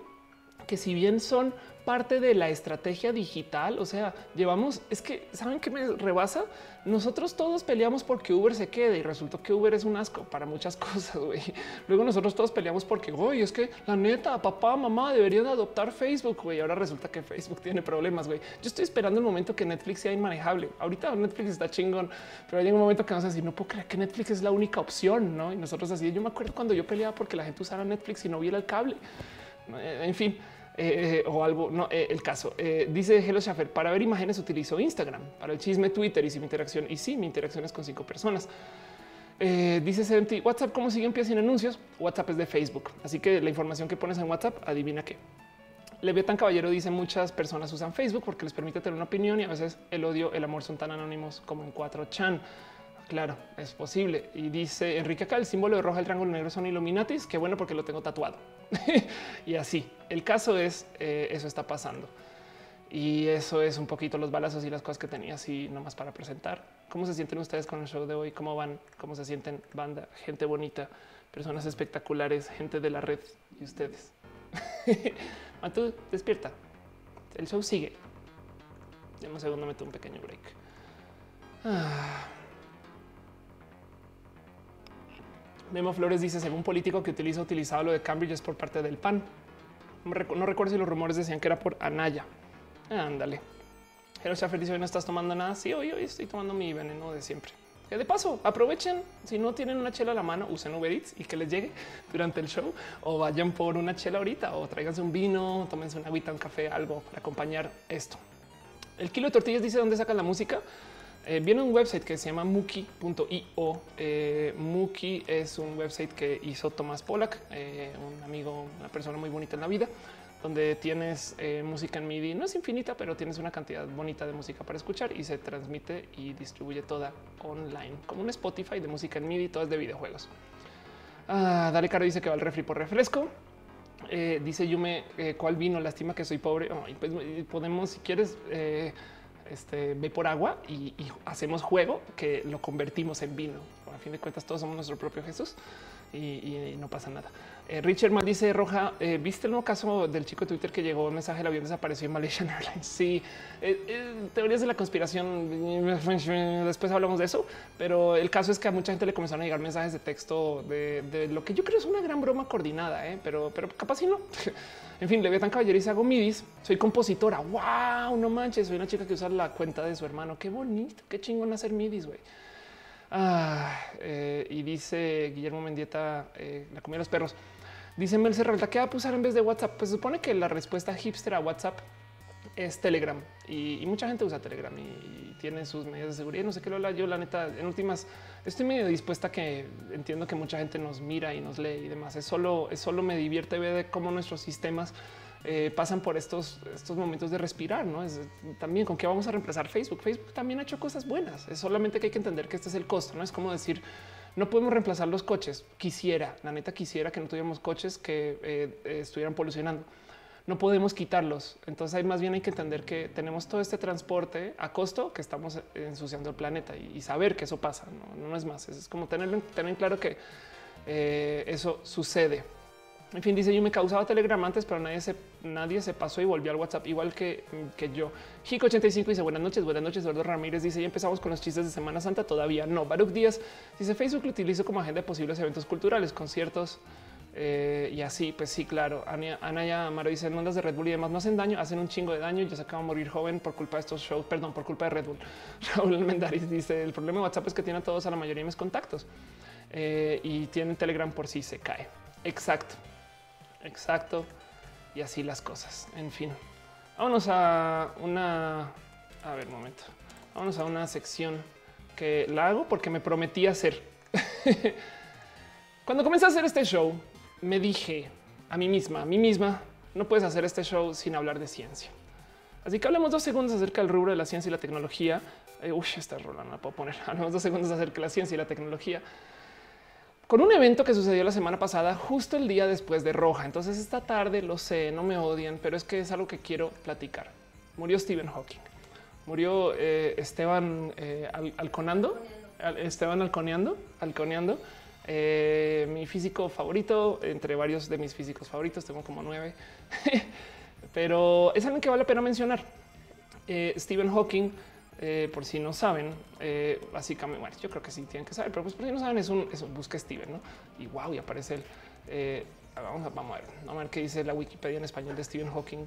que 0.65 0.77
si 0.77 0.93
bien 0.93 1.19
son 1.19 1.53
parte 1.85 2.19
de 2.19 2.33
la 2.33 2.49
estrategia 2.49 3.13
digital. 3.13 3.79
O 3.79 3.85
sea, 3.85 4.13
llevamos, 4.35 4.81
es 4.89 5.01
que 5.01 5.29
saben 5.31 5.59
que 5.59 5.69
me 5.69 5.87
rebasa. 5.95 6.45
Nosotros 6.83 7.35
todos 7.35 7.63
peleamos 7.63 8.03
porque 8.03 8.33
Uber 8.33 8.53
se 8.53 8.67
quede 8.67 8.97
y 8.97 9.01
resultó 9.03 9.41
que 9.41 9.53
Uber 9.53 9.73
es 9.73 9.85
un 9.85 9.95
asco 9.95 10.23
para 10.23 10.45
muchas 10.45 10.75
cosas. 10.85 11.15
güey. 11.15 11.41
Luego 11.87 12.03
nosotros 12.03 12.35
todos 12.35 12.51
peleamos 12.51 12.83
porque 12.83 13.11
hoy 13.11 13.41
es 13.41 13.51
que 13.51 13.69
la 13.85 13.95
neta, 13.95 14.41
papá, 14.41 14.75
mamá 14.75 15.13
deberían 15.13 15.45
adoptar 15.45 15.91
Facebook. 15.91 16.41
güey. 16.43 16.59
Ahora 16.59 16.75
resulta 16.75 17.07
que 17.07 17.21
Facebook 17.21 17.61
tiene 17.61 17.81
problemas. 17.81 18.27
güey. 18.27 18.39
Yo 18.61 18.67
estoy 18.67 18.83
esperando 18.83 19.19
el 19.19 19.25
momento 19.25 19.55
que 19.55 19.63
Netflix 19.65 20.01
sea 20.01 20.11
inmanejable. 20.11 20.69
Ahorita 20.79 21.15
Netflix 21.15 21.51
está 21.51 21.69
chingón, 21.69 22.09
pero 22.49 22.61
hay 22.61 22.71
un 22.71 22.79
momento 22.79 23.05
que 23.05 23.13
vamos 23.13 23.25
a 23.25 23.27
decir, 23.27 23.43
no 23.43 23.53
puedo 23.53 23.69
creer 23.69 23.85
que 23.85 23.97
Netflix 23.97 24.31
es 24.31 24.41
la 24.41 24.51
única 24.51 24.79
opción. 24.79 25.37
No, 25.37 25.53
y 25.53 25.55
nosotros 25.55 25.91
así. 25.91 26.11
Yo 26.11 26.21
me 26.21 26.29
acuerdo 26.29 26.53
cuando 26.53 26.73
yo 26.73 26.85
peleaba 26.85 27.13
porque 27.13 27.37
la 27.37 27.45
gente 27.45 27.61
usara 27.61 27.85
Netflix 27.85 28.25
y 28.25 28.29
no 28.29 28.39
viera 28.39 28.57
el 28.57 28.65
cable. 28.65 28.97
En 29.67 30.13
fin, 30.13 30.37
eh, 30.77 31.23
o 31.25 31.43
algo. 31.43 31.69
No, 31.69 31.87
eh, 31.89 32.07
el 32.09 32.21
caso 32.21 32.53
eh, 32.57 32.87
dice 32.91 33.17
Hello 33.17 33.39
Schaffer 33.39 33.71
para 33.71 33.91
ver 33.91 34.01
imágenes 34.01 34.37
utilizo 34.39 34.79
Instagram 34.79 35.21
para 35.39 35.53
el 35.53 35.59
chisme, 35.59 35.89
Twitter 35.89 36.23
y 36.23 36.39
mi 36.39 36.45
interacción. 36.45 36.85
Y 36.89 36.97
sí, 36.97 37.17
mi 37.17 37.25
interacción 37.25 37.65
es 37.65 37.71
con 37.71 37.83
cinco 37.83 38.05
personas. 38.05 38.49
Eh, 39.39 39.81
dice 39.83 40.05
Senti, 40.05 40.39
WhatsApp, 40.39 40.71
¿cómo 40.71 40.89
sigue 40.89 41.05
en 41.05 41.13
pie 41.13 41.25
sin 41.25 41.37
anuncios? 41.37 41.77
WhatsApp 41.99 42.29
es 42.29 42.37
de 42.37 42.45
Facebook. 42.45 42.91
Así 43.03 43.19
que 43.19 43.41
la 43.41 43.49
información 43.49 43.87
que 43.87 43.97
pones 43.97 44.17
en 44.17 44.29
WhatsApp, 44.29 44.57
adivina 44.67 45.03
qué. 45.03 45.17
Leviatán 46.01 46.37
Caballero 46.37 46.69
dice 46.69 46.91
muchas 46.91 47.31
personas 47.31 47.71
usan 47.73 47.93
Facebook 47.93 48.23
porque 48.23 48.45
les 48.45 48.53
permite 48.53 48.79
tener 48.79 48.95
una 48.95 49.05
opinión 49.05 49.39
y 49.39 49.43
a 49.43 49.47
veces 49.47 49.77
el 49.91 50.05
odio, 50.05 50.33
el 50.33 50.43
amor 50.43 50.63
son 50.63 50.77
tan 50.77 50.91
anónimos 50.91 51.41
como 51.45 51.63
en 51.63 51.73
4chan. 51.73 52.39
Claro, 53.07 53.37
es 53.57 53.71
posible. 53.73 54.29
Y 54.33 54.49
dice 54.49 54.97
Enrique 54.97 55.25
acá, 55.25 55.37
el 55.37 55.45
símbolo 55.45 55.75
de 55.75 55.81
roja, 55.81 55.99
el 55.99 56.05
triángulo 56.05 56.31
negro 56.31 56.49
son 56.49 56.65
Illuminatis. 56.65 57.27
Qué 57.27 57.37
bueno 57.37 57.55
porque 57.55 57.75
lo 57.75 57.83
tengo 57.83 58.01
tatuado. 58.01 58.35
y 59.45 59.55
así, 59.55 59.87
el 60.09 60.23
caso 60.23 60.57
es, 60.57 60.87
eh, 60.99 61.27
eso 61.31 61.47
está 61.47 61.67
pasando. 61.67 62.07
Y 62.89 63.27
eso 63.27 63.61
es 63.61 63.77
un 63.77 63.87
poquito 63.87 64.17
los 64.17 64.31
balazos 64.31 64.63
y 64.65 64.69
las 64.69 64.81
cosas 64.81 64.97
que 64.97 65.07
tenía 65.07 65.35
así 65.35 65.69
nomás 65.69 65.95
para 65.95 66.13
presentar. 66.13 66.63
¿Cómo 66.89 67.05
se 67.05 67.13
sienten 67.13 67.39
ustedes 67.39 67.67
con 67.67 67.81
el 67.81 67.87
show 67.87 68.05
de 68.05 68.13
hoy? 68.15 68.31
¿Cómo 68.31 68.55
van? 68.55 68.79
¿Cómo 68.97 69.15
se 69.15 69.25
sienten? 69.25 69.61
Banda, 69.73 70.07
gente 70.23 70.45
bonita, 70.45 70.89
personas 71.31 71.65
espectaculares, 71.65 72.49
gente 72.49 72.79
de 72.79 72.89
la 72.89 73.01
red 73.01 73.19
y 73.59 73.65
ustedes. 73.65 74.11
tú 75.73 75.93
despierta. 76.11 76.51
El 77.35 77.47
show 77.47 77.61
sigue. 77.61 77.93
En 79.21 79.31
un 79.31 79.39
segundo 79.39 79.65
meto 79.65 79.83
un 79.83 79.91
pequeño 79.91 80.21
break. 80.21 80.39
Ah. 81.65 82.27
Memo 85.75 85.91
Flores 85.91 86.21
dice, 86.21 86.39
según 86.39 86.63
político 86.63 87.03
que 87.03 87.11
utiliza 87.11 87.41
utilizado 87.41 87.83
lo 87.83 87.91
de 87.91 88.01
Cambridge 88.01 88.31
es 88.31 88.41
por 88.41 88.55
parte 88.55 88.81
del 88.81 88.95
PAN. 88.95 89.21
No, 90.05 90.45
recuerdo 90.45 90.71
si 90.71 90.77
los 90.77 90.87
rumores 90.87 91.17
decían 91.17 91.41
que 91.41 91.49
era 91.49 91.59
por 91.59 91.75
Anaya. 91.81 92.23
Ándale. 92.89 93.41
Pero 94.23 94.33
Schaffer 94.37 94.57
dice, 94.57 94.79
no 94.79 94.85
estás 94.85 95.05
tomando 95.05 95.35
nada. 95.35 95.53
Sí, 95.53 95.73
hoy, 95.73 95.91
hoy 95.91 96.05
estoy 96.05 96.27
tomando 96.27 96.53
mi 96.53 96.71
veneno 96.71 97.11
de 97.11 97.21
siempre. 97.21 97.51
Que 97.89 97.97
de 97.97 98.05
paso, 98.05 98.39
aprovechen. 98.45 99.03
Si 99.25 99.37
no 99.37 99.53
tienen 99.53 99.75
una 99.75 99.91
chela 99.91 100.13
a 100.13 100.15
la 100.15 100.23
mano, 100.23 100.47
usen 100.49 100.73
Uber 100.73 100.89
Eats 100.89 101.13
y 101.17 101.25
que 101.25 101.35
les 101.35 101.51
llegue 101.51 101.71
durante 102.13 102.39
el 102.39 102.47
show 102.47 102.73
o 103.01 103.17
vayan 103.17 103.51
por 103.51 103.75
una 103.75 103.97
chela 103.97 104.19
ahorita 104.19 104.55
o 104.55 104.69
tráiganse 104.69 105.01
un 105.01 105.11
vino, 105.11 105.67
tómense 105.69 105.97
una 105.97 106.07
agüita, 106.07 106.31
un 106.31 106.37
café, 106.37 106.69
algo 106.69 107.01
para 107.01 107.19
acompañar 107.19 107.69
esto. 107.89 108.15
El 108.97 109.11
kilo 109.11 109.27
de 109.27 109.33
tortillas 109.33 109.61
dice 109.61 109.77
dónde 109.77 109.97
sacan 109.97 110.15
la 110.15 110.23
música. 110.23 110.61
Eh, 111.27 111.39
viene 111.39 111.63
un 111.63 111.73
website 111.73 112.03
que 112.03 112.17
se 112.17 112.29
llama 112.29 112.43
muki.io. 112.43 113.81
Eh, 113.97 114.53
Muki 114.57 115.23
es 115.25 115.57
un 115.57 115.75
website 115.75 116.13
que 116.13 116.39
hizo 116.43 116.69
Tomás 116.69 117.01
Polak, 117.01 117.39
eh, 117.49 117.91
un 117.97 118.23
amigo, 118.23 118.67
una 118.79 118.89
persona 118.89 119.17
muy 119.17 119.31
bonita 119.31 119.55
en 119.55 119.61
la 119.61 119.67
vida, 119.67 119.87
donde 120.43 120.75
tienes 120.75 121.33
eh, 121.39 121.63
música 121.65 121.97
en 121.97 122.07
MIDI. 122.07 122.35
No 122.35 122.45
es 122.45 122.53
infinita, 122.53 122.95
pero 122.95 123.15
tienes 123.15 123.39
una 123.39 123.49
cantidad 123.49 123.87
bonita 123.87 124.27
de 124.27 124.33
música 124.33 124.63
para 124.63 124.77
escuchar 124.77 125.17
y 125.17 125.23
se 125.23 125.39
transmite 125.39 126.09
y 126.15 126.33
distribuye 126.33 126.83
toda 126.83 127.11
online, 127.41 127.95
como 128.05 128.21
un 128.21 128.29
Spotify 128.29 128.79
de 128.79 128.87
música 128.87 129.17
en 129.17 129.27
MIDI, 129.27 129.47
todas 129.47 129.67
de 129.67 129.77
videojuegos. 129.77 130.29
Ah, 131.27 131.71
Dale 131.73 131.89
Caro 131.89 132.05
dice 132.05 132.21
que 132.21 132.29
va 132.29 132.35
al 132.35 132.41
refri 132.41 132.61
por 132.61 132.77
refresco. 132.77 133.29
dice 134.11 134.67
Yume, 134.67 135.05
¿cuál 135.37 135.55
vino? 135.55 135.79
Lástima 135.79 136.13
que 136.13 136.23
soy 136.23 136.37
pobre. 136.37 136.69
pues 136.99 137.11
podemos, 137.49 137.89
si 137.89 137.99
quieres, 138.01 138.37
este, 139.49 139.93
ve 139.93 140.09
por 140.09 140.27
agua 140.27 140.57
y, 140.67 140.93
hacemos 141.25 141.61
juego 141.61 142.01
que 142.15 142.43
lo 142.45 142.59
convertimos 142.59 143.21
en 143.21 143.35
vino. 143.35 143.59
A 143.93 143.97
fin 143.97 144.11
de 144.11 144.19
cuentas, 144.19 144.45
todos 144.45 144.61
somos 144.61 144.75
nuestro 144.75 144.97
propio 144.97 145.23
Jesús 145.23 145.55
y, 146.13 146.75
no 146.79 146.87
pasa 146.87 147.09
nada. 147.09 147.29
Eh, 147.67 147.81
Richard 147.81 148.11
Mal 148.11 148.23
dice 148.23 148.53
Roja, 148.53 148.93
eh, 148.99 149.19
¿viste 149.21 149.47
el 149.47 149.51
nuevo 149.51 149.65
caso 149.65 150.07
del 150.07 150.23
chico 150.23 150.45
de 150.45 150.49
Twitter 150.49 150.71
que 150.71 150.83
llegó 150.83 151.07
el 151.07 151.15
mensaje 151.15 151.39
del 151.39 151.47
avión 151.47 151.63
desapareció 151.63 152.05
en 152.05 152.13
Malaysian 152.13 152.49
Airlines? 152.51 152.85
Sí, 152.85 153.23
eh, 153.61 154.29
teorías 154.35 154.61
de 154.61 154.67
la 154.67 154.75
conspiración. 154.75 155.49
Después 156.65 156.91
hablamos 156.91 157.17
de 157.17 157.25
eso, 157.25 157.45
pero 157.77 158.15
el 158.15 158.29
caso 158.29 158.51
es 158.51 158.59
que 158.59 158.67
a 158.67 158.71
mucha 158.71 158.91
gente 158.91 159.05
le 159.05 159.13
comenzaron 159.13 159.41
a 159.41 159.45
llegar 159.45 159.59
mensajes 159.59 159.93
de 159.93 159.99
texto 159.99 160.63
de, 160.63 161.27
lo 161.31 161.43
que 161.43 161.55
yo 161.55 161.63
creo 161.63 161.79
es 161.79 161.85
una 161.85 162.01
gran 162.01 162.21
broma 162.21 162.47
coordinada, 162.47 163.03
pero, 163.23 163.51
pero 163.53 163.69
capaz 163.69 163.95
si 163.95 164.05
no. 164.05 164.19
En 165.01 165.09
fin, 165.09 165.21
le 165.21 165.39
tan 165.39 165.49
caballeriza, 165.49 165.91
hago 165.91 166.05
midis, 166.05 166.43
soy 166.63 166.77
compositora. 166.77 167.39
Wow, 167.39 168.15
no 168.15 168.29
manches, 168.29 168.67
soy 168.67 168.77
una 168.77 168.87
chica 168.87 169.05
que 169.05 169.13
usa 169.13 169.27
la 169.27 169.51
cuenta 169.51 169.83
de 169.83 169.93
su 169.93 170.05
hermano. 170.05 170.37
Qué 170.39 170.49
bonito, 170.49 171.03
qué 171.09 171.19
chingón 171.19 171.51
hacer 171.51 171.73
midis, 171.73 172.05
güey. 172.05 172.19
Ah, 173.11 173.79
eh, 173.99 174.47
y 174.49 174.63
dice 174.63 175.31
Guillermo 175.35 175.61
Mendieta, 175.61 176.31
eh, 176.35 176.67
la 176.73 176.81
comida 176.81 176.95
de 176.95 176.99
los 176.99 177.09
perros. 177.09 177.35
Dice 177.97 178.17
Mel 178.17 178.33
Serralta, 178.33 178.69
¿qué 178.69 178.79
va 178.79 178.85
a 178.85 178.95
usar 178.95 179.13
en 179.13 179.21
vez 179.21 179.33
de 179.33 179.41
WhatsApp? 179.41 179.77
Pues 179.77 179.89
supone 179.89 180.19
que 180.19 180.33
la 180.33 180.47
respuesta 180.47 180.93
hipster 180.93 181.33
a 181.33 181.39
WhatsApp 181.39 181.79
es 182.55 182.79
Telegram 182.79 183.21
y, 183.47 183.83
mucha 183.85 184.07
gente 184.07 184.23
usa 184.23 184.39
Telegram 184.39 184.73
y, 184.77 185.35
tiene 185.39 185.65
sus 185.65 185.85
medidas 185.85 186.09
de 186.09 186.15
seguridad. 186.15 186.43
No 186.43 186.51
sé 186.51 186.61
qué 186.61 186.69
lo 186.69 186.77
habla 186.77 186.91
yo, 186.91 187.05
la 187.05 187.17
neta, 187.17 187.47
en 187.47 187.65
últimas 187.67 188.07
estoy 188.45 188.65
medio 188.65 188.87
dispuesta 188.87 189.31
que 189.31 189.67
entiendo 189.91 190.25
que 190.25 190.33
mucha 190.33 190.57
gente 190.57 190.79
nos 190.79 191.01
mira 191.01 191.33
y 191.35 191.41
nos 191.41 191.59
lee 191.59 191.83
y 191.85 191.87
demás. 191.87 192.15
Es 192.15 192.25
solo, 192.25 192.69
es 192.71 192.79
solo 192.79 193.03
me 193.03 193.15
divierte 193.15 193.59
ver 193.59 193.91
cómo 193.91 194.11
nuestros 194.11 194.41
sistemas 194.41 194.93
eh, 195.45 195.71
pasan 195.75 196.01
por 196.01 196.17
estos, 196.17 196.59
estos 196.73 196.97
momentos 196.97 197.31
de 197.31 197.37
respirar. 197.37 197.85
No 197.85 198.03
es 198.03 198.19
también 198.59 198.85
con 198.85 198.97
qué 198.97 199.07
vamos 199.07 199.27
a 199.27 199.31
reemplazar 199.31 199.67
Facebook. 199.67 200.01
Facebook 200.01 200.33
también 200.33 200.59
ha 200.59 200.63
hecho 200.63 200.79
cosas 200.79 201.07
buenas. 201.07 201.47
Es 201.47 201.59
solamente 201.59 201.99
que 201.99 202.07
hay 202.07 202.11
que 202.11 202.19
entender 202.19 202.47
que 202.47 202.55
este 202.55 202.69
es 202.69 202.75
el 202.75 202.87
costo. 202.87 203.15
No 203.17 203.23
es 203.23 203.31
como 203.31 203.51
decir 203.51 203.81
no 204.35 204.49
podemos 204.49 204.73
reemplazar 204.73 205.07
los 205.07 205.23
coches. 205.23 205.65
Quisiera, 205.77 206.35
la 206.43 206.51
neta, 206.51 206.73
quisiera 206.73 207.11
que 207.11 207.21
no 207.21 207.27
tuviéramos 207.27 207.59
coches 207.59 207.97
que 207.97 208.37
eh, 208.43 208.99
estuvieran 209.01 209.33
polucionando 209.33 209.85
no 210.47 210.57
podemos 210.57 210.93
quitarlos. 210.93 211.57
Entonces, 211.65 211.95
hay 211.95 212.03
más 212.03 212.21
bien 212.21 212.33
hay 212.33 212.41
que 212.41 212.51
entender 212.51 212.83
que 212.83 213.09
tenemos 213.09 213.47
todo 213.47 213.61
este 213.61 213.77
transporte 213.77 214.53
a 214.57 214.71
costo 214.71 215.11
que 215.11 215.21
estamos 215.21 215.59
ensuciando 215.73 216.29
el 216.29 216.35
planeta 216.35 216.75
y, 216.75 217.01
saber 217.01 217.35
que 217.35 217.45
eso 217.45 217.57
pasa. 217.57 217.85
No, 218.17 218.35
es 218.35 218.45
más, 218.45 218.69
es 218.69 218.87
como 218.87 219.07
tener, 219.07 219.41
tener 219.55 219.75
claro 219.75 219.99
que 219.99 220.17
eh, 220.85 221.43
eso 221.47 221.79
sucede. 221.83 222.43
En 223.15 223.23
fin, 223.23 223.33
dice 223.33 223.55
yo 223.55 223.61
me 223.61 223.71
causaba 223.71 224.05
Telegram 224.05 224.43
antes, 224.43 224.65
pero 224.65 224.79
nadie 224.79 224.99
se, 224.99 225.15
nadie 225.43 225.81
se 225.81 225.93
pasó 225.93 226.21
y 226.21 226.25
volvió 226.25 226.51
al 226.51 226.57
WhatsApp 226.57 226.85
igual 226.87 227.13
que, 227.13 227.45
que 227.77 227.91
yo. 227.91 228.11
Hico 228.49 228.65
85 228.65 229.09
dice 229.09 229.21
buenas 229.21 229.41
noches, 229.41 229.63
buenas 229.63 229.81
noches. 229.81 230.03
Eduardo 230.03 230.23
Ramírez 230.23 230.63
dice 230.63 230.81
ya 230.81 230.85
empezamos 230.85 231.19
con 231.19 231.31
los 231.31 231.39
chistes 231.39 231.65
de 231.65 231.71
Semana 231.71 232.01
Santa. 232.01 232.25
Todavía 232.25 232.65
no. 232.65 232.85
Baruch 232.85 233.09
Díaz 233.09 233.39
dice 233.79 233.95
Facebook 233.95 234.25
lo 234.25 234.31
utilizo 234.31 234.65
como 234.65 234.81
agenda 234.81 235.01
de 235.01 235.07
posibles 235.07 235.39
eventos 235.39 235.65
culturales, 235.65 236.11
conciertos, 236.11 236.79
eh, 237.37 237.91
y 237.93 238.01
así, 238.01 238.31
pues 238.31 238.49
sí, 238.49 238.63
claro. 238.63 239.03
Anaya 239.07 239.87
Amaro 239.87 240.09
dice 240.09 240.27
en 240.27 240.37
ondas 240.37 240.55
de 240.55 240.61
Red 240.61 240.75
Bull 240.75 240.87
y 240.87 240.91
demás 240.91 241.11
no 241.11 241.17
hacen 241.17 241.35
daño, 241.35 241.59
hacen 241.59 241.79
un 241.79 241.89
chingo 241.89 242.13
de 242.13 242.19
daño. 242.19 242.45
Ya 242.45 242.55
se 242.55 242.61
acaba 242.61 242.81
de 242.81 242.87
morir 242.87 243.09
joven 243.09 243.41
por 243.41 243.55
culpa 243.55 243.77
de 243.77 243.81
estos 243.81 244.01
shows, 244.01 244.25
perdón, 244.25 244.53
por 244.53 244.63
culpa 244.63 244.85
de 244.85 244.91
Red 244.91 245.05
Bull. 245.05 245.17
Raúl 245.75 245.99
Mendaris 245.99 246.49
dice 246.49 246.81
el 246.81 246.93
problema 246.93 247.19
de 247.19 247.23
WhatsApp 247.23 247.47
es 247.47 247.53
que 247.53 247.61
tiene 247.61 247.79
a 247.79 247.83
todos 247.83 248.05
a 248.05 248.11
la 248.11 248.15
mayoría 248.15 248.41
de 248.41 248.45
mis 248.45 248.55
contactos 248.55 249.05
eh, 249.69 250.21
y 250.23 250.47
tienen 250.47 250.77
Telegram 250.77 251.11
por 251.11 251.27
si 251.27 251.41
se 251.41 251.59
cae. 251.59 251.87
Exacto, 252.23 252.75
exacto. 253.65 254.25
Y 254.93 255.01
así 255.01 255.23
las 255.23 255.41
cosas. 255.41 255.87
En 255.95 256.11
fin, 256.11 256.31
vámonos 256.97 257.27
a 257.27 257.91
una, 257.99 258.71
a 259.23 259.35
ver, 259.35 259.47
momento. 259.47 259.83
A 260.33 260.63
una 260.65 260.87
sección 260.87 261.41
que 261.95 262.25
la 262.29 262.47
hago 262.47 262.67
porque 262.67 262.89
me 262.89 262.99
prometí 262.99 263.47
hacer. 263.47 263.81
Cuando 265.85 266.03
comencé 266.03 266.25
a 266.25 266.29
hacer 266.29 266.45
este 266.45 266.63
show, 266.63 266.99
me 267.41 267.59
dije 267.59 268.09
a 268.49 268.57
mí 268.57 268.67
misma, 268.67 269.01
a 269.01 269.05
mí 269.05 269.17
misma, 269.17 269.61
no 269.93 270.07
puedes 270.07 270.23
hacer 270.23 270.45
este 270.45 270.63
show 270.63 270.93
sin 270.93 271.15
hablar 271.15 271.39
de 271.39 271.47
ciencia. 271.47 271.89
Así 272.63 272.79
que 272.79 272.87
hablemos 272.87 273.11
dos 273.11 273.23
segundos 273.23 273.55
acerca 273.55 273.81
del 273.81 273.89
rubro 273.89 274.11
de 274.11 274.17
la 274.17 274.25
ciencia 274.25 274.49
y 274.49 274.51
la 274.51 274.57
tecnología. 274.57 275.21
Eh, 275.61 275.71
uy, 275.71 275.85
esta 275.95 276.17
rola 276.17 276.43
la 276.43 276.57
puedo 276.57 276.75
poner. 276.75 276.95
Hablemos 277.05 277.31
dos 277.31 277.41
segundos 277.41 277.71
acerca 277.71 277.95
de 277.95 278.01
la 278.01 278.09
ciencia 278.09 278.35
y 278.35 278.37
la 278.37 278.45
tecnología. 278.45 279.01
Con 280.27 280.41
un 280.41 280.51
evento 280.51 280.83
que 280.83 280.95
sucedió 280.95 281.23
la 281.23 281.31
semana 281.31 281.59
pasada, 281.59 281.93
justo 281.93 282.35
el 282.35 282.47
día 282.47 282.65
después 282.65 283.03
de 283.03 283.13
Roja. 283.13 283.45
Entonces 283.45 283.77
esta 283.77 284.01
tarde 284.01 284.41
lo 284.41 284.57
sé, 284.57 284.91
no 284.91 285.03
me 285.03 285.19
odian, 285.19 285.59
pero 285.61 285.77
es 285.77 285.83
que 285.83 285.99
es 285.99 286.11
algo 286.11 286.27
que 286.27 286.39
quiero 286.39 286.71
platicar. 286.83 287.29
Murió 287.77 287.99
Stephen 287.99 288.25
Hawking. 288.25 288.57
Murió 289.27 289.75
eh, 289.77 290.15
Esteban 290.17 290.91
eh, 290.97 291.29
Alconando. 291.57 292.19
Esteban 292.77 293.21
Alconeando. 293.21 293.77
Alconeando 293.99 294.57
eh, 295.05 295.85
mi 295.89 296.07
físico 296.07 296.49
favorito, 296.49 297.19
entre 297.21 297.53
varios 297.53 297.87
de 297.87 297.99
mis 297.99 298.15
físicos 298.15 298.49
favoritos, 298.49 298.83
tengo 298.83 299.03
como 299.03 299.21
nueve, 299.21 299.53
pero 300.93 301.53
es 301.53 301.63
algo 301.67 301.79
que 301.79 301.89
vale 301.89 302.01
la 302.01 302.07
pena 302.07 302.21
mencionar. 302.21 302.63
Stephen 303.77 304.09
Hawking, 304.11 304.49
eh, 304.99 305.29
por 305.33 305.45
si 305.45 305.59
no 305.59 305.73
saben, 305.73 306.11
básicamente, 306.91 307.39
bueno, 307.39 307.55
yo 307.61 307.69
creo 307.69 307.81
que 307.81 307.91
sí 307.91 308.03
tienen 308.03 308.25
que 308.25 308.33
saber, 308.33 308.51
pero 308.51 308.63
pues 308.63 308.75
por 308.75 308.85
si 308.85 308.91
no 308.91 308.99
saben, 308.99 309.17
es 309.17 309.29
un, 309.29 309.47
eso, 309.51 309.67
busca 309.67 309.99
Steven, 309.99 310.31
¿no? 310.31 310.39
Y 310.79 310.87
wow, 310.87 311.13
y 311.13 311.17
aparece 311.17 311.55
el, 312.07 312.43
vamos, 312.75 313.05
a, 313.05 313.09
vamos 313.09 313.37
a 313.37 313.41
ver, 313.41 313.49
vamos 313.65 313.75
a 313.75 313.83
ver 313.83 313.89
qué 313.89 314.01
dice 314.01 314.23
la 314.23 314.33
Wikipedia 314.33 314.77
en 314.77 314.85
español 314.85 315.15
de 315.15 315.23
Stephen 315.23 315.49
Hawking. 315.51 315.85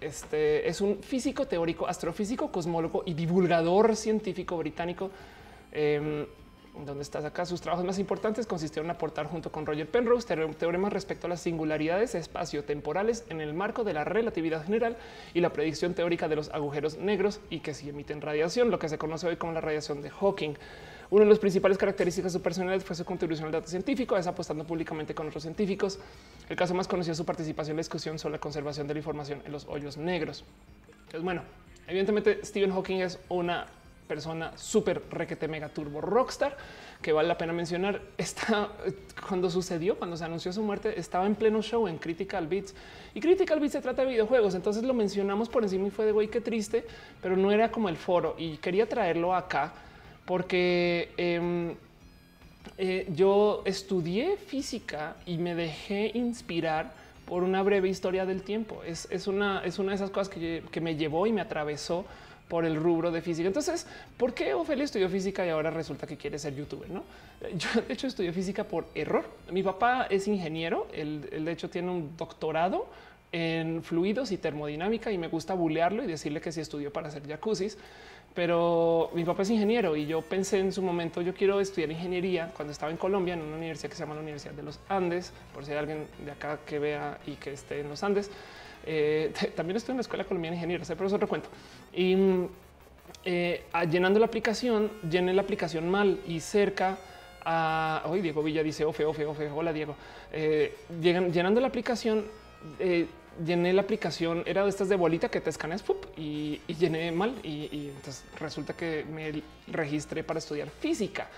este 0.00 0.68
es 0.68 0.80
un 0.80 1.02
físico 1.02 1.46
teórico, 1.46 1.86
astrofísico, 1.86 2.50
cosmólogo 2.50 3.02
y 3.06 3.14
divulgador 3.14 3.96
científico 3.96 4.56
británico. 4.58 5.10
Donde 6.76 7.02
estás 7.02 7.24
acá. 7.24 7.46
Sus 7.46 7.60
trabajos 7.60 7.86
más 7.86 8.00
importantes 8.00 8.46
consistieron 8.46 8.86
en 8.86 8.96
aportar 8.96 9.26
junto 9.26 9.52
con 9.52 9.64
Roger 9.64 9.88
Penrose 9.88 10.26
teoremas 10.26 10.92
respecto 10.92 11.28
a 11.28 11.30
las 11.30 11.40
singularidades 11.40 12.16
espaciotemporales 12.16 13.24
en 13.28 13.40
el 13.40 13.54
marco 13.54 13.84
de 13.84 13.92
la 13.92 14.02
relatividad 14.02 14.64
general 14.64 14.96
y 15.34 15.40
la 15.40 15.52
predicción 15.52 15.94
teórica 15.94 16.26
de 16.26 16.34
los 16.34 16.48
agujeros 16.50 16.98
negros 16.98 17.40
y 17.48 17.60
que 17.60 17.74
si 17.74 17.88
emiten 17.88 18.20
radiación, 18.20 18.72
lo 18.72 18.80
que 18.80 18.88
se 18.88 18.98
conoce 18.98 19.28
hoy 19.28 19.36
como 19.36 19.52
la 19.52 19.60
radiación 19.60 20.02
de 20.02 20.10
Hawking. 20.10 20.54
Una 21.10 21.24
de 21.24 21.30
las 21.30 21.38
principales 21.38 21.78
características 21.78 22.32
de 22.32 22.38
su 22.38 22.42
personalidad 22.42 22.84
fue 22.84 22.96
su 22.96 23.04
contribución 23.04 23.46
al 23.46 23.52
dato 23.52 23.68
científico, 23.68 24.16
es 24.16 24.26
apostando 24.26 24.64
públicamente 24.64 25.14
con 25.14 25.28
otros 25.28 25.44
científicos. 25.44 26.00
El 26.48 26.56
caso 26.56 26.74
más 26.74 26.88
conocido 26.88 27.12
es 27.12 27.18
su 27.18 27.24
participación 27.24 27.74
en 27.74 27.76
la 27.76 27.80
discusión 27.82 28.18
sobre 28.18 28.32
la 28.32 28.40
conservación 28.40 28.88
de 28.88 28.94
la 28.94 28.98
información 28.98 29.42
en 29.46 29.52
los 29.52 29.64
hoyos 29.66 29.96
negros. 29.96 30.44
Entonces, 31.04 31.22
bueno, 31.22 31.42
evidentemente 31.86 32.44
Stephen 32.44 32.72
Hawking 32.72 32.96
es 32.96 33.20
una 33.28 33.68
persona 34.06 34.52
súper 34.56 35.02
requete 35.10 35.48
mega 35.48 35.68
turbo 35.68 36.00
rockstar 36.00 36.56
que 37.00 37.12
vale 37.12 37.28
la 37.28 37.36
pena 37.36 37.52
mencionar. 37.52 38.00
Está 38.18 38.70
cuando 39.28 39.50
sucedió, 39.50 39.98
cuando 39.98 40.16
se 40.16 40.24
anunció 40.24 40.52
su 40.52 40.62
muerte, 40.62 40.98
estaba 40.98 41.26
en 41.26 41.34
pleno 41.34 41.62
show 41.62 41.86
en 41.86 41.98
Critical 41.98 42.46
Beats 42.46 42.74
y 43.14 43.20
Critical 43.20 43.60
Beats 43.60 43.72
se 43.72 43.80
trata 43.80 44.02
de 44.02 44.08
videojuegos. 44.08 44.54
Entonces 44.54 44.82
lo 44.82 44.94
mencionamos 44.94 45.48
por 45.48 45.62
encima 45.62 45.86
y 45.86 45.90
fue 45.90 46.06
de 46.06 46.12
güey, 46.12 46.28
qué 46.28 46.40
triste, 46.40 46.84
pero 47.22 47.36
no 47.36 47.52
era 47.52 47.70
como 47.70 47.88
el 47.88 47.96
foro 47.96 48.34
y 48.38 48.56
quería 48.58 48.88
traerlo 48.88 49.34
acá 49.34 49.72
porque 50.24 51.10
em, 51.16 51.74
eh, 52.78 53.06
yo 53.14 53.62
estudié 53.66 54.36
física 54.36 55.16
y 55.26 55.36
me 55.36 55.54
dejé 55.54 56.10
inspirar 56.14 56.92
por 57.26 57.42
una 57.42 57.62
breve 57.62 57.88
historia 57.88 58.26
del 58.26 58.42
tiempo. 58.42 58.82
Es, 58.84 59.26
una, 59.26 59.62
es 59.64 59.78
una 59.78 59.90
de 59.90 59.96
esas 59.96 60.10
cosas 60.10 60.28
que, 60.28 60.62
que 60.70 60.80
me 60.80 60.96
llevó 60.96 61.26
y 61.26 61.32
me 61.32 61.40
atravesó 61.40 62.04
por 62.48 62.64
el 62.64 62.76
rubro 62.76 63.10
de 63.10 63.22
física. 63.22 63.46
Entonces, 63.46 63.86
¿por 64.16 64.34
qué 64.34 64.54
Ofelia 64.54 64.84
estudió 64.84 65.08
física 65.08 65.46
y 65.46 65.48
ahora 65.48 65.70
resulta 65.70 66.06
que 66.06 66.16
quiere 66.16 66.38
ser 66.38 66.54
youtuber? 66.54 66.90
No, 66.90 67.02
yo 67.56 67.80
de 67.80 67.92
hecho 67.92 68.06
estudié 68.06 68.32
física 68.32 68.64
por 68.64 68.86
error. 68.94 69.24
Mi 69.50 69.62
papá 69.62 70.06
es 70.10 70.28
ingeniero, 70.28 70.86
él, 70.92 71.44
de 71.44 71.52
hecho 71.52 71.70
tiene 71.70 71.90
un 71.90 72.16
doctorado 72.16 72.86
en 73.32 73.82
fluidos 73.82 74.30
y 74.30 74.36
termodinámica 74.36 75.10
y 75.10 75.18
me 75.18 75.26
gusta 75.28 75.54
bulearlo 75.54 76.04
y 76.04 76.06
decirle 76.06 76.40
que 76.40 76.52
sí 76.52 76.60
estudió 76.60 76.92
para 76.92 77.08
hacer 77.08 77.26
jacuzzis. 77.26 77.78
Pero 78.34 79.10
mi 79.14 79.24
papá 79.24 79.42
es 79.42 79.50
ingeniero 79.50 79.96
y 79.96 80.06
yo 80.06 80.20
pensé 80.20 80.58
en 80.58 80.72
su 80.72 80.82
momento, 80.82 81.22
yo 81.22 81.34
quiero 81.34 81.60
estudiar 81.60 81.92
ingeniería 81.92 82.50
cuando 82.54 82.72
estaba 82.72 82.90
en 82.90 82.98
Colombia 82.98 83.34
en 83.34 83.42
una 83.42 83.56
universidad 83.56 83.90
que 83.90 83.94
se 83.94 84.02
llama 84.02 84.16
la 84.16 84.22
Universidad 84.22 84.54
de 84.54 84.64
los 84.64 84.80
Andes, 84.88 85.32
por 85.54 85.64
si 85.64 85.70
hay 85.70 85.78
alguien 85.78 86.08
de 86.24 86.32
acá 86.32 86.58
que 86.66 86.80
vea 86.80 87.18
y 87.26 87.34
que 87.34 87.52
esté 87.52 87.80
en 87.80 87.88
los 87.88 88.02
Andes. 88.02 88.30
Eh, 88.86 89.32
también 89.56 89.76
estoy 89.76 89.92
en 89.92 89.98
la 89.98 90.02
Escuela 90.02 90.24
Colombiana 90.24 90.52
de 90.52 90.58
Ingenieros, 90.58 90.88
pero 90.88 91.06
es 91.06 91.12
otro 91.12 91.28
cuento. 91.28 91.48
Y 91.92 92.16
eh, 93.24 93.64
llenando 93.90 94.18
la 94.18 94.26
aplicación, 94.26 94.90
llené 95.08 95.32
la 95.34 95.42
aplicación 95.42 95.88
mal 95.88 96.20
y 96.26 96.40
cerca 96.40 96.98
a 97.46 98.02
hoy 98.06 98.22
Diego 98.22 98.42
Villa 98.42 98.62
dice 98.62 98.84
ofe, 98.84 99.04
ofe, 99.04 99.26
ofe. 99.26 99.50
Hola 99.50 99.72
Diego. 99.72 99.96
Eh, 100.32 100.76
llenando 101.00 101.60
la 101.60 101.66
aplicación, 101.66 102.24
llené 103.44 103.72
la 103.72 103.82
aplicación, 103.82 104.42
era 104.46 104.62
de 104.62 104.70
estas 104.70 104.88
de 104.88 104.96
bolita 104.96 105.28
que 105.28 105.40
te 105.40 105.50
escaneas 105.50 105.84
y, 106.16 106.60
llené 106.66 107.12
mal. 107.12 107.34
Y, 107.42 107.90
entonces 107.94 108.24
resulta 108.38 108.72
que 108.74 109.04
me 109.04 109.42
registré 109.66 110.24
para 110.24 110.38
estudiar 110.38 110.70
física. 110.70 111.28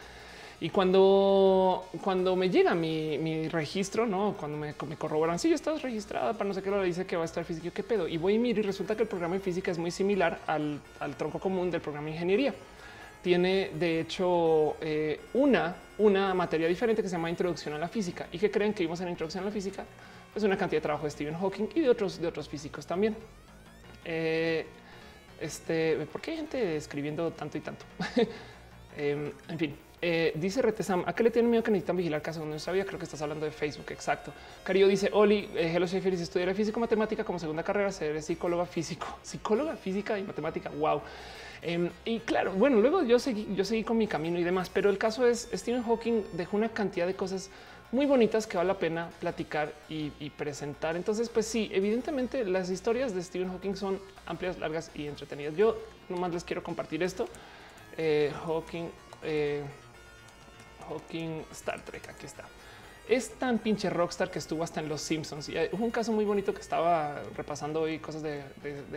Y 0.59 0.70
cuando, 0.70 1.86
cuando 2.02 2.34
me 2.34 2.48
llega 2.48 2.74
mi, 2.74 3.48
registro, 3.48 4.07
no 4.07 4.34
cuando 4.38 4.57
me, 4.57 4.74
corroboran, 4.74 5.38
si 5.38 5.48
sí, 5.48 5.54
estás 5.54 5.82
registrada 5.82 6.32
para 6.32 6.48
no 6.48 6.54
sé 6.54 6.62
qué, 6.62 6.70
lo 6.70 6.82
dice 6.82 7.04
que 7.04 7.16
va 7.16 7.22
a 7.22 7.26
estar 7.26 7.44
física. 7.44 7.70
¿Qué 7.70 7.82
pedo? 7.82 8.09
Y 8.09 8.16
voy 8.16 8.34
y 8.34 8.38
miro 8.38 8.61
y 8.61 8.62
resulta 8.62 8.96
que 8.96 9.02
el 9.02 9.09
programa 9.09 9.34
de 9.34 9.40
física 9.40 9.70
es 9.70 9.78
muy 9.78 9.90
similar 9.90 10.40
al, 10.46 10.80
tronco 11.18 11.38
común 11.38 11.70
del 11.70 11.82
programa 11.82 12.07
de 12.07 12.14
ingeniería. 12.14 12.54
Tiene 13.22 13.70
de 13.78 14.00
hecho 14.00 14.76
eh, 14.80 15.20
una, 15.34 15.76
una 15.98 16.32
materia 16.32 16.68
diferente 16.68 17.02
que 17.02 17.09
se 17.09 17.16
llama 17.16 17.28
Introducción 17.28 17.74
a 17.74 17.78
la 17.78 17.88
Física. 17.88 18.26
¿Y 18.32 18.38
que 18.38 18.50
creen 18.50 18.72
que 18.72 18.82
vimos 18.82 19.00
en 19.00 19.09
Introducción 19.09 19.42
a 19.42 19.46
la 19.46 19.52
Física? 19.52 19.84
Es 20.34 20.42
una 20.42 20.57
cantidad 20.57 20.78
de 20.78 20.82
trabajo 20.82 21.04
de 21.04 21.11
Stephen 21.11 21.34
Hawking 21.34 21.68
y 21.74 21.80
de 21.80 21.90
otros, 21.90 22.18
de 22.18 22.26
otros 22.28 22.48
físicos 22.48 22.86
también. 22.86 23.16
Eh, 24.04 24.64
este, 25.40 26.07
¿por 26.07 26.20
qué 26.20 26.30
hay 26.30 26.36
gente 26.38 26.76
escribiendo 26.76 27.30
tanto 27.32 27.59
y 27.59 27.61
tanto? 27.61 27.84
Em, 28.98 29.30
en 29.50 29.59
fin, 29.59 29.76
eh, 30.09 30.32
dice 30.36 30.62
Retesam, 30.62 31.02
¿a 31.04 31.12
qué 31.12 31.24
le 31.24 31.32
tienen 31.32 31.50
miedo 31.50 31.64
que 31.64 31.72
necesitan 31.72 31.96
vigilar 31.96 32.22
casa? 32.22 32.38
No 32.38 32.57
sabía, 32.61 32.84
creo 32.84 32.96
que 32.96 33.07
estás 33.07 33.20
hablando 33.22 33.44
de 33.44 33.50
Facebook, 33.50 33.86
exacto. 33.90 34.32
Carillo 34.62 34.86
dice, 34.86 35.11
Oli, 35.12 35.50
eh, 35.57 35.72
hello, 35.74 35.84
estudiaré 35.84 36.54
físico 36.54 36.78
matemática 36.78 37.24
como 37.24 37.40
segunda 37.40 37.64
carrera, 37.64 37.90
seré 37.90 38.22
psicóloga 38.22 38.66
físico, 38.66 39.18
psicóloga 39.24 39.74
física 39.74 40.16
y 40.16 40.22
matemática, 40.22 40.70
wow. 40.70 41.00
Em, 41.61 41.90
y 42.04 42.20
claro, 42.20 42.52
bueno, 42.52 42.80
luego 42.80 43.02
yo 43.02 43.18
seguí, 43.18 43.48
yo 43.57 43.64
seguí 43.64 43.82
con 43.82 43.98
mi 43.98 44.07
camino 44.07 44.38
y 44.38 44.44
demás, 44.44 44.70
pero 44.72 44.90
el 44.90 44.96
caso 44.96 45.26
es, 45.26 45.48
Stephen 45.52 45.82
Hawking 45.82 46.22
dejó 46.34 46.57
una 46.57 46.68
cantidad 46.68 47.09
de 47.09 47.16
cosas 47.16 47.50
muy 47.90 48.07
bonitas 48.07 48.46
que 48.46 48.59
vale 48.59 48.68
la 48.68 48.78
pena 48.78 49.11
platicar 49.18 49.72
y, 49.88 50.11
presentar. 50.30 50.94
Entonces, 50.94 51.28
pues 51.28 51.46
sí, 51.46 51.68
evidentemente 51.72 52.44
las 52.44 52.70
historias 52.70 53.12
de 53.12 53.24
Stephen 53.24 53.48
Hawking 53.48 53.74
son 53.74 53.98
amplias, 54.24 54.57
largas 54.61 54.92
y 54.94 55.09
entretenidas. 55.09 55.57
Yo 55.57 55.76
nomás 56.09 56.32
les 56.32 56.44
quiero 56.44 56.62
compartir 56.62 57.02
esto. 57.02 57.26
Eh, 57.98 58.32
Hawking... 58.44 58.88
Eh, 59.24 59.64
Hawking 60.89 61.43
Star 61.53 61.80
Trek. 61.80 62.09
Aquí 62.09 62.26
está. 62.26 62.45
Es 63.09 63.30
tan 63.39 63.59
pinche 63.59 63.89
rockstar 63.89 64.32
que 64.32 64.41
estuvo 64.41 64.64
hasta 64.64 64.80
en 64.80 64.89
los 64.89 65.01
Simpsons. 65.01 65.49
Y 65.49 65.55
hubo 65.70 65.84
un 65.84 65.93
caso 65.93 66.12
muy 66.12 66.24
bonito 66.24 66.53
que 66.53 66.61
estaba 66.61 67.22
repasando 67.37 67.82
hoy 67.82 68.01
cosas 68.01 68.22
de, 68.22 68.43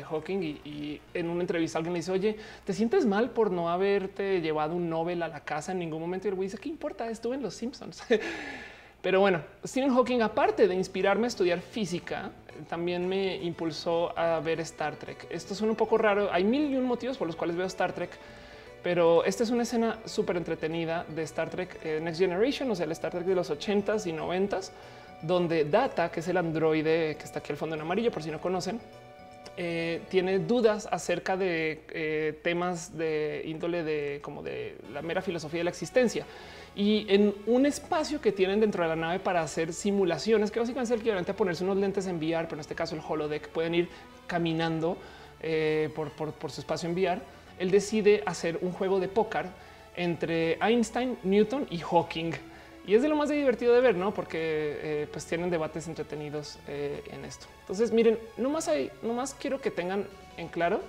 Hawking 0.03 0.57
y, 0.65 0.99
en 1.13 1.29
una 1.29 1.41
entrevista 1.41 1.77
alguien 1.77 1.93
le 1.93 1.99
dice, 1.99 2.11
oye, 2.11 2.35
¿te 2.65 2.73
sientes 2.73 3.05
mal 3.05 3.29
por 3.29 3.51
no 3.51 3.69
haberte 3.69 4.41
llevado 4.41 4.75
un 4.75 4.89
Nobel 4.89 5.21
a 5.21 5.27
la 5.27 5.41
casa 5.41 5.73
en 5.73 5.79
ningún 5.79 6.01
momento? 6.01 6.27
Y 6.27 6.29
el 6.29 6.35
güey 6.35 6.47
dice, 6.47 6.57
¿qué 6.57 6.69
importa? 6.69 7.07
Estuve 7.07 7.35
en 7.35 7.43
los 7.43 7.53
Simpsons. 7.53 8.03
Pero 9.01 9.19
bueno, 9.19 9.43
Stephen 9.65 9.93
Hawking, 9.93 10.21
aparte 10.21 10.67
de 10.67 10.73
inspirarme 10.73 11.25
a 11.25 11.27
estudiar 11.27 11.61
física, 11.61 12.31
también 12.67 13.07
me 13.07 13.37
impulsó 13.37 14.17
a 14.17 14.39
ver 14.39 14.59
Star 14.61 14.95
Trek. 14.95 15.27
Esto 15.29 15.53
es 15.53 15.61
un 15.61 15.75
poco 15.75 15.99
raro. 15.99 16.29
Hay 16.33 16.43
mil 16.43 16.69
y 16.71 16.75
un 16.75 16.85
motivos 16.85 17.17
por 17.17 17.27
los 17.27 17.35
cuales 17.35 17.55
veo 17.55 17.67
Star 17.67 17.93
Trek 17.93 18.09
pero 18.83 19.25
esta 19.25 19.43
es 19.43 19.49
una 19.49 19.63
escena 19.63 19.99
súper 20.05 20.37
entretenida 20.37 21.05
de 21.13 21.23
Star 21.23 21.49
Trek 21.49 21.79
eh, 21.83 21.99
Next 22.01 22.19
Generation, 22.19 22.71
o 22.71 22.75
sea, 22.75 22.85
el 22.85 22.91
Star 22.93 23.11
Trek 23.11 23.25
de 23.25 23.35
los 23.35 23.51
80s 23.51 24.07
y 24.07 24.13
90s, 24.13 24.71
donde 25.21 25.65
Data, 25.65 26.09
que 26.09 26.21
es 26.21 26.27
el 26.29 26.37
androide 26.37 27.17
que 27.17 27.23
está 27.23 27.39
aquí 27.39 27.51
al 27.51 27.57
fondo 27.57 27.75
en 27.75 27.81
amarillo, 27.81 28.11
por 28.11 28.23
si 28.23 28.31
no 28.31 28.39
conocen, 28.39 28.79
eh, 29.57 30.01
tiene 30.09 30.39
dudas 30.39 30.87
acerca 30.89 31.35
de 31.35 31.83
eh, 31.89 32.39
temas 32.41 32.97
de 32.97 33.43
índole 33.45 33.83
de 33.83 34.19
como 34.21 34.41
de 34.41 34.77
la 34.93 35.01
mera 35.01 35.21
filosofía 35.21 35.59
de 35.59 35.65
la 35.65 35.71
existencia. 35.71 36.25
Y 36.75 37.05
en 37.09 37.35
un 37.47 37.65
espacio 37.65 38.21
que 38.21 38.31
tienen 38.31 38.61
dentro 38.61 38.83
de 38.83 38.89
la 38.89 38.95
nave 38.95 39.19
para 39.19 39.41
hacer 39.41 39.73
simulaciones, 39.73 40.51
que 40.51 40.59
básicamente 40.61 40.93
es 40.93 40.97
el 40.97 41.01
equivalente 41.01 41.31
a 41.31 41.35
ponerse 41.35 41.65
unos 41.65 41.75
lentes 41.75 42.07
en 42.07 42.17
VR, 42.17 42.45
pero 42.45 42.55
en 42.55 42.61
este 42.61 42.75
caso 42.75 42.95
el 42.95 43.01
holodeck, 43.05 43.49
pueden 43.49 43.75
ir 43.75 43.89
caminando 44.27 44.95
por, 45.95 46.11
por 46.11 46.51
su 46.51 46.61
espacio 46.61 46.89
en 46.89 46.95
VR 46.95 47.21
él 47.59 47.71
decide 47.71 48.23
hacer 48.25 48.57
un 48.61 48.71
juego 48.71 48.99
de 48.99 49.07
póker 49.07 49.47
entre 49.95 50.57
Einstein, 50.61 51.17
Newton 51.23 51.67
y 51.69 51.79
Hawking. 51.79 52.31
Y 52.87 52.95
es 52.95 53.01
de 53.01 53.09
lo 53.09 53.15
más 53.15 53.29
divertido 53.29 53.75
de 53.75 53.81
ver, 53.81 53.95
¿no? 53.95 54.13
Porque 54.13 54.39
eh, 54.41 55.07
pues 55.11 55.25
tienen 55.25 55.51
debates 55.51 55.87
entretenidos 55.87 56.57
eh, 56.67 57.03
en 57.11 57.25
esto. 57.25 57.45
Entonces, 57.61 57.91
miren, 57.91 58.17
no 58.37 58.49
más 58.49 58.67
hay, 58.67 58.89
no 59.03 59.13
más 59.13 59.35
quiero 59.35 59.61
que 59.61 59.69
tengan 59.69 60.05
en 60.37 60.47
claro 60.47 60.81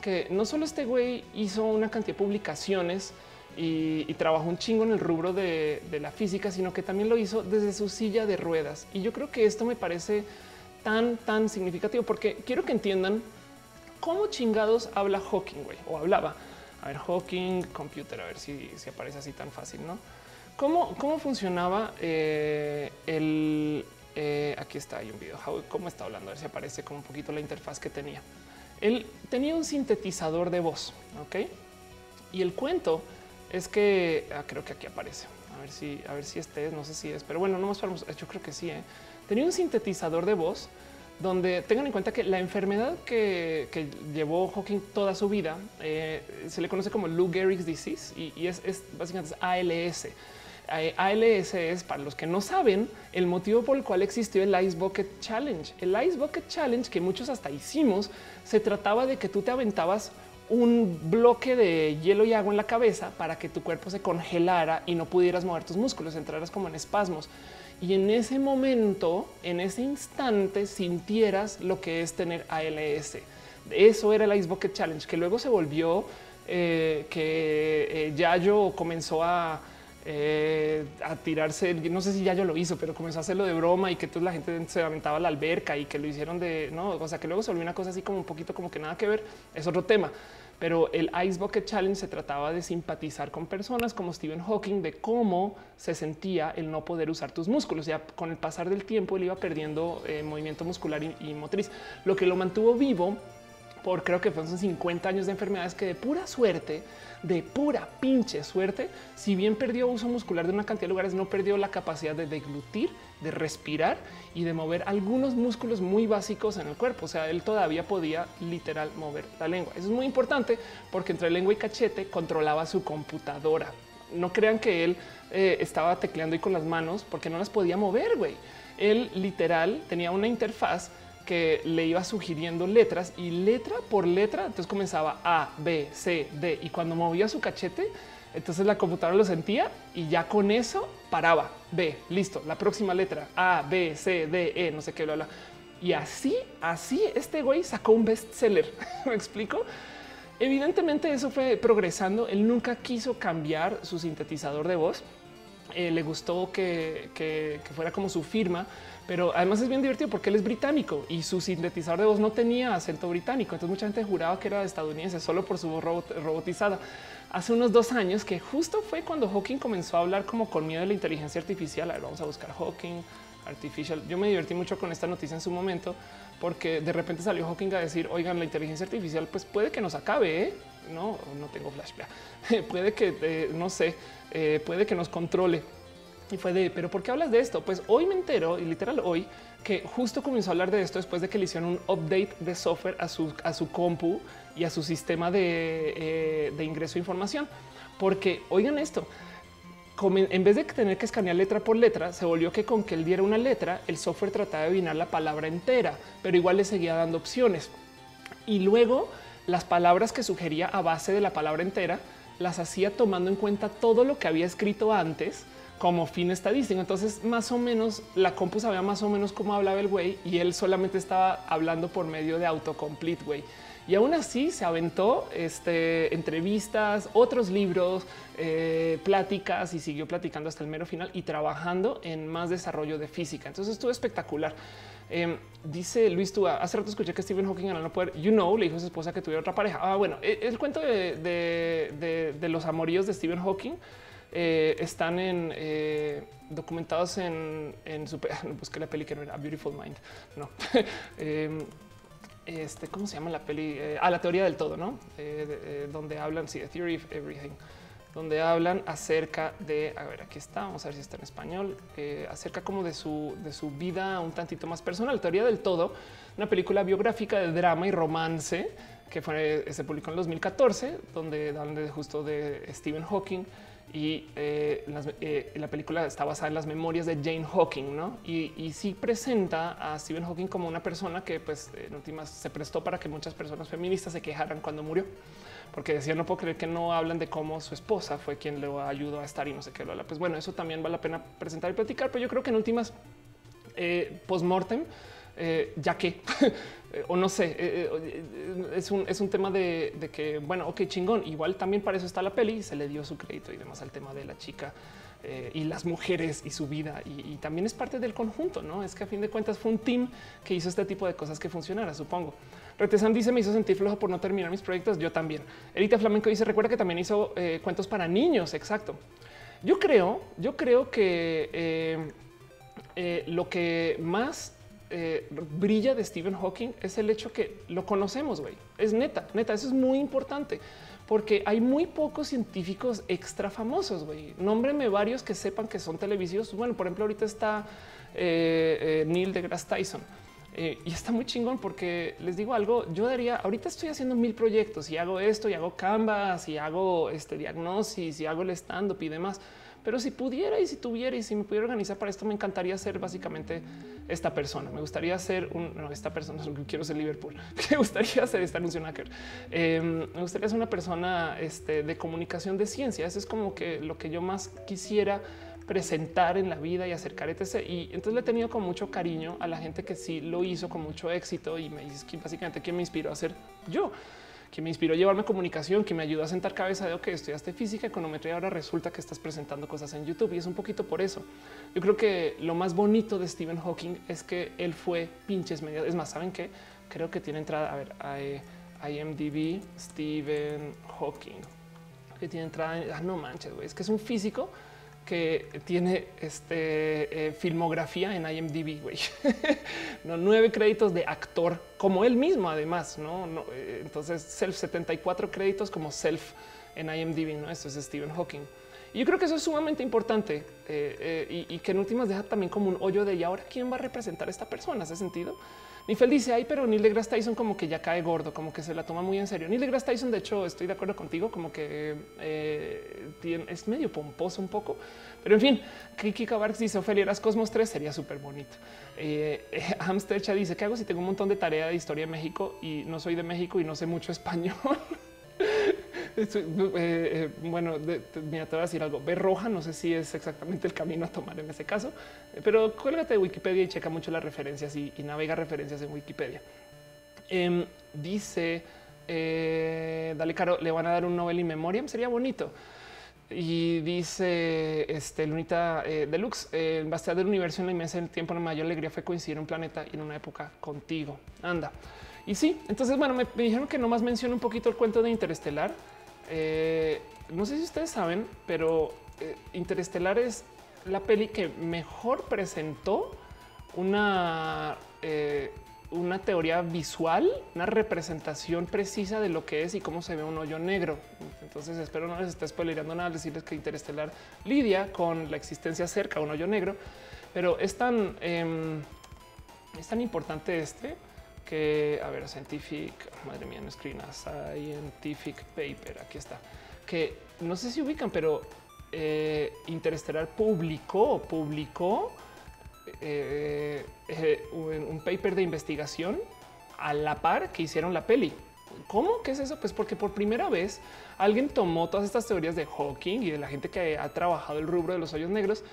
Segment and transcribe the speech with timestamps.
[0.00, 3.12] que no solo este güey hizo una cantidad de publicaciones
[3.56, 7.16] y, trabajó un chingo en el rubro de, de, la física, sino que también lo
[7.16, 8.86] hizo desde su silla de ruedas.
[8.92, 10.24] Y yo creo que esto me parece
[10.82, 13.22] tan, tan significativo porque quiero que entiendan
[14.04, 16.34] cómo chingados habla Hawking, güey, o hablaba.
[16.82, 19.96] A ver, Hawking Computer, a ver si, aparece así tan fácil, ¿no?
[20.56, 23.82] ¿Cómo, cómo funcionaba eh, el...
[24.14, 25.38] Eh, aquí está, hay un video,
[25.70, 28.20] cómo está hablando, a ver si aparece como un poquito la interfaz que tenía.
[28.82, 30.92] Él tenía un sintetizador de voz,
[31.22, 31.48] ¿ok?
[32.30, 33.00] Y el cuento
[33.50, 35.26] es que, ah, creo que aquí aparece,
[35.56, 37.68] a ver si, a ver si este es, no sé si es, pero bueno, no
[37.68, 38.82] más yo creo que sí, ¿eh?
[39.26, 40.68] tenía un sintetizador de voz
[41.18, 46.60] donde tengan en cuenta que la enfermedad que, llevó Hawking toda su vida eh, se
[46.60, 48.60] le conoce como Lou Gehrig's disease y, es,
[48.98, 50.08] básicamente ALS.
[50.96, 54.76] ALS es, para los que no saben, el motivo por el cual existió el Ice
[54.76, 55.72] Bucket Challenge.
[55.80, 58.10] El Ice Bucket Challenge, que muchos hasta hicimos,
[58.44, 60.10] se trataba de que tú te aventabas
[60.48, 64.82] un bloque de hielo y agua en la cabeza para que tu cuerpo se congelara
[64.86, 67.28] y no pudieras mover tus músculos, entraras como en espasmos
[67.84, 73.18] y en ese momento, en ese instante, sintieras lo que es tener ALS.
[73.70, 76.06] Eso era el Ice Bucket Challenge, que luego se volvió
[76.48, 79.60] eh, que eh, Yayo comenzó a,
[80.06, 83.90] eh, a tirarse, no sé si Yayo lo hizo, pero comenzó a hacerlo de broma
[83.90, 86.70] y que toda la gente se aventaba a la alberca y que lo hicieron de,
[86.72, 88.78] no, o sea, que luego se volvió una cosa así como un poquito como que
[88.78, 89.24] nada que ver,
[89.54, 90.10] es otro tema.
[90.58, 94.94] Pero el Ice Bucket Challenge se trataba de simpatizar con personas como Stephen Hawking, de
[94.94, 97.86] cómo se sentía el no poder usar tus músculos.
[97.86, 101.70] Ya con el pasar del tiempo él iba perdiendo eh, movimiento muscular y, y motriz,
[102.04, 103.16] lo que lo mantuvo vivo
[103.84, 106.82] por creo que fueron 50 años de enfermedades que de pura suerte,
[107.24, 111.24] de pura pinche suerte, si bien perdió uso muscular de una cantidad de lugares, no
[111.24, 112.90] perdió la capacidad de deglutir,
[113.22, 113.96] de respirar
[114.34, 117.06] y de mover algunos músculos muy básicos en el cuerpo.
[117.06, 119.72] O sea, él todavía podía literal mover la lengua.
[119.74, 120.58] Eso es muy importante
[120.92, 123.72] porque entre lengua y cachete controlaba su computadora.
[124.12, 124.96] No crean que él
[125.30, 128.36] eh, estaba tecleando y con las manos porque no las podía mover, güey.
[128.76, 130.90] Él literal tenía una interfaz
[131.24, 134.42] que le iba sugiriendo letras y letra por letra.
[134.46, 136.58] Entonces comenzaba A, B, C, D.
[136.62, 137.88] Y cuando movía su cachete,
[138.34, 141.50] entonces la computadora lo sentía y ya con eso paraba.
[141.70, 142.42] B, listo.
[142.46, 145.28] La próxima letra A, B, C, D, E, no sé qué, bla, bla.
[145.80, 148.72] Y así, así este güey sacó un bestseller.
[149.06, 149.64] ¿Me explico?
[150.40, 152.26] Evidentemente eso fue progresando.
[152.26, 155.02] Él nunca quiso cambiar su sintetizador de voz.
[155.74, 158.66] Eh, le gustó que, que, que fuera como su firma
[159.06, 162.32] pero además es bien divertido porque él es británico y su sintetizador de voz no
[162.32, 163.54] tenía acento británico.
[163.54, 166.78] Entonces mucha gente juraba que era estadounidense solo por su voz robotizada.
[167.30, 170.80] Hace unos dos años que justo fue cuando Hawking comenzó a hablar como con miedo
[170.80, 171.90] de la inteligencia artificial.
[171.90, 173.02] A ver, vamos a buscar Hawking
[173.46, 174.02] artificial.
[174.08, 175.94] Yo me divertí mucho con esta noticia en su momento
[176.40, 179.94] porque de repente salió Hawking a decir, oigan, la inteligencia artificial pues puede que nos
[179.94, 180.54] acabe, ¿eh?
[180.92, 182.08] no, no tengo flashback,
[182.68, 183.94] puede que, eh, no sé,
[184.30, 185.62] eh, puede que nos controle
[186.34, 187.62] y fue de, pero ¿por qué hablas de esto?
[187.62, 189.26] Pues hoy me entero, y literal hoy,
[189.62, 192.54] que justo comenzó a hablar de esto después de que le hicieron un update de
[192.54, 194.20] software a su, a su compu
[194.56, 197.48] y a su sistema de, eh, de ingreso de información.
[197.98, 199.06] Porque, oigan esto,
[200.02, 203.04] en vez de tener que escanear letra por letra, se volvió que con que él
[203.04, 206.94] diera una letra, el software trataba de adivinar la palabra entera, pero igual le seguía
[206.94, 207.70] dando opciones.
[208.46, 209.08] Y luego
[209.46, 212.00] las palabras que sugería a base de la palabra entera,
[212.38, 215.44] las hacía tomando en cuenta todo lo que había escrito antes
[215.84, 216.80] como fin estadístico.
[216.80, 220.38] Entonces, más o menos la compu sabía más o menos cómo hablaba el güey y
[220.38, 223.44] él solamente estaba hablando por medio de autocomplete, güey.
[223.86, 228.06] Y aún así se aventó este, entrevistas, otros libros,
[228.38, 233.06] eh, pláticas y siguió platicando hasta el mero final y trabajando en más desarrollo de
[233.06, 233.50] física.
[233.50, 234.54] Entonces estuvo espectacular.
[235.10, 238.56] Eh, dice Luis Túa, hace rato escuché que Stephen Hawking al no poder, you know,
[238.56, 239.80] le dijo a su esposa que tuviera otra pareja.
[239.82, 243.74] Ah, bueno, el, el cuento de, de los amoríos de Stephen Hawking
[244.34, 248.20] eh, están en eh, documentados en, en su
[248.58, 249.96] busqué la peli que no era Beautiful Mind.
[250.36, 250.50] No,
[251.18, 251.64] eh,
[252.46, 253.76] este, ¿cómo se llama la peli?
[253.78, 254.98] Eh, ah, la teoría del todo, no?
[255.16, 257.52] Eh, de, eh, donde hablan, sí, The Theory of Everything,
[258.12, 261.76] donde hablan acerca de, a ver, aquí está, vamos a ver si está en español,
[261.96, 265.20] eh, acerca como de su, de su vida un tantito más personal.
[265.20, 265.94] Teoría del todo,
[266.36, 268.72] una película biográfica de drama y romance
[269.08, 273.44] que fue, se publicó en 2014, donde hablan de, justo de Stephen Hawking
[273.94, 274.84] y eh,
[275.20, 278.18] eh, la película está basada en las memorias de Jane Hawking, ¿no?
[278.24, 282.82] Y, sí presenta a Stephen Hawking como una persona que, pues, en últimas se prestó
[282.82, 285.06] para que muchas personas feministas se quejaran cuando murió,
[285.72, 288.66] porque decían no puedo creer que no hablan de cómo su esposa fue quien le
[288.66, 289.84] ayudó a estar y no sé qué.
[289.84, 292.56] Pues bueno, eso también vale la pena presentar y platicar, pero yo creo que en
[292.56, 292.92] últimas
[293.76, 294.82] eh, post-mortem,
[295.36, 296.20] eh, ya que
[297.08, 300.82] o no sé, eh, eh, es, un, es un tema de, de, que, bueno, ok,
[300.86, 303.82] chingón, igual también para eso está la peli, se le dio su crédito y demás
[303.82, 304.72] al tema de la chica
[305.22, 308.82] eh, y las mujeres y su vida y, también es parte del conjunto, ¿no?
[308.82, 310.10] Es que a fin de cuentas fue un team
[310.44, 312.34] que hizo este tipo de cosas que funcionara, supongo.
[312.78, 315.42] Retesan dice, me hizo sentir flojo por no terminar mis proyectos, yo también.
[315.74, 318.96] Erita Flamenco dice, recuerda que también hizo eh, cuentos para niños, exacto.
[319.62, 322.12] Yo creo, yo creo que eh,
[322.96, 324.54] eh, lo que más
[324.90, 328.54] eh, brilla de Stephen Hawking es el hecho que lo conocemos, güey.
[328.78, 330.60] Es neta, neta, eso es muy importante
[331.06, 334.34] porque hay muy pocos científicos extra famosos, güey.
[334.38, 336.54] Nómbreme varios que sepan que son televisivos.
[336.54, 337.66] Bueno, por ejemplo, ahorita está
[338.14, 340.00] eh, eh, Neil deGrasse Tyson.
[340.56, 344.88] Y está muy chingón porque les digo algo, yo daría, ahorita estoy haciendo mil proyectos
[344.88, 349.08] y hago esto y hago Canvas y hago este diagnosis y hago el stand-up y
[349.08, 349.40] demás.
[349.84, 352.76] Pero si pudiera y si tuviera y si me pudiera organizar para esto, me encantaría
[352.78, 353.62] ser básicamente
[354.08, 354.70] esta persona.
[354.70, 357.34] Me gustaría ser un, no, esta persona, quiero ser Liverpool.
[357.70, 358.82] Me gustaría ser esta anuncio
[359.50, 359.80] eh,
[360.14, 363.06] me gustaría ser una persona este, de comunicación de ciencia.
[363.06, 365.20] Eso es como que lo que yo más quisiera
[365.66, 367.66] presentar en la vida y acercar etc.
[367.66, 370.68] Y entonces le he tenido con mucho cariño a la gente que sí lo hizo
[370.68, 373.34] con mucho éxito y me dice que básicamente quién me inspiró a ser
[373.66, 373.90] yo
[374.54, 377.52] que me inspiró a llevarme comunicación, que me ayudó a sentar cabeza de, ok, estudiaste
[377.52, 381.02] física, econometría, ahora resulta que estás presentando cosas en YouTube y es un poquito por
[381.02, 381.24] eso.
[381.74, 385.84] Yo creo que lo más bonito de Stephen Hawking es que él fue pinches medias.
[385.86, 386.50] Es más, ¿saben qué?
[386.88, 388.42] Creo que tiene entrada, a ver,
[388.88, 391.40] IMDb, Stephen Hawking,
[392.20, 394.50] que tiene entrada, ah, no manches, güey, es que es un físico
[395.04, 398.98] que tiene este eh, filmografía en IMDb, güey.
[400.04, 405.70] no, nueve créditos de actor, como él mismo, además, no, eh, entonces, self 74 créditos
[405.70, 406.32] como self
[406.74, 407.36] en IMDb.
[407.40, 408.42] No, esto es Stephen Hawking.
[408.94, 412.22] Y yo creo que eso es sumamente importante eh, y, y, que en últimas deja
[412.22, 414.84] también como un hoyo de y ahora quién va a representar a esta persona.
[414.84, 415.36] ¿Hace sentido?
[415.86, 418.74] Nifel dice, ay, pero Neil deGrasse Tyson como que ya cae gordo, como que se
[418.74, 419.48] la toma muy en serio.
[419.48, 423.10] Neil deGrasse Tyson, de hecho, estoy de acuerdo contigo, como que eh,
[423.48, 424.78] es medio pomposo un poco.
[425.22, 425.62] Pero en fin,
[425.98, 428.56] Kiki Cabarx dice, Ophelia Eras Cosmos 3 sería súper bonito.
[428.96, 432.58] Eh, eh dice, ¿qué hago si tengo un montón de tarea de historia de México
[432.62, 434.54] y no soy de México y no sé mucho español?
[436.16, 436.28] Eh,
[436.76, 437.76] eh, bueno,
[438.30, 439.00] mira, te voy a decir algo.
[439.00, 441.92] Ver roja, no sé si es exactamente el camino a tomar en ese caso,
[442.44, 446.40] pero cuélgate de Wikipedia y checa mucho las referencias y, navega referencias en Wikipedia.
[447.28, 448.62] Em, dice,
[449.08, 452.52] eh, dale caro, le van a dar un Nobel in Memoriam, sería bonito.
[453.30, 458.40] Y dice este Lunita Deluxe, el bastión del universo en la inmensa del tiempo, la
[458.40, 461.18] mayor alegría fue coincidir en un planeta y en una época contigo.
[461.42, 461.72] Anda.
[462.26, 465.72] Y sí, entonces, bueno, me, dijeron que nomás mencione un poquito el cuento de Interestelar.
[466.30, 467.00] Eh,
[467.30, 470.44] no sé si ustedes saben, pero eh, Interestelar es
[470.86, 473.14] la peli que mejor presentó
[473.74, 475.50] una, eh,
[475.90, 480.38] una teoría visual, una representación precisa de lo que es y cómo se ve un
[480.38, 480.98] hoyo negro.
[481.42, 484.12] Entonces espero no les esté spoilerando nada, decirles que Interestelar
[484.46, 486.76] lidia con la existencia cerca a un hoyo negro,
[487.34, 488.82] pero es tan, em,
[489.78, 490.96] es tan importante este
[491.44, 492.92] que, a ver, scientific,
[493.26, 496.38] madre mía, no screen, scientific paper, aquí está,
[496.86, 498.42] que no sé si ubican, pero
[498.92, 502.12] eh, Interestelar publicó, publicó
[503.00, 506.20] eh, eh, un paper de investigación
[506.78, 508.32] a la par que hicieron la peli.
[508.86, 509.22] ¿Cómo?
[509.22, 509.58] ¿Qué es eso?
[509.60, 510.80] Pues porque por primera vez
[511.18, 514.66] alguien tomó todas estas teorías de Hawking y de la gente que ha trabajado el
[514.66, 515.64] rubro de los hoyos negros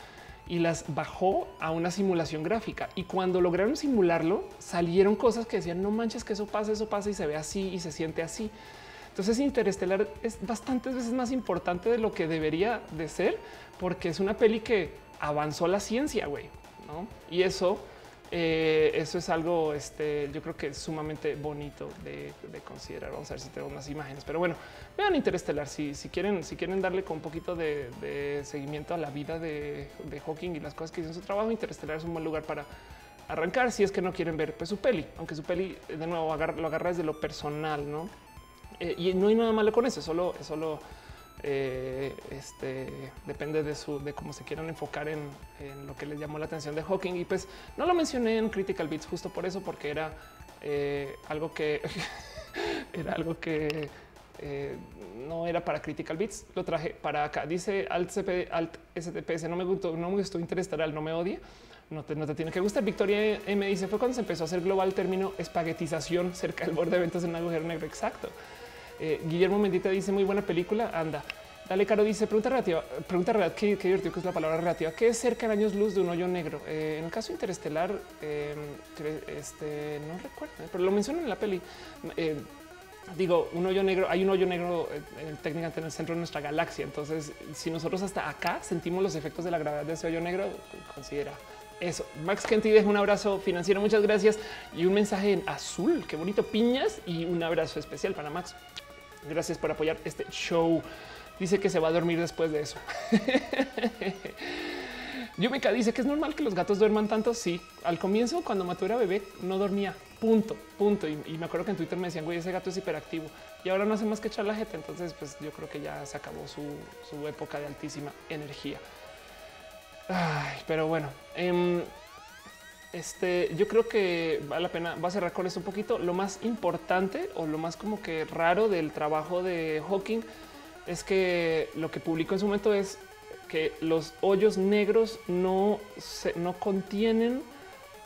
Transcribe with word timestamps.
y 0.48 0.60
las 0.60 0.86
bajó 0.94 1.48
a 1.60 1.72
una 1.72 1.92
simulación 1.92 2.44
gráfica. 2.44 2.90
Y 2.96 3.04
cuando 3.04 3.42
lograron 3.42 3.78
simularlo, 3.78 4.44
salieron 4.60 5.16
cosas 5.16 5.46
que 5.46 5.58
decían 5.58 5.82
no 5.82 5.92
manches 5.92 6.24
que 6.24 6.34
eso 6.34 6.46
pasa, 6.46 6.72
eso 6.72 6.90
pasa 6.90 7.10
y 7.10 7.14
se 7.14 7.26
ve 7.26 7.36
así 7.36 7.70
y 7.70 7.80
se 7.80 7.92
siente 7.92 8.22
así. 8.22 8.50
Entonces 9.10 9.40
Interestelar 9.40 10.08
es 10.24 10.38
bastantes 10.42 10.96
veces 10.96 11.14
más 11.14 11.32
importante 11.32 11.90
de 11.90 11.98
lo 11.98 12.14
que 12.14 12.28
debería 12.28 12.82
de 12.92 13.10
ser, 13.10 13.38
porque 13.80 14.10
es 14.10 14.20
una 14.20 14.36
peli 14.36 14.62
que 14.62 14.94
avanzó 15.20 15.68
la 15.68 15.80
ciencia, 15.80 16.28
güey. 16.28 16.46
¿no? 16.88 17.08
Y 17.30 17.44
eso 17.44 17.78
eh, 18.34 18.92
eso 18.96 19.18
es 19.18 19.28
algo, 19.28 19.74
este, 19.74 20.30
yo 20.34 20.42
creo 20.42 20.56
que 20.56 20.68
es 20.68 20.78
sumamente 20.78 21.36
bonito 21.36 21.90
de, 22.02 22.34
considerar. 22.64 23.12
Vamos 23.12 23.30
a 23.30 23.34
ver 23.34 23.42
si 23.42 23.50
tengo 23.50 23.70
más 23.70 23.90
imágenes, 23.90 24.24
pero 24.24 24.40
bueno, 24.40 24.56
vean 24.98 25.16
Interestelar. 25.16 25.68
Si, 25.68 25.94
si 25.94 26.08
quieren, 26.08 26.44
si 26.46 26.56
quieren 26.56 26.82
darle 26.82 27.04
con 27.04 27.18
un 27.18 27.22
poquito 27.22 27.56
de, 27.56 28.42
seguimiento 28.46 28.94
a 28.94 28.98
la 28.98 29.10
vida 29.10 29.38
de, 29.38 29.90
Hawking 30.26 30.56
y 30.56 30.60
las 30.62 30.74
cosas 30.74 30.92
que 30.92 31.02
hizo 31.02 31.14
su 31.14 31.20
trabajo, 31.20 31.52
Interestelar 31.52 31.98
es 31.98 32.06
un 32.06 32.14
buen 32.14 32.24
lugar 32.24 32.44
para 32.44 32.66
arrancar. 33.28 33.70
Si 33.72 33.84
es 33.84 33.92
que 33.92 34.02
no 34.02 34.14
quieren 34.14 34.38
ver 34.38 34.56
pues, 34.56 34.70
su 34.70 34.78
peli, 34.78 35.06
aunque 35.18 35.36
su 35.36 35.44
peli 35.44 35.78
de 35.90 36.08
nuevo 36.08 36.34
lo 36.36 36.68
agarra 36.68 36.90
desde 36.90 37.04
lo 37.04 37.20
personal, 37.20 37.90
no? 37.90 38.10
Eh, 38.80 38.96
y 38.98 39.14
no 39.14 39.28
hay 39.28 39.36
nada 39.36 39.52
malo 39.52 39.74
con 39.74 39.86
eso, 39.86 40.02
solo, 40.02 40.34
solo 40.42 40.80
eh, 41.44 42.14
este 42.30 42.88
depende 43.26 43.64
de 43.64 43.74
su 43.74 44.00
de 44.00 44.14
cómo 44.14 44.32
se 44.32 44.44
quieran 44.44 44.70
enfocar 44.70 45.08
en, 45.08 45.22
lo 45.88 45.96
que 45.96 46.06
les 46.06 46.20
llamó 46.20 46.38
la 46.38 46.46
atención 46.46 46.76
de 46.76 46.84
Hawking. 46.84 47.16
Y 47.16 47.26
pues 47.26 47.48
no 47.78 47.86
lo 47.86 47.94
mencioné 47.94 48.38
en 48.38 48.50
Critical 48.50 48.88
Beats 48.88 49.08
justo 49.08 49.30
por 49.30 49.46
eso, 49.46 49.62
porque 49.62 49.90
era 49.90 50.14
eh, 50.62 51.16
algo 51.28 51.54
que 51.54 51.82
era 52.94 53.14
algo 53.14 53.40
que 53.40 53.90
eh, 54.40 54.76
no 55.28 55.48
era 55.48 55.64
para 55.66 55.82
Critical 55.82 56.18
Beats. 56.18 56.46
Lo 56.54 56.64
traje 56.64 56.92
para 56.92 57.24
acá. 57.24 57.46
Dice 57.46 57.88
Alt, 57.90 58.12
CP, 58.12 58.50
Alt 58.52 58.78
STPS. 59.00 59.50
No 59.50 59.56
me 59.56 59.64
gustó, 59.64 59.96
no 59.98 60.10
me 60.10 60.18
gustó 60.18 60.40
Interestelar, 60.40 60.94
no 60.94 61.02
me 61.02 61.14
odia. 61.14 61.40
No 61.90 62.04
te, 62.04 62.16
no 62.16 62.26
te, 62.26 62.36
tiene 62.36 62.52
que 62.52 62.60
gustar. 62.60 62.84
Victoria 62.84 63.42
me 63.56 63.68
dice 63.68 63.88
fue 63.88 64.00
cuando 64.00 64.16
se 64.16 64.22
empezó 64.22 64.44
a 64.44 64.46
hacer 64.46 64.62
global 64.62 64.90
el 64.90 64.94
término 64.94 65.34
espaguetización 65.38 66.34
cerca 66.34 66.66
del 66.66 66.74
borde 66.74 66.92
de 66.92 66.98
eventos 66.98 67.24
en 67.24 67.32
un 67.32 67.38
agujero 67.38 67.66
negro. 67.66 67.86
Exacto. 67.88 68.30
Eh, 69.02 69.20
Guillermo 69.26 69.58
Mendita 69.58 69.90
dice 69.90 70.12
muy 70.12 70.24
buena 70.24 70.44
película. 70.44 70.92
Anda. 70.94 71.24
Dale, 71.68 71.86
Caro 71.88 72.04
dice 72.04 72.28
pregunta 72.28 72.50
relativa. 72.50 72.84
Pregunta 73.08 73.34
relativa. 73.34 73.76
Qué, 73.76 73.88
divertido 73.88 74.14
que 74.14 74.20
es 74.20 74.26
la 74.26 74.32
palabra 74.32 74.58
relativa. 74.58 74.92
¿Qué 74.92 75.08
es 75.08 75.18
cerca 75.18 75.48
en 75.48 75.54
años 75.54 75.74
luz 75.74 75.96
de 75.96 76.02
un 76.02 76.10
hoyo 76.10 76.28
negro? 76.28 76.62
Eh, 76.68 76.98
en 77.00 77.06
el 77.06 77.12
caso 77.12 77.32
interestelar, 77.32 77.92
eh, 78.22 78.56
este 79.28 80.00
no 80.08 80.20
recuerdo, 80.20 80.54
pero 80.72 80.84
lo 80.84 80.92
mencionan 80.92 81.24
en 81.24 81.30
la 81.30 81.36
peli. 81.36 81.60
digo, 83.18 83.50
un 83.54 83.66
hoyo 83.66 83.82
negro. 83.82 84.06
Hay 84.08 84.24
un 84.24 84.30
hoyo 84.30 84.46
negro 84.46 84.88
técnicamente 85.42 85.80
en 85.80 85.88
el 85.88 85.92
centro 85.92 86.14
de 86.14 86.20
nuestra 86.20 86.40
galaxia. 86.40 86.86
Entonces, 86.86 87.32
si 87.56 87.72
nosotros 87.72 88.04
hasta 88.04 88.30
acá 88.30 88.60
sentimos 88.62 89.02
los 89.02 89.16
efectos 89.16 89.44
de 89.46 89.50
la 89.50 89.58
gravedad 89.58 89.84
de 89.84 89.94
ese 89.94 90.06
hoyo 90.06 90.22
negro, 90.22 90.46
considera 90.94 91.32
eso. 91.80 92.06
Max 92.24 92.46
Kenty 92.46 92.70
deja 92.70 92.88
un 92.88 92.98
abrazo 92.98 93.40
financiero. 93.40 93.82
Muchas 93.82 94.04
gracias 94.04 94.38
y 94.76 94.86
un 94.86 94.94
mensaje 94.94 95.34
en 95.34 95.44
azul. 95.48 96.06
Qué 96.08 96.16
bonito 96.16 96.44
piñas 96.44 97.00
y 97.08 97.26
un 97.26 97.42
abrazo 97.42 97.80
especial 97.80 98.14
para 98.14 98.30
Max. 98.30 98.56
Gracias 99.30 99.58
por 99.58 99.72
apoyar 99.72 99.98
este 100.04 100.26
show. 100.32 100.82
Dice 101.40 101.60
que 101.60 101.70
se 101.70 101.80
va 101.80 101.88
a 101.88 101.92
dormir 101.92 102.20
después 102.20 102.52
de 102.52 102.62
eso. 102.62 102.78
Yumika 105.38 105.72
dice 105.72 105.94
que 105.94 106.02
es 106.02 106.08
normal 106.08 106.36
que 106.36 106.44
los 106.44 106.54
gatos 106.54 106.78
duerman 106.78 107.08
tanto. 107.08 107.34
Sí, 107.34 107.60
al 107.84 107.98
comienzo, 107.98 108.44
cuando 108.44 108.64
Mato 108.64 108.86
era 108.86 108.96
bebé, 108.96 109.24
no 109.42 109.58
dormía. 109.58 109.96
Punto, 110.20 110.56
punto. 110.78 111.08
Y, 111.08 111.16
me 111.40 111.46
acuerdo 111.46 111.66
que 111.66 111.72
en 111.72 111.78
Twitter 111.78 111.98
me 111.98 112.08
decían, 112.08 112.26
güey, 112.26 112.38
ese 112.38 112.52
gato 112.52 112.70
es 112.70 112.78
hiperactivo 112.78 113.26
y 113.64 113.70
ahora 113.70 113.86
no 113.86 113.96
hace 113.96 114.06
más 114.06 114.20
que 114.20 114.28
echar 114.28 114.46
la 114.46 114.54
jeta. 114.54 114.78
Entonces, 114.78 115.14
pues 115.14 115.38
yo 115.40 115.50
creo 115.52 115.68
que 115.68 115.82
ya 115.82 116.06
se 116.06 116.18
acabó 116.18 116.46
su, 116.48 117.28
época 117.28 117.60
de 117.60 117.66
altísima 117.66 118.12
energía. 118.30 118.78
pero 120.68 120.88
bueno, 120.88 121.10
em, 121.36 121.82
este, 122.94 123.54
yo 123.56 123.68
creo 123.68 123.88
que 123.88 124.42
vale 124.48 124.64
la 124.64 124.70
pena. 124.70 124.96
Va 124.96 125.08
a 125.08 125.12
cerrar 125.12 125.34
con 125.34 125.48
esto 125.48 125.60
un 125.60 125.66
poquito. 125.66 125.98
Lo 125.98 126.14
más 126.14 126.40
importante 126.44 127.30
o 127.36 127.46
lo 127.46 127.58
más 127.58 127.78
como 127.78 128.02
que 128.02 128.26
raro 128.26 128.68
del 128.68 128.92
trabajo 128.92 129.44
de 129.44 129.82
Hawking 129.88 130.22
es 130.88 131.04
que 131.04 131.70
lo 131.76 131.92
que 131.92 132.00
publicó 132.00 132.34
en 132.36 132.40
su 132.40 132.46
momento 132.46 132.74
es 132.74 132.98
que 133.48 133.74
los 133.82 134.14
hoyos 134.22 134.58
negros 134.58 135.20
no, 135.28 135.80
no 136.36 136.54
contienen 136.54 137.42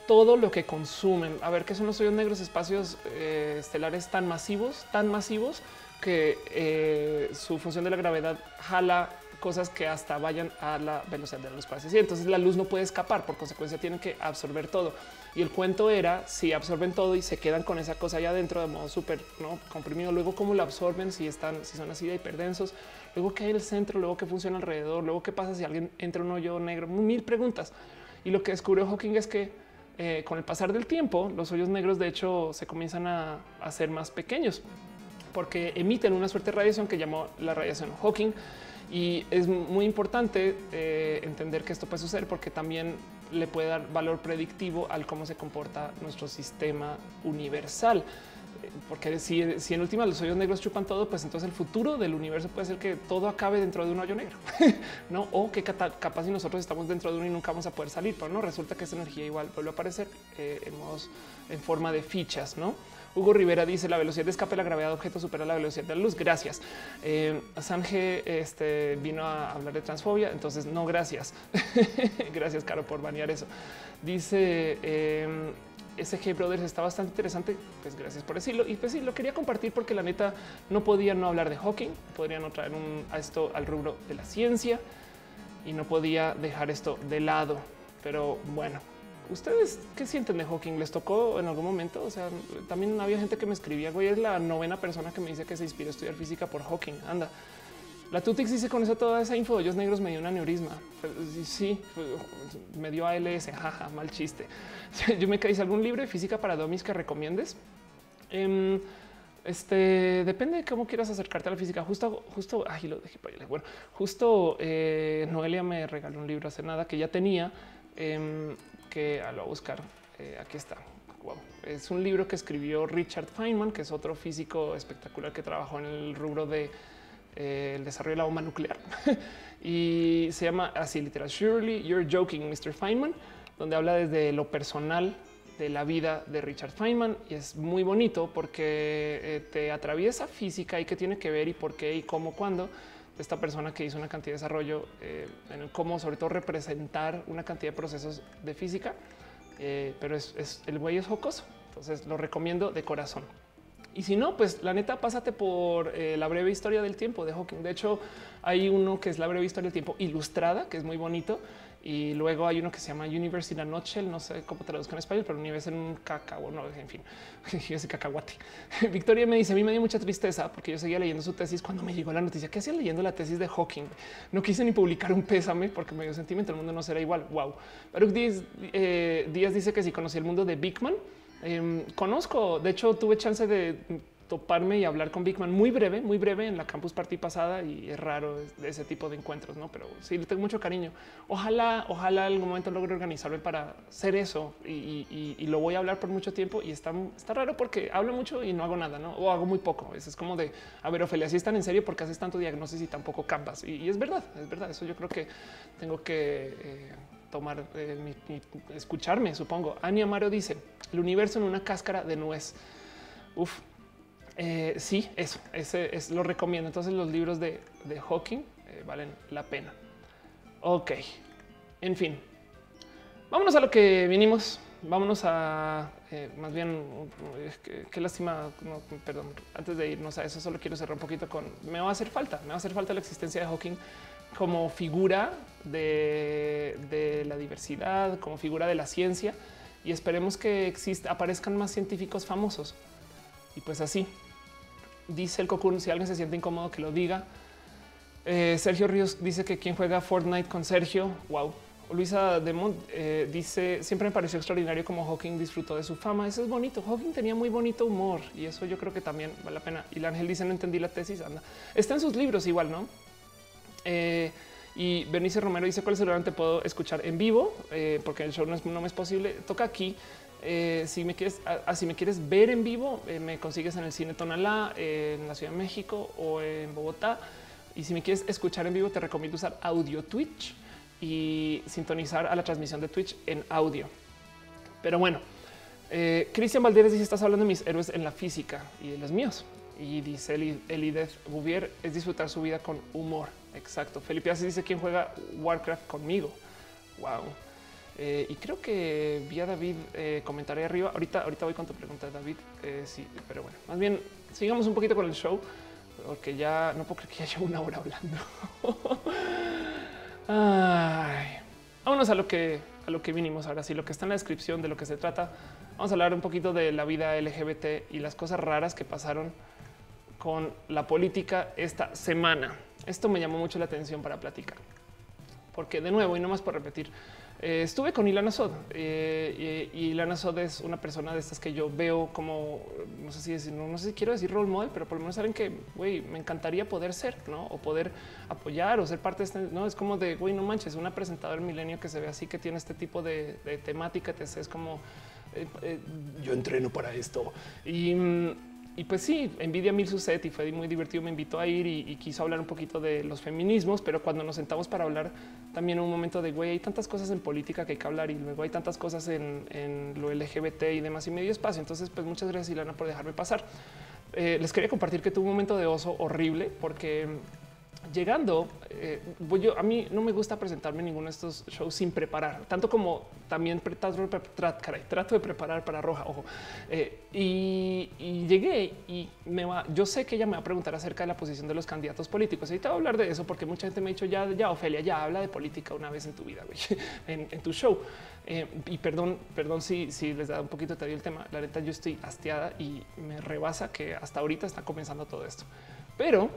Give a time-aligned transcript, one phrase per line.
[0.08, 1.38] todo lo que consumen.
[1.42, 2.40] A ver, ¿qué son los hoyos negros?
[2.40, 5.62] Espacios eh, estelares tan masivos, tan masivos
[6.02, 9.10] que eh, su función de la gravedad jala
[9.46, 11.94] cosas que hasta vayan a la velocidad de los pases.
[11.94, 14.92] Y entonces la luz no puede escapar, por consecuencia tienen que absorber todo.
[15.36, 18.60] Y el cuento era si absorben todo y se quedan con esa cosa allá adentro
[18.60, 19.60] de modo súper ¿no?
[19.72, 20.12] comprimido.
[20.12, 22.74] Luego, cómo lo absorben, si están, si son así de hiperdensos,
[23.14, 25.92] luego qué hay en el centro, luego qué funciona alrededor, luego qué pasa si alguien
[26.00, 27.72] entra un hoyo negro, mil preguntas.
[28.24, 29.52] Y lo que descubrió Hawking es que
[30.00, 33.92] eh, con el pasar del tiempo, los hoyos negros de hecho se comienzan a hacer
[33.92, 34.64] más pequeños
[35.36, 38.32] porque emiten una suerte de radiación que llamó la radiación Hawking.
[38.92, 42.96] Y es muy importante eh, entender que esto puede suceder porque también
[43.32, 48.04] le puede dar valor predictivo al cómo se comporta nuestro sistema universal.
[48.90, 52.48] Porque si, en última los hoyos negros chupan todo, pues entonces el futuro del universo
[52.48, 54.38] puede ser que todo acabe dentro de un hoyo negro,
[55.10, 55.28] no?
[55.32, 58.16] O que capaz si nosotros estamos dentro de uno y nunca vamos a poder salir,
[58.18, 60.08] pero no resulta que esa energía igual vuelve a aparecer
[60.38, 61.10] eh, en modos
[61.50, 62.76] en forma de fichas, no?
[63.16, 65.86] Hugo Rivera dice la velocidad de escape de la gravedad de objetos supera la velocidad
[65.86, 66.16] de la luz.
[66.16, 66.62] Gracias.
[67.02, 71.34] Eh, Sange este, vino a hablar de transfobia, entonces no gracias.
[72.34, 73.46] gracias, Caro, por banear eso.
[74.02, 75.28] Dice eh,
[75.98, 77.56] SG Brothers está bastante interesante.
[77.82, 78.68] Pues gracias por decirlo.
[78.68, 80.34] Y pues sí, lo quería compartir porque la neta
[80.70, 84.26] no podía no hablar de Hawking, podría no traer un, esto al rubro de la
[84.26, 84.80] ciencia
[85.66, 87.58] y no podía dejar esto de lado.
[88.04, 88.82] Pero bueno,
[89.30, 90.80] ¿Ustedes qué sienten de Hawking?
[90.80, 92.04] ¿Les tocó en algún momento?
[92.04, 92.30] O sea,
[92.68, 95.58] también había gente que me escribía, güey, es la novena persona que me dice que
[95.58, 96.96] se inspira a estudiar física por Hawking.
[97.08, 97.30] Anda.
[98.12, 100.72] La Tutix dice con eso toda esa info de hoyos negros me dio un aneurisma.
[101.44, 101.82] Sí,
[102.78, 104.46] me dio ALS, jaja, mal chiste.
[105.20, 107.58] Yo me caí algún libro de física para domis que recomiendes.
[108.30, 108.80] Em,
[109.44, 111.84] este depende de cómo quieras acercarte a la física.
[111.84, 113.46] Justo, justo, ay, lo dejé para.
[113.48, 117.52] Bueno, justo eh, Noelia me regaló un libro hace nada que ya tenía
[117.96, 118.56] em,
[118.96, 119.80] que a lo buscar.
[120.18, 120.78] Eh, aquí está.
[121.66, 125.86] Es un libro que escribió Richard Feynman, que es otro físico espectacular que trabajó en
[125.86, 126.70] el rubro de
[127.36, 128.78] eh, el desarrollo de la bomba nuclear
[129.62, 131.30] y se llama así literal.
[131.30, 132.72] Surely you're joking, Mr.
[132.72, 133.14] Feynman,
[133.60, 135.14] donde habla desde lo personal
[135.60, 140.80] de la vida de Richard Feynman y es muy bonito porque eh, te atraviesa física
[140.80, 142.70] y qué tiene que ver y por qué y cómo, cuándo
[143.18, 147.44] esta persona que hizo una cantidad de desarrollo eh, en cómo sobre todo representar una
[147.44, 148.94] cantidad de procesos de física,
[149.60, 151.44] eh, pero es, el güey es jocoso.
[151.70, 153.24] Entonces lo recomiendo de corazón.
[153.94, 157.32] Y si no, pues la neta, pásate por eh, la breve historia del tiempo de
[157.32, 157.64] Hawking.
[157.64, 158.00] De hecho,
[158.42, 161.40] hay uno que es la breve historia del tiempo ilustrada, que es muy bonito
[161.86, 164.94] y luego hay uno que se llama Universe in a Nutshell, no sé cómo traduzco
[164.94, 167.02] en español, pero Universe en un cacao, no, en fin,
[167.70, 168.34] ese cacahuate.
[168.92, 171.62] Victoria me dice, a mí me dio mucha tristeza porque yo seguía leyendo su tesis
[171.62, 172.50] cuando me llegó la noticia.
[172.50, 173.84] ¿Qué hacía leyendo la tesis de Hawking?
[174.32, 177.28] No quise ni publicar un pésame porque me dio sentimiento, el mundo no será igual.
[177.30, 177.54] Wow.
[177.94, 178.42] Baruch Díaz,
[178.74, 180.96] eh, Díaz dice que si conocí el mundo de Bigman,
[181.44, 183.78] em, conozco, de hecho tuve chance de
[184.28, 187.90] toparme y hablar con Bigman muy breve, muy breve en la campus party pasada y
[187.90, 189.70] es raro ese tipo de encuentros, no?
[189.72, 190.92] Pero sí le tengo mucho cariño.
[191.28, 196.10] Ojalá, ojalá algún momento logre organizarme para hacer eso y, lo voy a hablar por
[196.10, 199.14] mucho tiempo y está, está raro porque hablo mucho y no hago nada, no?
[199.14, 199.94] O hago muy poco.
[199.94, 200.52] Eso es como de
[200.82, 203.64] a ver, Ofelia, si están en serio porque haces tanto diagnosis y tampoco campas.
[203.64, 204.70] Y, es verdad, es verdad.
[204.70, 205.28] Eso yo creo que
[205.80, 206.92] tengo que eh,
[207.32, 208.14] tomar, eh,
[208.74, 209.78] escucharme, supongo.
[209.82, 210.58] Ani Amaro dice
[210.94, 212.56] el universo en una cáscara de nuez.
[213.36, 213.60] Uf,
[214.38, 216.68] eh, sí, eso, es, lo recomiendo.
[216.68, 217.60] Entonces los libros de,
[218.08, 219.74] Hawking eh, valen la pena.
[220.62, 220.92] Ok,
[221.82, 222.20] en fin,
[223.30, 224.60] vámonos a lo que vinimos.
[224.88, 226.84] Vámonos a eh, más bien
[227.90, 228.52] qué, lástima.
[229.04, 231.92] perdón, antes de irnos a eso, solo quiero cerrar un poquito con me va a
[231.92, 233.76] hacer falta, me va a hacer falta la existencia de Hawking
[234.38, 235.34] como figura
[235.64, 239.34] de, de la diversidad, como figura de la ciencia
[239.84, 242.76] y esperemos que exista, aparezcan más científicos famosos.
[243.56, 244.08] Y pues así,
[245.08, 247.26] dice el Cocoon, si alguien se siente incómodo que lo diga.
[248.26, 251.54] Eh, Sergio Ríos dice que quien juega Fortnite con Sergio, wow.
[251.92, 256.28] Luisa Demont eh, dice siempre me pareció extraordinario como Hawking disfrutó de su fama.
[256.28, 256.82] Eso es bonito.
[256.82, 259.86] Hawking tenía muy bonito humor y eso yo creo que también vale la pena.
[259.92, 261.22] Y el ángel dice no entendí la tesis.
[261.22, 261.44] Anda,
[261.76, 262.88] está en sus libros igual, no?
[263.84, 264.32] Eh,
[264.76, 267.54] y Bernice Romero dice cuál celular te puedo escuchar en vivo
[268.04, 269.34] porque el show no, es, no me es posible.
[269.46, 269.96] Toca aquí.
[270.48, 273.92] Eh, si me quieres, así me quieres ver en vivo, eh, me consigues en el
[273.92, 277.20] cine Tonalá, en la Ciudad de México o en Bogotá.
[277.76, 280.54] Y si me quieres escuchar en vivo, te recomiendo usar audio Twitch
[281.02, 283.88] y sintonizar a la transmisión de Twitch en audio.
[284.84, 285.20] Pero bueno,
[285.90, 289.12] eh, Cristian Valderes dice: Estás hablando de mis héroes en la física y de los
[289.12, 289.46] míos.
[289.80, 293.30] Y dice Elideth Bouvier: es disfrutar su vida con humor.
[293.56, 294.00] Exacto.
[294.00, 296.32] Felipe así dice: ¿Quién juega Warcraft conmigo?
[297.00, 297.24] Wow.
[297.98, 300.24] Eh, y creo que vía David eh,
[300.64, 300.92] arriba.
[300.94, 302.36] Ahorita, ahorita voy con tu pregunta, David.
[302.64, 304.00] Eh, sí, pero bueno, más bien
[304.34, 305.40] sigamos un poquito con el show
[306.06, 308.18] porque ya no puedo creer que ya llevo una hora hablando.
[310.28, 311.38] Ay,
[311.84, 314.16] vámonos a lo que a lo que vinimos ahora sí, lo que está en la
[314.16, 315.32] descripción de lo que se trata.
[315.78, 319.34] Vamos a hablar un poquito de la vida LGBT y las cosas raras que pasaron
[320.18, 322.56] con la política esta semana.
[322.86, 324.58] Esto me llamó mucho la atención para platicar,
[325.54, 326.92] porque de nuevo y no más por repetir,
[327.42, 331.54] eh, estuve con Ilana Sod eh, y, Ilana Sod es una persona de estas que
[331.54, 332.62] yo veo como
[333.00, 335.16] no sé si decir, no, sé si quiero decir role model, pero por lo menos
[335.16, 337.46] saben que güey, me encantaría poder ser ¿no?
[337.48, 337.92] o poder
[338.30, 339.40] apoyar o ser parte de este.
[339.52, 342.40] No es como de güey, no manches, una presentadora milenio que se ve así, que
[342.40, 344.14] tiene este tipo de, temática.
[344.14, 344.80] Te es como
[345.36, 345.80] eh,
[346.24, 347.34] yo entreno para esto
[347.66, 351.02] y mm, y pues sí, envidia mil su set y fue muy divertido.
[351.02, 354.36] Me invitó a ir y, quiso hablar un poquito de los feminismos, pero cuando nos
[354.36, 355.12] sentamos para hablar
[355.54, 358.16] también un momento de güey, hay tantas cosas en política que hay que hablar y
[358.16, 361.62] luego hay tantas cosas en, lo LGBT y demás y medio espacio.
[361.62, 363.46] Entonces, pues muchas gracias, Ilana, por dejarme pasar.
[364.12, 367.08] Eh, les quería compartir que tuve un momento de oso horrible porque
[367.94, 369.02] llegando, eh,
[369.42, 372.70] yo, a mí no me gusta presentarme en ninguno de estos shows sin preparar, tanto
[372.70, 376.24] como también trato, de preparar para Roja, ojo.
[376.70, 381.04] Eh, y, llegué y me va, yo sé que ella me va a preguntar acerca
[381.04, 382.50] de la posición de los candidatos políticos.
[382.50, 384.82] Ahorita voy a hablar de eso porque mucha gente me ha dicho ya, ya, Ofelia,
[384.82, 386.44] ya habla de política una vez en tu vida,
[387.08, 387.80] en, tu show.
[388.28, 391.28] Eh, y perdón, perdón si, si les da un poquito te el tema.
[391.32, 395.46] La neta, yo estoy hastiada y me rebasa que hasta ahorita está comenzando todo esto.
[395.98, 396.30] Pero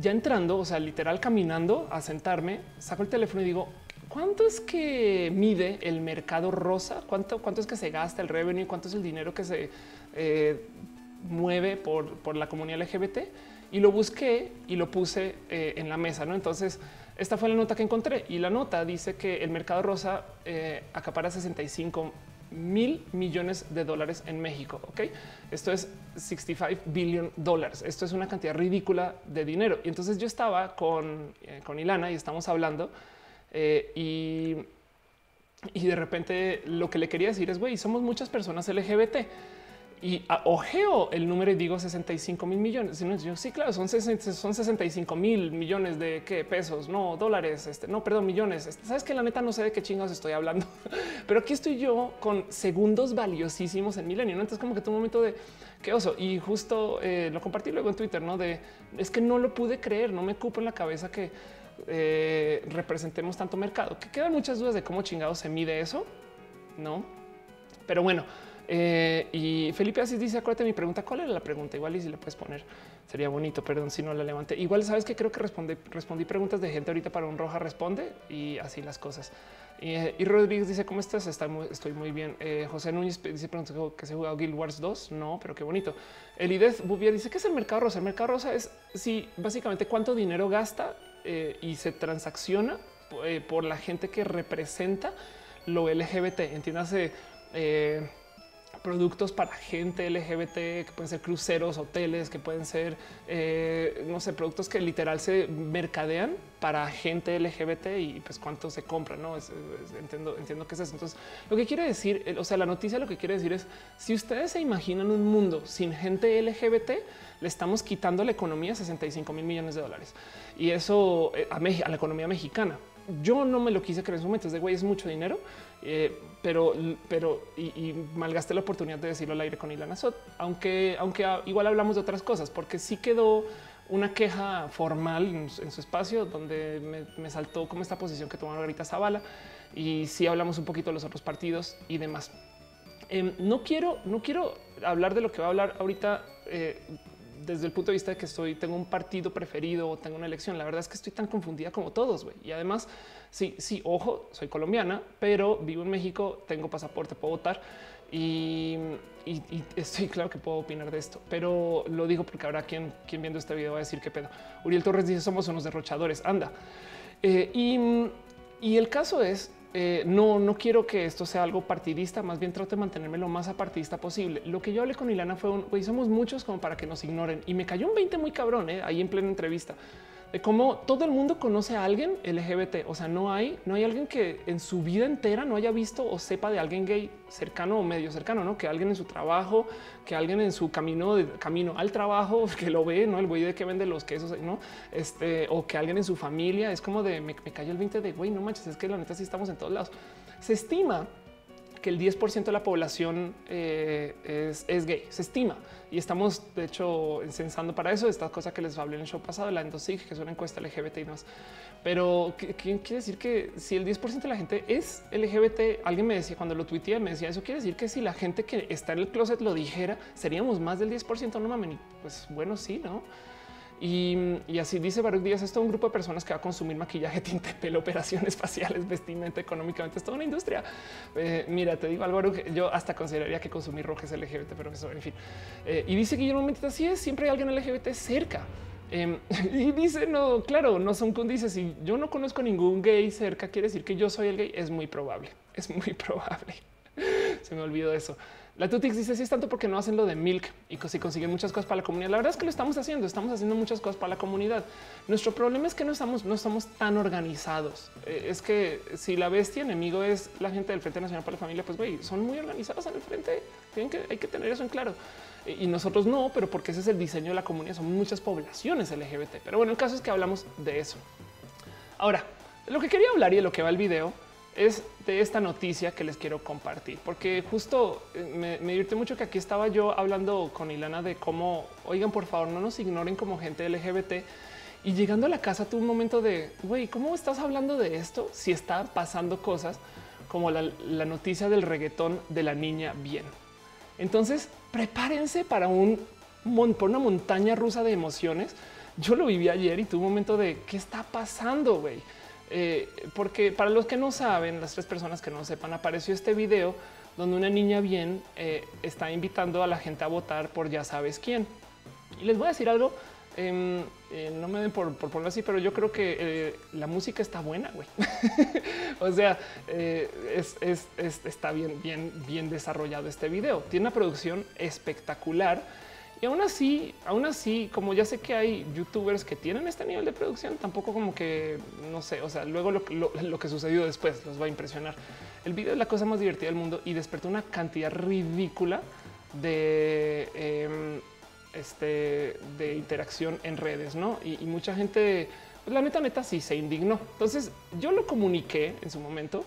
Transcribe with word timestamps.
ya 0.00 0.10
entrando, 0.10 0.58
o 0.58 0.64
sea, 0.64 0.78
literal 0.78 1.20
caminando 1.20 1.88
a 1.90 2.00
sentarme, 2.00 2.60
saco 2.78 3.02
el 3.02 3.08
teléfono 3.08 3.42
y 3.42 3.44
digo, 3.44 3.68
¿cuánto 4.08 4.46
es 4.46 4.60
que 4.60 5.30
mide 5.34 5.78
el 5.82 6.00
mercado 6.00 6.50
rosa? 6.50 7.02
¿Cuánto, 7.06 7.40
cuánto 7.40 7.60
es 7.60 7.66
que 7.66 7.76
se 7.76 7.90
gasta 7.90 8.22
el 8.22 8.28
revenue? 8.28 8.66
¿Cuánto 8.66 8.88
es 8.88 8.94
el 8.94 9.02
dinero 9.02 9.32
que 9.34 9.44
se 9.44 9.70
eh, 10.14 10.66
mueve 11.28 11.76
por, 11.76 12.36
la 12.36 12.48
comunidad 12.48 12.80
LGBT? 12.80 13.18
Y 13.72 13.80
lo 13.80 13.90
busqué 13.90 14.52
y 14.68 14.76
lo 14.76 14.90
puse 14.90 15.34
eh, 15.48 15.74
en 15.76 15.88
la 15.88 15.96
mesa, 15.96 16.24
¿no? 16.24 16.34
Entonces, 16.34 16.80
esta 17.16 17.36
fue 17.36 17.48
la 17.48 17.54
nota 17.54 17.74
que 17.76 17.82
encontré 17.82 18.24
y 18.28 18.38
la 18.38 18.50
nota 18.50 18.84
dice 18.84 19.14
que 19.14 19.42
el 19.42 19.50
mercado 19.50 19.82
rosa 19.82 20.24
eh, 20.44 20.82
acapara 20.92 21.30
65 21.30 22.12
mil 22.50 23.04
millones 23.12 23.66
de 23.74 23.84
dólares 23.84 24.22
en 24.26 24.40
México. 24.40 24.80
Ok, 24.88 25.02
esto 25.50 25.72
es 25.72 25.88
65 26.16 26.82
billion 26.86 27.30
dólares. 27.36 27.82
Esto 27.86 28.04
es 28.04 28.12
una 28.12 28.28
cantidad 28.28 28.54
ridícula 28.54 29.14
de 29.26 29.44
dinero. 29.44 29.80
Y 29.84 29.88
entonces 29.88 30.18
yo 30.18 30.26
estaba 30.26 30.76
con, 30.76 31.34
eh, 31.42 31.60
con 31.64 31.78
Ilana 31.78 32.10
y 32.10 32.14
estamos 32.14 32.48
hablando 32.48 32.90
eh, 33.52 33.92
y, 33.94 34.56
y 35.72 35.86
de 35.86 35.96
repente 35.96 36.62
lo 36.66 36.90
que 36.90 36.98
le 36.98 37.08
quería 37.08 37.28
decir 37.28 37.50
es, 37.50 37.58
güey, 37.58 37.76
somos 37.76 38.02
muchas 38.02 38.28
personas 38.28 38.68
LGBT 38.68 39.16
y 40.04 40.22
ojeo 40.44 41.10
el 41.12 41.26
número 41.26 41.50
y 41.50 41.54
digo 41.54 41.78
65 41.78 42.44
mil 42.44 42.58
millones. 42.58 43.00
Yo, 43.22 43.36
sí, 43.36 43.50
claro, 43.50 43.72
son, 43.72 43.88
son 43.88 44.54
65 44.54 45.16
mil 45.16 45.50
millones 45.50 45.98
de 45.98 46.22
qué 46.26 46.44
pesos, 46.44 46.90
no 46.90 47.16
dólares, 47.16 47.66
este, 47.66 47.88
no, 47.88 48.04
perdón, 48.04 48.26
millones. 48.26 48.66
Este, 48.66 48.84
Sabes 48.84 49.02
que 49.02 49.14
la 49.14 49.22
neta 49.22 49.40
no 49.40 49.50
sé 49.50 49.62
de 49.62 49.72
qué 49.72 49.80
chingados 49.80 50.12
estoy 50.12 50.32
hablando, 50.32 50.66
pero 51.26 51.40
aquí 51.40 51.54
estoy 51.54 51.78
yo 51.78 52.12
con 52.20 52.44
segundos 52.50 53.14
valiosísimos 53.14 53.96
en 53.96 54.06
milenio. 54.06 54.36
¿no? 54.36 54.42
Entonces, 54.42 54.58
como 54.58 54.74
que 54.74 54.82
tu 54.82 54.90
momento 54.90 55.22
de 55.22 55.36
qué 55.80 55.94
oso. 55.94 56.14
Y 56.18 56.38
justo 56.38 57.00
eh, 57.00 57.30
lo 57.32 57.40
compartí 57.40 57.72
luego 57.72 57.88
en 57.88 57.96
Twitter, 57.96 58.20
no 58.20 58.36
de 58.36 58.60
es 58.98 59.10
que 59.10 59.22
no 59.22 59.38
lo 59.38 59.54
pude 59.54 59.80
creer, 59.80 60.12
no 60.12 60.22
me 60.22 60.34
cupo 60.34 60.60
en 60.60 60.66
la 60.66 60.72
cabeza 60.72 61.10
que 61.10 61.30
eh, 61.86 62.62
representemos 62.68 63.38
tanto 63.38 63.56
mercado, 63.56 63.98
que 63.98 64.10
quedan 64.10 64.32
muchas 64.32 64.58
dudas 64.58 64.74
de 64.74 64.82
cómo 64.82 65.00
chingados 65.00 65.38
se 65.38 65.48
mide 65.48 65.80
eso, 65.80 66.04
no? 66.76 67.06
Pero 67.86 68.02
bueno, 68.02 68.24
eh, 68.68 69.28
y 69.32 69.72
Felipe 69.72 70.00
Asís 70.00 70.18
dice: 70.18 70.38
Acuérdate 70.38 70.64
mi 70.64 70.72
pregunta. 70.72 71.02
¿Cuál 71.02 71.20
era 71.20 71.28
la 71.28 71.40
pregunta? 71.40 71.76
Igual 71.76 71.96
y 71.96 72.00
si 72.00 72.08
le 72.08 72.16
puedes 72.16 72.36
poner, 72.36 72.64
sería 73.06 73.28
bonito. 73.28 73.62
Perdón 73.62 73.90
si 73.90 74.02
no 74.02 74.14
la 74.14 74.24
levanté. 74.24 74.56
Igual 74.56 74.82
sabes 74.84 75.04
que 75.04 75.14
creo 75.14 75.30
que 75.30 75.40
respondí, 75.40 75.76
respondí 75.90 76.24
preguntas 76.24 76.60
de 76.60 76.70
gente 76.70 76.90
ahorita 76.90 77.10
para 77.10 77.26
un 77.26 77.36
roja 77.36 77.58
responde 77.58 78.12
y 78.28 78.58
así 78.58 78.82
las 78.82 78.98
cosas. 78.98 79.32
Eh, 79.80 80.14
y 80.18 80.24
Rodríguez 80.24 80.68
dice: 80.68 80.84
¿Cómo 80.86 81.00
estás? 81.00 81.26
estoy 81.26 81.92
muy 81.92 82.12
bien. 82.12 82.36
Eh, 82.40 82.66
José 82.70 82.92
Núñez 82.92 83.22
dice: 83.22 83.48
que 83.96 84.06
se 84.06 84.12
ha 84.12 84.16
jugado 84.16 84.36
Guild 84.36 84.54
Wars 84.54 84.80
2. 84.80 85.12
No, 85.12 85.38
pero 85.42 85.54
qué 85.54 85.64
bonito. 85.64 85.94
Elidez 86.36 86.86
Bouvier 86.86 87.12
dice: 87.12 87.28
¿Qué 87.30 87.38
es 87.38 87.44
el 87.44 87.52
mercado 87.52 87.82
rosa? 87.82 87.98
El 87.98 88.04
mercado 88.04 88.28
rosa 88.28 88.54
es 88.54 88.70
si 88.94 89.28
básicamente 89.36 89.86
cuánto 89.86 90.14
dinero 90.14 90.48
gasta 90.48 90.96
y 91.60 91.76
se 91.76 91.92
transacciona 91.92 92.78
por 93.48 93.64
la 93.64 93.76
gente 93.76 94.08
que 94.08 94.24
representa 94.24 95.12
lo 95.66 95.88
LGBT. 95.88 96.40
Entiéndase. 96.40 97.12
Eh, 98.84 98.90
productos 98.94 99.32
para 99.32 99.50
gente 99.52 100.08
LGBT, 100.10 100.84
que 100.84 100.90
pueden 100.94 101.08
ser 101.08 101.20
cruceros, 101.20 101.78
hoteles, 101.78 102.28
que 102.28 102.38
pueden 102.38 102.66
ser, 102.66 102.96
eh, 103.26 104.04
no 104.06 104.20
sé, 104.20 104.34
productos 104.34 104.68
que 104.68 104.78
literal 104.80 105.20
se 105.20 105.46
mercadean 105.48 106.36
para 106.60 106.86
gente 106.90 107.38
LGBT 107.38 107.98
y 107.98 108.20
pues 108.20 108.38
cuánto 108.38 108.70
se 108.70 108.82
compra, 108.82 109.16
¿no? 109.16 109.36
entiendo, 109.98 110.36
entiendo 110.38 110.66
que 110.66 110.74
es 110.74 110.80
eso. 110.82 110.92
Entonces, 110.92 111.18
lo 111.48 111.56
que 111.56 111.66
quiere 111.66 111.84
decir, 111.84 112.36
o 112.38 112.44
sea, 112.44 112.56
la 112.56 112.66
noticia 112.66 112.98
lo 112.98 113.06
que 113.06 113.16
quiere 113.16 113.34
decir 113.34 113.52
es, 113.54 113.66
si 113.96 114.14
ustedes 114.14 114.52
se 114.52 114.60
imaginan 114.60 115.10
un 115.10 115.24
mundo 115.24 115.62
sin 115.64 115.92
gente 115.92 116.40
LGBT, 116.42 116.90
le 117.40 117.48
estamos 117.48 117.82
quitando 117.82 118.22
la 118.22 118.32
economía 118.32 118.74
65 118.74 119.32
mil 119.32 119.44
millones 119.44 119.74
de 119.74 119.80
dólares. 119.80 120.14
Y 120.58 120.70
eso 120.70 121.32
eh, 121.34 121.48
a, 121.50 121.56
a 121.56 121.88
la 121.88 121.96
economía 121.96 122.28
mexicana. 122.28 122.78
Yo 123.22 123.44
no 123.44 123.60
me 123.60 123.70
lo 123.70 123.82
quise 123.82 124.02
creer 124.02 124.16
en 124.16 124.22
su 124.22 124.28
momento, 124.28 124.46
es 124.48 124.52
de 124.52 124.60
güey, 124.60 124.74
es 124.74 124.82
mucho 124.82 125.08
dinero 125.10 125.38
eh, 125.82 126.18
pero, 126.44 126.74
pero 127.08 127.40
y, 127.56 127.94
malgasté 128.14 128.52
la 128.52 128.60
oportunidad 128.60 128.98
de 128.98 129.08
decirlo 129.08 129.32
al 129.32 129.40
aire 129.40 129.56
con 129.56 129.72
Ilana 129.72 129.96
Sot, 129.96 130.14
aunque, 130.36 130.94
aunque 130.98 131.26
igual 131.46 131.66
hablamos 131.66 131.96
de 131.96 132.02
otras 132.02 132.22
cosas, 132.22 132.50
porque 132.50 132.78
sí 132.78 132.98
quedó 132.98 133.46
una 133.88 134.12
queja 134.12 134.68
formal 134.68 135.24
en, 135.26 135.48
su 135.48 135.80
espacio 135.80 136.26
donde 136.26 137.06
me, 137.16 137.30
saltó 137.30 137.66
como 137.66 137.80
esta 137.80 137.96
posición 137.96 138.28
que 138.28 138.36
tomó 138.36 138.52
Margarita 138.52 138.84
Zavala 138.84 139.22
y 139.74 140.06
sí 140.06 140.26
hablamos 140.26 140.58
un 140.58 140.66
poquito 140.66 140.90
de 140.90 140.94
los 140.94 141.04
otros 141.04 141.22
partidos 141.22 141.78
y 141.88 141.96
demás. 141.96 142.30
Em, 143.08 143.32
no 143.38 143.64
quiero, 143.64 144.00
no 144.04 144.20
quiero 144.20 144.52
hablar 144.84 145.14
de 145.14 145.22
lo 145.22 145.32
que 145.32 145.40
va 145.40 145.46
a 145.46 145.48
hablar 145.48 145.76
ahorita. 145.78 146.26
Eh, 146.44 146.78
desde 147.46 147.66
el 147.66 147.72
punto 147.72 147.90
de 147.90 147.94
vista 147.94 148.10
de 148.10 148.16
que 148.16 148.24
estoy, 148.24 148.54
tengo 148.54 148.74
un 148.74 148.86
partido 148.86 149.30
preferido 149.32 149.90
o 149.90 149.98
tengo 149.98 150.16
una 150.16 150.26
elección. 150.26 150.56
La 150.56 150.64
verdad 150.64 150.80
es 150.80 150.88
que 150.88 150.94
estoy 150.94 151.12
tan 151.12 151.26
confundida 151.26 151.70
como 151.70 151.92
todos. 151.92 152.26
Y 152.42 152.52
además, 152.52 152.88
sí, 153.34 153.56
sí, 153.58 153.80
ojo, 153.82 154.28
soy 154.30 154.46
colombiana, 154.46 155.02
pero 155.18 155.56
vivo 155.56 155.82
en 155.82 155.90
México, 155.90 156.44
tengo 156.46 156.70
pasaporte, 156.70 157.16
puedo 157.16 157.32
votar 157.32 157.60
y, 158.12 158.78
estoy 159.74 160.06
claro 160.06 160.30
que 160.30 160.38
puedo 160.38 160.58
opinar 160.58 160.88
de 160.88 160.98
esto, 160.98 161.20
pero 161.28 161.84
lo 161.88 162.06
digo 162.06 162.22
porque 162.22 162.46
habrá 162.46 162.62
quien, 162.62 162.92
quien 163.08 163.22
viendo 163.22 163.40
este 163.40 163.56
video 163.56 163.72
va 163.72 163.78
a 163.78 163.80
decir 163.80 164.00
qué 164.00 164.12
pedo. 164.12 164.28
Uriel 164.64 164.84
Torres 164.84 165.08
dice 165.08 165.20
somos 165.20 165.48
unos 165.48 165.64
derrochadores. 165.64 166.24
Anda. 166.24 166.52
Eh, 167.22 167.50
y, 167.52 168.76
el 168.76 168.88
caso 168.88 169.20
es 169.20 169.50
eh, 169.72 170.04
no, 170.06 170.38
no 170.38 170.56
quiero 170.56 170.86
que 170.86 171.04
esto 171.04 171.26
sea 171.26 171.42
algo 171.42 171.62
partidista, 171.62 172.22
más 172.22 172.38
bien 172.38 172.52
trato 172.52 172.76
de 172.76 172.80
mantenerme 172.80 173.18
lo 173.18 173.26
más 173.26 173.48
apartidista 173.48 173.96
posible. 173.96 174.42
Lo 174.46 174.62
que 174.62 174.72
yo 174.72 174.82
hablé 174.82 174.94
con 174.94 175.10
Ilana 175.10 175.34
fue 175.34 175.50
un, 175.50 175.62
güey, 175.62 175.82
somos 175.82 176.06
muchos 176.06 176.44
como 176.44 176.60
para 176.60 176.76
que 176.76 176.86
nos 176.86 177.02
ignoren 177.02 177.42
y 177.46 177.54
me 177.54 177.66
cayó 177.66 177.88
un 177.88 177.96
20 177.96 178.16
muy 178.18 178.30
cabrón 178.30 178.70
eh, 178.70 178.80
ahí 178.80 179.00
en 179.00 179.08
plena 179.08 179.26
entrevista 179.26 179.74
de 180.34 180.40
cómo 180.40 180.78
todo 180.78 181.04
el 181.04 181.12
mundo 181.12 181.38
conoce 181.38 181.76
a 181.76 181.84
alguien 181.84 182.16
LGBT. 182.24 182.88
O 182.88 182.94
sea, 182.96 183.06
no 183.06 183.32
hay, 183.32 183.56
no 183.66 183.76
hay 183.76 183.84
alguien 183.84 184.08
que 184.08 184.40
en 184.46 184.58
su 184.58 184.82
vida 184.82 185.06
entera 185.06 185.44
no 185.44 185.54
haya 185.54 185.70
visto 185.70 186.04
o 186.04 186.18
sepa 186.18 186.50
de 186.50 186.58
alguien 186.58 186.84
gay 186.84 187.08
cercano 187.28 187.78
o 187.78 187.84
medio 187.84 188.10
cercano, 188.10 188.42
no 188.42 188.58
que 188.58 188.66
alguien 188.66 188.88
en 188.88 188.96
su 188.96 189.04
trabajo, 189.04 189.68
que 190.04 190.16
alguien 190.16 190.40
en 190.40 190.50
su 190.50 190.72
camino 190.72 191.14
de 191.14 191.26
camino 191.38 191.74
al 191.76 191.92
trabajo 191.92 192.46
que 192.58 192.68
lo 192.68 192.84
ve, 192.84 193.06
no 193.06 193.20
el 193.20 193.28
güey 193.28 193.42
de 193.42 193.54
que 193.54 193.64
vende 193.64 193.86
los 193.86 194.02
quesos, 194.02 194.36
no 194.40 194.58
este 194.90 195.46
o 195.50 195.68
que 195.68 195.78
alguien 195.78 195.98
en 195.98 196.04
su 196.04 196.16
familia 196.16 196.72
es 196.72 196.80
como 196.80 197.04
de 197.04 197.20
me, 197.20 197.36
me 197.44 197.52
cayó 197.52 197.70
el 197.70 197.78
20 197.78 198.00
de 198.00 198.10
güey, 198.10 198.32
no 198.32 198.40
manches, 198.40 198.66
es 198.66 198.76
que 198.76 198.88
la 198.88 198.96
neta 198.96 199.14
sí 199.14 199.22
estamos 199.22 199.48
en 199.50 199.56
todos 199.56 199.70
lados. 199.70 199.92
Se 200.40 200.54
estima 200.54 201.06
que 201.84 201.90
el 201.90 201.98
10% 201.98 202.44
de 202.44 202.52
la 202.52 202.62
población 202.62 203.34
eh, 203.46 204.14
es, 204.66 204.86
gay, 204.86 205.04
se 205.10 205.20
estima. 205.20 205.58
Y 205.94 205.98
estamos, 205.98 206.42
de 206.56 206.64
hecho, 206.64 207.20
censando 207.30 207.72
para 207.72 207.92
eso 207.92 208.08
esta 208.08 208.28
cosa 208.28 208.52
que 208.52 208.60
les 208.60 208.76
hablé 208.78 208.96
en 208.96 209.02
el 209.02 209.06
show 209.06 209.20
pasado, 209.20 209.48
la 209.52 209.60
Endosig, 209.60 210.04
que 210.04 210.14
es 210.14 210.18
una 210.18 210.32
encuesta 210.32 210.60
LGBT 210.60 210.98
y 210.98 211.04
más. 211.04 211.24
Pero 211.84 212.34
¿quién 212.36 212.78
quiere 212.78 212.96
decir 212.96 213.16
que 213.16 213.52
si 213.58 213.76
el 213.76 213.86
10% 213.86 214.20
de 214.22 214.28
la 214.28 214.36
gente 214.36 214.64
es 214.66 215.04
LGBT, 215.12 215.84
alguien 215.84 216.08
me 216.08 216.16
decía 216.16 216.34
cuando 216.34 216.56
lo 216.56 216.66
tuiteé, 216.66 216.98
me 216.98 217.10
decía 217.10 217.28
eso 217.28 217.44
quiere 217.44 217.60
decir 217.60 217.76
que 217.76 217.88
si 217.88 218.00
la 218.00 218.12
gente 218.12 218.42
que 218.42 218.66
está 218.70 218.94
en 218.94 218.98
el 218.98 219.08
closet 219.08 219.40
lo 219.40 219.54
dijera, 219.54 219.96
seríamos 220.14 220.58
más 220.58 220.80
del 220.80 220.90
10%. 220.90 221.40
No 221.40 221.48
mames, 221.48 221.78
pues 222.02 222.26
bueno, 222.28 222.56
sí, 222.56 222.80
no? 222.82 223.04
Y, 223.80 224.58
así 224.58 224.78
dice 224.78 225.02
Baruch 225.02 225.22
Díaz, 225.22 225.42
esto 225.42 225.60
es 225.60 225.64
un 225.64 225.68
grupo 225.68 225.88
de 225.88 225.92
personas 225.92 226.24
que 226.24 226.32
va 226.32 226.38
a 226.38 226.40
consumir 226.40 226.76
maquillaje, 226.76 227.20
tinte, 227.22 227.54
pelo, 227.60 227.80
operaciones 227.80 228.36
faciales, 228.36 228.86
vestimenta, 228.86 229.40
económicamente, 229.40 229.98
es 229.98 230.04
toda 230.04 230.14
una 230.16 230.24
industria. 230.24 230.62
Eh, 231.16 231.44
mira, 231.48 231.76
te 231.76 231.88
digo 231.88 232.04
algo, 232.04 232.16
Baruch, 232.16 232.44
yo 232.54 232.72
hasta 232.72 232.94
consideraría 232.94 233.40
que 233.40 233.50
consumir 233.50 233.84
roja 233.84 234.04
es 234.04 234.12
LGBT, 234.12 234.52
pero 234.56 234.70
eso, 234.70 234.90
en 234.90 235.02
fin. 235.02 235.12
Eh, 235.66 235.84
y 235.86 235.96
dice 235.96 236.16
Guillermo 236.16 236.42
Mentita, 236.42 236.68
así 236.68 236.86
es, 236.86 237.00
siempre 237.00 237.26
hay 237.26 237.30
alguien 237.30 237.54
LGBT 237.54 237.92
cerca. 237.92 238.46
Em, 238.90 239.18
y 239.52 239.72
dice, 239.72 240.06
no, 240.06 240.42
claro, 240.42 240.78
no 240.78 240.94
son 240.94 241.12
con 241.12 241.26
dice, 241.26 241.50
si 241.50 241.74
yo 241.84 241.96
no 241.96 242.08
conozco 242.10 242.42
ningún 242.42 242.80
gay 242.80 243.10
cerca, 243.10 243.48
quiere 243.48 243.68
decir 243.68 243.84
que 243.84 243.96
yo 243.96 244.08
soy 244.08 244.28
el 244.28 244.36
gay, 244.36 244.52
es 244.54 244.70
muy 244.70 244.86
probable, 244.86 245.30
es 245.54 245.68
muy 245.68 245.94
probable. 246.06 246.54
Se 247.42 247.54
me 247.54 247.60
olvidó 247.60 247.92
eso. 247.92 248.16
La 248.56 248.70
Tutix 248.70 248.96
dice 248.96 249.16
si 249.16 249.22
es 249.24 249.28
tanto 249.28 249.48
porque 249.48 249.66
no 249.66 249.76
hacen 249.76 249.96
lo 249.96 250.06
de 250.06 250.14
Milk 250.14 250.48
y 250.68 250.78
si 250.86 251.00
consiguen 251.00 251.28
muchas 251.30 251.50
cosas 251.50 251.66
para 251.66 251.78
la 251.78 251.82
comunidad. 251.82 252.10
La 252.10 252.18
verdad 252.18 252.30
es 252.30 252.36
que 252.36 252.44
lo 252.44 252.50
estamos 252.50 252.78
haciendo, 252.78 253.04
estamos 253.04 253.32
haciendo 253.32 253.56
muchas 253.56 253.80
cosas 253.80 253.96
para 253.96 254.10
la 254.10 254.16
comunidad. 254.16 254.64
Nuestro 255.08 255.32
problema 255.32 255.66
es 255.66 255.74
que 255.74 255.84
no 255.84 255.90
estamos, 255.90 256.24
no 256.24 256.34
estamos 256.34 256.66
tan 256.66 256.96
organizados. 256.96 257.90
Eh, 258.06 258.26
es 258.28 258.42
que 258.42 258.80
si 258.96 259.16
la 259.16 259.28
bestia 259.28 259.62
enemigo 259.62 260.04
es 260.04 260.30
la 260.38 260.50
gente 260.50 260.70
del 260.70 260.80
Frente 260.80 261.00
Nacional 261.00 261.24
para 261.24 261.34
la 261.34 261.40
Familia, 261.40 261.64
pues 261.64 261.76
güey, 261.76 262.00
son 262.02 262.20
muy 262.20 262.38
organizados 262.38 262.86
en 262.86 262.94
el 262.94 263.00
frente. 263.00 263.42
Tienen 263.74 263.90
que 263.90 264.02
hay 264.08 264.18
que 264.18 264.28
tener 264.28 264.52
eso 264.52 264.62
en 264.62 264.68
claro 264.68 264.94
y 265.46 265.66
nosotros 265.66 266.06
no, 266.06 266.30
pero 266.32 266.48
porque 266.48 266.70
ese 266.70 266.80
es 266.80 266.86
el 266.86 266.98
diseño 266.98 267.30
de 267.30 267.34
la 267.34 267.44
comunidad. 267.44 267.76
Son 267.76 267.92
muchas 267.92 268.20
poblaciones 268.20 268.90
LGBT. 268.90 269.36
Pero 269.44 269.58
bueno, 269.58 269.72
el 269.72 269.78
caso 269.78 269.94
es 269.94 270.00
que 270.00 270.10
hablamos 270.10 270.46
de 270.58 270.78
eso. 270.78 270.96
Ahora, 271.98 272.24
lo 272.66 272.80
que 272.80 272.88
quería 272.88 273.10
hablar 273.10 273.32
y 273.32 273.36
de 273.36 273.42
lo 273.42 273.52
que 273.52 273.62
va 273.62 273.68
el 273.68 273.76
video 273.76 274.12
es 274.56 274.82
de 275.06 275.20
esta 275.20 275.40
noticia 275.40 275.92
que 275.92 276.04
les 276.04 276.16
quiero 276.16 276.42
compartir, 276.42 276.98
porque 277.04 277.42
justo 277.50 278.02
eh, 278.14 278.32
me, 278.34 278.58
me 278.58 278.72
divierte 278.72 278.94
mucho 278.94 279.16
que 279.16 279.24
aquí 279.24 279.38
estaba 279.38 279.68
yo 279.68 279.98
hablando 279.98 280.50
con 280.52 280.70
Ilana 280.70 281.02
de 281.02 281.16
cómo, 281.16 281.66
oigan, 281.84 282.10
por 282.10 282.26
favor, 282.26 282.48
no 282.48 282.60
nos 282.60 282.78
ignoren 282.78 283.16
como 283.16 283.38
gente 283.38 283.68
LGBT. 283.68 284.24
Y 284.84 284.92
llegando 284.92 285.26
a 285.26 285.30
la 285.30 285.40
casa 285.40 285.64
tuve 285.64 285.80
un 285.80 285.86
momento 285.86 286.20
de, 286.20 286.50
güey, 286.62 286.88
¿cómo 286.88 287.14
estás 287.14 287.38
hablando 287.38 287.78
de 287.78 287.96
esto 287.96 288.28
si 288.32 288.52
está 288.52 288.84
pasando 288.84 289.40
cosas 289.40 289.78
como 290.28 290.50
la, 290.50 290.62
la 290.62 291.06
noticia 291.06 291.48
del 291.48 291.62
reggaetón 291.62 292.20
de 292.28 292.42
la 292.42 292.54
niña 292.54 292.92
bien? 293.02 293.24
Entonces, 293.98 294.48
prepárense 294.72 295.44
para 295.44 295.68
un 295.68 295.98
por 296.78 296.90
una 296.90 296.98
montaña 296.98 297.54
rusa 297.54 297.82
de 297.82 297.92
emociones. 297.92 298.54
Yo 298.96 299.16
lo 299.16 299.26
viví 299.26 299.48
ayer 299.48 299.80
y 299.80 299.84
tuve 299.84 300.02
un 300.02 300.10
momento 300.10 300.36
de 300.36 300.58
qué 300.66 300.76
está 300.76 301.02
pasando, 301.02 301.80
güey. 301.80 302.00
Eh, 302.56 302.88
porque 303.14 303.50
para 303.50 303.68
los 303.68 303.84
que 303.84 303.96
no 303.96 304.12
saben, 304.12 304.60
las 304.60 304.74
tres 304.74 304.86
personas 304.86 305.20
que 305.20 305.28
no 305.28 305.44
sepan, 305.44 305.72
apareció 305.72 306.14
este 306.14 306.34
video 306.34 306.76
donde 307.16 307.36
una 307.36 307.50
niña 307.50 307.80
bien 307.80 308.22
eh, 308.36 308.64
está 308.80 309.10
invitando 309.10 309.64
a 309.64 309.66
la 309.66 309.76
gente 309.76 310.04
a 310.04 310.06
votar 310.06 310.50
por 310.50 310.70
ya 310.70 310.84
sabes 310.84 311.18
quién. 311.18 311.48
Y 312.22 312.24
les 312.24 312.38
voy 312.38 312.46
a 312.46 312.50
decir 312.50 312.68
algo, 312.68 312.94
em, 313.36 313.82
eh, 314.12 314.30
no 314.32 314.46
me 314.46 314.60
den 314.60 314.70
por, 314.70 314.94
por, 314.94 315.10
ponerlo 315.10 315.30
así, 315.30 315.42
pero 315.42 315.58
yo 315.58 315.72
creo 315.72 315.90
que 315.90 316.54
la 316.74 316.86
música 316.86 317.22
está 317.22 317.40
buena, 317.40 317.72
güey. 317.74 317.88
o 319.00 319.10
sea, 319.10 319.36
es, 319.66 320.56
está 321.24 321.50
bien, 321.50 321.82
bien, 321.82 322.12
bien 322.24 322.50
desarrollado 322.50 323.08
este 323.08 323.28
video. 323.28 323.64
Tiene 323.68 323.88
una 323.88 323.92
producción 323.92 324.44
espectacular 324.58 325.60
y 326.24 326.26
aún 326.26 326.40
así, 326.40 326.94
aún 327.04 327.26
así, 327.26 327.68
como 327.70 327.92
ya 327.92 328.06
sé 328.06 328.18
que 328.18 328.32
hay 328.32 328.64
youtubers 328.74 329.26
que 329.26 329.36
tienen 329.36 329.68
este 329.68 329.84
nivel 329.84 330.06
de 330.06 330.12
producción, 330.14 330.56
tampoco 330.56 330.94
como 330.94 331.14
que 331.14 331.58
no 331.92 332.00
sé, 332.00 332.22
o 332.22 332.30
sea, 332.30 332.46
luego 332.46 332.70
lo, 332.70 333.38
que 333.38 333.48
sucedió 333.50 333.84
después 333.84 334.24
los 334.24 334.40
va 334.40 334.46
a 334.46 334.48
impresionar. 334.48 334.94
El 335.44 335.52
video 335.52 335.72
es 335.72 335.78
la 335.78 335.84
cosa 335.84 336.06
más 336.06 336.20
divertida 336.20 336.46
del 336.46 336.54
mundo 336.54 336.80
y 336.86 336.94
despertó 336.94 337.28
una 337.28 337.42
cantidad 337.42 337.92
ridícula 337.92 338.80
de 339.34 340.30
em, 340.34 341.02
este 341.52 342.38
de 342.56 342.74
interacción 342.74 343.38
en 343.42 343.58
redes, 343.58 343.94
no? 343.94 344.18
Y, 344.24 344.46
mucha 344.46 344.74
gente, 344.74 345.28
pues, 345.62 345.74
la 345.74 345.82
neta, 345.82 346.00
neta, 346.00 346.24
sí 346.24 346.40
se 346.40 346.56
indignó. 346.56 346.98
Entonces 347.12 347.50
yo 347.78 347.92
lo 347.92 348.06
comuniqué 348.06 348.76
en 348.80 348.90
su 348.90 348.98
momento 348.98 349.44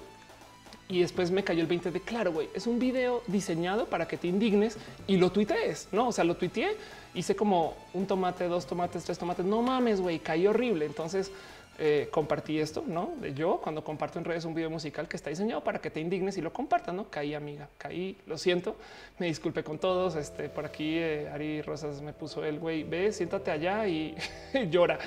y 0.90 1.02
después 1.02 1.32
me 1.32 1.44
cayó 1.44 1.62
el 1.62 1.68
20 1.68 1.92
de 1.92 2.00
claro, 2.00 2.32
güey, 2.32 2.50
es 2.54 2.66
un 2.66 2.80
video 2.80 3.22
diseñado 3.28 3.88
para 3.88 4.08
que 4.08 4.18
te 4.18 4.28
indignes 4.28 4.78
y 5.06 5.18
lo 5.18 5.32
tuitees, 5.32 5.90
no? 5.92 6.08
O 6.08 6.12
sea, 6.12 6.24
lo 6.24 6.38
tuiteé, 6.38 6.78
hice 7.14 7.36
como 7.36 7.76
un 7.94 8.08
tomate, 8.08 8.48
dos 8.48 8.66
tomates, 8.66 9.04
tres 9.04 9.18
tomates. 9.18 9.46
No 9.46 9.62
mames, 9.62 10.00
güey, 10.00 10.20
cayó 10.20 10.52
horrible. 10.52 10.86
Entonces 10.86 11.32
eh, 11.78 12.08
compartí 12.10 12.60
esto, 12.60 12.84
no? 12.88 13.16
De 13.20 13.34
yo 13.34 13.60
cuando 13.62 13.84
comparto 13.84 14.18
en 14.18 14.26
redes 14.26 14.46
un 14.46 14.56
video 14.56 14.70
musical 14.70 15.08
que 15.10 15.18
está 15.18 15.30
diseñado 15.30 15.62
para 15.62 15.80
que 15.80 15.90
te 15.90 16.00
indignes 16.00 16.38
y 16.38 16.42
lo 16.42 16.54
compartas, 16.54 16.96
no? 16.96 17.10
Caí, 17.10 17.34
amiga, 17.34 17.68
caí, 17.78 18.18
lo 18.26 18.38
siento, 18.38 18.78
me 19.20 19.28
disculpe 19.28 19.64
con 19.64 19.78
todos. 19.80 20.16
Este 20.16 20.48
por 20.48 20.66
aquí, 20.66 20.98
eh, 20.98 21.30
Ari 21.34 21.62
Rosas 21.64 22.02
me 22.02 22.14
puso 22.14 22.46
el 22.46 22.60
güey, 22.60 22.84
ve, 22.84 23.12
siéntate 23.12 23.52
allá 23.52 23.88
y 23.88 24.16
llora, 24.72 25.00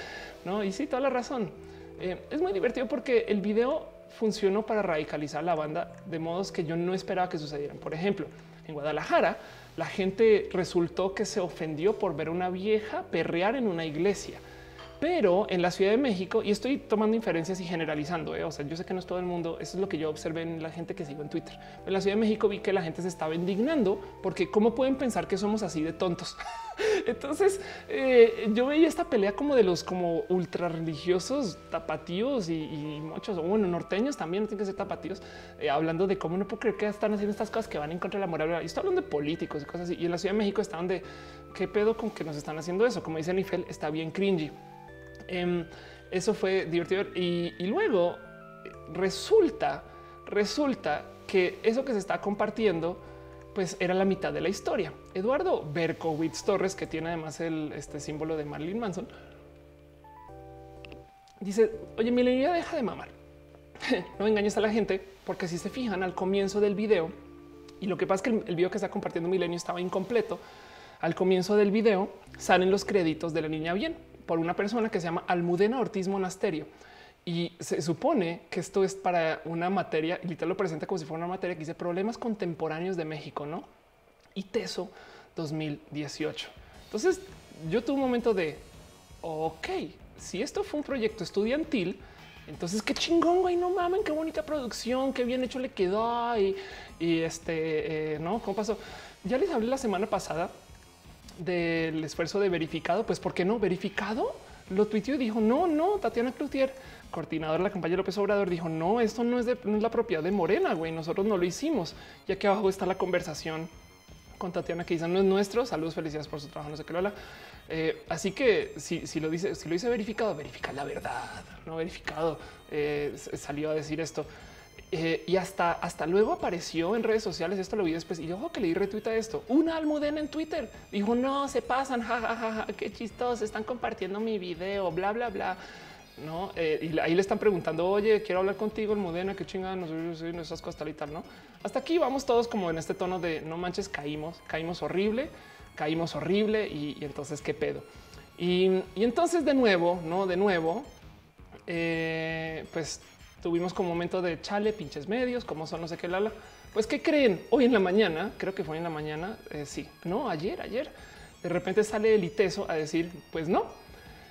no? 0.44 0.62
Y 0.62 0.72
sí, 0.72 0.86
toda 0.86 1.00
la 1.00 1.10
razón. 1.10 1.50
Eh, 1.98 2.18
es 2.30 2.40
muy 2.42 2.52
divertido 2.52 2.86
porque 2.86 3.24
el 3.28 3.40
video 3.40 3.99
funcionó 4.10 4.66
para 4.66 4.82
radicalizar 4.82 5.42
la 5.42 5.54
banda 5.54 5.92
de 6.06 6.18
modos 6.18 6.52
que 6.52 6.64
yo 6.64 6.76
no 6.76 6.94
esperaba 6.94 7.28
que 7.28 7.38
sucedieran. 7.38 7.78
Por 7.78 7.94
ejemplo, 7.94 8.26
en 8.66 8.74
Guadalajara, 8.74 9.38
la 9.76 9.86
gente 9.86 10.48
resultó 10.52 11.14
que 11.14 11.24
se 11.24 11.40
ofendió 11.40 11.98
por 11.98 12.14
ver 12.16 12.28
una 12.28 12.50
vieja 12.50 13.04
perrear 13.10 13.56
en 13.56 13.66
una 13.66 13.84
iglesia. 13.84 14.38
Pero 15.00 15.46
en 15.48 15.62
la 15.62 15.70
Ciudad 15.70 15.92
de 15.92 15.96
México, 15.96 16.42
y 16.42 16.50
estoy 16.50 16.76
tomando 16.76 17.16
inferencias 17.16 17.58
y 17.58 17.64
generalizando, 17.64 18.36
¿eh? 18.36 18.44
o 18.44 18.52
sea, 18.52 18.66
yo 18.66 18.76
sé 18.76 18.84
que 18.84 18.92
no 18.92 19.00
es 19.00 19.06
todo 19.06 19.18
el 19.18 19.24
mundo, 19.24 19.56
eso 19.58 19.78
es 19.78 19.80
lo 19.80 19.88
que 19.88 19.96
yo 19.96 20.10
observé 20.10 20.42
en 20.42 20.62
la 20.62 20.70
gente 20.70 20.94
que 20.94 21.06
sigo 21.06 21.22
en 21.22 21.30
Twitter. 21.30 21.58
En 21.86 21.92
la 21.94 22.02
Ciudad 22.02 22.16
de 22.16 22.20
México 22.20 22.48
vi 22.48 22.58
que 22.58 22.74
la 22.74 22.82
gente 22.82 23.00
se 23.00 23.08
estaba 23.08 23.34
indignando 23.34 23.98
porque 24.22 24.50
cómo 24.50 24.74
pueden 24.74 24.96
pensar 24.96 25.26
que 25.26 25.38
somos 25.38 25.62
así 25.62 25.82
de 25.82 25.94
tontos. 25.94 26.36
Entonces 27.06 27.60
eh, 27.88 28.50
yo 28.52 28.66
veía 28.66 28.88
esta 28.88 29.04
pelea 29.04 29.32
como 29.32 29.54
de 29.54 29.62
los 29.62 29.84
como 29.84 30.24
ultra 30.28 30.68
religiosos 30.68 31.58
tapatíos 31.70 32.48
y, 32.48 33.00
muchos, 33.02 33.38
o 33.38 33.42
bueno, 33.42 33.66
norteños 33.66 34.16
también 34.16 34.46
tienen 34.46 34.58
que 34.58 34.66
ser 34.66 34.74
tapatíos, 34.74 35.22
eh, 35.58 35.70
hablando 35.70 36.06
de 36.06 36.18
cómo 36.18 36.36
no 36.36 36.46
puedo 36.46 36.60
creer 36.60 36.76
que 36.76 36.86
están 36.86 37.12
haciendo 37.12 37.32
estas 37.32 37.50
cosas 37.50 37.68
que 37.68 37.78
van 37.78 37.92
en 37.92 37.98
contra 37.98 38.18
de 38.18 38.26
la 38.26 38.30
moral. 38.30 38.62
Y 38.62 38.66
estoy 38.66 38.80
hablando 38.82 39.02
de 39.02 39.08
políticos 39.08 39.62
y 39.62 39.66
cosas 39.66 39.82
así. 39.82 39.96
Y 39.98 40.06
en 40.06 40.10
la 40.10 40.18
Ciudad 40.18 40.34
de 40.34 40.38
México 40.38 40.60
estaban 40.60 40.88
de 40.88 41.02
qué 41.54 41.68
pedo 41.68 41.96
con 41.96 42.10
que 42.10 42.24
nos 42.24 42.36
están 42.36 42.58
haciendo 42.58 42.86
eso. 42.86 43.02
Como 43.02 43.18
dice 43.18 43.34
Nifel, 43.34 43.64
está 43.68 43.90
bien 43.90 44.10
cringy. 44.10 44.50
Em, 45.28 45.66
eso 46.10 46.34
fue 46.34 46.66
divertido. 46.66 47.04
Y, 47.14 47.52
luego 47.66 48.16
resulta, 48.92 49.84
resulta 50.26 51.04
que 51.26 51.60
eso 51.62 51.84
que 51.84 51.92
se 51.92 51.98
está 51.98 52.20
compartiendo, 52.20 53.00
pues 53.54 53.76
era 53.80 53.94
la 53.94 54.04
mitad 54.04 54.32
de 54.32 54.40
la 54.40 54.48
historia. 54.48 54.92
Eduardo 55.14 55.68
Berkowitz 55.72 56.44
Torres, 56.44 56.74
que 56.74 56.86
tiene 56.86 57.08
además 57.08 57.40
el 57.40 57.72
este 57.74 58.00
símbolo 58.00 58.36
de 58.36 58.44
Marilyn 58.44 58.78
Manson, 58.78 59.08
dice: 61.40 61.70
Oye, 61.98 62.10
Milenio, 62.10 62.52
deja 62.52 62.76
de 62.76 62.82
mamar. 62.82 63.08
no 64.18 64.26
engañes 64.26 64.56
a 64.56 64.60
la 64.60 64.70
gente, 64.70 65.00
porque 65.24 65.48
si 65.48 65.58
se 65.58 65.70
fijan 65.70 66.02
al 66.02 66.14
comienzo 66.14 66.60
del 66.60 66.74
video, 66.74 67.10
y 67.80 67.86
lo 67.86 67.96
que 67.96 68.06
pasa 68.06 68.16
es 68.16 68.22
que 68.22 68.30
el, 68.30 68.44
el 68.48 68.56
video 68.56 68.70
que 68.70 68.78
está 68.78 68.90
compartiendo 68.90 69.28
Milenio 69.28 69.56
estaba 69.56 69.80
incompleto. 69.80 70.38
Al 71.00 71.14
comienzo 71.14 71.56
del 71.56 71.70
video 71.70 72.10
salen 72.38 72.70
los 72.70 72.84
créditos 72.84 73.32
de 73.32 73.40
la 73.40 73.48
niña 73.48 73.72
bien 73.72 73.96
por 74.26 74.38
una 74.38 74.54
persona 74.54 74.90
que 74.90 75.00
se 75.00 75.06
llama 75.06 75.24
Almudena 75.26 75.80
Ortiz 75.80 76.06
Monasterio. 76.06 76.66
Y 77.24 77.52
se 77.60 77.82
supone 77.82 78.42
que 78.50 78.60
esto 78.60 78.82
es 78.82 78.94
para 78.94 79.42
una 79.44 79.68
materia, 79.70 80.18
y 80.22 80.28
literal 80.28 80.50
lo 80.50 80.56
presenta 80.56 80.86
como 80.86 80.98
si 80.98 81.04
fuera 81.04 81.24
una 81.24 81.32
materia 81.34 81.54
que 81.54 81.60
dice 81.60 81.74
problemas 81.74 82.16
contemporáneos 82.16 82.96
de 82.96 83.04
México, 83.04 83.46
¿no? 83.46 83.64
Y 84.34 84.44
TESO 84.44 84.90
2018. 85.36 86.48
Entonces 86.86 87.20
yo 87.70 87.84
tuve 87.84 87.96
un 87.96 88.00
momento 88.00 88.32
de, 88.32 88.56
ok, 89.20 89.68
si 90.18 90.42
esto 90.42 90.64
fue 90.64 90.80
un 90.80 90.84
proyecto 90.84 91.22
estudiantil, 91.22 91.98
entonces 92.46 92.82
qué 92.82 92.94
chingón, 92.94 93.42
güey, 93.42 93.56
no 93.56 93.70
mamen, 93.70 94.02
qué 94.02 94.12
bonita 94.12 94.44
producción, 94.44 95.12
qué 95.12 95.24
bien 95.24 95.44
hecho 95.44 95.58
le 95.58 95.70
quedó 95.70 96.36
y, 96.36 96.56
este, 96.98 98.14
eh, 98.14 98.18
¿no? 98.18 98.40
¿Cómo 98.40 98.56
pasó? 98.56 98.78
Ya 99.24 99.38
les 99.38 99.50
hablé 99.50 99.68
la 99.68 99.78
semana 99.78 100.06
pasada 100.06 100.50
del 101.38 102.02
esfuerzo 102.02 102.40
de 102.40 102.48
verificado, 102.48 103.04
pues 103.04 103.20
¿por 103.20 103.34
qué 103.34 103.44
no? 103.44 103.58
Verificado 103.58 104.34
lo 104.70 104.86
tuiteó 104.86 105.14
y 105.14 105.18
dijo 105.18 105.40
no, 105.40 105.66
no, 105.66 105.98
Tatiana 105.98 106.32
Cloutier, 106.32 106.72
coordinadora 107.10 107.58
de 107.58 107.64
la 107.64 107.70
campaña 107.70 107.96
López 107.96 108.16
Obrador, 108.18 108.48
dijo 108.48 108.68
no, 108.68 109.00
esto 109.00 109.24
no 109.24 109.38
es, 109.38 109.46
de, 109.46 109.58
la 109.64 109.90
propiedad 109.90 110.22
de 110.22 110.30
Morena, 110.30 110.74
güey, 110.74 110.92
nosotros 110.92 111.26
no 111.26 111.36
lo 111.36 111.44
hicimos. 111.44 111.94
Y 112.26 112.32
aquí 112.32 112.46
abajo 112.46 112.68
está 112.68 112.86
la 112.86 112.96
conversación 112.96 113.68
con 114.38 114.52
Tatiana 114.52 114.84
que 114.84 114.94
dice 114.94 115.06
no 115.06 115.18
es 115.18 115.24
nuestro. 115.24 115.66
Saludos, 115.66 115.94
felicidades 115.94 116.28
por 116.28 116.40
su 116.40 116.48
trabajo, 116.48 116.70
no 116.70 116.76
sé 116.76 116.84
qué 116.84 116.92
lo 116.92 117.12
eh, 117.72 118.02
así 118.08 118.32
que 118.32 118.74
si, 118.78 119.20
lo 119.20 119.30
dice, 119.30 119.54
si 119.54 119.68
lo 119.68 119.74
dice 119.74 119.88
verificado, 119.88 120.34
verifica 120.34 120.72
la 120.72 120.82
verdad, 120.82 121.44
no 121.66 121.76
verificado. 121.76 122.36
Eh, 122.70 123.16
salió 123.34 123.70
a 123.70 123.74
decir 123.74 124.00
esto. 124.00 124.26
Eh, 124.92 125.22
y 125.28 125.36
hasta, 125.36 125.70
hasta 125.72 126.04
luego 126.04 126.32
apareció 126.32 126.96
en 126.96 127.04
redes 127.04 127.22
sociales. 127.22 127.60
Esto 127.60 127.76
lo 127.76 127.84
vi 127.84 127.92
después 127.92 128.18
y 128.18 128.32
ojo 128.32 128.50
que 128.50 128.60
le 128.60 128.66
di 128.66 128.74
retweet 128.74 129.06
a 129.06 129.14
esto. 129.14 129.44
Una 129.46 129.76
almudena 129.76 130.18
en 130.18 130.26
Twitter 130.26 130.68
dijo: 130.90 131.14
No 131.14 131.46
se 131.46 131.62
pasan, 131.62 132.02
jajaja, 132.02 132.66
qué 132.76 132.92
chistoso. 132.92 133.44
Están 133.44 133.62
compartiendo 133.62 134.18
mi 134.18 134.38
video, 134.38 134.90
bla, 134.90 135.12
bla, 135.12 135.28
bla. 135.28 135.56
No, 136.24 136.52
eh, 136.56 136.90
y 136.92 136.98
ahí 136.98 137.14
le 137.14 137.20
están 137.20 137.38
preguntando, 137.38 137.88
oye, 137.88 138.22
quiero 138.22 138.40
hablar 138.40 138.56
contigo, 138.56 138.92
Almudena, 138.92 139.34
qué 139.34 139.46
chingada, 139.46 139.76
no 139.76 139.86
no 139.86 140.42
esas 140.42 140.60
cosas 140.60 140.86
y 140.88 140.92
tal, 140.92 141.12
no? 141.12 141.24
Hasta 141.62 141.78
aquí 141.78 141.98
vamos 141.98 142.26
todos 142.26 142.48
como 142.48 142.70
en 142.70 142.78
este 142.78 142.94
tono 142.94 143.18
de 143.18 143.40
no 143.40 143.56
manches, 143.56 143.88
caímos, 143.88 144.40
caímos 144.46 144.82
horrible, 144.82 145.30
caímos 145.74 146.14
horrible 146.14 146.68
y, 146.68 146.98
entonces 147.00 147.40
qué 147.40 147.54
pedo. 147.54 147.82
Y, 148.38 148.82
entonces 148.96 149.44
de 149.44 149.54
nuevo, 149.54 150.00
no 150.04 150.26
de 150.26 150.36
nuevo, 150.36 150.84
eh, 151.66 152.64
pues 152.72 153.00
tuvimos 153.42 153.72
como 153.72 153.90
momento 153.90 154.22
de 154.22 154.40
chale, 154.40 154.72
pinches 154.72 155.08
medios, 155.08 155.44
como 155.44 155.66
son, 155.66 155.80
no 155.80 155.88
sé 155.88 155.96
qué, 155.96 156.08
lala. 156.08 156.32
Pues, 156.72 156.86
¿qué 156.86 157.02
creen? 157.02 157.40
Hoy 157.50 157.64
en 157.64 157.72
la 157.72 157.80
mañana, 157.80 158.30
creo 158.38 158.54
que 158.54 158.62
fue 158.62 158.76
en 158.76 158.84
la 158.84 158.90
mañana, 158.90 159.36
eh, 159.50 159.66
sí, 159.66 159.88
no, 160.04 160.30
ayer, 160.30 160.60
ayer, 160.62 160.90
de 161.42 161.48
repente 161.48 161.82
sale 161.82 162.14
el 162.14 162.22
ITESO 162.22 162.70
a 162.70 162.74
decir, 162.74 163.10
pues 163.32 163.48
no, 163.48 163.64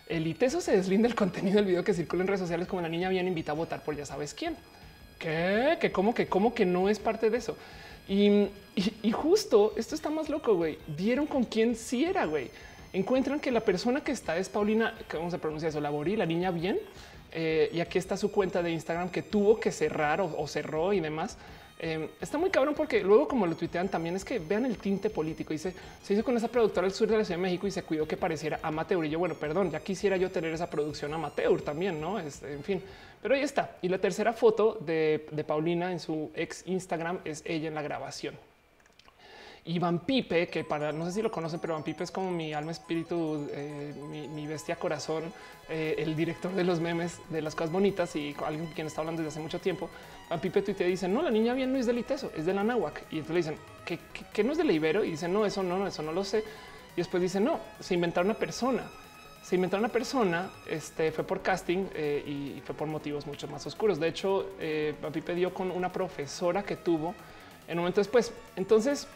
el 0.10 0.28
ITESO 0.28 0.60
se 0.60 0.76
deslinda 0.76 1.08
el 1.08 1.16
contenido 1.16 1.58
del 1.58 1.66
video 1.66 1.84
que 1.84 1.94
circula 1.94 2.24
en 2.24 2.28
redes 2.28 2.42
sociales 2.42 2.68
como 2.68 2.82
la 2.82 2.90
niña 2.90 3.10
bien 3.10 3.28
invita 3.28 3.54
a 3.54 3.56
votar 3.56 3.82
por 3.84 3.96
ya 3.96 4.06
sabes 4.06 4.34
quién. 4.34 4.58
¿Qué? 5.18 5.78
¿Que 5.80 5.92
cómo 5.92 6.14
que 6.14 6.28
cómo 6.28 6.54
que 6.54 6.66
no 6.66 6.90
es 6.90 7.00
parte 7.00 7.30
de 7.30 7.38
eso? 7.38 7.58
Y, 8.08 8.48
y 8.76 9.12
justo 9.12 9.74
esto 9.78 9.96
está 9.96 10.10
más 10.10 10.30
loco, 10.30 10.56
güey. 10.56 10.80
Dieron 10.98 11.28
con 11.28 11.44
quién 11.44 11.76
sí 11.76 12.06
era, 12.06 12.26
güey. 12.26 12.50
Encuentran 12.92 13.40
que 13.40 13.52
la 13.52 13.60
persona 13.60 14.02
que 14.02 14.12
está 14.12 14.38
es 14.38 14.50
Paulina, 14.50 14.98
¿cómo 15.12 15.30
se 15.30 15.38
pronuncia 15.38 15.70
eso? 15.70 15.80
Laborí, 15.80 16.16
la 16.16 16.26
niña 16.26 16.50
bien. 16.50 16.80
Eh, 17.32 17.70
y 17.72 17.80
aquí 17.82 18.00
está 18.00 18.18
su 18.18 18.32
cuenta 18.32 18.64
de 18.64 18.72
Instagram 18.72 19.10
que 19.10 19.22
tuvo 19.22 19.60
que 19.60 19.72
cerrar 19.72 20.22
o, 20.22 20.48
cerró 20.48 20.94
y 20.94 21.00
demás. 21.00 21.38
Eh, 21.82 22.10
está 22.20 22.38
muy 22.38 22.50
cabrón 22.50 22.76
porque 22.76 23.02
luego 23.02 23.26
como 23.26 23.48
lo 23.48 23.56
tuitean 23.56 23.88
también 23.88 24.14
es 24.18 24.26
que 24.26 24.38
vean 24.38 24.66
el 24.66 24.78
tinte 24.78 25.10
político. 25.10 25.54
Dice, 25.54 25.74
se 26.04 26.14
hizo 26.14 26.24
con 26.24 26.36
esa 26.36 26.50
productora 26.50 26.86
del 26.86 26.94
sur 26.94 27.08
de 27.08 27.18
la 27.18 27.24
Ciudad 27.24 27.38
de 27.38 27.44
México 27.44 27.68
y 27.68 27.72
se 27.72 27.84
cuidó 27.84 28.06
que 28.06 28.18
pareciera 28.18 28.60
amateur. 28.62 29.06
Y 29.06 29.10
yo, 29.10 29.20
bueno, 29.20 29.36
perdón, 29.36 29.72
ya 29.72 29.80
quisiera 29.80 30.18
yo 30.18 30.30
tener 30.30 30.54
esa 30.54 30.70
producción 30.70 31.14
amateur 31.14 31.62
también, 31.62 32.02
¿no? 32.02 32.20
Es, 32.20 32.44
en 32.44 32.64
fin, 32.64 32.84
pero 33.22 33.34
ahí 33.34 33.42
está. 33.42 33.78
Y 33.82 33.88
la 33.88 33.98
tercera 33.98 34.34
foto 34.34 34.78
de, 34.82 35.26
de 35.32 35.44
Paulina 35.46 35.92
en 35.92 36.00
su 36.00 36.32
ex 36.36 36.64
Instagram 36.68 37.20
es 37.24 37.42
ella 37.46 37.70
en 37.70 37.76
la 37.76 37.82
grabación. 37.82 38.49
Iván 39.70 40.00
Pipe, 40.00 40.48
que 40.48 40.64
para 40.64 40.92
no 40.92 41.06
sé 41.06 41.12
si 41.12 41.22
lo 41.22 41.30
conocen, 41.30 41.60
pero 41.60 41.74
Iván 41.74 41.84
Pipe 41.84 42.04
es 42.04 42.10
como 42.10 42.32
mi 42.32 42.54
alma, 42.54 42.72
espíritu, 42.72 43.48
eh, 43.52 43.94
mi, 44.34 44.48
bestia 44.48 44.76
corazón, 44.78 45.32
eh, 45.70 45.94
el 46.00 46.16
director 46.16 46.52
de 46.52 46.64
los 46.64 46.80
memes 46.80 47.22
de 47.30 47.44
las 47.44 47.54
cosas 47.54 47.72
bonitas 47.72 48.16
y 48.16 48.36
alguien 48.44 48.66
quien 48.74 48.88
está 48.88 49.02
hablando 49.02 49.22
desde 49.22 49.34
hace 49.34 49.40
mucho 49.42 49.60
tiempo. 49.60 49.88
Iván 50.26 50.40
Pipe 50.40 50.64
te 50.64 50.84
dice: 50.86 51.08
No, 51.08 51.22
la 51.22 51.30
niña 51.30 51.54
bien 51.54 51.72
no 51.72 51.78
es 51.78 51.86
del 51.86 52.00
ITESO, 52.00 52.32
es 52.36 52.48
de 52.48 52.54
la 52.56 52.64
Nahuac. 52.64 53.04
Y 53.12 53.20
entonces 53.20 53.30
le 53.48 53.54
dicen 53.54 54.00
que, 54.34 54.44
no 54.44 54.54
es 54.54 54.58
del 54.58 54.72
Ibero 54.72 55.04
y 55.04 55.12
dice: 55.12 55.28
No, 55.28 55.46
eso 55.46 55.62
no, 55.62 55.86
eso 55.86 56.02
no 56.02 56.14
lo 56.14 56.24
sé. 56.24 56.44
Y 56.94 56.98
después 56.98 57.22
dice: 57.22 57.40
No, 57.40 57.60
se 57.80 57.94
inventaron 57.94 58.32
una 58.32 58.40
persona. 58.40 58.90
Se 59.44 59.56
inventaron 59.56 59.86
una 59.86 59.94
persona, 59.94 60.50
este 60.68 61.12
fue 61.12 61.24
por 61.24 61.42
casting 61.42 61.86
eh, 61.94 62.24
y 62.26 62.62
fue 62.62 62.76
por 62.76 62.88
motivos 62.88 63.26
mucho 63.28 63.48
más 63.48 63.66
oscuros. 63.68 64.00
De 64.00 64.08
hecho, 64.08 64.50
Iván 64.60 65.14
Pipe 65.14 65.36
dio 65.36 65.54
con 65.54 65.70
una 65.72 65.92
profesora 65.92 66.64
que 66.64 66.76
tuvo 66.76 67.14
en 67.68 67.78
un 67.78 67.84
momento 67.84 68.02
después. 68.02 68.34
Entonces, 68.56 69.08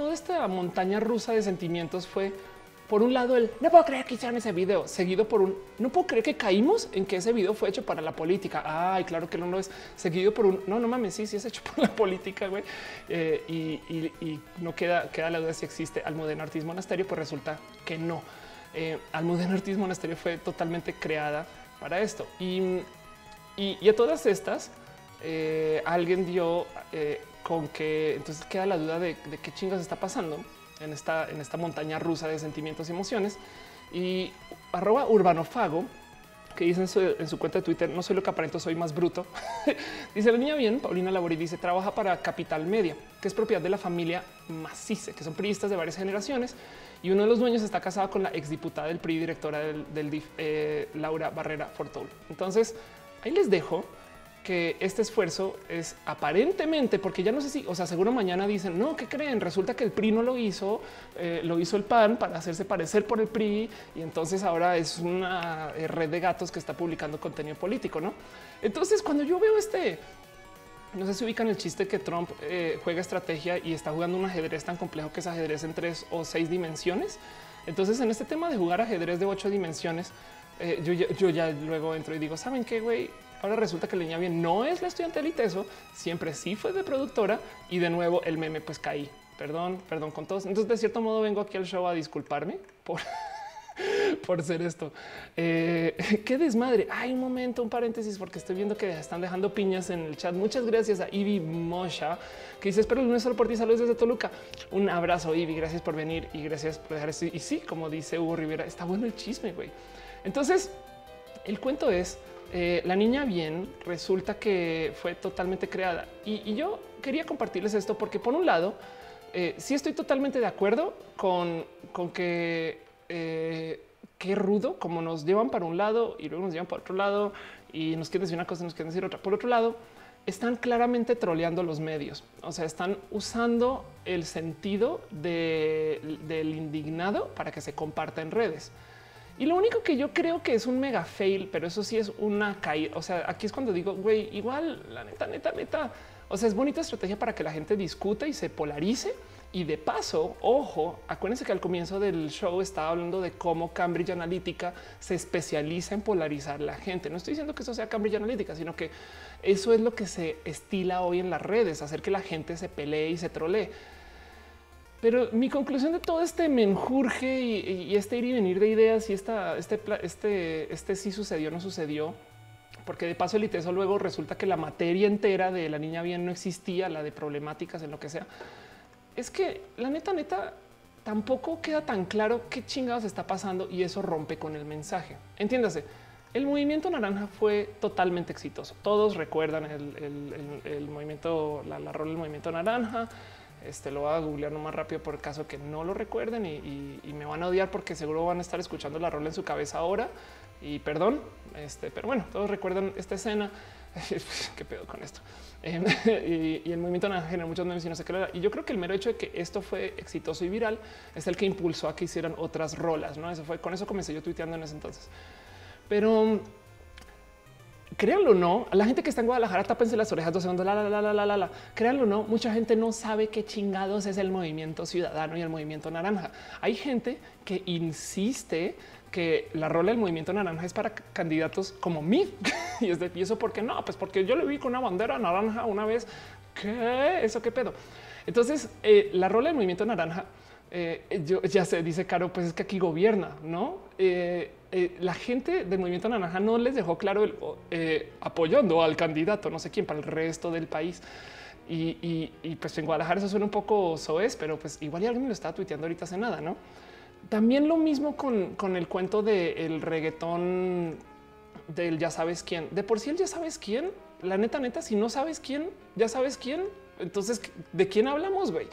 toda 0.00 0.14
esta 0.14 0.48
montaña 0.48 0.98
rusa 0.98 1.34
de 1.34 1.42
sentimientos 1.42 2.06
fue 2.06 2.32
por 2.88 3.02
un 3.02 3.12
lado 3.12 3.36
el 3.36 3.50
no 3.60 3.68
puedo 3.68 3.84
creer 3.84 4.06
que 4.06 4.14
hicieron 4.14 4.34
ese 4.38 4.50
video, 4.50 4.88
seguido 4.88 5.28
por 5.28 5.42
un 5.42 5.54
no 5.78 5.90
puedo 5.90 6.06
creer 6.06 6.24
que 6.24 6.38
caímos 6.38 6.88
en 6.92 7.04
que 7.04 7.16
ese 7.16 7.34
video 7.34 7.52
fue 7.52 7.68
hecho 7.68 7.84
para 7.84 8.00
la 8.00 8.12
política. 8.12 8.62
Ay, 8.64 9.04
claro 9.04 9.28
que 9.28 9.36
no 9.36 9.46
lo 9.46 9.58
es, 9.58 9.70
seguido 9.96 10.32
por 10.32 10.46
un 10.46 10.62
no, 10.66 10.78
no 10.78 10.88
mames, 10.88 11.12
sí, 11.12 11.26
sí 11.26 11.36
es 11.36 11.44
hecho 11.44 11.60
por 11.74 11.84
la 11.84 11.94
política, 11.94 12.46
güey. 12.46 12.64
Eh, 13.10 13.44
y, 13.46 14.40
no 14.62 14.74
queda, 14.74 15.10
queda 15.10 15.28
la 15.28 15.38
duda 15.38 15.52
si 15.52 15.66
existe 15.66 16.02
Almudena 16.02 16.44
Ortiz 16.44 16.64
Monasterio, 16.64 17.06
pues 17.06 17.18
resulta 17.18 17.58
que 17.84 17.98
no. 17.98 18.22
Eh, 18.72 18.96
Almudena 19.12 19.52
Ortiz 19.52 19.76
Monasterio 19.76 20.16
fue 20.16 20.38
totalmente 20.38 20.94
creada 20.94 21.46
para 21.78 22.00
esto. 22.00 22.26
Y, 22.38 22.80
y 23.58 23.86
a 23.86 23.94
todas 23.94 24.24
estas, 24.24 24.70
eh, 25.22 25.82
alguien 25.84 26.24
dio 26.24 26.66
eh, 26.92 27.20
con 27.42 27.68
que 27.68 28.14
entonces 28.16 28.44
queda 28.46 28.66
la 28.66 28.78
duda 28.78 28.98
de, 28.98 29.16
qué 29.42 29.52
chingas 29.52 29.80
está 29.80 29.96
pasando 29.96 30.38
en 30.80 30.92
esta, 30.92 31.28
en 31.30 31.40
esta 31.40 31.56
montaña 31.56 31.98
rusa 31.98 32.28
de 32.28 32.38
sentimientos 32.38 32.88
y 32.88 32.92
emociones. 32.92 33.38
Y 33.92 34.32
arroba 34.72 35.06
urbanofago, 35.08 35.84
que 36.54 36.64
dice 36.64 36.80
en 36.80 37.28
su, 37.28 37.38
cuenta 37.38 37.58
de 37.58 37.64
Twitter, 37.64 37.88
no 37.88 38.02
soy 38.02 38.16
lo 38.16 38.22
que 38.22 38.30
aparento, 38.30 38.58
soy 38.58 38.74
más 38.74 38.94
bruto. 38.94 39.26
dice 40.14 40.32
la 40.32 40.38
niña 40.38 40.54
bien, 40.54 40.80
Paulina 40.80 41.10
Labori 41.10 41.36
dice, 41.36 41.56
trabaja 41.56 41.94
para 41.94 42.20
Capital 42.20 42.66
Media, 42.66 42.96
que 43.20 43.28
es 43.28 43.34
propiedad 43.34 43.62
de 43.62 43.70
la 43.70 43.78
familia 43.78 44.22
Macice, 44.48 45.12
que 45.12 45.24
son 45.24 45.34
priistas 45.34 45.70
de 45.70 45.76
varias 45.76 45.96
generaciones. 45.96 46.54
Y 47.02 47.10
uno 47.10 47.22
de 47.22 47.28
los 47.28 47.38
dueños 47.38 47.62
está 47.62 47.80
casado 47.80 48.10
con 48.10 48.22
la 48.22 48.30
exdiputada 48.30 48.88
del 48.88 48.98
PRI, 48.98 49.18
directora 49.20 49.58
del, 49.58 50.22
eh, 50.36 50.88
Laura 50.94 51.30
Barrera 51.30 51.66
Fortol. 51.66 52.08
Entonces, 52.28 52.74
ahí 53.24 53.30
les 53.30 53.48
dejo 53.48 53.84
que 54.44 54.76
este 54.80 55.02
esfuerzo 55.02 55.58
es 55.68 55.96
aparentemente, 56.06 56.98
porque 56.98 57.22
ya 57.22 57.32
no 57.32 57.40
sé 57.40 57.50
si, 57.50 57.64
o 57.66 57.74
sea, 57.74 57.86
seguro 57.86 58.10
mañana 58.10 58.46
dicen, 58.46 58.78
no, 58.78 58.96
¿qué 58.96 59.06
creen? 59.06 59.40
Resulta 59.40 59.74
que 59.74 59.84
el 59.84 59.90
PRI 59.90 60.12
no 60.12 60.22
lo 60.22 60.36
hizo, 60.36 60.80
eh, 61.16 61.40
lo 61.44 61.58
hizo 61.58 61.76
el 61.76 61.84
PAN 61.84 62.16
para 62.16 62.38
hacerse 62.38 62.64
parecer 62.64 63.06
por 63.06 63.20
el 63.20 63.28
PRI 63.28 63.68
y 63.94 64.00
entonces 64.00 64.42
ahora 64.42 64.76
es 64.76 64.98
una 64.98 65.72
eh, 65.76 65.86
red 65.86 66.08
de 66.08 66.20
gatos 66.20 66.50
que 66.50 66.58
está 66.58 66.72
publicando 66.72 67.20
contenido 67.20 67.56
político, 67.56 68.00
¿no? 68.00 68.14
Entonces, 68.62 69.02
cuando 69.02 69.24
yo 69.24 69.38
veo 69.38 69.58
este, 69.58 69.98
no 70.94 71.06
sé 71.06 71.14
si 71.14 71.24
ubican 71.24 71.46
el 71.48 71.56
chiste 71.56 71.86
que 71.86 71.98
Trump 71.98 72.30
eh, 72.42 72.78
juega 72.82 73.00
estrategia 73.00 73.58
y 73.58 73.74
está 73.74 73.92
jugando 73.92 74.16
un 74.16 74.24
ajedrez 74.24 74.64
tan 74.64 74.76
complejo 74.76 75.12
que 75.12 75.20
es 75.20 75.26
ajedrez 75.26 75.64
en 75.64 75.74
tres 75.74 76.06
o 76.10 76.24
seis 76.24 76.48
dimensiones. 76.48 77.18
Entonces, 77.66 78.00
en 78.00 78.10
este 78.10 78.24
tema 78.24 78.48
de 78.48 78.56
jugar 78.56 78.80
ajedrez 78.80 79.20
de 79.20 79.26
ocho 79.26 79.50
dimensiones, 79.50 80.12
yo, 80.82 80.92
yo, 80.92 81.30
ya 81.30 81.50
luego 81.50 81.94
entro 81.94 82.14
y 82.14 82.18
digo, 82.18 82.36
¿saben 82.36 82.64
qué, 82.64 82.80
güey? 82.80 83.08
Ahora 83.42 83.56
resulta 83.56 83.88
que 83.88 83.96
Leña 83.96 84.18
Bien 84.18 84.42
no 84.42 84.64
es 84.64 84.82
la 84.82 84.88
estudiante 84.88 85.20
del 85.20 85.30
ITESO, 85.30 85.66
siempre 85.94 86.34
sí 86.34 86.56
fue 86.56 86.72
de 86.72 86.84
productora 86.84 87.40
y 87.70 87.78
de 87.78 87.90
nuevo 87.90 88.22
el 88.22 88.38
meme 88.38 88.60
pues 88.60 88.78
caí. 88.78 89.08
Perdón, 89.38 89.78
perdón 89.88 90.10
con 90.10 90.26
todos. 90.26 90.44
Entonces 90.44 90.68
de 90.68 90.76
cierto 90.76 91.00
modo 91.00 91.22
vengo 91.22 91.40
aquí 91.40 91.56
al 91.56 91.64
show 91.64 91.86
a 91.86 91.94
disculparme 91.94 92.58
por, 92.84 93.00
por 94.26 94.42
ser 94.42 94.60
esto. 94.60 94.92
Eh, 95.34 96.22
qué 96.26 96.36
desmadre. 96.36 96.86
Hay 96.90 97.14
un 97.14 97.20
momento, 97.20 97.62
un 97.62 97.70
paréntesis, 97.70 98.18
porque 98.18 98.38
estoy 98.38 98.56
viendo 98.56 98.76
que 98.76 98.90
están 98.90 99.22
dejando 99.22 99.54
piñas 99.54 99.88
en 99.88 100.00
el 100.00 100.18
chat. 100.18 100.34
Muchas 100.34 100.66
gracias 100.66 101.00
a 101.00 101.08
Ivy 101.10 101.40
Mosha, 101.40 102.18
que 102.60 102.68
dice 102.68 102.82
espero 102.82 103.00
el 103.00 103.06
lunes 103.06 103.22
solo 103.22 103.34
por 103.34 103.48
ti. 103.48 103.56
Saludos 103.56 103.80
desde 103.80 103.94
Toluca. 103.94 104.30
Un 104.72 104.90
abrazo, 104.90 105.34
Ivy. 105.34 105.56
Gracias 105.56 105.80
por 105.80 105.96
venir 105.96 106.28
y 106.34 106.42
gracias 106.42 106.78
por 106.78 106.96
dejar 106.96 107.08
esto. 107.08 107.24
Y 107.24 107.38
sí, 107.38 107.60
como 107.60 107.88
dice 107.88 108.18
Hugo 108.18 108.36
Rivera, 108.36 108.66
está 108.66 108.84
bueno 108.84 109.06
el 109.06 109.16
chisme, 109.16 109.52
güey. 109.52 109.70
Entonces, 110.22 110.70
el 111.46 111.58
cuento 111.58 111.90
es 111.90 112.18
eh, 112.52 112.82
la 112.84 112.96
niña 112.96 113.24
bien 113.24 113.68
resulta 113.84 114.38
que 114.38 114.92
fue 115.00 115.14
totalmente 115.14 115.68
creada. 115.68 116.06
Y, 116.24 116.54
yo 116.54 116.80
quería 117.00 117.24
compartirles 117.24 117.74
esto 117.74 117.96
porque 117.96 118.18
por 118.18 118.34
un 118.34 118.44
lado, 118.44 118.74
eh, 119.32 119.54
sí 119.58 119.74
estoy 119.74 119.92
totalmente 119.92 120.40
de 120.40 120.46
acuerdo 120.46 120.94
con, 121.16 121.64
con 121.92 122.10
que 122.10 122.82
eh, 123.08 123.80
qué 124.18 124.34
rudo, 124.34 124.78
como 124.78 125.00
nos 125.00 125.24
llevan 125.24 125.50
para 125.50 125.64
un 125.64 125.76
lado 125.76 126.16
y 126.18 126.28
luego 126.28 126.44
nos 126.44 126.52
llevan 126.52 126.66
para 126.66 126.82
otro 126.82 126.94
lado 126.94 127.32
y 127.72 127.96
nos 127.96 128.10
quieren 128.10 128.22
decir 128.22 128.36
una 128.36 128.46
cosa, 128.46 128.64
nos 128.64 128.74
quieren 128.74 128.90
decir 128.90 129.04
otra. 129.04 129.20
Por 129.20 129.32
otro 129.32 129.48
lado, 129.48 129.76
están 130.26 130.56
claramente 130.56 131.16
troleando 131.16 131.62
los 131.62 131.80
medios. 131.80 132.24
O 132.42 132.52
sea, 132.52 132.64
están 132.64 132.98
usando 133.10 133.84
el 134.04 134.24
sentido 134.24 135.00
del 135.10 136.54
indignado 136.54 137.28
para 137.28 137.52
que 137.52 137.60
se 137.60 137.74
comparta 137.74 138.22
en 138.22 138.30
redes. 138.30 138.72
Y 139.40 139.46
lo 139.46 139.56
único 139.56 139.82
que 139.82 139.96
yo 139.96 140.12
creo 140.12 140.42
que 140.42 140.52
es 140.52 140.66
un 140.66 140.78
mega 140.78 141.02
fail, 141.02 141.48
pero 141.50 141.66
eso 141.66 141.82
sí 141.82 141.96
es 141.96 142.12
una 142.18 142.60
caída. 142.60 142.94
O 142.94 143.00
sea, 143.00 143.24
aquí 143.26 143.46
es 143.46 143.52
cuando 143.52 143.72
digo, 143.72 143.94
güey, 143.94 144.28
igual 144.36 144.84
la 144.92 145.02
neta, 145.02 145.26
neta, 145.26 145.50
neta. 145.52 145.90
O 146.28 146.36
sea, 146.36 146.46
es 146.46 146.54
bonita 146.54 146.82
estrategia 146.82 147.18
para 147.18 147.34
que 147.34 147.42
la 147.42 147.50
gente 147.50 147.74
discuta 147.74 148.28
y 148.28 148.34
se 148.34 148.50
polarice. 148.50 149.14
Y 149.50 149.64
de 149.64 149.78
paso, 149.78 150.36
ojo, 150.42 151.00
acuérdense 151.08 151.46
que 151.46 151.52
al 151.52 151.60
comienzo 151.60 151.98
del 151.98 152.28
show 152.28 152.60
estaba 152.60 152.90
hablando 152.90 153.22
de 153.22 153.30
cómo 153.32 153.72
Cambridge 153.72 154.10
Analytica 154.10 154.74
se 154.98 155.14
especializa 155.14 155.94
en 155.94 156.02
polarizar 156.02 156.60
la 156.60 156.74
gente. 156.74 157.08
No 157.08 157.16
estoy 157.16 157.32
diciendo 157.32 157.54
que 157.54 157.62
eso 157.62 157.72
sea 157.72 157.88
Cambridge 157.88 158.16
Analytica, 158.16 158.54
sino 158.54 158.76
que 158.76 158.90
eso 159.42 159.72
es 159.72 159.80
lo 159.80 159.94
que 159.94 160.06
se 160.06 160.36
estila 160.44 161.00
hoy 161.00 161.18
en 161.18 161.30
las 161.30 161.40
redes, 161.40 161.80
hacer 161.80 162.02
que 162.02 162.10
la 162.10 162.20
gente 162.20 162.58
se 162.58 162.68
pelee 162.68 163.08
y 163.08 163.16
se 163.16 163.30
trolee. 163.30 163.70
Pero 165.00 165.30
mi 165.32 165.48
conclusión 165.48 165.92
de 165.92 165.98
todo 166.00 166.20
este 166.20 166.48
menjurje 166.48 167.40
y, 167.40 167.96
este 167.96 168.18
ir 168.18 168.24
y 168.24 168.32
venir 168.32 168.60
de 168.60 168.68
ideas 168.68 169.08
y 169.08 169.14
esta, 169.14 169.56
este, 169.56 169.80
este, 170.02 170.72
este 170.72 170.94
sí 170.94 171.10
sucedió, 171.10 171.50
no 171.50 171.58
sucedió, 171.58 172.14
porque 172.84 173.06
de 173.06 173.14
paso 173.14 173.38
el 173.38 173.44
ITESO 173.44 173.72
luego 173.72 173.98
resulta 173.98 174.36
que 174.36 174.46
la 174.46 174.56
materia 174.56 175.06
entera 175.06 175.50
de 175.50 175.70
la 175.70 175.78
niña 175.78 176.02
bien 176.02 176.26
no 176.26 176.32
existía, 176.32 176.90
la 176.90 177.02
de 177.02 177.12
problemáticas 177.12 177.82
en 177.82 177.90
lo 177.90 177.98
que 177.98 178.10
sea. 178.10 178.26
Es 179.16 179.30
que 179.30 179.62
la 179.78 179.88
neta, 179.88 180.12
neta, 180.12 180.52
tampoco 181.02 181.62
queda 181.62 181.80
tan 181.80 182.04
claro 182.04 182.42
qué 182.50 182.64
chingados 182.66 183.04
está 183.04 183.26
pasando 183.26 183.70
y 183.70 183.82
eso 183.82 184.02
rompe 184.02 184.38
con 184.38 184.54
el 184.54 184.66
mensaje. 184.66 185.16
Entiéndase, 185.38 185.84
el 186.34 186.46
movimiento 186.46 186.90
naranja 186.90 187.26
fue 187.26 187.70
totalmente 187.80 188.32
exitoso. 188.32 188.74
Todos 188.82 189.16
recuerdan 189.16 189.64
el, 189.64 190.88
movimiento, 190.88 191.64
la, 191.66 191.78
la 191.78 191.90
del 191.90 192.16
movimiento 192.16 192.52
naranja. 192.52 193.08
Este 193.64 193.90
lo 193.90 194.00
voy 194.00 194.12
a 194.12 194.18
googlear 194.18 194.52
más 194.52 194.74
rápido 194.74 195.02
por 195.02 195.18
caso 195.20 195.46
que 195.46 195.58
no 195.58 195.84
lo 195.84 195.94
recuerden 195.94 196.46
y, 196.46 197.12
me 197.12 197.24
van 197.24 197.42
a 197.42 197.48
odiar 197.48 197.70
porque 197.70 197.94
seguro 197.94 198.24
van 198.24 198.38
a 198.38 198.40
estar 198.40 198.58
escuchando 198.58 198.98
la 198.98 199.10
rola 199.10 199.28
en 199.28 199.34
su 199.34 199.44
cabeza 199.44 199.78
ahora. 199.78 200.08
Y 200.62 200.78
perdón, 200.78 201.20
este, 201.56 201.90
pero 201.90 202.06
bueno, 202.06 202.26
todos 202.32 202.48
recuerdan 202.48 202.92
esta 202.96 203.14
escena. 203.14 203.50
qué 204.56 204.64
pedo 204.64 204.86
con 204.86 205.02
esto. 205.02 205.20
Em, 205.62 205.84
y, 206.06 206.70
el 206.70 206.78
movimiento 206.78 207.10
generó 207.28 207.48
muchos 207.48 207.66
memes 207.66 207.84
y 207.84 207.88
no 207.88 207.94
sé 207.94 208.04
qué. 208.04 208.28
Y 208.34 208.40
yo 208.40 208.50
creo 208.50 208.64
que 208.64 208.72
el 208.72 208.78
mero 208.78 208.94
hecho 208.94 209.10
de 209.10 209.16
que 209.16 209.30
esto 209.34 209.60
fue 209.62 209.94
exitoso 209.96 210.44
y 210.44 210.48
viral 210.48 210.78
es 211.14 211.26
el 211.26 211.36
que 211.36 211.46
impulsó 211.46 211.88
a 211.88 211.96
que 211.96 212.04
hicieran 212.04 212.34
otras 212.38 212.78
rolas. 212.78 213.18
No, 213.18 213.30
eso 213.30 213.44
fue 213.44 213.60
con 213.60 213.74
eso 213.74 213.86
comencé 213.86 214.14
yo 214.14 214.22
tuiteando 214.22 214.56
en 214.56 214.62
ese 214.62 214.74
entonces. 214.74 215.08
Pero 215.88 216.40
créanlo 218.00 218.30
o 218.30 218.34
no, 218.34 218.66
la 218.72 218.86
gente 218.86 219.02
que 219.02 219.10
está 219.10 219.20
en 219.20 219.26
Guadalajara, 219.26 219.62
tápense 219.62 219.94
las 219.94 220.10
orejas 220.10 220.32
dos 220.32 220.42
segundos, 220.42 220.64
la, 220.64 220.74
la, 220.74 220.88
la, 220.88 221.12
la, 221.12 221.26
la, 221.26 221.36
la, 221.36 221.50
créanlo 221.74 222.04
o 222.04 222.06
no, 222.06 222.22
mucha 222.22 222.50
gente 222.50 222.74
no 222.74 222.92
sabe 222.92 223.28
qué 223.28 223.44
chingados 223.44 224.06
es 224.06 224.16
el 224.16 224.30
movimiento 224.30 224.86
ciudadano 224.86 225.36
y 225.36 225.42
el 225.42 225.50
movimiento 225.50 225.90
naranja. 225.90 226.30
Hay 226.62 226.76
gente 226.76 227.18
que 227.44 227.62
insiste 227.66 228.74
que 229.10 229.50
la 229.52 229.68
rola 229.68 229.90
del 229.90 230.00
movimiento 230.00 230.32
naranja 230.32 230.64
es 230.64 230.72
para 230.72 230.94
candidatos 230.94 231.72
como 231.72 232.00
mí. 232.00 232.32
y 232.80 232.88
es 232.88 232.98
de 232.98 233.10
y 233.14 233.20
eso 233.20 233.38
porque 233.38 233.60
no, 233.60 233.84
pues 233.84 233.98
porque 233.98 234.24
yo 234.24 234.34
le 234.34 234.46
vi 234.46 234.56
con 234.56 234.68
una 234.68 234.80
bandera 234.80 235.18
naranja 235.18 235.66
una 235.66 235.84
vez. 235.84 236.06
¿Qué? 236.54 237.22
¿Eso 237.22 237.42
qué 237.42 237.52
pedo? 237.52 237.74
Entonces, 238.26 238.70
eh, 238.82 239.10
la 239.12 239.28
rola 239.28 239.50
del 239.50 239.56
movimiento 239.56 239.84
naranja, 239.84 240.24
eh, 240.70 241.22
yo 241.26 241.42
ya 241.42 241.64
se 241.64 241.82
dice 241.82 242.06
Caro, 242.06 242.32
pues 242.32 242.46
es 242.46 242.52
que 242.52 242.62
aquí 242.62 242.78
gobierna, 242.78 243.36
¿no? 243.42 243.78
Eh, 243.98 244.52
eh, 244.70 244.96
la 245.00 245.14
gente 245.14 245.64
del 245.64 245.80
movimiento 245.80 246.08
naranja 246.08 246.38
no 246.38 246.58
les 246.58 246.76
dejó 246.76 246.96
claro 246.96 247.24
el, 247.24 248.06
apoyando 248.20 248.82
al 248.82 248.96
candidato, 248.96 249.50
no 249.50 249.58
sé 249.58 249.70
quién, 249.70 249.84
para 249.84 249.98
el 249.98 250.04
resto 250.04 250.50
del 250.50 250.66
país. 250.68 251.02
Y, 251.68 252.56
pues 252.60 252.76
en 252.78 252.86
Guadalajara 252.86 253.18
eso 253.20 253.28
suena 253.28 253.44
un 253.44 253.50
poco 253.50 253.96
soez, 253.96 254.34
pero 254.34 254.58
pues 254.58 254.78
igual 254.80 255.06
alguien 255.06 255.26
lo 255.26 255.32
estaba 255.32 255.54
tuiteando 255.54 255.86
ahorita 255.86 256.04
hace 256.04 256.18
nada, 256.18 256.40
¿no? 256.40 256.56
También 257.28 257.68
lo 257.68 257.76
mismo 257.76 258.16
con, 258.16 258.76
el 258.76 258.88
cuento 258.88 259.22
del 259.22 259.80
reggaetón 259.80 260.96
del 261.68 261.98
ya 261.98 262.10
sabes 262.10 262.42
quién. 262.42 262.68
De 262.72 262.82
por 262.82 262.98
sí 262.98 263.10
el 263.10 263.16
ya 263.16 263.28
sabes 263.28 263.58
quién, 263.58 263.90
la 264.22 264.36
neta, 264.36 264.58
neta, 264.58 264.82
si 264.82 264.96
no 264.96 265.08
sabes 265.08 265.38
quién, 265.38 265.70
ya 265.94 266.08
sabes 266.08 266.36
quién. 266.36 266.64
Entonces, 266.98 267.40
¿de 267.72 267.88
quién 267.88 268.08
hablamos, 268.08 268.50
güey? 268.50 268.66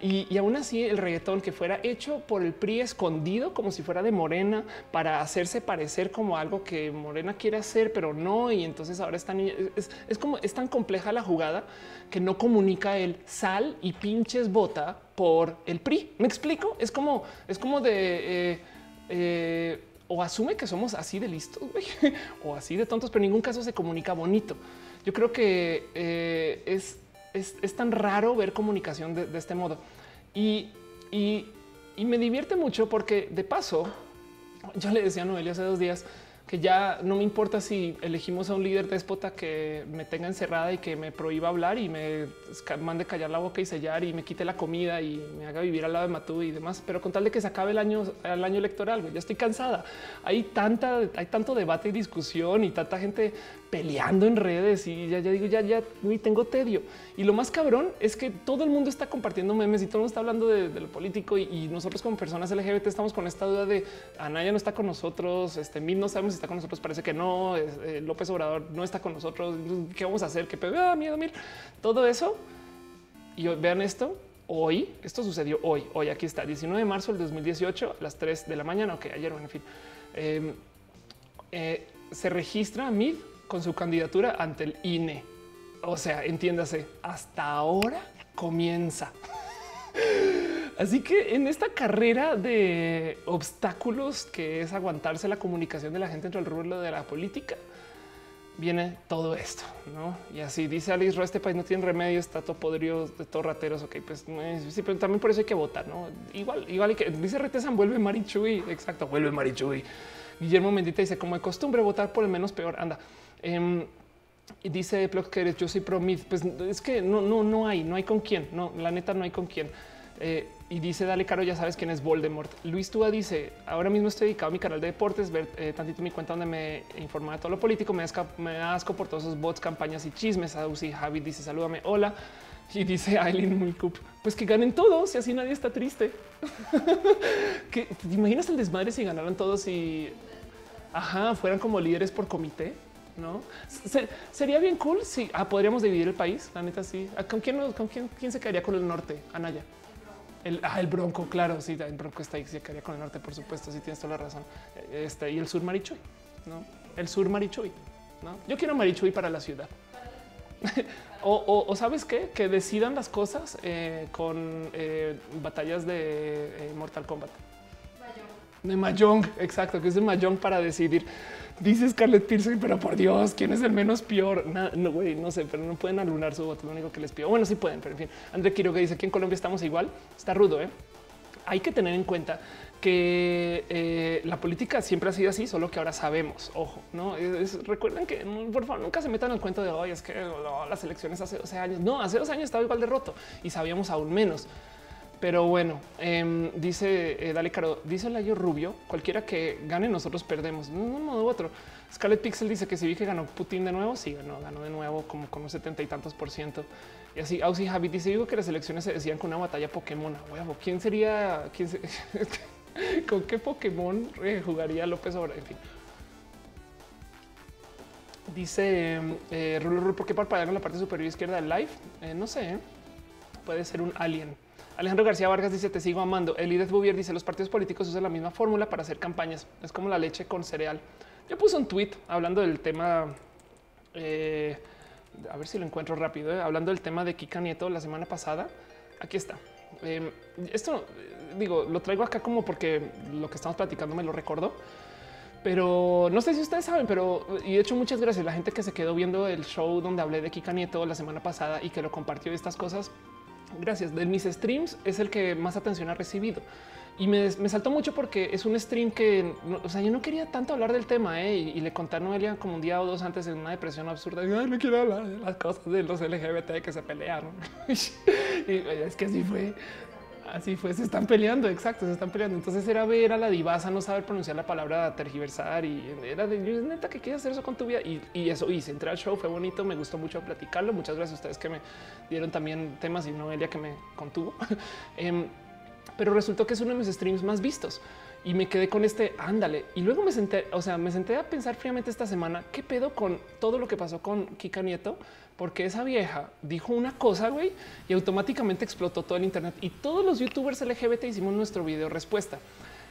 Y, 0.00 0.36
aún 0.38 0.56
así 0.56 0.84
el 0.84 0.96
reggaetón 0.96 1.40
que 1.40 1.50
fuera 1.50 1.80
hecho 1.82 2.20
por 2.20 2.42
el 2.42 2.52
PRI 2.52 2.80
escondido 2.80 3.52
como 3.52 3.72
si 3.72 3.82
fuera 3.82 4.02
de 4.02 4.12
Morena 4.12 4.64
para 4.92 5.20
hacerse 5.20 5.60
parecer 5.60 6.10
como 6.10 6.36
algo 6.36 6.62
que 6.62 6.90
Morena 6.92 7.34
quiere 7.34 7.56
hacer, 7.56 7.92
pero 7.92 8.14
no. 8.14 8.52
Y 8.52 8.64
entonces 8.64 9.00
ahora 9.00 9.16
están 9.16 9.40
es, 9.40 9.90
es 10.08 10.18
como 10.18 10.38
es 10.38 10.54
tan 10.54 10.68
compleja 10.68 11.12
la 11.12 11.22
jugada 11.22 11.64
que 12.10 12.20
no 12.20 12.38
comunica 12.38 12.96
el 12.96 13.16
sal 13.26 13.76
y 13.82 13.92
pinches 13.92 14.52
vota 14.52 15.00
por 15.14 15.56
el 15.66 15.80
PRI. 15.80 16.12
Me 16.18 16.26
explico. 16.26 16.76
Es 16.78 16.92
como 16.92 17.24
es 17.48 17.58
como 17.58 17.80
de 17.80 18.52
eh, 18.52 18.60
eh, 19.08 19.84
o 20.06 20.22
asume 20.22 20.56
que 20.56 20.66
somos 20.66 20.94
así 20.94 21.18
de 21.18 21.28
listos 21.28 21.62
o 22.44 22.54
así 22.54 22.76
de 22.76 22.86
tontos, 22.86 23.10
pero 23.10 23.24
en 23.24 23.30
ningún 23.30 23.42
caso 23.42 23.62
se 23.62 23.72
comunica 23.72 24.12
bonito. 24.12 24.56
Yo 25.04 25.12
creo 25.12 25.32
que 25.32 25.88
eh, 25.94 26.62
es 26.66 26.98
es, 27.38 27.76
tan 27.76 27.92
raro 27.92 28.34
ver 28.36 28.52
comunicación 28.52 29.14
de, 29.14 29.38
este 29.38 29.54
modo. 29.54 29.78
Y, 30.34 30.70
me 31.96 32.18
divierte 32.18 32.56
mucho 32.56 32.88
porque 32.88 33.28
de 33.30 33.44
paso, 33.44 33.88
yo 34.76 34.90
le 34.90 35.02
decía 35.02 35.22
a 35.22 35.24
Noelia 35.24 35.52
hace 35.52 35.62
dos 35.62 35.78
días, 35.78 36.04
que 36.48 36.58
ya 36.58 37.00
no 37.02 37.16
me 37.16 37.22
importa 37.22 37.60
si 37.60 37.96
elegimos 38.00 38.48
a 38.48 38.54
un 38.54 38.64
líder 38.64 38.88
déspota 38.88 39.32
que 39.32 39.84
me 39.92 40.06
tenga 40.06 40.26
encerrada 40.26 40.72
y 40.72 40.78
que 40.78 40.96
me 40.96 41.12
prohíba 41.12 41.48
hablar 41.48 41.76
y 41.78 41.90
me 41.90 42.26
mande 42.80 43.04
callar 43.04 43.28
la 43.28 43.38
boca 43.38 43.60
y 43.60 43.66
sellar 43.66 44.02
y 44.02 44.14
me 44.14 44.24
quite 44.24 44.46
la 44.46 44.56
comida 44.56 45.00
y 45.02 45.22
me 45.38 45.46
haga 45.46 45.60
vivir 45.60 45.84
al 45.84 45.92
lado 45.92 46.06
de 46.06 46.12
Matú 46.12 46.42
y 46.42 46.50
demás, 46.50 46.82
pero 46.84 47.02
con 47.02 47.12
tal 47.12 47.24
de 47.24 47.30
que 47.30 47.40
se 47.42 47.46
acabe 47.46 47.72
el 47.72 47.78
año, 47.78 48.04
el 48.24 48.42
año 48.42 48.56
electoral, 48.56 49.12
ya 49.12 49.18
estoy 49.18 49.36
cansada. 49.36 49.84
Hay 50.24 50.44
tanta, 50.44 51.00
hay 51.14 51.26
tanto 51.26 51.54
debate 51.54 51.90
y 51.90 51.92
discusión 51.92 52.64
y 52.64 52.70
tanta 52.70 52.98
gente 52.98 53.34
peleando 53.70 54.26
en 54.26 54.36
redes 54.36 54.86
y 54.86 55.08
ya, 55.08 55.18
ya 55.18 55.30
digo, 55.30 55.46
ya, 55.46 55.60
ya, 55.60 55.82
tengo 56.22 56.44
tedio. 56.44 56.82
Y 57.16 57.24
lo 57.24 57.32
más 57.32 57.50
cabrón 57.50 57.90
es 58.00 58.16
que 58.16 58.30
todo 58.30 58.64
el 58.64 58.70
mundo 58.70 58.88
está 58.88 59.08
compartiendo 59.08 59.54
memes 59.54 59.82
y 59.82 59.86
todo 59.86 59.98
el 59.98 60.00
mundo 60.00 60.08
está 60.08 60.20
hablando 60.20 60.46
de, 60.48 60.68
lo 60.80 60.88
político 60.88 61.36
y, 61.36 61.68
nosotros 61.68 62.00
como 62.00 62.16
personas 62.16 62.50
LGBT 62.50 62.86
estamos 62.86 63.12
con 63.12 63.26
esta 63.26 63.44
duda 63.44 63.66
de 63.66 63.84
Anaya 64.18 64.50
no 64.50 64.56
está 64.56 64.72
con 64.72 64.86
nosotros, 64.86 65.56
este 65.56 65.80
Mil 65.80 66.00
no 66.00 66.08
sabemos 66.08 66.32
si 66.32 66.36
está 66.36 66.48
con 66.48 66.56
nosotros, 66.56 66.80
parece 66.80 67.02
que 67.02 67.12
no, 67.12 67.56
eh, 67.56 68.00
López 68.00 68.30
Obrador 68.30 68.70
no 68.72 68.84
está 68.84 69.00
con 69.00 69.12
nosotros, 69.12 69.54
¿qué 69.94 70.04
vamos 70.04 70.22
a 70.22 70.26
hacer? 70.26 70.48
¿Qué 70.48 70.58
ah, 70.76 70.96
miedo, 70.96 71.16
Mil? 71.16 71.30
Todo 71.82 72.06
eso. 72.06 72.36
Y 73.36 73.46
vean 73.46 73.82
esto, 73.82 74.16
hoy, 74.48 74.88
esto 75.02 75.22
sucedió 75.22 75.60
hoy, 75.62 75.84
hoy 75.94 76.08
aquí 76.08 76.26
está, 76.26 76.44
19 76.44 76.80
de 76.80 76.84
marzo 76.84 77.12
del 77.12 77.20
2018, 77.22 77.96
las 78.00 78.16
3 78.16 78.48
de 78.48 78.56
la 78.56 78.64
mañana, 78.64 78.94
ok, 78.94 79.06
ayer, 79.14 79.32
en 79.32 79.48
fin. 79.48 79.62
Em, 80.14 80.54
eh, 81.52 81.86
se 82.10 82.30
registra 82.30 82.90
MID 82.90 83.14
con 83.48 83.62
su 83.62 83.74
candidatura 83.74 84.36
ante 84.38 84.64
el 84.64 84.76
INE. 84.82 85.24
O 85.82 85.96
sea, 85.96 86.24
entiéndase, 86.24 86.86
hasta 87.02 87.50
ahora 87.50 88.00
comienza. 88.34 89.12
Así 90.78 91.00
que 91.00 91.34
en 91.34 91.48
esta 91.48 91.70
carrera 91.70 92.36
de 92.36 93.18
obstáculos 93.26 94.26
que 94.26 94.60
es 94.60 94.72
aguantarse 94.72 95.26
la 95.26 95.36
comunicación 95.36 95.92
de 95.92 95.98
la 95.98 96.06
gente 96.06 96.28
entre 96.28 96.40
el 96.40 96.46
rubro 96.46 96.80
de 96.80 96.92
la 96.92 97.02
política, 97.02 97.56
viene 98.58 98.96
todo 99.08 99.34
esto, 99.34 99.64
¿no? 99.92 100.16
Y 100.36 100.40
así 100.40 100.66
dice 100.66 100.92
Alice 100.92 101.20
este 101.20 101.40
país 101.40 101.56
no 101.56 101.64
tiene 101.64 101.84
remedio, 101.84 102.20
está 102.20 102.42
todo 102.42 102.56
podrido, 102.56 103.08
de 103.08 103.24
todo 103.24 103.42
rateros, 103.42 103.82
ok, 103.82 103.96
pues 104.06 104.24
sí, 104.68 104.82
pero 104.82 104.98
también 104.98 105.20
por 105.20 105.30
eso 105.30 105.40
hay 105.40 105.46
que 105.46 105.54
votar, 105.54 105.88
¿no? 105.88 106.08
Igual, 106.32 106.68
igual 106.70 106.94
que 106.94 107.10
dice 107.10 107.38
Retesan, 107.38 107.76
vuelve 107.76 107.98
Marichuy, 107.98 108.64
exacto, 108.68 109.06
vuelve 109.06 109.30
Marichuy. 109.30 109.82
Guillermo 110.40 110.70
Mendita 110.70 111.02
dice, 111.02 111.18
como 111.18 111.34
de 111.34 111.40
costumbre, 111.40 111.82
votar 111.82 112.12
por 112.12 112.22
el 112.22 112.30
menos 112.30 112.52
peor, 112.52 112.76
anda. 112.78 112.98
Em, 113.42 113.84
y 114.62 114.68
dice 114.70 115.08
Plock 115.08 115.30
que 115.30 115.40
eres 115.40 115.56
yo 115.56 115.68
soy 115.68 115.80
pro 115.80 116.00
mid. 116.00 116.20
Pues 116.28 116.44
es 116.44 116.80
que 116.80 117.02
no, 117.02 117.20
no, 117.20 117.42
no 117.42 117.66
hay, 117.66 117.84
no 117.84 117.96
hay 117.96 118.02
con 118.02 118.20
quién. 118.20 118.48
No, 118.52 118.72
la 118.76 118.90
neta 118.90 119.14
no 119.14 119.24
hay 119.24 119.30
con 119.30 119.46
quién. 119.46 119.70
Eh, 120.20 120.48
y 120.70 120.80
dice 120.80 121.04
Dale 121.04 121.24
Caro, 121.24 121.42
ya 121.42 121.54
sabes 121.54 121.76
quién 121.76 121.90
es 121.90 122.02
Voldemort. 122.02 122.50
Luis 122.64 122.90
Túa 122.90 123.10
dice: 123.10 123.52
Ahora 123.66 123.88
mismo 123.90 124.08
estoy 124.08 124.28
dedicado 124.28 124.48
a 124.48 124.52
mi 124.52 124.58
canal 124.58 124.80
de 124.80 124.88
deportes, 124.88 125.30
ver 125.30 125.48
eh, 125.56 125.72
tantito 125.74 126.02
mi 126.02 126.10
cuenta 126.10 126.32
donde 126.32 126.46
me 126.46 126.82
informa 127.00 127.32
de 127.32 127.38
todo 127.38 127.50
lo 127.50 127.60
político. 127.60 127.92
Me, 127.92 128.04
da 128.52 128.74
asco 128.74 128.94
por 128.94 129.08
todos 129.08 129.24
esos 129.24 129.40
bots, 129.40 129.60
campañas 129.60 130.04
y 130.06 130.10
chismes. 130.10 130.56
Ausi 130.56 130.92
Javi 130.92 131.20
dice: 131.20 131.42
Salúdame, 131.42 131.80
hola. 131.84 132.14
Y 132.74 132.84
dice 132.84 133.18
Aileen 133.18 133.58
muy 133.58 133.74
pues 134.22 134.34
que 134.34 134.44
ganen 134.44 134.72
todos 134.72 135.14
y 135.14 135.18
así 135.18 135.32
nadie 135.32 135.52
está 135.52 135.70
triste. 135.70 136.10
¿Te 137.72 137.86
imaginas 138.10 138.48
el 138.48 138.56
desmadre 138.56 138.92
si 138.92 139.04
ganaran 139.04 139.36
todos 139.36 139.66
y 139.68 140.10
ajá, 140.92 141.34
fueran 141.34 141.58
como 141.58 141.80
líderes 141.80 142.10
por 142.10 142.28
comité? 142.28 142.74
No 143.18 143.42
sería 144.32 144.58
bien 144.58 144.76
cool 144.76 145.04
si 145.04 145.30
ah, 145.32 145.48
podríamos 145.48 145.82
dividir 145.82 146.08
el 146.08 146.14
país. 146.14 146.50
La 146.54 146.62
neta, 146.62 146.82
sí. 146.82 147.10
Ah, 147.16 147.24
¿Con 147.24 147.40
quién, 147.40 147.72
con 147.72 147.88
quién, 147.88 148.08
quién 148.18 148.32
se 148.32 148.40
quedaría 148.40 148.62
con 148.62 148.74
el 148.74 148.86
norte? 148.86 149.20
Anaya. 149.32 149.62
El, 150.44 150.60
ah, 150.62 150.80
el 150.80 150.86
Bronco, 150.86 151.28
claro, 151.28 151.60
sí, 151.60 151.76
el 151.78 151.94
Bronco 151.94 152.22
está 152.22 152.36
ahí, 152.36 152.46
se 152.46 152.60
quedaría 152.60 152.82
con 152.82 152.94
el 152.94 153.00
norte, 153.00 153.18
por 153.18 153.34
supuesto, 153.34 153.72
sí 153.72 153.80
tienes 153.80 153.98
toda 153.98 154.16
la 154.16 154.24
razón. 154.24 154.44
Este, 154.92 155.30
y 155.30 155.38
el 155.38 155.48
sur 155.48 155.62
Marichuy, 155.62 155.98
¿no? 156.46 156.64
El 156.96 157.08
sur 157.08 157.28
Marichuy, 157.28 157.72
¿no? 158.22 158.36
Yo 158.46 158.56
quiero 158.56 158.74
Marichuy 158.74 159.10
para 159.10 159.28
la 159.28 159.40
ciudad. 159.40 159.68
o, 161.22 161.74
sabes 161.76 162.04
qué, 162.04 162.30
que 162.34 162.48
decidan 162.48 162.94
las 162.94 163.08
cosas 163.08 163.58
eh, 163.62 164.08
con 164.12 164.70
eh, 164.72 165.18
batallas 165.42 165.86
de 165.86 166.68
eh, 166.68 166.72
Mortal 166.76 167.04
Kombat. 167.06 167.30
De 168.62 168.76
Mahjong, 168.76 169.24
exacto, 169.38 169.80
que 169.80 169.88
es 169.88 169.96
el 169.96 170.02
Mahjong 170.02 170.36
para 170.36 170.60
decidir 170.60 171.04
Dice 171.60 171.88
Scarlett 171.88 172.26
Pearson, 172.26 172.58
pero 172.60 172.78
por 172.78 172.94
Dios, 172.94 173.34
¿quién 173.34 173.52
es 173.52 173.62
el 173.62 173.72
menos 173.72 174.00
peor? 174.00 174.46
no, 174.46 174.92
güey, 174.92 175.16
no 175.16 175.32
sé, 175.32 175.44
pero 175.44 175.64
no 175.64 175.74
pueden 175.74 175.98
alunar 175.98 176.32
su 176.34 176.44
voto. 176.44 176.66
Lo 176.66 176.72
único 176.72 176.92
que 176.92 177.00
les 177.00 177.10
pido. 177.10 177.28
Bueno, 177.28 177.44
sí 177.44 177.56
pueden, 177.56 177.80
pero 177.80 177.94
en 177.94 177.98
fin. 177.98 178.08
André 178.32 178.52
Quiroga 178.52 178.78
dice 178.78 178.96
que 178.96 179.06
en 179.06 179.10
Colombia 179.10 179.34
estamos 179.34 179.62
igual. 179.62 179.88
Está 180.16 180.34
rudo. 180.34 180.62
¿eh? 180.62 180.68
Hay 181.46 181.58
que 181.58 181.72
tener 181.72 181.94
en 181.94 182.04
cuenta 182.04 182.40
que 182.80 183.64
eh, 183.68 184.20
la 184.24 184.36
política 184.36 184.80
siempre 184.82 185.10
ha 185.10 185.12
sido 185.12 185.30
así, 185.30 185.48
solo 185.48 185.68
que 185.68 185.80
ahora 185.80 185.92
sabemos. 185.92 186.52
Ojo, 186.54 186.80
no 186.92 187.16
recuerden 187.64 188.06
que 188.06 188.18
por 188.52 188.64
favor 188.64 188.80
nunca 188.80 189.02
se 189.02 189.08
metan 189.08 189.32
al 189.32 189.40
cuento 189.40 189.64
de 189.64 189.70
hoy. 189.70 189.90
Es 189.90 190.00
que 190.00 190.14
las 190.70 190.84
elecciones 190.84 191.20
hace 191.20 191.38
12 191.38 191.58
años. 191.58 191.80
No, 191.80 192.00
hace 192.00 192.20
dos 192.20 192.30
años 192.30 192.44
estaba 192.44 192.62
igual 192.62 192.78
de 192.78 192.86
roto 192.86 193.14
y 193.42 193.50
sabíamos 193.50 193.90
aún 193.90 194.12
menos. 194.12 194.46
Pero 195.20 195.46
bueno, 195.46 195.80
em, 195.98 196.52
dice 196.54 197.28
eh, 197.28 197.32
Dale 197.32 197.50
Caro, 197.50 197.80
dice 197.84 198.08
Layo 198.08 198.36
Rubio, 198.36 198.74
cualquiera 198.86 199.24
que 199.26 199.58
gane, 199.66 199.88
nosotros 199.88 200.22
perdemos. 200.22 200.68
No, 200.68 200.80
un 200.80 201.04
modo 201.04 201.24
u 201.24 201.28
otro. 201.28 201.50
Scarlett 201.92 202.20
Pixel 202.20 202.48
dice 202.48 202.68
que 202.68 202.76
si 202.76 202.86
vi 202.86 202.94
que 202.94 203.04
ganó 203.04 203.24
Putin 203.24 203.64
de 203.64 203.72
nuevo, 203.72 203.96
sí, 203.96 204.14
ganó, 204.14 204.40
ganó 204.40 204.62
de 204.62 204.70
nuevo 204.70 205.02
como 205.02 205.28
con 205.28 205.42
un 205.42 205.50
setenta 205.50 205.82
y 205.82 205.86
tantos 205.86 206.14
por 206.14 206.30
ciento. 206.30 206.64
Y 207.16 207.20
así, 207.20 207.42
Ausi 207.42 207.66
Javi 207.66 207.88
dice, 207.88 208.10
digo 208.10 208.26
que 208.26 208.36
las 208.36 208.46
elecciones 208.46 208.84
se 208.84 208.92
decían 208.92 209.18
con 209.18 209.28
una 209.28 209.38
batalla 209.38 209.68
Pokémon. 209.68 210.16
Huevo, 210.30 210.56
¿quién 210.62 210.80
sería? 210.80 211.50
¿Con 213.08 213.22
qué 213.22 213.38
Pokémon 213.40 214.08
eh, 214.22 214.40
jugaría 214.44 214.86
López 214.86 215.16
Obrador? 215.16 215.38
En 215.38 215.44
fin. 215.44 215.56
Dice 218.34 219.00
eh, 219.30 219.58
Rulo 219.60 219.96
¿por 219.96 220.06
qué 220.06 220.14
parpadear 220.14 220.48
en 220.48 220.54
la 220.54 220.60
parte 220.60 220.78
superior 220.78 221.08
izquierda 221.08 221.36
del 221.36 221.48
live? 221.48 221.68
Eh, 222.02 222.14
no 222.14 222.26
sé, 222.26 222.58
puede 223.44 223.64
ser 223.64 223.80
un 223.80 223.92
alien. 223.96 224.36
Alejandro 224.78 225.04
García 225.04 225.28
Vargas 225.28 225.50
dice: 225.50 225.68
Te 225.68 225.80
sigo 225.80 226.00
amando. 226.00 226.36
Elides 226.36 226.70
Bouvier 226.70 226.94
dice: 226.94 227.12
Los 227.12 227.24
partidos 227.24 227.48
políticos 227.50 227.88
usan 227.88 228.04
la 228.04 228.08
misma 228.08 228.30
fórmula 228.30 228.70
para 228.70 228.82
hacer 228.82 228.98
campañas. 229.00 229.46
Es 229.60 229.72
como 229.72 229.88
la 229.88 229.98
leche 229.98 230.24
con 230.24 230.44
cereal. 230.44 230.80
Yo 231.28 231.36
puse 231.36 231.56
un 231.56 231.66
tweet 231.66 231.90
hablando 232.06 232.40
del 232.40 232.60
tema. 232.60 233.06
Eh, 233.94 234.56
a 235.28 235.36
ver 235.36 235.48
si 235.48 235.58
lo 235.58 235.66
encuentro 235.66 235.96
rápido. 235.96 236.32
eh, 236.32 236.40
Hablando 236.40 236.70
del 236.70 236.80
tema 236.80 237.04
de 237.04 237.14
Kika 237.16 237.40
Nieto 237.40 237.68
la 237.68 237.80
semana 237.80 238.06
pasada. 238.06 238.46
Aquí 239.00 239.16
está. 239.16 239.36
Eh, 239.82 240.12
esto 240.52 240.84
digo, 241.36 241.64
lo 241.64 241.80
traigo 241.80 242.04
acá 242.04 242.20
como 242.20 242.44
porque 242.44 242.80
lo 243.12 243.28
que 243.28 243.34
estamos 243.34 243.56
platicando 243.56 243.96
me 243.96 244.04
lo 244.04 244.12
recordó. 244.12 244.54
Pero 245.42 246.08
no 246.12 246.20
sé 246.20 246.34
si 246.34 246.40
ustedes 246.40 246.64
saben, 246.64 246.86
pero 246.86 247.26
y 247.44 247.54
de 247.54 247.60
hecho 247.60 247.74
muchas 247.74 248.00
gracias 248.00 248.22
a 248.22 248.26
la 248.26 248.32
gente 248.32 248.52
que 248.52 248.62
se 248.62 248.72
quedó 248.72 248.94
viendo 248.94 249.26
el 249.26 249.44
show 249.44 249.80
donde 249.80 250.02
hablé 250.02 250.20
de 250.20 250.30
Kika 250.30 250.52
Nieto 250.52 250.86
la 250.86 250.94
semana 250.94 251.20
pasada 251.20 251.60
y 251.62 251.70
que 251.70 251.82
lo 251.82 251.90
compartió 251.90 252.32
estas 252.32 252.56
cosas. 252.56 252.92
Gracias. 253.60 253.94
De 253.94 254.06
mis 254.06 254.24
streams 254.24 254.76
es 254.84 254.98
el 254.98 255.10
que 255.10 255.34
más 255.34 255.56
atención 255.56 255.88
ha 255.88 255.94
recibido. 255.94 256.42
Y 256.98 257.06
me, 257.06 257.30
me 257.38 257.48
saltó 257.48 257.70
mucho 257.70 257.94
porque 257.94 258.30
es 258.32 258.44
un 258.44 258.58
stream 258.58 258.90
que, 258.90 259.32
o 259.62 259.68
sea, 259.68 259.80
yo 259.80 259.90
no 259.92 260.02
quería 260.02 260.26
tanto 260.26 260.52
hablar 260.52 260.72
del 260.72 260.84
tema 260.84 261.22
¿eh? 261.22 261.36
y, 261.36 261.50
y 261.50 261.60
le 261.60 261.72
conté 261.72 261.94
a 261.96 262.00
Noelia 262.00 262.34
como 262.34 262.56
un 262.56 262.60
día 262.60 262.82
o 262.82 262.86
dos 262.86 263.02
antes 263.02 263.28
en 263.28 263.38
una 263.38 263.50
depresión 263.50 263.88
absurda. 263.88 264.24
y, 264.24 264.32
Ay, 264.32 264.50
no 264.50 264.58
quiero 264.58 264.80
hablar 264.80 265.06
de 265.06 265.18
las 265.18 265.36
cosas 265.36 265.64
de 265.70 265.84
los 265.84 266.00
LGBT 266.00 266.60
que 266.60 266.72
se 266.72 266.82
pelearon. 266.82 267.30
y 267.68 268.52
es 268.52 268.96
que 268.96 269.04
así 269.04 269.22
fue. 269.22 269.54
Así 270.32 270.56
fue, 270.56 270.74
se 270.74 270.82
están 270.82 271.06
peleando, 271.06 271.48
exacto, 271.48 271.86
se 271.86 271.92
están 271.92 272.10
peleando. 272.10 272.36
Entonces 272.36 272.66
era 272.68 272.84
ver 272.84 273.12
a 273.12 273.16
la 273.16 273.30
divasa 273.30 273.70
no 273.70 273.80
saber 273.80 274.04
pronunciar 274.04 274.36
la 274.36 274.46
palabra 274.46 274.94
tergiversar 274.94 275.64
y 275.64 275.82
era 276.04 276.26
de 276.26 276.38
neta 276.38 276.88
que 276.88 277.00
quieres 277.00 277.22
hacer 277.22 277.32
eso 277.32 277.42
con 277.42 277.56
tu 277.56 277.66
vida. 277.66 277.80
Y, 277.80 278.00
y 278.12 278.30
eso 278.30 278.50
hice. 278.50 278.70
Entré 278.70 278.90
al 278.90 278.98
show, 278.98 279.16
fue 279.16 279.28
bonito, 279.28 279.64
me 279.64 279.74
gustó 279.74 279.98
mucho 279.98 280.20
platicarlo. 280.20 280.72
Muchas 280.72 280.96
gracias 280.96 281.18
a 281.18 281.20
ustedes 281.20 281.38
que 281.38 281.48
me 281.48 281.60
dieron 282.10 282.30
también 282.30 282.76
temas 282.80 283.06
y 283.06 283.12
Noelia 283.12 283.48
que 283.48 283.58
me 283.58 283.74
contuvo. 283.96 284.34
Em, 284.96 285.26
pero 285.96 286.12
resultó 286.14 286.46
que 286.46 286.54
es 286.54 286.60
uno 286.60 286.70
de 286.70 286.76
mis 286.76 286.88
streams 286.88 287.22
más 287.22 287.40
vistos 287.40 287.80
y 288.28 288.34
me 288.34 288.46
quedé 288.46 288.68
con 288.68 288.84
este 288.84 289.14
ándale. 289.16 289.64
Y 289.74 289.80
luego 289.80 290.02
me 290.02 290.12
senté, 290.12 290.48
o 290.52 290.60
sea, 290.60 290.76
me 290.76 290.90
senté 290.90 291.16
a 291.16 291.22
pensar 291.22 291.54
fríamente 291.54 291.88
esta 291.88 292.06
semana 292.06 292.44
qué 292.52 292.62
pedo 292.62 292.94
con 292.94 293.18
todo 293.40 293.58
lo 293.58 293.66
que 293.66 293.78
pasó 293.78 294.02
con 294.02 294.26
Kika 294.36 294.60
Nieto, 294.60 294.98
porque 295.38 295.64
esa 295.64 295.82
vieja 295.82 296.28
dijo 296.42 296.74
una 296.74 296.92
cosa, 296.98 297.30
güey, 297.30 297.52
y 297.88 297.94
automáticamente 297.94 298.66
explotó 298.66 299.02
todo 299.02 299.16
el 299.16 299.24
Internet 299.24 299.54
y 299.62 299.70
todos 299.70 300.04
los 300.04 300.18
youtubers 300.18 300.60
LGBT 300.60 301.04
hicimos 301.04 301.32
nuestro 301.32 301.64
video 301.64 301.88
respuesta. 301.88 302.38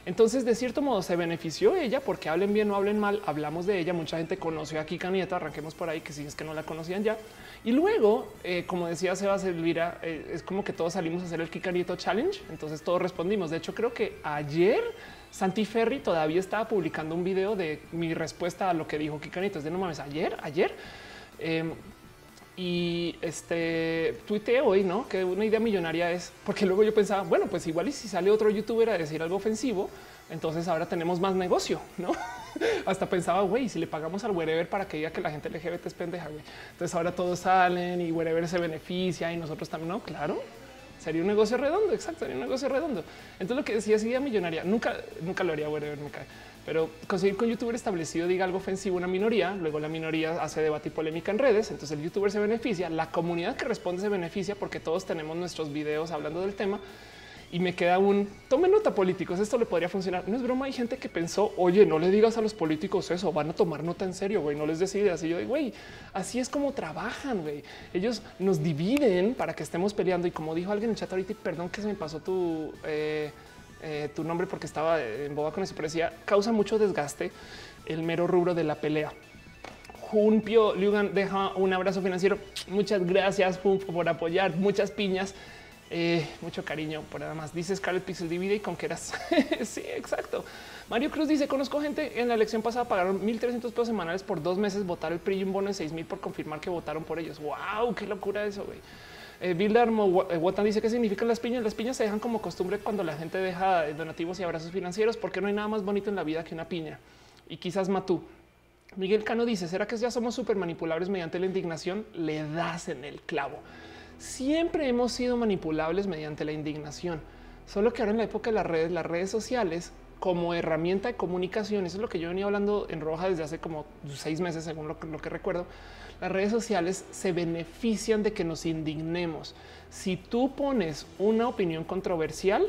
Entonces, 0.06 0.44
de 0.44 0.54
cierto 0.54 0.80
modo, 0.80 1.02
se 1.02 1.16
benefició 1.16 1.76
ella 1.76 2.00
porque 2.00 2.28
hablen 2.28 2.54
bien 2.54 2.70
o 2.70 2.76
hablen 2.76 2.98
mal, 2.98 3.20
hablamos 3.26 3.66
de 3.66 3.78
ella. 3.78 3.92
Mucha 3.92 4.16
gente 4.16 4.38
conoció 4.38 4.80
a 4.80 4.86
Kika 4.86 5.10
Nieto, 5.10 5.36
arranquemos 5.36 5.74
por 5.74 5.90
ahí, 5.90 6.00
que 6.00 6.12
si 6.12 6.24
es 6.24 6.34
que 6.34 6.44
no 6.44 6.54
la 6.54 6.62
conocían 6.62 7.02
ya. 7.04 7.16
Y 7.64 7.72
luego, 7.72 8.32
eh, 8.44 8.64
como 8.66 8.86
decía 8.86 9.14
Sebas 9.16 9.44
Elvira, 9.44 9.98
eh, 10.02 10.30
es 10.32 10.42
como 10.42 10.64
que 10.64 10.72
todos 10.72 10.94
salimos 10.94 11.22
a 11.22 11.26
hacer 11.26 11.40
el 11.40 11.50
Kika 11.50 11.72
Nieto 11.72 11.96
Challenge. 11.96 12.40
Entonces, 12.50 12.82
todos 12.82 13.02
respondimos. 13.02 13.50
De 13.50 13.58
hecho, 13.58 13.74
creo 13.74 13.92
que 13.92 14.18
ayer 14.22 14.82
Santi 15.30 15.64
Ferry 15.64 15.98
todavía 15.98 16.40
estaba 16.40 16.66
publicando 16.66 17.14
un 17.14 17.24
video 17.24 17.54
de 17.54 17.82
mi 17.92 18.14
respuesta 18.14 18.70
a 18.70 18.74
lo 18.74 18.86
que 18.86 18.98
dijo 18.98 19.20
Kika 19.20 19.40
Nieto. 19.40 19.58
Es 19.58 19.64
de 19.64 19.70
no 19.70 19.78
mames, 19.78 20.00
ayer, 20.00 20.36
ayer. 20.42 20.74
Em, 21.38 21.72
y 22.58 23.14
este 23.22 24.18
tuiteé 24.26 24.60
hoy, 24.60 24.82
¿no? 24.82 25.08
Que 25.08 25.22
una 25.22 25.44
idea 25.44 25.60
millonaria 25.60 26.10
es 26.10 26.32
porque 26.44 26.66
luego 26.66 26.82
yo 26.82 26.92
pensaba, 26.92 27.22
bueno, 27.22 27.46
pues 27.46 27.64
igual 27.68 27.86
y 27.86 27.92
si 27.92 28.08
sale 28.08 28.32
otro 28.32 28.50
youtuber 28.50 28.90
a 28.90 28.98
decir 28.98 29.22
algo 29.22 29.36
ofensivo, 29.36 29.88
entonces 30.28 30.66
ahora 30.66 30.84
tenemos 30.86 31.20
más 31.20 31.36
negocio, 31.36 31.80
¿no? 31.98 32.10
Hasta 32.84 33.08
pensaba, 33.08 33.42
güey, 33.42 33.68
si 33.68 33.78
le 33.78 33.86
pagamos 33.86 34.24
al 34.24 34.32
wherever 34.32 34.68
para 34.68 34.88
que 34.88 34.96
diga 34.96 35.12
que 35.12 35.20
la 35.20 35.30
gente 35.30 35.48
LGBT 35.48 35.86
es 35.86 35.94
pendeja, 35.94 36.26
güey. 36.26 36.42
Entonces 36.72 36.92
ahora 36.96 37.14
todos 37.14 37.38
salen 37.38 38.00
y 38.00 38.10
wherever 38.10 38.46
se 38.48 38.58
beneficia 38.58 39.32
y 39.32 39.36
nosotros 39.36 39.68
también, 39.68 39.90
no, 39.90 40.00
claro. 40.00 40.42
Sería 40.98 41.20
un 41.20 41.28
negocio 41.28 41.56
redondo, 41.58 41.92
exacto, 41.92 42.20
sería 42.20 42.34
un 42.34 42.42
negocio 42.42 42.68
redondo. 42.68 43.04
Entonces 43.34 43.56
lo 43.56 43.64
que 43.64 43.74
decía 43.76 43.94
es 43.94 44.02
idea 44.02 44.18
millonaria, 44.18 44.64
nunca, 44.64 44.96
nunca 45.20 45.44
lo 45.44 45.52
haría 45.52 45.68
wherever, 45.68 45.96
me 45.96 46.10
cae. 46.10 46.26
Pero 46.68 46.90
conseguir 47.06 47.38
que 47.38 47.46
un 47.46 47.50
youtuber 47.52 47.74
establecido 47.74 48.28
diga 48.28 48.44
algo 48.44 48.58
ofensivo 48.58 48.96
a 48.96 48.98
una 48.98 49.06
minoría, 49.06 49.54
luego 49.54 49.80
la 49.80 49.88
minoría 49.88 50.32
hace 50.32 50.60
debate 50.60 50.90
y 50.90 50.92
polémica 50.92 51.30
en 51.30 51.38
redes, 51.38 51.70
entonces 51.70 51.96
el 51.96 52.04
youtuber 52.04 52.30
se 52.30 52.40
beneficia, 52.40 52.90
la 52.90 53.10
comunidad 53.10 53.56
que 53.56 53.64
responde 53.64 54.02
se 54.02 54.10
beneficia 54.10 54.54
porque 54.54 54.78
todos 54.78 55.06
tenemos 55.06 55.34
nuestros 55.34 55.72
videos 55.72 56.10
hablando 56.10 56.42
del 56.42 56.52
tema 56.52 56.78
y 57.50 57.58
me 57.58 57.74
queda 57.74 57.98
un 57.98 58.28
tome 58.50 58.68
nota 58.68 58.94
políticos. 58.94 59.40
Esto 59.40 59.56
le 59.56 59.64
podría 59.64 59.88
funcionar. 59.88 60.28
No 60.28 60.36
es 60.36 60.42
broma. 60.42 60.66
Hay 60.66 60.72
gente 60.74 60.98
que 60.98 61.08
pensó, 61.08 61.54
oye, 61.56 61.86
no 61.86 61.98
le 61.98 62.10
digas 62.10 62.36
a 62.36 62.42
los 62.42 62.52
políticos 62.52 63.10
eso, 63.10 63.32
van 63.32 63.48
a 63.48 63.54
tomar 63.54 63.82
nota 63.82 64.04
en 64.04 64.12
serio, 64.12 64.42
güey. 64.42 64.54
No 64.54 64.66
les 64.66 64.78
decide 64.78 65.10
así. 65.10 65.30
Yo 65.30 65.38
digo, 65.38 65.48
güey, 65.48 65.72
así 66.12 66.38
es 66.38 66.50
como 66.50 66.72
trabajan, 66.72 67.40
güey. 67.40 67.62
Ellos 67.94 68.20
nos 68.38 68.62
dividen 68.62 69.34
para 69.34 69.54
que 69.54 69.62
estemos 69.62 69.94
peleando. 69.94 70.28
Y 70.28 70.30
como 70.30 70.54
dijo 70.54 70.70
alguien 70.70 70.90
en 70.90 70.96
chat 70.96 71.10
ahorita, 71.10 71.32
perdón 71.42 71.70
que 71.70 71.80
se 71.80 71.86
me 71.86 71.94
pasó 71.94 72.20
tu, 72.20 72.74
eh, 72.84 73.30
eh, 73.82 74.10
tu 74.14 74.24
nombre 74.24 74.46
porque 74.46 74.66
estaba 74.66 75.02
en 75.02 75.34
boba 75.34 75.52
con 75.52 75.62
eso, 75.62 75.74
pero 75.74 75.88
decía, 75.88 76.12
causa 76.24 76.52
mucho 76.52 76.78
desgaste 76.78 77.30
el 77.86 78.02
mero 78.02 78.26
rubro 78.26 78.54
de 78.54 78.64
la 78.64 78.76
pelea. 78.76 79.12
Jumpio 80.00 80.74
Lugan 80.74 81.14
deja 81.14 81.48
un 81.54 81.72
abrazo 81.72 82.00
financiero. 82.00 82.38
Muchas 82.68 83.04
gracias 83.04 83.58
por 83.58 84.08
apoyar. 84.08 84.56
Muchas 84.56 84.90
piñas. 84.90 85.34
Eh, 85.90 86.26
mucho 86.42 86.64
cariño 86.64 87.02
por 87.10 87.20
nada 87.20 87.34
más. 87.34 87.54
Dice 87.54 87.74
Scarlet 87.74 88.04
Pixel 88.04 88.28
divide 88.28 88.56
y 88.56 88.60
con 88.60 88.76
que 88.76 88.86
eras. 88.86 89.14
sí, 89.64 89.82
exacto. 89.86 90.44
Mario 90.88 91.10
Cruz 91.10 91.28
dice: 91.28 91.48
Conozco 91.48 91.80
gente 91.80 92.20
en 92.20 92.28
la 92.28 92.34
elección 92.34 92.62
pasada 92.62 92.86
pagaron 92.86 93.24
1300 93.24 93.72
pesos 93.72 93.88
semanales 93.88 94.22
por 94.22 94.42
dos 94.42 94.58
meses, 94.58 94.84
votar 94.84 95.12
el 95.12 95.18
PRI 95.18 95.40
y 95.40 95.44
un 95.44 95.52
bono 95.52 95.68
de 95.68 95.74
6000 95.74 96.04
por 96.04 96.20
confirmar 96.20 96.60
que 96.60 96.68
votaron 96.68 97.04
por 97.04 97.18
ellos. 97.18 97.38
Wow, 97.40 97.94
qué 97.94 98.06
locura 98.06 98.44
eso, 98.44 98.64
güey. 98.64 98.78
Eh, 99.40 99.54
Bildar 99.54 99.90
Mo- 99.90 100.26
eh, 100.30 100.36
Wotan 100.36 100.64
dice 100.64 100.82
qué 100.82 100.90
significan 100.90 101.28
las 101.28 101.38
piñas. 101.38 101.62
Las 101.62 101.74
piñas 101.74 101.96
se 101.96 102.04
dejan 102.04 102.18
como 102.18 102.42
costumbre 102.42 102.78
cuando 102.78 103.04
la 103.04 103.16
gente 103.16 103.38
deja 103.38 103.86
donativos 103.92 104.40
y 104.40 104.42
abrazos 104.42 104.72
financieros, 104.72 105.16
porque 105.16 105.40
no 105.40 105.46
hay 105.46 105.54
nada 105.54 105.68
más 105.68 105.84
bonito 105.84 106.10
en 106.10 106.16
la 106.16 106.24
vida 106.24 106.42
que 106.44 106.54
una 106.54 106.68
piña. 106.68 106.98
Y 107.48 107.56
quizás 107.58 107.88
Matú. 107.88 108.22
Miguel 108.96 109.22
Cano 109.22 109.44
dice: 109.44 109.68
¿Será 109.68 109.86
que 109.86 109.96
ya 109.96 110.10
somos 110.10 110.34
súper 110.34 110.56
manipulables 110.56 111.08
mediante 111.08 111.38
la 111.38 111.46
indignación? 111.46 112.04
Le 112.14 112.42
das 112.48 112.88
en 112.88 113.04
el 113.04 113.20
clavo. 113.20 113.58
Siempre 114.18 114.88
hemos 114.88 115.12
sido 115.12 115.36
manipulables 115.36 116.08
mediante 116.08 116.44
la 116.44 116.50
indignación, 116.50 117.20
solo 117.66 117.92
que 117.92 118.02
ahora 118.02 118.10
en 118.10 118.18
la 118.18 118.24
época 118.24 118.50
de 118.50 118.54
las 118.54 118.66
redes, 118.66 118.90
las 118.90 119.06
redes 119.06 119.30
sociales 119.30 119.92
como 120.18 120.54
herramienta 120.54 121.06
de 121.06 121.14
comunicación, 121.14 121.86
eso 121.86 121.98
es 121.98 122.00
lo 122.00 122.08
que 122.08 122.18
yo 122.18 122.28
venía 122.28 122.44
hablando 122.44 122.88
en 122.90 123.00
Roja 123.00 123.28
desde 123.28 123.44
hace 123.44 123.60
como 123.60 123.86
seis 124.12 124.40
meses, 124.40 124.64
según 124.64 124.88
lo 124.88 124.98
que 124.98 125.28
recuerdo, 125.28 125.66
las 126.20 126.32
redes 126.32 126.50
sociales 126.50 127.04
se 127.10 127.32
benefician 127.32 128.22
de 128.22 128.32
que 128.32 128.44
nos 128.44 128.66
indignemos. 128.66 129.54
Si 129.90 130.16
tú 130.16 130.54
pones 130.54 131.06
una 131.18 131.48
opinión 131.48 131.84
controversial, 131.84 132.66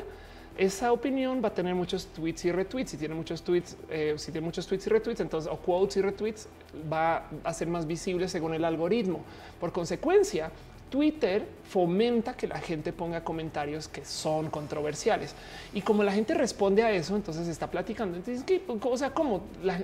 esa 0.56 0.92
opinión 0.92 1.40
va 1.42 1.48
a 1.48 1.54
tener 1.54 1.74
muchos 1.74 2.06
tweets 2.06 2.44
y 2.44 2.52
retweets. 2.52 2.90
Si 2.90 2.96
tiene 2.96 3.14
muchos 3.14 3.42
tweets, 3.42 3.76
eh, 3.88 4.14
si 4.16 4.30
tiene 4.32 4.44
muchos 4.44 4.66
tweets 4.66 4.86
y 4.86 4.90
retweets, 4.90 5.20
entonces 5.20 5.50
o 5.50 5.56
quotes 5.56 5.96
y 5.96 6.02
retweets 6.02 6.48
va 6.92 7.28
a 7.44 7.52
ser 7.54 7.68
más 7.68 7.86
visible 7.86 8.28
según 8.28 8.54
el 8.54 8.64
algoritmo. 8.64 9.20
Por 9.58 9.72
consecuencia, 9.72 10.50
Twitter 10.90 11.46
fomenta 11.68 12.36
que 12.36 12.48
la 12.48 12.58
gente 12.58 12.92
ponga 12.92 13.22
comentarios 13.22 13.86
que 13.88 14.04
son 14.04 14.50
controversiales. 14.50 15.34
Y 15.72 15.82
como 15.82 16.02
la 16.02 16.12
gente 16.12 16.34
responde 16.34 16.82
a 16.82 16.90
eso, 16.90 17.14
entonces 17.16 17.46
está 17.48 17.70
platicando. 17.70 18.16
Entonces, 18.16 18.42
¿qué? 18.44 18.62
o 18.66 18.96
sea, 18.98 19.14
¿cómo? 19.14 19.42
La- 19.62 19.80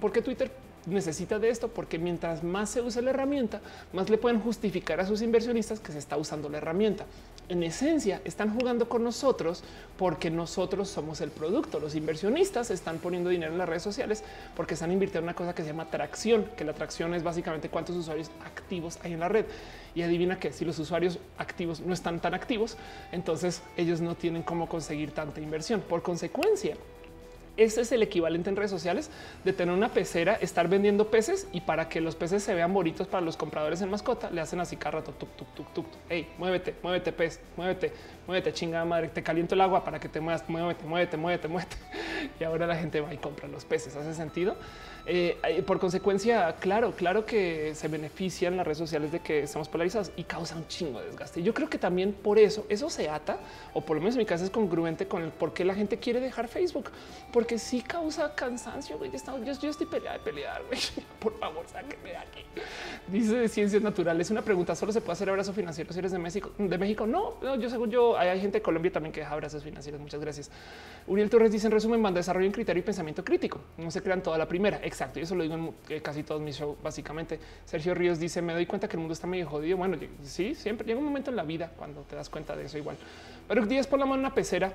¿Por 0.00 0.12
qué 0.12 0.22
Twitter 0.22 0.50
necesita 0.86 1.38
de 1.38 1.50
esto? 1.50 1.68
Porque 1.68 1.98
mientras 1.98 2.42
más 2.42 2.70
se 2.70 2.80
usa 2.80 3.02
la 3.02 3.10
herramienta, 3.10 3.60
más 3.92 4.08
le 4.08 4.18
pueden 4.18 4.40
justificar 4.40 5.00
a 5.00 5.06
sus 5.06 5.22
inversionistas 5.22 5.80
que 5.80 5.92
se 5.92 5.98
está 5.98 6.16
usando 6.16 6.48
la 6.48 6.58
herramienta. 6.58 7.04
En 7.48 7.62
esencia, 7.62 8.20
están 8.24 8.58
jugando 8.58 8.88
con 8.88 9.04
nosotros 9.04 9.62
porque 9.96 10.30
nosotros 10.30 10.88
somos 10.88 11.20
el 11.20 11.30
producto. 11.30 11.78
Los 11.78 11.94
inversionistas 11.94 12.70
están 12.70 12.98
poniendo 12.98 13.30
dinero 13.30 13.52
en 13.52 13.58
las 13.58 13.68
redes 13.68 13.84
sociales 13.84 14.24
porque 14.56 14.74
están 14.74 14.90
invirtiendo 14.90 15.20
en 15.20 15.24
una 15.24 15.34
cosa 15.34 15.54
que 15.54 15.62
se 15.62 15.68
llama 15.68 15.84
atracción, 15.84 16.46
que 16.56 16.64
la 16.64 16.72
atracción 16.72 17.14
es 17.14 17.22
básicamente 17.22 17.68
cuántos 17.68 17.94
usuarios 17.94 18.30
activos 18.44 18.98
hay 19.04 19.12
en 19.12 19.20
la 19.20 19.28
red. 19.28 19.46
Y 19.94 20.02
adivina 20.02 20.40
que 20.40 20.52
si 20.52 20.64
los 20.64 20.78
usuarios 20.78 21.18
activos 21.38 21.80
no 21.80 21.94
están 21.94 22.20
tan 22.20 22.34
activos, 22.34 22.76
entonces 23.12 23.62
ellos 23.76 24.00
no 24.00 24.16
tienen 24.16 24.42
cómo 24.42 24.68
conseguir 24.68 25.12
tanta 25.12 25.40
inversión. 25.40 25.80
Por 25.80 26.02
consecuencia, 26.02 26.76
ese 27.56 27.80
es 27.82 27.92
el 27.92 28.02
equivalente 28.02 28.50
en 28.50 28.56
redes 28.56 28.70
sociales 28.70 29.10
de 29.44 29.52
tener 29.52 29.74
una 29.74 29.90
pecera, 29.90 30.34
estar 30.34 30.68
vendiendo 30.68 31.10
peces 31.10 31.48
y 31.52 31.60
para 31.62 31.88
que 31.88 32.00
los 32.00 32.16
peces 32.16 32.42
se 32.42 32.54
vean 32.54 32.72
bonitos 32.72 33.06
para 33.06 33.24
los 33.24 33.36
compradores 33.36 33.80
en 33.82 33.90
mascota, 33.90 34.30
le 34.30 34.40
hacen 34.40 34.60
así 34.60 34.76
cada 34.76 34.98
rato, 34.98 35.12
tuk, 35.12 35.30
tuk, 35.36 35.54
tuk, 35.54 35.72
tuk. 35.72 35.86
Hey, 36.08 36.28
muévete, 36.38 36.74
muévete, 36.82 37.12
pez, 37.12 37.40
muévete, 37.56 37.92
muévete, 38.26 38.52
chingada 38.52 38.84
madre, 38.84 39.08
te 39.08 39.22
caliento 39.22 39.54
el 39.54 39.60
agua 39.60 39.84
para 39.84 39.98
que 39.98 40.08
te 40.08 40.20
muevas, 40.20 40.48
muévete, 40.48 40.84
muévete, 40.84 41.16
muévete, 41.16 41.48
muévete. 41.48 41.76
Y 42.40 42.44
ahora 42.44 42.66
la 42.66 42.76
gente 42.76 43.00
va 43.00 43.14
y 43.14 43.18
compra 43.18 43.46
los 43.46 43.64
peces. 43.64 43.94
¿Hace 43.94 44.12
sentido? 44.14 44.56
Eh, 45.08 45.38
eh, 45.44 45.62
por 45.62 45.78
consecuencia, 45.78 46.56
claro, 46.58 46.90
claro 46.90 47.24
que 47.24 47.74
se 47.76 47.86
benefician 47.86 48.56
las 48.56 48.66
redes 48.66 48.78
sociales 48.78 49.12
de 49.12 49.20
que 49.20 49.44
estamos 49.44 49.68
polarizados 49.68 50.10
y 50.16 50.24
causa 50.24 50.56
un 50.56 50.66
chingo 50.66 50.98
de 50.98 51.06
desgaste. 51.06 51.42
Yo 51.44 51.54
creo 51.54 51.70
que 51.70 51.78
también 51.78 52.12
por 52.12 52.40
eso, 52.40 52.66
eso 52.68 52.90
se 52.90 53.08
ata, 53.08 53.38
o 53.72 53.82
por 53.82 53.96
lo 53.96 54.02
menos 54.02 54.16
en 54.16 54.20
mi 54.20 54.26
caso 54.26 54.44
es 54.44 54.50
congruente 54.50 55.06
con 55.06 55.22
el 55.22 55.30
por 55.30 55.54
qué 55.54 55.64
la 55.64 55.74
gente 55.74 55.98
quiere 55.98 56.18
dejar 56.20 56.48
Facebook, 56.48 56.90
porque 57.32 57.56
sí 57.58 57.82
causa 57.82 58.34
cansancio. 58.34 58.98
Güey. 58.98 59.12
Yo, 59.44 59.52
yo, 59.60 59.70
estoy 59.70 59.86
peleada 59.86 60.18
de 60.18 60.24
pelear. 60.24 60.62
Güey. 60.66 60.80
Por 61.20 61.38
favor, 61.38 61.66
sáquenme 61.68 62.10
de 62.10 62.16
aquí. 62.16 62.44
Dice 63.08 63.36
de 63.36 63.48
ciencias 63.48 63.82
naturales. 63.82 64.30
Una 64.30 64.42
pregunta: 64.42 64.74
¿solo 64.74 64.92
se 64.92 65.00
puede 65.00 65.12
hacer 65.12 65.30
abrazo 65.30 65.52
financiero 65.52 65.92
si 65.92 65.98
eres 65.98 66.12
de 66.12 66.18
México? 66.18 66.50
De 66.58 66.78
México? 66.78 67.06
No, 67.06 67.34
no 67.42 67.56
yo 67.56 67.70
según 67.70 67.90
yo, 67.90 68.15
hay 68.18 68.40
gente 68.40 68.58
de 68.58 68.62
Colombia 68.62 68.92
también 68.92 69.12
que 69.12 69.20
deja 69.20 69.32
abrazos 69.32 69.62
financieros. 69.62 70.00
Muchas 70.00 70.20
gracias. 70.20 70.50
Uriel 71.06 71.30
Torres 71.30 71.52
dice 71.52 71.66
en 71.66 71.72
resumen, 71.72 72.00
manda 72.00 72.18
desarrollo 72.18 72.46
en 72.46 72.52
criterio 72.52 72.80
y 72.80 72.84
pensamiento 72.84 73.24
crítico. 73.24 73.60
No 73.78 73.90
se 73.90 74.02
crean 74.02 74.22
toda 74.22 74.38
la 74.38 74.46
primera. 74.46 74.80
Exacto. 74.82 75.18
Y 75.18 75.22
eso 75.22 75.34
lo 75.34 75.42
digo 75.42 75.54
en 75.54 75.74
eh, 75.88 76.00
casi 76.00 76.22
todos 76.22 76.40
mis 76.40 76.56
shows, 76.56 76.76
básicamente. 76.82 77.38
Sergio 77.64 77.94
Ríos 77.94 78.18
dice: 78.18 78.42
Me 78.42 78.52
doy 78.52 78.66
cuenta 78.66 78.88
que 78.88 78.96
el 78.96 79.00
mundo 79.00 79.12
está 79.12 79.26
medio 79.26 79.48
jodido. 79.48 79.76
Bueno, 79.76 79.96
sí, 80.22 80.54
siempre 80.54 80.86
llega 80.86 80.98
un 80.98 81.04
momento 81.04 81.30
en 81.30 81.36
la 81.36 81.44
vida 81.44 81.70
cuando 81.76 82.02
te 82.02 82.16
das 82.16 82.28
cuenta 82.28 82.56
de 82.56 82.64
eso 82.64 82.78
igual. 82.78 82.96
Pero 83.46 83.64
días 83.66 83.86
por 83.86 83.98
la 83.98 84.06
mano 84.06 84.20
una 84.20 84.34
pecera 84.34 84.72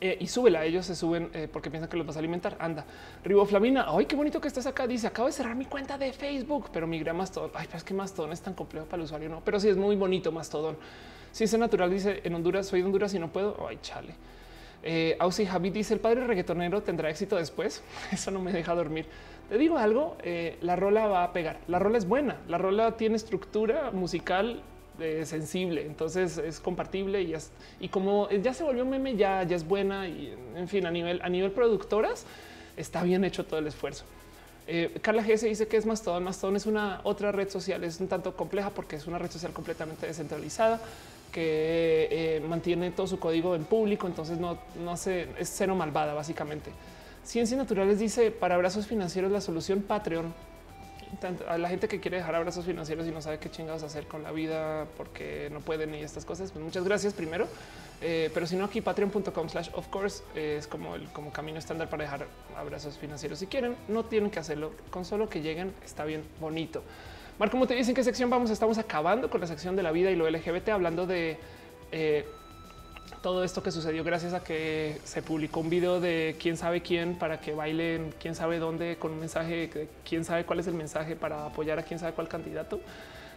eh, 0.00 0.16
y 0.20 0.26
súbela. 0.28 0.64
Ellos 0.64 0.86
se 0.86 0.94
suben 0.94 1.30
eh, 1.32 1.48
porque 1.52 1.70
piensan 1.70 1.90
que 1.90 1.96
los 1.96 2.06
vas 2.06 2.16
a 2.16 2.18
alimentar. 2.20 2.56
Anda, 2.60 2.84
Riboflamina. 3.24 3.86
Ay, 3.88 4.06
qué 4.06 4.14
bonito 4.14 4.40
que 4.40 4.48
estás 4.48 4.66
acá. 4.66 4.86
Dice: 4.86 5.06
Acabo 5.06 5.26
de 5.26 5.32
cerrar 5.32 5.56
mi 5.56 5.64
cuenta 5.64 5.98
de 5.98 6.12
Facebook, 6.12 6.70
pero 6.72 6.86
migré 6.86 7.10
a 7.10 7.14
Mastodon. 7.14 7.50
Ay, 7.54 7.66
pero 7.66 7.78
es 7.78 7.84
que 7.84 7.94
Mastodon 7.94 8.32
es 8.32 8.40
tan 8.40 8.54
complejo 8.54 8.86
para 8.86 8.98
el 8.98 9.04
usuario, 9.04 9.28
no? 9.28 9.42
Pero 9.44 9.58
sí 9.58 9.68
es 9.68 9.76
muy 9.76 9.96
bonito 9.96 10.30
Mastodon. 10.30 10.76
Ciencia 11.32 11.58
natural 11.58 11.90
dice: 11.90 12.20
En 12.24 12.34
Honduras 12.34 12.66
soy 12.66 12.80
de 12.80 12.86
Honduras 12.86 13.14
y 13.14 13.18
no 13.18 13.28
puedo. 13.28 13.66
Ay, 13.68 13.78
chale. 13.82 14.14
Eh, 14.82 15.16
Ausi 15.18 15.46
Javi 15.46 15.70
dice: 15.70 15.94
El 15.94 16.00
padre 16.00 16.26
reggaetonero 16.26 16.82
tendrá 16.82 17.10
éxito 17.10 17.36
después. 17.36 17.82
Eso 18.12 18.30
no 18.30 18.40
me 18.40 18.52
deja 18.52 18.74
dormir. 18.74 19.06
Te 19.48 19.58
digo 19.58 19.78
algo: 19.78 20.16
eh, 20.22 20.58
la 20.62 20.76
rola 20.76 21.06
va 21.06 21.24
a 21.24 21.32
pegar. 21.32 21.58
La 21.68 21.78
rola 21.78 21.98
es 21.98 22.06
buena. 22.06 22.36
La 22.48 22.58
rola 22.58 22.96
tiene 22.96 23.16
estructura 23.16 23.90
musical 23.90 24.62
eh, 25.00 25.24
sensible, 25.26 25.86
entonces 25.86 26.38
es 26.38 26.58
compartible 26.58 27.22
y, 27.22 27.32
y 27.78 27.88
como 27.88 28.28
ya 28.30 28.52
se 28.52 28.64
volvió 28.64 28.84
meme, 28.84 29.14
ya, 29.14 29.44
ya 29.44 29.54
es 29.54 29.64
buena 29.64 30.08
y 30.08 30.36
en 30.56 30.66
fin, 30.66 30.86
a 30.86 30.90
nivel, 30.90 31.20
a 31.22 31.28
nivel 31.28 31.52
productoras 31.52 32.26
está 32.76 33.04
bien 33.04 33.22
hecho 33.24 33.44
todo 33.44 33.60
el 33.60 33.68
esfuerzo. 33.68 34.02
Eh, 34.66 34.98
Carla 35.00 35.22
G 35.22 35.36
se 35.36 35.46
dice 35.46 35.68
que 35.68 35.76
es 35.76 35.86
Mastodon. 35.86 36.24
Mastodon 36.24 36.56
es 36.56 36.66
una 36.66 37.00
otra 37.04 37.30
red 37.30 37.48
social, 37.48 37.84
es 37.84 38.00
un 38.00 38.08
tanto 38.08 38.34
compleja 38.36 38.70
porque 38.70 38.96
es 38.96 39.06
una 39.06 39.18
red 39.18 39.30
social 39.30 39.52
completamente 39.52 40.04
descentralizada 40.04 40.80
que 41.32 42.08
eh, 42.10 42.40
mantiene 42.46 42.90
todo 42.90 43.06
su 43.06 43.18
código 43.18 43.54
en 43.54 43.64
público, 43.64 44.06
entonces 44.06 44.38
no, 44.38 44.58
no 44.82 44.96
se, 44.96 45.28
es 45.38 45.52
cero 45.54 45.74
malvada 45.74 46.14
básicamente. 46.14 46.70
Ciencias 47.24 47.58
Naturales 47.58 47.98
dice 47.98 48.30
para 48.30 48.54
abrazos 48.54 48.86
financieros 48.86 49.30
la 49.30 49.40
solución 49.40 49.82
Patreon 49.82 50.32
a 51.48 51.58
la 51.58 51.68
gente 51.68 51.88
que 51.88 52.00
quiere 52.00 52.18
dejar 52.18 52.34
abrazos 52.34 52.64
financieros 52.64 53.06
y 53.06 53.10
no 53.10 53.22
sabe 53.22 53.38
qué 53.38 53.50
chingados 53.50 53.82
hacer 53.82 54.06
con 54.06 54.22
la 54.22 54.32
vida 54.32 54.86
porque 54.96 55.48
no 55.52 55.60
pueden 55.60 55.94
y 55.94 56.02
estas 56.02 56.24
cosas, 56.24 56.50
pues 56.52 56.64
muchas 56.64 56.84
gracias 56.84 57.14
primero. 57.14 57.46
Eh, 58.00 58.30
pero 58.32 58.46
si 58.46 58.56
no, 58.56 58.66
aquí 58.66 58.80
patreon.com 58.80 59.48
slash 59.48 59.70
of 59.74 59.88
course 59.88 60.22
es 60.34 60.66
como 60.66 60.94
el 60.94 61.08
como 61.08 61.32
camino 61.32 61.58
estándar 61.58 61.88
para 61.88 62.04
dejar 62.04 62.26
abrazos 62.56 62.96
financieros. 62.98 63.38
Si 63.38 63.46
quieren, 63.46 63.74
no 63.88 64.04
tienen 64.04 64.30
que 64.30 64.38
hacerlo. 64.38 64.72
Con 64.90 65.04
solo 65.04 65.28
que 65.28 65.40
lleguen 65.40 65.72
está 65.84 66.04
bien 66.04 66.22
bonito. 66.40 66.82
Marco, 67.38 67.52
como 67.52 67.68
te 67.68 67.74
dicen 67.74 67.94
qué 67.94 68.02
sección 68.02 68.28
vamos? 68.28 68.50
Estamos 68.50 68.78
acabando 68.78 69.30
con 69.30 69.40
la 69.40 69.46
sección 69.46 69.76
de 69.76 69.84
la 69.84 69.92
vida 69.92 70.10
y 70.10 70.16
lo 70.16 70.28
LGBT, 70.28 70.70
hablando 70.70 71.06
de 71.06 71.38
eh, 71.92 72.26
todo 73.22 73.44
esto 73.44 73.62
que 73.62 73.70
sucedió 73.70 74.02
gracias 74.02 74.34
a 74.34 74.42
que 74.42 75.00
se 75.04 75.22
publicó 75.22 75.60
un 75.60 75.70
video 75.70 76.00
de 76.00 76.34
quién 76.40 76.56
sabe 76.56 76.82
quién 76.82 77.14
para 77.16 77.40
que 77.40 77.52
bailen 77.52 78.12
quién 78.18 78.34
sabe 78.34 78.58
dónde 78.58 78.96
con 78.96 79.12
un 79.12 79.20
mensaje 79.20 79.88
quién 80.04 80.24
sabe 80.24 80.44
cuál 80.46 80.58
es 80.58 80.66
el 80.66 80.74
mensaje 80.74 81.14
para 81.14 81.46
apoyar 81.46 81.78
a 81.78 81.84
quién 81.84 82.00
sabe 82.00 82.12
cuál 82.12 82.26
candidato. 82.26 82.80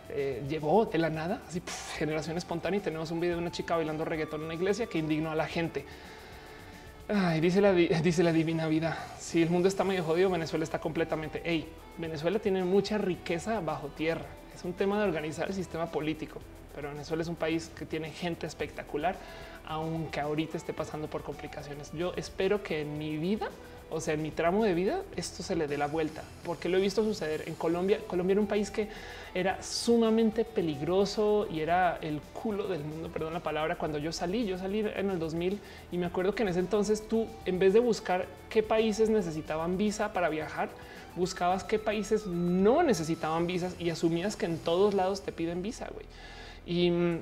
Eh, 0.09 0.43
llegó 0.49 0.85
de 0.85 0.97
la 0.97 1.11
nada, 1.11 1.43
así 1.47 1.61
generación 1.99 2.37
espontánea 2.37 2.79
y 2.79 2.81
tenemos 2.81 3.11
un 3.11 3.19
video 3.19 3.35
de 3.35 3.43
una 3.43 3.51
chica 3.51 3.75
bailando 3.75 4.03
reggaetón 4.03 4.41
en 4.41 4.45
una 4.45 4.55
iglesia 4.55 4.87
que 4.87 4.97
indignó 4.97 5.29
a 5.29 5.35
la 5.35 5.45
gente. 5.45 5.85
Ay, 7.13 7.41
dice 7.41 7.59
la, 7.59 7.73
dice 8.03 8.23
la 8.23 8.31
divina 8.31 8.67
vida. 8.67 8.97
Si 9.19 9.41
el 9.41 9.49
mundo 9.49 9.67
está 9.67 9.83
medio 9.83 10.03
jodido, 10.03 10.29
Venezuela 10.29 10.63
está 10.63 10.79
completamente. 10.79 11.41
Hey, 11.43 11.67
Venezuela 11.97 12.39
tiene 12.39 12.63
mucha 12.63 12.97
riqueza 12.97 13.59
bajo 13.59 13.87
tierra. 13.89 14.25
Es 14.55 14.63
un 14.63 14.73
tema 14.73 14.97
de 14.97 15.07
organizar 15.07 15.47
el 15.47 15.53
sistema 15.53 15.91
político, 15.91 16.39
pero 16.73 16.89
Venezuela 16.89 17.23
es 17.23 17.29
un 17.29 17.35
país 17.35 17.69
que 17.77 17.85
tiene 17.85 18.11
gente 18.11 18.47
espectacular 18.47 19.15
aunque 19.71 20.19
ahorita 20.19 20.57
esté 20.57 20.73
pasando 20.73 21.07
por 21.07 21.23
complicaciones. 21.23 21.91
Yo 21.93 22.13
espero 22.15 22.63
que 22.63 22.81
en 22.81 22.97
mi 22.97 23.17
vida, 23.17 23.49
o 23.91 23.99
sea, 23.99 24.13
en 24.13 24.21
mi 24.21 24.31
tramo 24.31 24.63
de 24.63 24.73
vida, 24.73 25.01
esto 25.15 25.43
se 25.43 25.55
le 25.55 25.67
dé 25.67 25.77
la 25.77 25.87
vuelta, 25.87 26.23
porque 26.43 26.69
lo 26.69 26.77
he 26.77 26.81
visto 26.81 27.03
suceder 27.03 27.43
en 27.47 27.55
Colombia. 27.55 27.99
Colombia 28.07 28.33
era 28.33 28.41
un 28.41 28.47
país 28.47 28.71
que 28.71 28.87
era 29.33 29.61
sumamente 29.61 30.45
peligroso 30.45 31.47
y 31.51 31.59
era 31.59 31.97
el 32.01 32.21
culo 32.33 32.67
del 32.67 32.83
mundo, 32.83 33.09
perdón 33.09 33.33
la 33.33 33.41
palabra, 33.41 33.77
cuando 33.77 33.97
yo 33.97 34.11
salí, 34.11 34.45
yo 34.45 34.57
salí 34.57 34.79
en 34.79 35.09
el 35.09 35.19
2000 35.19 35.59
y 35.91 35.97
me 35.97 36.05
acuerdo 36.05 36.33
que 36.33 36.43
en 36.43 36.49
ese 36.49 36.59
entonces 36.59 37.07
tú, 37.07 37.27
en 37.45 37.59
vez 37.59 37.73
de 37.73 37.79
buscar 37.79 38.27
qué 38.49 38.63
países 38.63 39.09
necesitaban 39.09 39.77
visa 39.77 40.13
para 40.13 40.29
viajar, 40.29 40.69
buscabas 41.15 41.63
qué 41.63 41.77
países 41.77 42.25
no 42.25 42.83
necesitaban 42.83 43.45
visas 43.45 43.75
y 43.77 43.89
asumías 43.89 44.35
que 44.35 44.45
en 44.45 44.57
todos 44.57 44.93
lados 44.93 45.21
te 45.21 45.31
piden 45.31 45.61
visa, 45.61 45.89
güey. 45.93 46.05
Y 46.65 47.19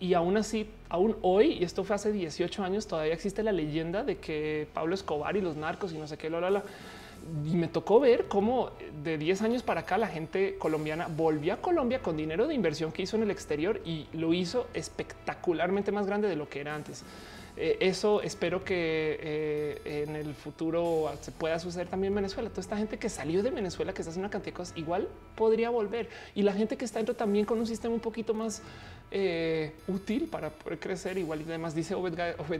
y 0.00 0.14
aún 0.14 0.36
así, 0.36 0.68
aún 0.94 1.16
hoy, 1.22 1.58
y 1.60 1.64
esto 1.64 1.82
fue 1.82 1.96
hace 1.96 2.12
18 2.12 2.62
años, 2.62 2.86
todavía 2.86 3.14
existe 3.14 3.42
la 3.42 3.50
leyenda 3.50 4.04
de 4.04 4.18
que 4.18 4.68
Pablo 4.72 4.94
Escobar 4.94 5.36
y 5.36 5.40
los 5.40 5.56
narcos 5.56 5.92
y 5.92 5.98
no 5.98 6.06
sé 6.06 6.16
qué, 6.16 6.30
lo, 6.30 6.40
la, 6.40 6.62
y 7.44 7.56
me 7.56 7.66
tocó 7.66 7.98
ver 7.98 8.26
cómo 8.28 8.70
de 9.02 9.18
10 9.18 9.42
años 9.42 9.62
para 9.64 9.80
acá 9.80 9.98
la 9.98 10.06
gente 10.06 10.56
colombiana 10.56 11.08
volvió 11.08 11.54
a 11.54 11.56
Colombia 11.56 12.00
con 12.00 12.16
dinero 12.16 12.46
de 12.46 12.54
inversión 12.54 12.92
que 12.92 13.02
hizo 13.02 13.16
en 13.16 13.24
el 13.24 13.32
exterior 13.32 13.80
y 13.84 14.06
lo 14.12 14.32
hizo 14.32 14.68
espectacularmente 14.72 15.90
más 15.90 16.06
grande 16.06 16.28
de 16.28 16.36
lo 16.36 16.48
que 16.48 16.60
era 16.60 16.76
antes. 16.76 17.04
Eh, 17.56 17.76
eso 17.80 18.20
espero 18.20 18.64
que 18.64 19.16
eh, 19.20 20.04
en 20.04 20.16
el 20.16 20.34
futuro 20.34 21.12
se 21.20 21.30
pueda 21.30 21.58
suceder 21.60 21.86
también 21.86 22.12
en 22.12 22.16
Venezuela. 22.16 22.50
Toda 22.50 22.62
esta 22.62 22.76
gente 22.76 22.98
que 22.98 23.08
salió 23.08 23.42
de 23.42 23.50
Venezuela, 23.50 23.92
que 23.92 24.02
está 24.02 24.10
haciendo 24.10 24.26
una 24.26 24.32
cantidad 24.32 24.52
de 24.52 24.56
cosas, 24.56 24.76
igual 24.76 25.08
podría 25.36 25.70
volver. 25.70 26.08
Y 26.34 26.42
la 26.42 26.52
gente 26.52 26.76
que 26.76 26.84
está 26.84 26.98
dentro 26.98 27.14
también 27.14 27.46
con 27.46 27.58
un 27.58 27.66
sistema 27.66 27.94
un 27.94 28.00
poquito 28.00 28.34
más 28.34 28.60
eh, 29.16 29.72
útil 29.86 30.26
para 30.26 30.50
poder 30.50 30.80
crecer. 30.80 31.16
Igual 31.16 31.42
y 31.42 31.44
además 31.44 31.72
dice 31.72 31.94
Obed, 31.94 32.14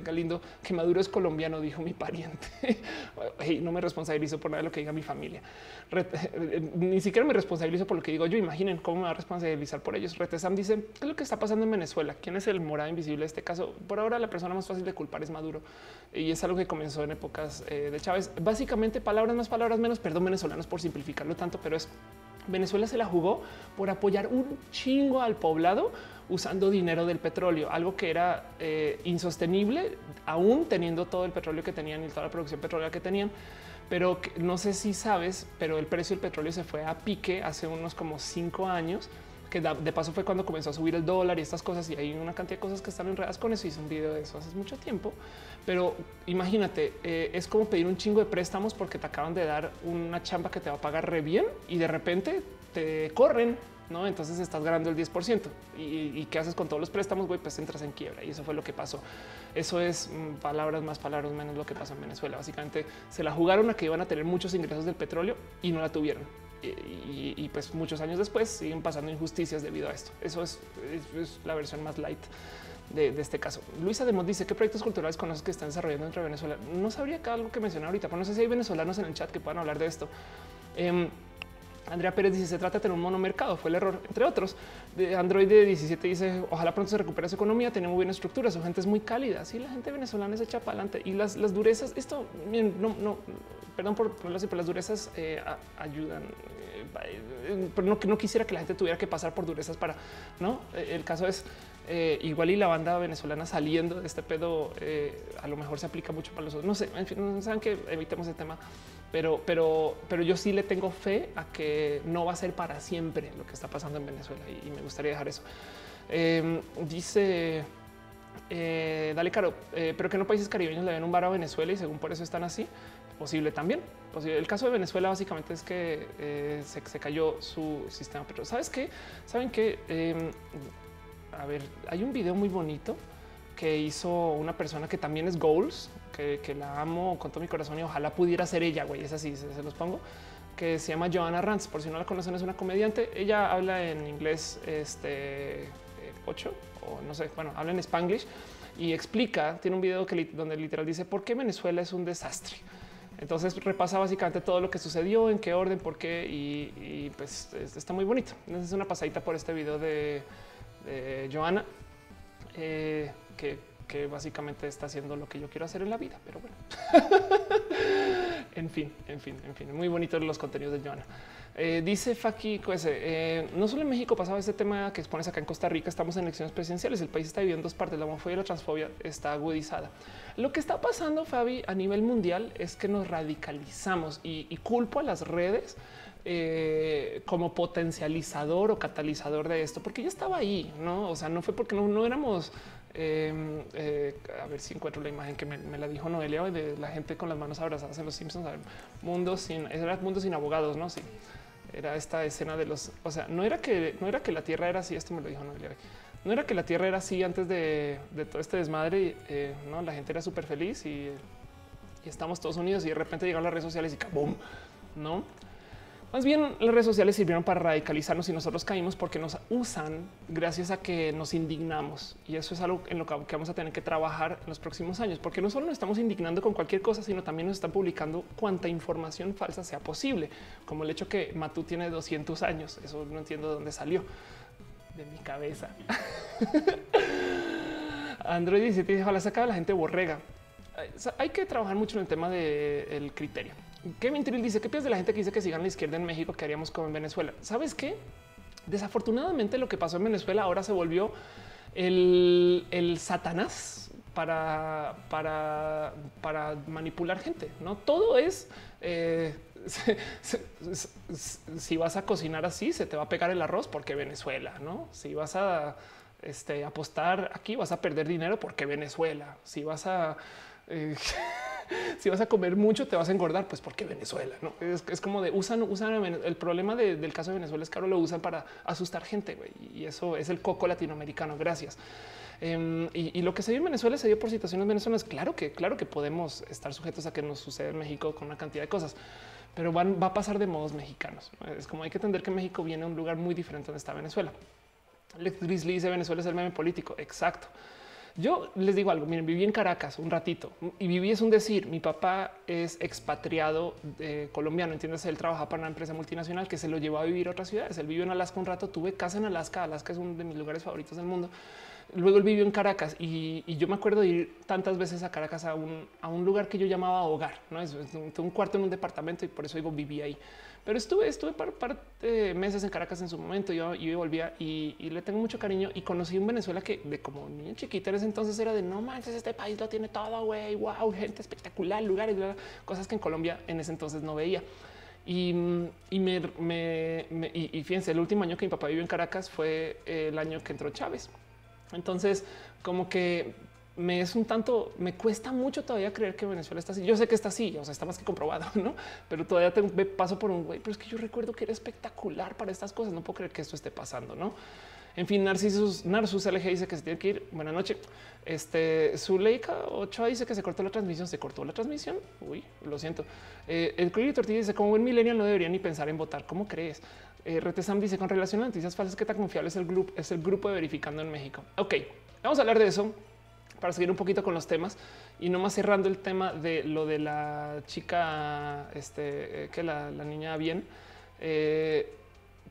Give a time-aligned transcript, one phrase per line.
[0.05, 2.47] Galindo que Maduro es colombiano, dijo mi pariente.
[3.61, 5.43] no me responsabilizo por nada de lo que diga mi familia.
[6.77, 8.39] ni siquiera me responsabilizo por lo que digo yo.
[8.39, 10.17] Imaginen cómo me va a responsabilizar por ellos.
[10.17, 12.15] Retesam dice qué es lo que está pasando en Venezuela.
[12.21, 13.75] ¿Quién es el morado invisible de este caso?
[13.89, 15.61] Por ahora la persona más fácil de culpar es Maduro
[16.13, 18.31] y es algo que comenzó en épocas eh, de Chávez.
[18.41, 19.99] Básicamente palabras más, palabras menos.
[19.99, 21.89] Perdón venezolanos por simplificarlo tanto, pero es
[22.47, 23.43] Venezuela se la jugó
[23.77, 25.93] por apoyar un chingo al poblado
[26.29, 31.73] usando dinero del petróleo, algo que era eh, insostenible, aún teniendo todo el petróleo que
[31.73, 33.31] tenían y toda la producción petrolera que tenían.
[33.91, 37.67] Pero no sé si sabes, pero el precio del petróleo se fue a pique hace
[37.67, 39.11] unos como cinco años
[39.55, 42.13] que de paso fue cuando comenzó a subir el dólar y estas cosas y hay
[42.13, 43.69] una cantidad de cosas que están enredadas con eso.
[43.69, 45.13] Hice un video de eso hace mucho tiempo,
[45.65, 45.95] pero
[46.27, 50.25] imagínate, eh, es como pedir un chingo de préstamos porque te acaban de dar una
[50.25, 53.57] chamba que te va a pagar re bien y de repente te corren
[53.91, 54.07] ¿no?
[54.07, 55.43] Entonces estás ganando el 10%.
[55.77, 57.27] ¿Y, qué haces con todos los préstamos?
[57.27, 58.25] Güey, pues entras en quiebra.
[58.25, 58.99] Y eso fue lo que pasó.
[59.55, 62.39] Eso es mm, palabras más, palabras menos lo que pasó en Venezuela.
[62.39, 65.81] Básicamente se la jugaron a que iban a tener muchos ingresos del petróleo y no
[65.83, 66.23] la tuvieron.
[66.67, 70.11] Y, pues muchos años después siguen pasando injusticias debido a esto.
[70.21, 70.59] Eso es,
[71.45, 72.19] la versión más light
[72.91, 73.61] de, este caso.
[73.83, 76.57] Luisa Demos dice qué proyectos culturales conoces que están desarrollando dentro de Venezuela.
[76.75, 79.15] No sabría que algo que mencionar ahorita, pero no sé si hay venezolanos en el
[79.15, 80.09] chat que puedan hablar de esto.
[80.77, 81.09] Em,
[81.91, 84.57] Andrea Pérez dice se trata de tener un monomercado, fue el error, entre otros.
[84.97, 88.51] De Android de 17 dice ojalá pronto se recupere su economía, tiene muy buena estructura,
[88.51, 89.45] su gente es muy cálida.
[89.45, 93.19] Sí, la gente venezolana se echa para adelante y las, las durezas, esto no, no,
[93.77, 95.43] perdón por las durezas eh,
[95.79, 96.23] ayudan.
[96.23, 99.97] Eh, pero no, no quisiera que la gente tuviera que pasar por durezas para
[100.41, 100.61] no.
[100.75, 101.45] El caso es
[101.89, 104.73] eh, igual y la banda venezolana saliendo de este pedo
[105.43, 106.67] a lo mejor se aplica mucho para los otros.
[106.67, 108.59] No sé, en fin, saben que evitemos el tema
[109.15, 112.81] pero, pero, pero yo sí le tengo fe a que no va a ser para
[112.81, 115.41] siempre lo que está pasando en Venezuela y, me gustaría dejar eso.
[116.09, 117.63] Em, dice,
[118.51, 121.73] eh, dale caro, eh, pero que no países caribeños le den un bar a Venezuela
[121.73, 122.67] y según por eso están así.
[123.17, 123.83] Posible también.
[124.25, 128.25] El caso de Venezuela básicamente es que eh, se, se, cayó su sistema.
[128.27, 128.91] Pero sabes qué?
[129.27, 130.33] Saben que em,
[131.39, 132.97] a ver, hay un video muy bonito
[133.55, 137.79] que hizo una persona que también es Goals, que, la amo con todo mi corazón
[137.79, 140.01] y ojalá pudiera ser ella, güey, es así, se, los pongo,
[140.57, 143.83] que se llama Joanna Rants, por si no la conocen, es una comediante, ella habla
[143.83, 145.69] en inglés este
[146.27, 146.53] 8 eh,
[146.87, 148.27] o no sé, bueno, habla en spanglish
[148.79, 152.57] y explica, tiene un video que, donde literal dice por qué Venezuela es un desastre.
[153.19, 157.93] Entonces repasa básicamente todo lo que sucedió, en qué orden, por qué y, pues está
[157.93, 158.33] muy bonito.
[158.49, 160.23] Es una pasadita por este video de,
[161.33, 161.65] Joana,
[162.57, 166.19] eh, que que básicamente está haciendo lo que yo quiero hacer en la vida.
[166.25, 166.57] Pero bueno,
[168.55, 171.05] en fin, en fin, en fin, muy bonitos los contenidos de Joana.
[171.57, 175.47] Eh, dice Faki eh, no solo en México pasaba este tema que expones acá en
[175.47, 178.37] Costa Rica, estamos en elecciones presidenciales, el país está viviendo dos partes, la homofobia y
[178.39, 179.91] la transfobia está agudizada.
[180.37, 185.05] Lo que está pasando, Fabi, a nivel mundial es que nos radicalizamos y, culpo a
[185.05, 185.77] las redes
[186.25, 191.09] eh, como potencializador o catalizador de esto, porque ya estaba ahí, no?
[191.09, 192.51] O sea, no fue porque no, no éramos
[192.97, 196.89] Em, eh, a ver si encuentro la imagen que me, la dijo Noelia de la
[196.89, 198.47] gente con las manos abrazadas en los Simpsons.
[199.03, 200.89] mundo sin, era mundo sin abogados, no?
[200.89, 201.01] Sí,
[201.73, 204.69] era esta escena de los, o sea, no era que no era que la tierra
[204.69, 204.95] era así.
[204.95, 205.71] Esto me lo dijo Noelia.
[206.25, 207.99] No era que la tierra era así antes de,
[208.31, 209.17] todo este desmadre.
[209.29, 211.11] Eh, no, la gente era súper feliz y,
[212.05, 214.37] y, estamos todos unidos y de repente llegaron las redes sociales y ¡boom!
[214.95, 215.25] no?
[216.15, 220.71] Más bien las redes sociales sirvieron para radicalizarnos y nosotros caímos porque nos usan gracias
[220.71, 222.15] a que nos indignamos.
[222.29, 225.01] Y eso es algo en lo que vamos a tener que trabajar en los próximos
[225.01, 228.23] años, porque no solo nos estamos indignando con cualquier cosa, sino también nos están publicando
[228.37, 230.31] cuanta información falsa sea posible,
[230.67, 232.79] como el hecho que Matú tiene 200 años.
[232.85, 234.05] Eso no entiendo de dónde salió
[234.97, 235.71] de mi cabeza.
[238.25, 240.21] Android 17 dice, ojalá saca la gente borrega.
[241.19, 243.64] Hay que trabajar mucho en el tema del criterio.
[243.99, 246.05] Kevin Trill dice: ¿Qué piensas de la gente que dice que sigan la izquierda en
[246.05, 246.33] México?
[246.33, 247.33] ¿Qué haríamos como en Venezuela?
[247.41, 247.97] ¿Sabes qué?
[248.67, 251.13] Desafortunadamente, lo que pasó en Venezuela ahora se volvió
[251.75, 257.51] el, Satanás para, para, manipular gente.
[257.61, 258.49] No todo es
[258.81, 259.35] eh,
[261.59, 264.89] si vas a cocinar así, se te va a pegar el arroz porque Venezuela, no?
[264.93, 265.77] Si vas a
[266.23, 269.37] este, apostar aquí, vas a perder dinero porque Venezuela.
[269.43, 270.17] Si vas a
[270.69, 270.95] eh,
[271.99, 275.23] si vas a comer mucho, te vas a engordar, pues porque Venezuela no es, como
[275.23, 278.45] de usan, usan el problema del caso de Venezuela es que ahora lo usan para
[278.65, 279.37] asustar gente
[279.75, 281.37] y eso es el coco latinoamericano.
[281.37, 281.79] Gracias.
[282.41, 285.05] Em, y, lo que se dio en Venezuela se dio por situaciones venezolanas.
[285.05, 288.37] Claro que, claro que podemos estar sujetos a que nos sucede en México con una
[288.37, 288.97] cantidad de cosas,
[289.55, 291.31] pero va a pasar de modos mexicanos.
[291.57, 293.95] Es como hay que entender que México viene a un lugar muy diferente donde está
[293.95, 294.33] Venezuela.
[295.19, 296.97] Lex Grizzly dice Venezuela es el meme político.
[296.99, 297.47] Exacto.
[298.17, 301.67] Yo les digo algo, miren, viví en Caracas un ratito y viví es un decir,
[301.67, 306.69] mi papá es expatriado eh, colombiano, entiendes, él trabaja para una empresa multinacional que se
[306.69, 309.19] lo llevó a vivir a otras ciudades, él vivió en Alaska un rato, tuve casa
[309.19, 311.29] en Alaska, Alaska es uno de mis lugares favoritos del mundo,
[311.97, 315.57] luego él vivió en Caracas y, yo me acuerdo ir tantas veces a Caracas a
[315.57, 317.61] un, a un lugar que yo llamaba hogar, ¿no?
[317.61, 317.75] Es,
[318.17, 320.17] un cuarto en un departamento y por eso digo viví ahí.
[320.65, 323.53] Pero estuve, estuve par, par de meses en Caracas en su momento.
[323.53, 327.29] Yo, yo volvía y, le tengo mucho cariño y conocí un Venezuela que de como
[327.29, 330.55] niña chiquita en ese entonces era de no manches, este país lo tiene todo, güey,
[330.55, 332.17] wow, gente espectacular, lugares,
[332.65, 334.43] cosas que en Colombia en ese entonces no veía.
[335.07, 335.35] Y,
[335.91, 339.81] y me, me, y, fíjense, el último año que mi papá vivió en Caracas fue
[339.85, 341.11] el año que entró Chávez.
[341.73, 342.25] Entonces,
[342.63, 343.35] como que
[343.77, 346.85] me es un tanto, me cuesta mucho todavía creer que Venezuela está así.
[346.85, 348.75] Yo sé que está así, o sea, está más que comprobado, no?
[349.09, 352.37] Pero todavía te paso por un güey, pero es que yo recuerdo que era espectacular
[352.37, 352.93] para estas cosas.
[352.93, 354.35] No puedo creer que esto esté pasando, no?
[354.97, 357.27] En fin, Narcisus, Narcisus LG dice que se tiene que ir.
[357.33, 357.79] Buenas noches.
[358.25, 361.09] Este Zuleika Ochoa dice que se cortó la transmisión.
[361.09, 361.97] Se cortó la transmisión.
[362.21, 363.05] Uy, lo siento.
[363.49, 366.25] Eh, el Cruz Tortilla dice como buen millennial no debería ni pensar en votar.
[366.27, 366.81] ¿Cómo crees?
[367.25, 369.93] Eh, Retesam dice con relación a noticias falsas, ¿qué tan confiable es el grupo?
[369.97, 371.43] Es el grupo de verificando en México.
[371.57, 371.75] Ok,
[372.23, 372.95] vamos a hablar de eso
[373.61, 374.77] para seguir un poquito con los temas
[375.21, 379.91] y no más cerrando el tema de lo de la chica, este, eh, que la,
[379.91, 380.65] niña bien.
[381.21, 381.93] Eh,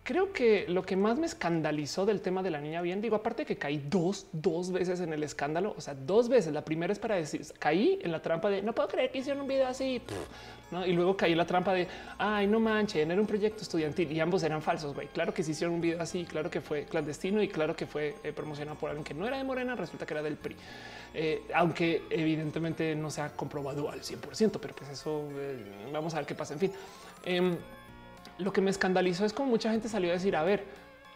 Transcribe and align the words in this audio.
creo 0.04 0.34
que 0.34 0.66
lo 0.68 0.84
que 0.84 0.96
más 0.96 1.18
me 1.18 1.26
escandalizó 1.26 2.06
del 2.06 2.22
tema 2.22 2.44
de 2.44 2.52
la 2.52 2.60
niña 2.60 2.82
bien, 2.82 3.02
digo, 3.02 3.16
aparte 3.16 3.46
que 3.46 3.58
caí 3.58 3.82
dos, 3.90 4.28
dos 4.34 4.72
veces 4.72 5.00
en 5.00 5.14
el 5.14 5.24
escándalo, 5.24 5.74
o 5.78 5.82
sea, 5.82 5.96
dos 5.96 6.28
veces. 6.30 6.54
La 6.54 6.66
primera 6.66 6.92
es 6.92 7.00
para 7.00 7.16
decir, 7.16 7.42
caí 7.58 8.00
en 8.02 8.12
la 8.12 8.22
trampa 8.22 8.50
de 8.50 8.62
no 8.62 8.74
puedo 8.74 8.90
creer 8.90 9.12
que 9.12 9.20
hicieron 9.20 9.42
un 9.42 9.48
video 9.48 9.68
así. 9.68 10.02
¿no? 10.72 10.86
Y 10.86 10.94
luego 10.94 11.16
caí 11.16 11.32
en 11.32 11.38
la 11.38 11.46
trampa 11.46 11.74
de 11.74 11.88
ay, 12.18 12.48
no 12.48 12.60
manchen, 12.60 13.10
era 13.10 13.22
un 13.22 13.28
proyecto 13.28 13.62
estudiantil 13.62 14.12
y 14.12 14.20
ambos 14.20 14.44
eran 14.44 14.62
falsos. 14.62 14.94
Güey, 14.94 15.08
claro 15.08 15.34
que 15.34 15.44
se 15.44 15.52
hicieron 15.52 15.76
un 15.76 15.82
video 15.82 16.02
así, 16.02 16.26
claro 16.26 16.50
que 16.50 16.62
fue 16.62 16.86
clandestino 16.86 17.42
y 17.42 17.48
claro 17.48 17.76
que 17.76 17.86
fue 17.86 18.16
eh, 18.24 18.34
promocionado 18.34 18.78
por 18.78 18.90
alguien 18.90 19.06
que 19.06 19.14
no 19.14 19.26
era 19.26 19.38
de 19.38 19.44
Morena, 19.44 19.76
resulta 19.76 20.06
que 20.06 20.14
era 20.14 20.24
del 20.24 20.36
PRI. 20.36 20.56
Eh, 21.14 21.44
aunque 21.54 22.02
evidentemente 22.10 22.96
no 22.96 23.12
se 23.12 23.22
ha 23.22 23.30
comprobado 23.30 23.90
al 23.90 24.02
100%, 24.02 24.60
pero 24.60 24.74
pues 24.74 24.90
eso 24.90 25.30
eh, 25.36 25.90
vamos 25.94 26.14
a 26.16 26.18
ver 26.18 26.26
qué 26.26 26.34
pasa. 26.36 26.56
En 26.56 26.60
fin, 26.60 26.72
em, 27.24 27.56
lo 28.38 28.54
que 28.54 28.62
me 28.62 28.70
escandalizó 28.70 29.26
es 29.26 29.34
como 29.34 29.50
mucha 29.50 29.72
gente 29.72 29.90
salió 29.90 30.10
a 30.10 30.14
decir, 30.14 30.36
a 30.36 30.44
ver, 30.44 30.64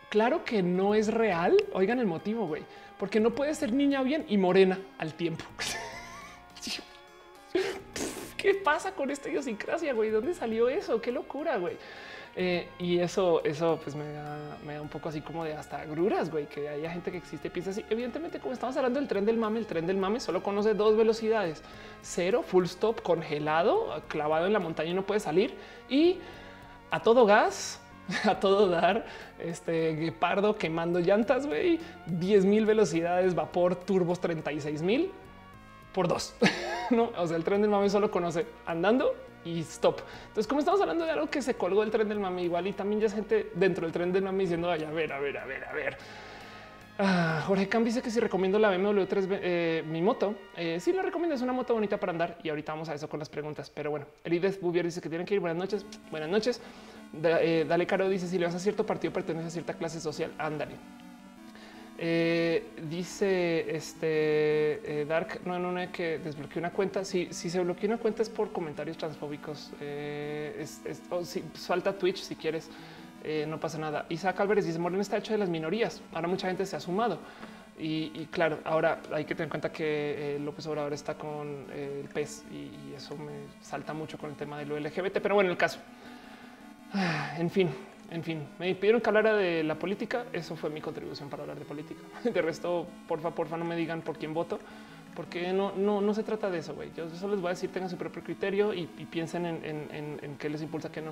claro 0.09 0.45
que 0.45 0.63
no 0.63 0.95
es 0.95 1.13
real. 1.13 1.55
Oigan 1.73 1.99
el 1.99 2.05
motivo, 2.05 2.47
güey, 2.47 2.63
porque 2.97 3.19
no 3.19 3.31
puede 3.31 3.53
ser 3.55 3.73
niña 3.73 4.01
bien 4.03 4.25
y 4.27 4.37
morena 4.37 4.79
al 4.97 5.13
tiempo. 5.13 5.43
¿Qué 8.37 8.53
pasa 8.53 8.91
con 8.91 9.09
esta 9.09 9.29
idiosincrasia, 9.29 9.93
güey? 9.93 10.11
¿Dónde 10.11 10.33
salió 10.33 10.69
eso? 10.69 11.01
Qué 11.01 11.11
locura, 11.11 11.57
güey. 11.57 11.75
Eh, 12.39 12.67
y 12.77 12.99
eso, 12.99 13.43
eso 13.43 13.79
pues 13.83 13.95
me 13.95 14.11
da, 14.11 14.59
me 14.63 14.75
da, 14.75 14.81
un 14.83 14.89
poco 14.89 15.09
así 15.09 15.21
como 15.21 15.43
de 15.43 15.53
hasta 15.53 15.83
gruras, 15.85 16.29
güey, 16.29 16.45
que 16.45 16.69
haya 16.69 16.91
gente 16.91 17.09
que 17.09 17.17
existe 17.17 17.49
piensa 17.49 17.71
así. 17.71 17.83
Evidentemente, 17.89 18.39
como 18.39 18.53
estamos 18.53 18.77
hablando 18.77 18.99
del 18.99 19.09
tren 19.09 19.25
del 19.25 19.37
mame, 19.37 19.57
el 19.57 19.65
tren 19.65 19.87
del 19.87 19.97
mame 19.97 20.19
solo 20.19 20.43
conoce 20.43 20.75
dos 20.75 20.95
velocidades: 20.95 21.63
cero, 22.03 22.43
full 22.45 22.65
stop, 22.65 23.01
congelado, 23.01 24.03
clavado 24.07 24.45
en 24.45 24.53
la 24.53 24.59
montaña 24.59 24.91
y 24.91 24.93
no 24.93 25.01
puede 25.01 25.19
salir 25.19 25.55
y 25.89 26.19
a 26.91 27.01
todo 27.01 27.25
gas, 27.25 27.79
a 28.25 28.39
todo 28.39 28.69
dar, 28.69 29.05
este 29.39 29.95
guepardo 29.95 30.55
quemando 30.55 30.99
llantas, 30.99 31.45
güey, 31.45 31.79
10 32.07 32.45
mil 32.45 32.65
velocidades, 32.65 33.35
vapor, 33.35 33.75
turbos 33.75 34.19
36 34.19 34.81
mil 34.81 35.11
por 35.93 36.07
dos. 36.07 36.35
no, 36.91 37.11
o 37.17 37.27
sea, 37.27 37.37
el 37.37 37.43
tren 37.43 37.61
del 37.61 37.71
mame 37.71 37.89
solo 37.89 38.11
conoce 38.11 38.45
andando 38.65 39.15
y 39.43 39.59
stop. 39.61 40.01
Entonces, 40.27 40.47
como 40.47 40.59
estamos 40.59 40.81
hablando 40.81 41.05
de 41.05 41.11
algo 41.11 41.29
que 41.29 41.41
se 41.41 41.55
colgó 41.55 41.83
el 41.83 41.91
tren 41.91 42.07
del 42.07 42.19
mame 42.19 42.43
igual 42.43 42.67
y 42.67 42.73
también 42.73 43.01
ya 43.01 43.07
es 43.07 43.13
gente 43.13 43.51
dentro 43.55 43.85
del 43.85 43.91
tren 43.93 44.11
del 44.11 44.23
mame 44.23 44.43
diciendo, 44.43 44.69
ay, 44.69 44.83
a 44.83 44.91
ver, 44.91 45.11
a 45.13 45.19
ver, 45.19 45.37
a 45.37 45.45
ver, 45.45 45.63
a 45.65 45.73
ver. 45.73 45.97
Ah, 46.99 47.43
Jorge 47.45 47.69
Cam 47.69 47.83
dice 47.83 48.01
que 48.01 48.09
si 48.09 48.19
recomiendo 48.19 48.57
la 48.57 48.75
BMW 48.75 49.03
3, 49.03 49.27
eh, 49.29 49.83
mi 49.87 50.01
moto, 50.01 50.33
eh, 50.55 50.79
sí 50.79 50.91
la 50.91 51.03
recomiendo, 51.03 51.35
es 51.35 51.43
una 51.43 51.53
moto 51.53 51.75
bonita 51.75 51.99
para 51.99 52.11
andar 52.11 52.39
y 52.41 52.49
ahorita 52.49 52.71
vamos 52.71 52.89
a 52.89 52.95
eso 52.95 53.07
con 53.07 53.19
las 53.19 53.29
preguntas. 53.29 53.69
Pero 53.69 53.91
bueno, 53.91 54.07
Elides 54.23 54.59
Bouvier 54.59 54.85
dice 54.85 54.99
que 54.99 55.09
tienen 55.09 55.27
que 55.27 55.35
ir. 55.35 55.39
Buenas 55.39 55.57
noches. 55.57 55.85
Buenas 56.09 56.29
noches. 56.29 56.59
Eh, 57.23 57.65
Dale 57.67 57.85
Caro 57.85 58.09
dice 58.09 58.27
si 58.27 58.39
le 58.39 58.47
vas 58.47 58.55
a 58.55 58.59
cierto 58.59 58.85
partido 58.85 59.13
pertenece 59.13 59.47
a 59.47 59.51
cierta 59.51 59.75
clase 59.75 59.99
social. 59.99 60.31
Ándale. 60.39 60.75
dice 62.89 63.75
este 63.75 65.05
Dark 65.07 65.41
no, 65.45 65.57
no, 65.59 65.71
no 65.71 65.91
que 65.91 66.17
desbloqueó 66.17 66.59
una 66.59 66.71
cuenta. 66.71 67.05
Si, 67.05 67.27
si 67.31 67.51
se 67.51 67.59
bloquea 67.59 67.89
una 67.89 67.99
cuenta 67.99 68.23
es 68.23 68.29
por 68.29 68.51
comentarios 68.51 68.97
transfóbicos. 68.97 69.71
es, 69.79 70.81
si 71.23 71.43
falta 71.53 71.93
Twitch 71.95 72.23
si 72.23 72.35
quieres. 72.35 72.71
Eh, 73.29 73.45
no 73.45 73.59
pasa 73.59 73.77
nada. 73.77 74.05
Isaac 74.07 74.39
Álvarez 74.39 74.65
dice 74.65 74.79
Morena 74.79 75.01
está 75.01 75.17
hecho 75.17 75.33
de 75.33 75.37
las 75.37 75.49
minorías. 75.49 76.01
Ahora 76.13 76.29
mucha 76.29 76.47
gente 76.47 76.65
se 76.65 76.77
ha 76.77 76.79
sumado. 76.79 77.19
Y, 77.77 78.25
claro, 78.31 78.59
ahora 78.63 79.01
hay 79.11 79.25
que 79.25 79.35
tener 79.35 79.47
en 79.47 79.49
cuenta 79.49 79.71
que 79.71 80.37
eh, 80.37 80.39
López 80.39 80.65
Obrador 80.65 80.93
está 80.93 81.15
con 81.15 81.67
eh, 81.71 82.01
el 82.03 82.09
PES 82.09 82.45
y, 82.49 82.93
eso 82.95 83.15
me 83.17 83.33
salta 83.61 83.93
mucho 83.93 84.17
con 84.17 84.29
el 84.31 84.37
tema 84.37 84.57
de 84.57 84.65
lo 84.65 84.79
LGBT. 84.79 85.19
Pero 85.21 85.35
bueno, 85.35 85.51
el 85.51 85.57
caso. 85.57 85.79
Ah, 86.93 87.35
en 87.37 87.51
fin, 87.51 87.69
en 88.09 88.23
fin, 88.23 88.47
me 88.59 88.73
pidieron 88.75 89.01
que 89.01 89.09
hablara 89.09 89.35
de 89.35 89.61
la 89.61 89.75
política. 89.75 90.23
Eso 90.31 90.55
fue 90.55 90.69
mi 90.69 90.79
contribución 90.79 91.29
para 91.29 91.43
hablar 91.43 91.59
de 91.59 91.65
política. 91.65 92.01
De 92.23 92.41
resto, 92.41 92.87
porfa, 93.09 93.31
porfa, 93.31 93.57
no 93.57 93.65
me 93.65 93.75
digan 93.75 94.01
por 94.01 94.17
quién 94.17 94.33
voto, 94.33 94.57
porque 95.15 95.51
no, 95.51 95.73
no, 95.75 95.99
no 95.99 96.13
se 96.13 96.23
trata 96.23 96.49
de 96.49 96.59
eso. 96.59 96.73
güey. 96.75 96.91
Yo 96.95 97.09
solo 97.09 97.33
les 97.33 97.41
voy 97.41 97.49
a 97.49 97.53
decir, 97.55 97.71
tengan 97.73 97.89
su 97.89 97.97
propio 97.97 98.23
criterio 98.23 98.73
y, 98.73 98.87
piensen 99.11 99.45
en, 99.45 99.63
en, 99.65 100.19
en 100.21 100.37
qué 100.37 100.49
les 100.49 100.61
impulsa, 100.61 100.89
que 100.89 101.01
no. 101.01 101.11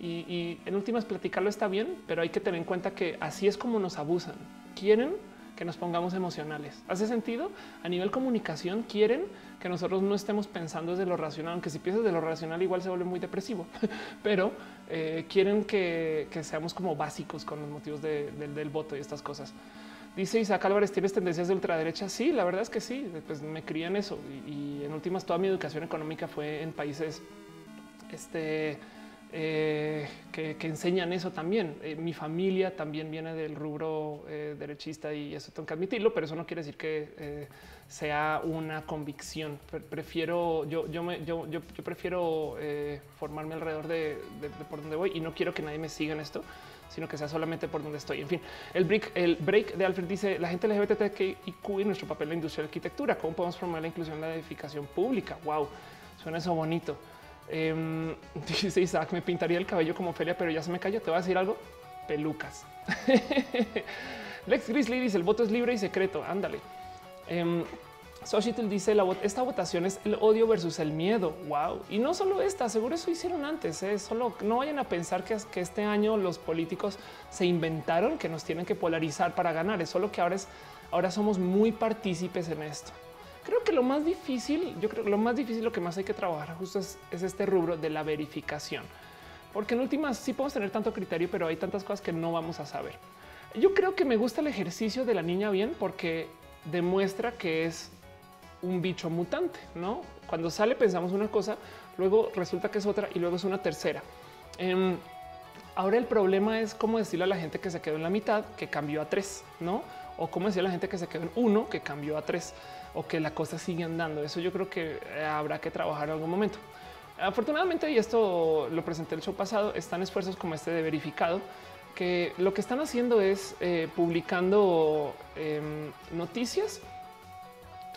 Y, 0.00 0.58
en 0.64 0.74
últimas 0.74 1.04
platicarlo 1.04 1.50
está 1.50 1.68
bien, 1.68 1.96
pero 2.06 2.22
hay 2.22 2.30
que 2.30 2.40
tener 2.40 2.58
en 2.58 2.64
cuenta 2.64 2.92
que 2.92 3.18
así 3.20 3.46
es 3.46 3.58
como 3.58 3.78
nos 3.78 3.98
abusan. 3.98 4.34
Quieren 4.74 5.12
que 5.56 5.64
nos 5.66 5.76
pongamos 5.76 6.14
emocionales. 6.14 6.82
¿Hace 6.88 7.06
sentido? 7.06 7.50
A 7.82 7.88
nivel 7.88 8.10
comunicación 8.10 8.82
quieren 8.82 9.24
que 9.60 9.68
nosotros 9.68 10.00
no 10.00 10.14
estemos 10.14 10.46
pensando 10.46 10.92
desde 10.92 11.04
lo 11.04 11.18
racional, 11.18 11.52
aunque 11.52 11.68
si 11.68 11.78
piensas 11.78 12.02
de 12.02 12.12
lo 12.12 12.22
racional 12.22 12.62
igual 12.62 12.80
se 12.80 12.88
vuelve 12.88 13.04
muy 13.04 13.20
depresivo, 13.20 13.66
pero 14.22 14.52
eh, 14.88 15.26
quieren 15.28 15.64
que, 15.64 16.28
seamos 16.40 16.72
como 16.72 16.96
básicos 16.96 17.44
con 17.44 17.60
los 17.60 17.68
motivos 17.68 18.00
del 18.00 18.70
voto 18.70 18.96
y 18.96 19.00
estas 19.00 19.20
cosas. 19.20 19.52
Dice 20.16 20.40
Isaac 20.40 20.64
Álvarez, 20.64 20.92
¿tienes 20.92 21.12
tendencias 21.12 21.48
de 21.48 21.54
ultraderecha? 21.54 22.08
Sí, 22.08 22.32
la 22.32 22.44
verdad 22.44 22.62
es 22.62 22.70
que 22.70 22.80
sí, 22.80 23.12
pues 23.26 23.42
me 23.42 23.62
crían 23.62 23.96
eso 23.96 24.18
y, 24.46 24.50
y 24.50 24.84
en 24.84 24.94
últimas 24.94 25.26
toda 25.26 25.38
mi 25.38 25.46
educación 25.46 25.84
económica 25.84 26.26
fue 26.26 26.62
en 26.62 26.72
países 26.72 27.22
este, 28.10 28.78
eh, 29.32 30.08
que, 30.32 30.56
enseñan 30.62 31.12
eso 31.12 31.30
también. 31.30 31.76
Eh, 31.82 31.94
mi 31.94 32.12
familia 32.12 32.74
también 32.74 33.10
viene 33.10 33.34
del 33.34 33.54
rubro 33.54 34.24
eh, 34.28 34.56
derechista 34.58 35.12
y 35.14 35.34
eso 35.34 35.52
tengo 35.52 35.66
que 35.66 35.74
admitirlo, 35.74 36.12
pero 36.12 36.26
eso 36.26 36.34
no 36.34 36.46
quiere 36.46 36.62
decir 36.62 36.76
que 36.76 37.48
sea 37.86 38.40
una 38.42 38.82
convicción. 38.86 39.58
Prefiero, 39.88 40.64
yo, 40.64 40.90
yo, 40.90 41.02
me, 41.02 41.24
yo, 41.24 41.48
yo, 41.48 41.60
prefiero 41.60 42.56
formarme 43.18 43.54
alrededor 43.54 43.86
de, 43.86 44.18
por 44.68 44.80
donde 44.80 44.96
voy 44.96 45.12
y 45.14 45.20
no 45.20 45.34
quiero 45.34 45.54
que 45.54 45.62
nadie 45.62 45.78
me 45.78 45.88
siga 45.88 46.14
en 46.14 46.20
esto 46.20 46.42
sino 46.88 47.06
que 47.06 47.16
sea 47.16 47.28
solamente 47.28 47.68
por 47.68 47.84
donde 47.84 47.98
estoy. 47.98 48.20
En 48.20 48.26
fin, 48.26 48.40
el 48.74 48.84
break, 48.84 49.12
el 49.14 49.36
break 49.36 49.76
de 49.76 49.86
Alfred 49.86 50.06
dice 50.06 50.40
la 50.40 50.48
gente 50.48 50.66
LGBTQ 50.66 51.78
y 51.78 51.84
nuestro 51.84 52.08
papel 52.08 52.24
en 52.24 52.28
la 52.30 52.34
industria 52.34 52.64
de 52.64 52.66
arquitectura. 52.66 53.16
¿Cómo 53.16 53.32
podemos 53.32 53.56
promover 53.56 53.82
la 53.82 53.86
inclusión 53.86 54.16
en 54.16 54.22
la 54.22 54.34
edificación 54.34 54.86
pública? 54.86 55.38
Wow, 55.44 55.68
suena 56.20 56.38
eso 56.38 56.52
bonito. 56.52 56.98
Eh, 57.50 58.14
dice 58.62 58.80
Isaac, 58.80 59.12
me 59.12 59.22
pintaría 59.22 59.58
el 59.58 59.66
cabello 59.66 59.94
como 59.94 60.12
Felia, 60.12 60.36
pero 60.36 60.50
ya 60.50 60.62
se 60.62 60.70
me 60.70 60.78
cayó. 60.78 61.00
Te 61.00 61.10
voy 61.10 61.18
a 61.18 61.20
decir 61.20 61.36
algo. 61.36 61.56
Pelucas. 62.08 62.64
Lex 64.46 64.68
Grizzly 64.68 65.00
dice 65.00 65.16
el 65.16 65.22
voto 65.22 65.42
es 65.42 65.50
libre 65.50 65.72
y 65.74 65.78
secreto. 65.78 66.24
Ándale. 66.24 66.58
Eh, 67.28 67.64
dice 68.68 68.96
esta 69.22 69.42
votación 69.42 69.86
es 69.86 69.98
el 70.04 70.14
odio 70.20 70.46
versus 70.46 70.78
el 70.78 70.92
miedo. 70.92 71.34
Wow. 71.48 71.82
Y 71.88 71.98
no 71.98 72.14
solo 72.14 72.42
esta, 72.42 72.68
seguro 72.68 72.94
eso 72.94 73.10
hicieron 73.10 73.44
antes. 73.44 73.82
¿eh? 73.82 73.98
Solo 73.98 74.34
no 74.42 74.58
vayan 74.58 74.78
a 74.78 74.84
pensar 74.84 75.24
que, 75.24 75.60
este 75.60 75.84
año 75.84 76.16
los 76.16 76.38
políticos 76.38 76.98
se 77.30 77.46
inventaron 77.46 78.18
que 78.18 78.28
nos 78.28 78.44
tienen 78.44 78.66
que 78.66 78.74
polarizar 78.74 79.34
para 79.34 79.52
ganar. 79.52 79.80
Es 79.80 79.90
solo 79.90 80.12
que 80.12 80.20
ahora 80.20 80.36
ahora 80.90 81.10
somos 81.10 81.38
muy 81.38 81.72
partícipes 81.72 82.48
en 82.48 82.62
esto. 82.62 82.92
Creo 83.50 83.64
que 83.64 83.72
lo 83.72 83.82
más 83.82 84.04
difícil, 84.04 84.76
yo 84.80 84.88
creo 84.88 85.02
que 85.02 85.10
lo 85.10 85.18
más 85.18 85.34
difícil, 85.34 85.64
lo 85.64 85.72
que 85.72 85.80
más 85.80 85.98
hay 85.98 86.04
que 86.04 86.14
trabajar 86.14 86.54
justo 86.54 86.78
es, 86.78 86.96
este 87.10 87.46
rubro 87.46 87.76
de 87.76 87.90
la 87.90 88.04
verificación, 88.04 88.84
porque 89.52 89.74
en 89.74 89.80
últimas 89.80 90.18
sí 90.18 90.34
podemos 90.34 90.52
tener 90.52 90.70
tanto 90.70 90.92
criterio, 90.92 91.28
pero 91.28 91.48
hay 91.48 91.56
tantas 91.56 91.82
cosas 91.82 92.00
que 92.00 92.12
no 92.12 92.30
vamos 92.30 92.60
a 92.60 92.64
saber. 92.64 92.94
Yo 93.56 93.74
creo 93.74 93.96
que 93.96 94.04
me 94.04 94.16
gusta 94.16 94.40
el 94.40 94.46
ejercicio 94.46 95.04
de 95.04 95.14
la 95.14 95.22
niña 95.22 95.50
bien 95.50 95.74
porque 95.80 96.28
demuestra 96.70 97.32
que 97.32 97.64
es 97.64 97.90
un 98.62 98.80
bicho 98.80 99.10
mutante, 99.10 99.58
no? 99.74 100.02
Cuando 100.28 100.48
sale 100.48 100.76
pensamos 100.76 101.10
una 101.10 101.26
cosa, 101.26 101.56
luego 101.98 102.30
resulta 102.36 102.70
que 102.70 102.78
es 102.78 102.86
otra 102.86 103.08
y 103.12 103.18
luego 103.18 103.34
es 103.34 103.42
una 103.42 103.60
tercera. 103.60 104.00
Em, 104.58 104.96
ahora 105.74 105.98
el 105.98 106.04
problema 106.04 106.60
es 106.60 106.72
cómo 106.72 106.98
decirle 106.98 107.24
a 107.24 107.26
la 107.26 107.36
gente 107.36 107.58
que 107.58 107.68
se 107.68 107.80
quedó 107.80 107.96
en 107.96 108.04
la 108.04 108.10
mitad, 108.10 108.44
que 108.56 108.68
cambió 108.68 109.02
a 109.02 109.06
tres, 109.06 109.42
no? 109.58 109.82
O 110.18 110.28
cómo 110.28 110.46
decirle 110.46 110.68
a 110.68 110.70
la 110.70 110.72
gente 110.74 110.88
que 110.88 110.98
se 110.98 111.08
quedó 111.08 111.24
en 111.24 111.30
uno, 111.34 111.68
que 111.68 111.80
cambió 111.80 112.16
a 112.16 112.22
tres 112.22 112.54
o 112.94 113.06
que 113.06 113.20
la 113.20 113.32
cosa 113.32 113.58
sigue 113.58 113.84
andando. 113.84 114.22
Eso 114.22 114.40
yo 114.40 114.52
creo 114.52 114.68
que 114.68 114.98
eh, 115.14 115.24
habrá 115.24 115.60
que 115.60 115.70
trabajar 115.70 116.08
en 116.08 116.14
algún 116.14 116.30
momento. 116.30 116.58
Afortunadamente, 117.18 117.90
y 117.90 117.98
esto 117.98 118.68
lo 118.70 118.84
presenté 118.84 119.14
el 119.14 119.20
show 119.20 119.34
pasado, 119.34 119.74
están 119.74 120.02
esfuerzos 120.02 120.36
como 120.36 120.54
este 120.54 120.70
de 120.70 120.82
verificado, 120.82 121.40
que 121.94 122.32
lo 122.38 122.54
que 122.54 122.62
están 122.62 122.80
haciendo 122.80 123.20
es 123.20 123.54
eh, 123.60 123.88
publicando 123.94 125.14
em, 125.36 125.92
noticias 126.12 126.80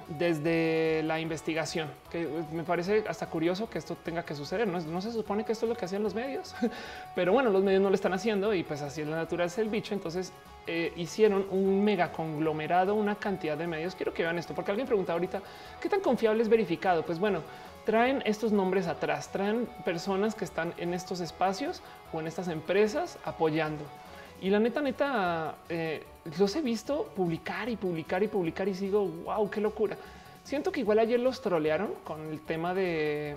desde 0.08 1.02
la 1.04 1.22
investigación, 1.22 1.88
que 2.12 2.28
me 2.52 2.64
parece 2.64 3.06
hasta 3.08 3.28
curioso 3.28 3.70
que 3.70 3.78
esto 3.78 3.96
tenga 3.96 4.24
que 4.24 4.36
suceder. 4.36 4.68
No, 4.68 5.02
se 5.02 5.12
supone 5.12 5.46
que 5.46 5.54
esto 5.54 5.66
es 5.66 5.70
lo 5.70 5.78
que 5.78 5.86
hacían 5.86 6.04
los 6.04 6.14
medios, 6.14 6.54
pero 7.16 7.32
bueno, 7.32 7.50
los 7.50 7.64
medios 7.64 7.82
no 7.82 7.90
lo 7.90 7.96
están 7.96 8.12
haciendo 8.12 8.54
y 8.54 8.64
pues 8.64 8.82
así 8.82 9.02
es 9.02 9.08
la 9.08 9.16
naturaleza 9.16 9.62
del 9.62 9.70
bicho. 9.70 9.94
Entonces 9.94 10.34
eh, 10.66 10.94
hicieron 10.96 11.46
un 11.52 11.84
mega 11.84 12.12
conglomerado, 12.12 12.96
una 12.96 13.16
cantidad 13.16 13.58
de 13.58 13.68
medios. 13.68 13.96
Quiero 13.96 14.14
que 14.14 14.24
vean 14.24 14.38
esto, 14.38 14.54
porque 14.54 14.72
alguien 14.72 14.88
pregunta 14.88 15.14
ahorita 15.14 15.42
qué 15.82 15.90
tan 15.90 16.00
confiable 16.00 16.42
es 16.42 16.50
verificado. 16.50 17.04
Pues 17.04 17.20
bueno, 17.20 17.42
traen 17.86 18.22
estos 18.26 18.52
nombres 18.52 18.88
atrás, 18.88 19.32
traen 19.32 19.68
personas 19.84 20.36
que 20.36 20.46
están 20.46 20.74
en 20.78 20.94
estos 20.94 21.20
espacios 21.20 21.82
o 22.14 22.20
en 22.20 22.28
estas 22.28 22.48
empresas 22.48 23.18
apoyando. 23.26 23.84
Y 24.42 24.50
la 24.50 24.60
neta, 24.60 24.82
neta, 24.82 25.56
eh, 25.70 26.04
los 26.38 26.56
he 26.56 26.62
visto 26.62 27.12
publicar 27.16 27.70
y 27.70 27.76
publicar 27.76 28.24
y 28.24 28.28
publicar 28.28 28.68
y 28.68 28.76
sigo, 28.76 29.06
wow, 29.06 29.50
qué 29.50 29.62
locura. 29.62 29.98
Siento 30.44 30.72
que 30.72 30.82
igual 30.82 31.00
ayer 31.00 31.20
los 31.20 31.42
trolearon 31.42 31.94
con 32.04 32.22
el 32.32 32.42
tema 32.42 32.74
de 32.74 33.36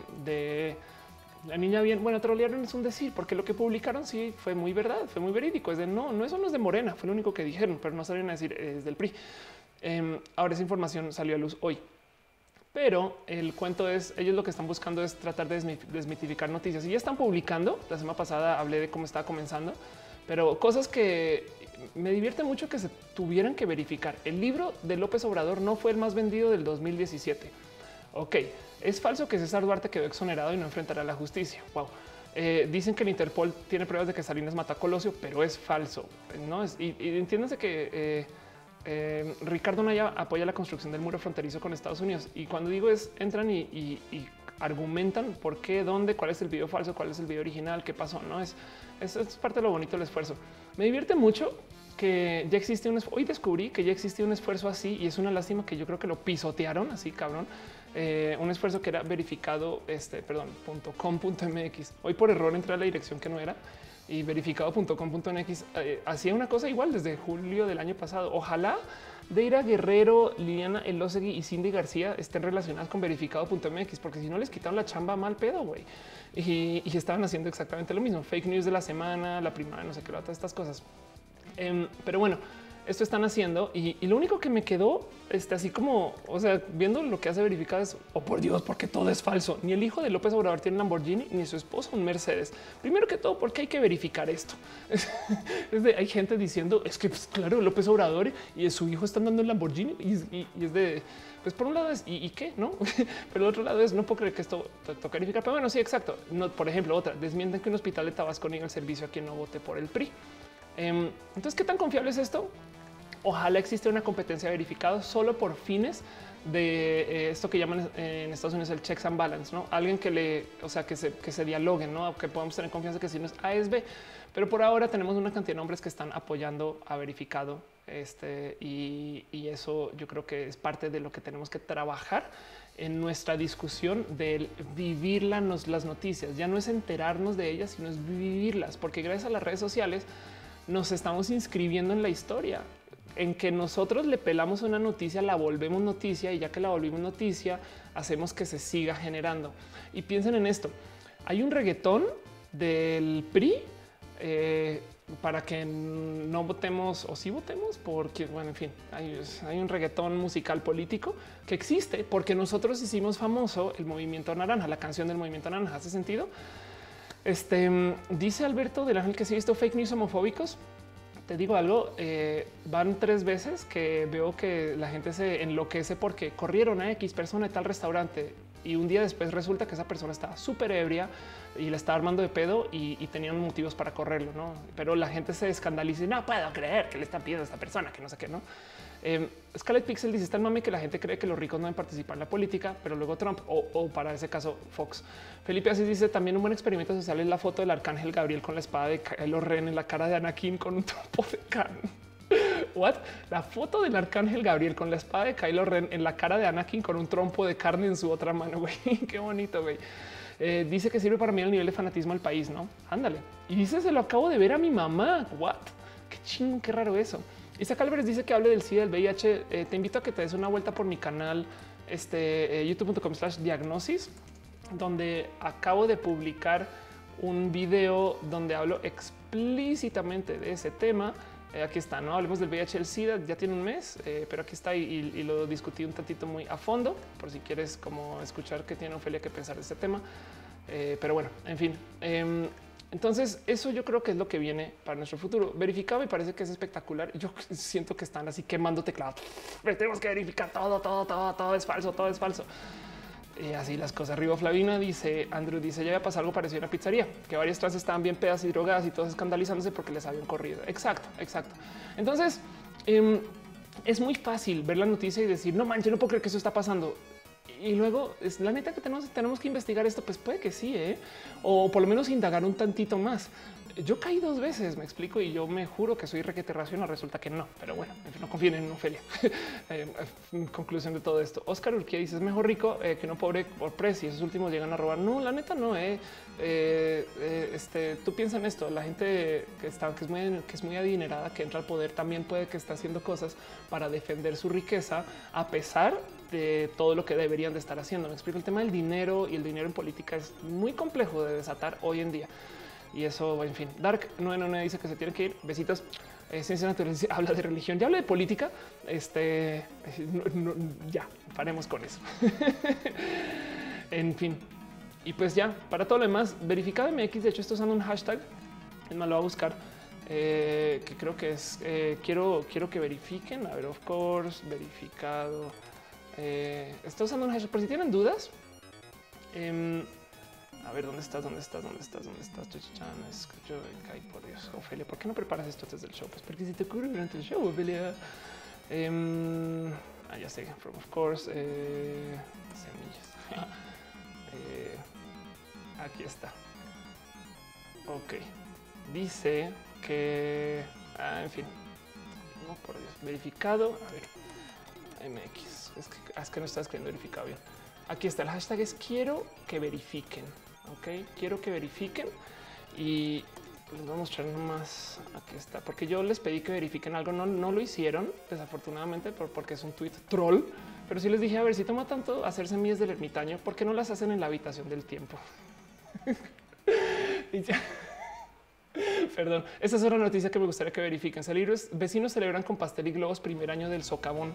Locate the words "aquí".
231.62-231.78, 234.43-234.53, 345.78-346.02, 357.89-358.07, 365.15-365.36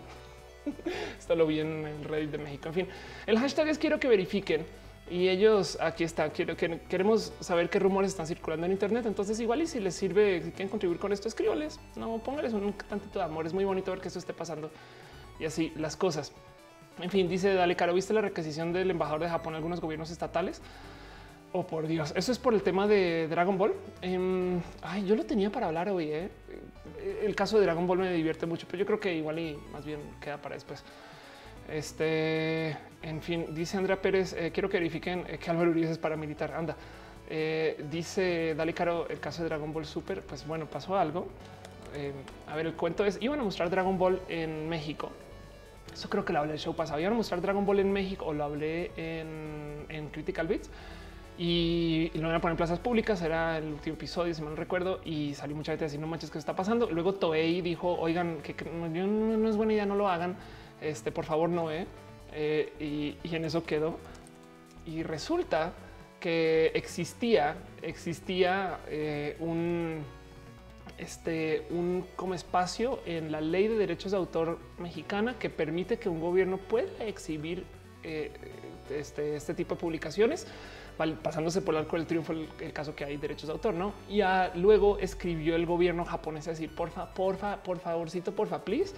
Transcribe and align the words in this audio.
Esto 1.19 1.35
lo 1.35 1.45
vi 1.45 1.59
en 1.59 1.85
el 1.85 2.03
Reddit 2.03 2.31
de 2.31 2.37
México. 2.37 2.67
En 2.69 2.73
fin, 2.73 2.87
el 3.25 3.37
hashtag 3.39 3.67
es 3.69 3.77
quiero 3.77 3.99
que 3.99 4.07
verifiquen 4.07 4.65
y 5.09 5.27
ellos 5.27 5.77
aquí 5.81 6.03
está. 6.03 6.29
Quiero 6.29 6.55
que 6.55 6.79
queremos 6.89 7.33
saber 7.39 7.69
qué 7.69 7.79
rumores 7.79 8.11
están 8.11 8.27
circulando 8.27 8.65
en 8.65 8.71
Internet. 8.71 9.05
Entonces, 9.05 9.39
igual 9.39 9.61
y 9.61 9.67
si 9.67 9.79
les 9.79 9.95
sirve, 9.95 10.41
si 10.41 10.51
quieren 10.51 10.69
contribuir 10.69 10.99
con 10.99 11.11
esto, 11.11 11.27
escríbanles. 11.27 11.79
No 11.95 12.17
póngales 12.19 12.53
un 12.53 12.73
tantito 12.73 13.19
de 13.19 13.25
amor. 13.25 13.45
Es 13.45 13.53
muy 13.53 13.65
bonito 13.65 13.91
ver 13.91 13.99
que 13.99 14.07
esto 14.07 14.19
esté 14.19 14.33
pasando 14.33 14.71
y 15.39 15.45
así 15.45 15.73
las 15.75 15.95
cosas. 15.95 16.31
En 16.99 17.09
fin, 17.09 17.27
dice 17.27 17.53
Dale 17.53 17.75
Caro, 17.75 17.93
¿viste 17.93 18.13
la 18.13 18.21
requisición 18.21 18.73
del 18.73 18.91
embajador 18.91 19.21
de 19.21 19.29
Japón 19.29 19.53
a 19.53 19.57
algunos 19.57 19.81
gobiernos 19.81 20.11
estatales? 20.11 20.61
Oh, 21.53 21.67
por 21.67 21.85
Dios. 21.85 22.13
Eso 22.15 22.31
es 22.31 22.39
por 22.39 22.53
el 22.53 22.61
tema 22.61 22.87
de 22.87 23.27
Dragon 23.27 23.57
Ball. 23.57 23.73
Eh, 24.01 24.59
ay, 24.81 25.05
yo 25.05 25.15
lo 25.15 25.25
tenía 25.25 25.51
para 25.51 25.67
hablar 25.67 25.89
hoy. 25.89 26.09
¿eh? 26.09 26.29
El 27.23 27.35
caso 27.35 27.59
de 27.59 27.65
Dragon 27.65 27.85
Ball 27.85 27.99
me 27.99 28.13
divierte 28.13 28.45
mucho, 28.45 28.67
pero 28.69 28.79
yo 28.79 28.85
creo 28.85 28.99
que 28.99 29.13
igual 29.13 29.39
y 29.39 29.57
más 29.71 29.85
bien 29.85 29.99
queda 30.21 30.37
para 30.37 30.55
después. 30.55 30.83
Este, 31.69 32.77
en 33.01 33.21
fin, 33.21 33.47
dice 33.53 33.77
Andrea 33.77 34.01
Pérez, 34.01 34.33
eh, 34.33 34.51
quiero 34.53 34.69
que 34.69 34.77
verifiquen 34.77 35.25
eh, 35.27 35.37
que 35.37 35.49
Álvaro 35.49 35.71
Uribe 35.71 35.91
es 35.91 35.97
paramilitar. 35.97 36.53
Anda, 36.53 36.75
eh, 37.29 37.83
dice 37.89 38.55
Dale 38.55 38.73
Caro, 38.73 39.09
el 39.09 39.19
caso 39.19 39.43
de 39.43 39.49
Dragon 39.49 39.73
Ball 39.73 39.85
Super. 39.85 40.21
Pues 40.21 40.47
bueno, 40.47 40.67
pasó 40.67 40.95
algo. 40.95 41.27
Eh, 41.93 42.13
a 42.47 42.55
ver, 42.55 42.67
el 42.67 42.73
cuento 42.75 43.05
es, 43.05 43.17
iban 43.21 43.41
a 43.41 43.43
mostrar 43.43 43.69
Dragon 43.69 43.97
Ball 43.97 44.21
en 44.29 44.69
México. 44.69 45.11
Eso 45.93 46.09
creo 46.09 46.23
que 46.23 46.31
lo 46.31 46.39
hablé 46.39 46.53
el 46.53 46.59
show 46.59 46.73
pasado. 46.73 46.99
Iban 47.01 47.13
a 47.13 47.17
mostrar 47.17 47.41
Dragon 47.41 47.65
Ball 47.65 47.79
en 47.79 47.91
México 47.91 48.25
o 48.25 48.33
lo 48.33 48.45
hablé 48.45 48.91
en, 48.95 49.85
en 49.89 50.07
Critical 50.09 50.47
Bits 50.47 50.69
y, 51.43 52.11
lo 52.13 52.27
van 52.27 52.35
a 52.35 52.39
poner 52.39 52.51
en 52.51 52.57
plazas 52.57 52.77
públicas. 52.77 53.19
Era 53.23 53.57
el 53.57 53.73
último 53.73 53.95
episodio, 53.95 54.31
si 54.31 54.43
mal 54.43 54.51
no 54.51 54.57
recuerdo, 54.57 55.01
y 55.03 55.33
salió 55.33 55.55
mucha 55.55 55.71
gente 55.71 55.85
diciendo 55.85 56.05
no 56.05 56.11
manches, 56.11 56.29
¿qué 56.29 56.37
está 56.37 56.55
pasando? 56.55 56.87
Luego 56.91 57.15
Toei 57.15 57.61
dijo, 57.61 57.97
oigan, 57.99 58.37
no, 58.71 59.49
es 59.49 59.57
buena 59.57 59.73
idea, 59.73 59.87
no 59.87 59.95
lo 59.95 60.07
hagan. 60.07 60.35
Este, 60.81 61.11
por 61.11 61.25
favor, 61.25 61.49
no, 61.49 61.71
eh. 61.71 61.87
eh 62.31 63.17
y, 63.23 63.35
en 63.35 63.45
eso 63.45 63.63
quedó. 63.63 63.97
Y 64.85 65.01
resulta 65.01 65.73
que 66.19 66.67
existía, 66.75 67.55
existía 67.81 68.77
eh, 68.87 69.35
un, 69.39 70.03
este, 70.99 71.65
un 71.71 72.05
como 72.15 72.35
espacio 72.35 72.99
en 73.07 73.31
la 73.31 73.41
ley 73.41 73.67
de 73.67 73.77
derechos 73.77 74.11
de 74.11 74.17
autor 74.17 74.59
mexicana 74.77 75.39
que 75.39 75.49
permite 75.49 75.97
que 75.97 76.07
un 76.07 76.21
gobierno 76.21 76.57
pueda 76.57 77.03
exhibir 77.03 77.63
este, 78.03 79.35
este 79.35 79.53
tipo 79.55 79.73
de 79.73 79.81
publicaciones 79.81 80.45
pasándose 81.21 81.61
por 81.61 81.75
el 81.75 81.81
arco 81.81 81.95
del 81.97 82.05
triunfo 82.05 82.33
el, 82.33 82.47
el, 82.59 82.73
caso 82.73 82.95
que 82.95 83.05
hay 83.05 83.17
derechos 83.17 83.47
de 83.47 83.53
autor, 83.53 83.73
¿no? 83.73 83.93
Y 84.09 84.21
luego 84.55 84.97
escribió 84.97 85.55
el 85.55 85.65
gobierno 85.65 86.05
japonés 86.05 86.47
a 86.47 86.51
decir, 86.51 86.73
porfa, 86.73 87.13
porfa, 87.13 87.63
por 87.63 87.79
favorcito, 87.79 88.31
porfa, 88.31 88.63
please, 88.63 88.93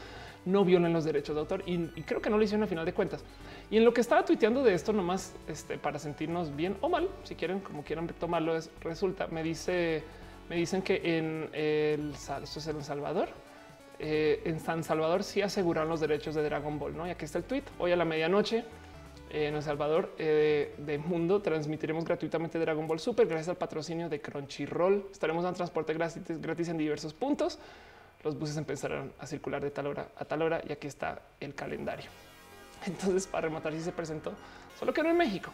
no 0.46 0.66
violen 0.66 0.94
los 0.94 1.06
derechos 1.06 1.36
de 1.36 1.42
autor. 1.42 1.64
Y, 1.66 1.88
creo 2.04 2.22
que 2.22 2.30
no 2.30 2.38
lo 2.38 2.44
hicieron 2.44 2.64
a 2.64 2.68
final 2.68 2.86
de 2.86 2.94
cuentas. 2.94 3.24
Y 3.70 3.78
en 3.78 3.86
lo 3.86 3.94
que 3.94 4.02
estaba 4.02 4.26
tuiteando 4.26 4.64
de 4.64 4.74
esto, 4.74 4.94
nomás 4.94 5.34
este, 5.48 5.78
para 5.78 6.00
sentirnos 6.00 6.56
bien 6.56 6.78
o 6.82 6.90
mal, 6.90 7.10
si 7.24 7.36
quieren, 7.36 7.60
como 7.60 7.84
quieran 7.84 8.08
tomarlo, 8.20 8.56
es, 8.56 8.70
resulta, 8.82 9.28
me 9.28 9.44
dice, 9.44 10.04
me 10.50 10.56
dicen 10.56 10.82
que 10.82 11.18
en 11.18 11.50
el, 11.54 12.14
esto 12.14 12.60
es 12.60 12.68
en 12.68 12.78
El 12.78 12.84
Salvador, 12.84 13.30
eh, 14.00 14.42
en 14.46 14.60
San 14.60 14.84
Salvador 14.84 15.24
sí 15.24 15.42
aseguran 15.42 15.88
los 15.88 16.00
derechos 16.00 16.36
de 16.36 16.44
Dragon 16.44 16.78
Ball, 16.78 16.96
¿no? 16.98 17.08
Y 17.08 17.12
aquí 17.12 17.26
está 17.26 17.38
el 17.38 17.44
tweet, 17.46 17.64
hoy 17.80 17.92
a 17.92 17.96
la 17.96 18.06
medianoche, 18.06 18.66
en 19.34 19.56
El 19.56 19.64
Salvador 19.64 20.14
eh, 20.20 20.76
de 20.78 21.00
Mundo 21.00 21.42
transmitiremos 21.42 22.06
gratuitamente 22.06 22.60
Dragon 22.60 22.88
Ball 22.88 23.00
Super 23.00 23.26
gracias 23.26 23.50
al 23.50 23.58
patrocinio 23.58 24.08
de 24.08 24.22
Crunchyroll. 24.22 25.08
Estaremos 25.12 25.44
dando 25.44 25.58
transporte 25.58 25.92
gratis, 25.94 26.40
gratis 26.40 26.70
en 26.70 26.78
diversos 26.78 27.16
puntos. 27.16 27.58
Los 28.24 28.38
buses 28.38 28.58
empezarán 28.58 29.12
a 29.18 29.26
circular 29.26 29.64
de 29.64 29.72
tal 29.72 29.88
hora 29.88 30.10
a 30.16 30.24
tal 30.24 30.44
hora 30.44 30.62
y 30.68 30.72
aquí 30.72 30.86
está 30.86 31.20
el 31.40 31.56
calendario. 31.56 32.12
Entonces, 32.86 33.26
para 33.26 33.48
rematar, 33.48 33.74
si 33.74 33.82
se 33.82 33.92
presentó, 33.92 34.34
solo 34.78 34.94
que 34.94 35.02
no 35.02 35.10
en 35.10 35.18
México. 35.18 35.52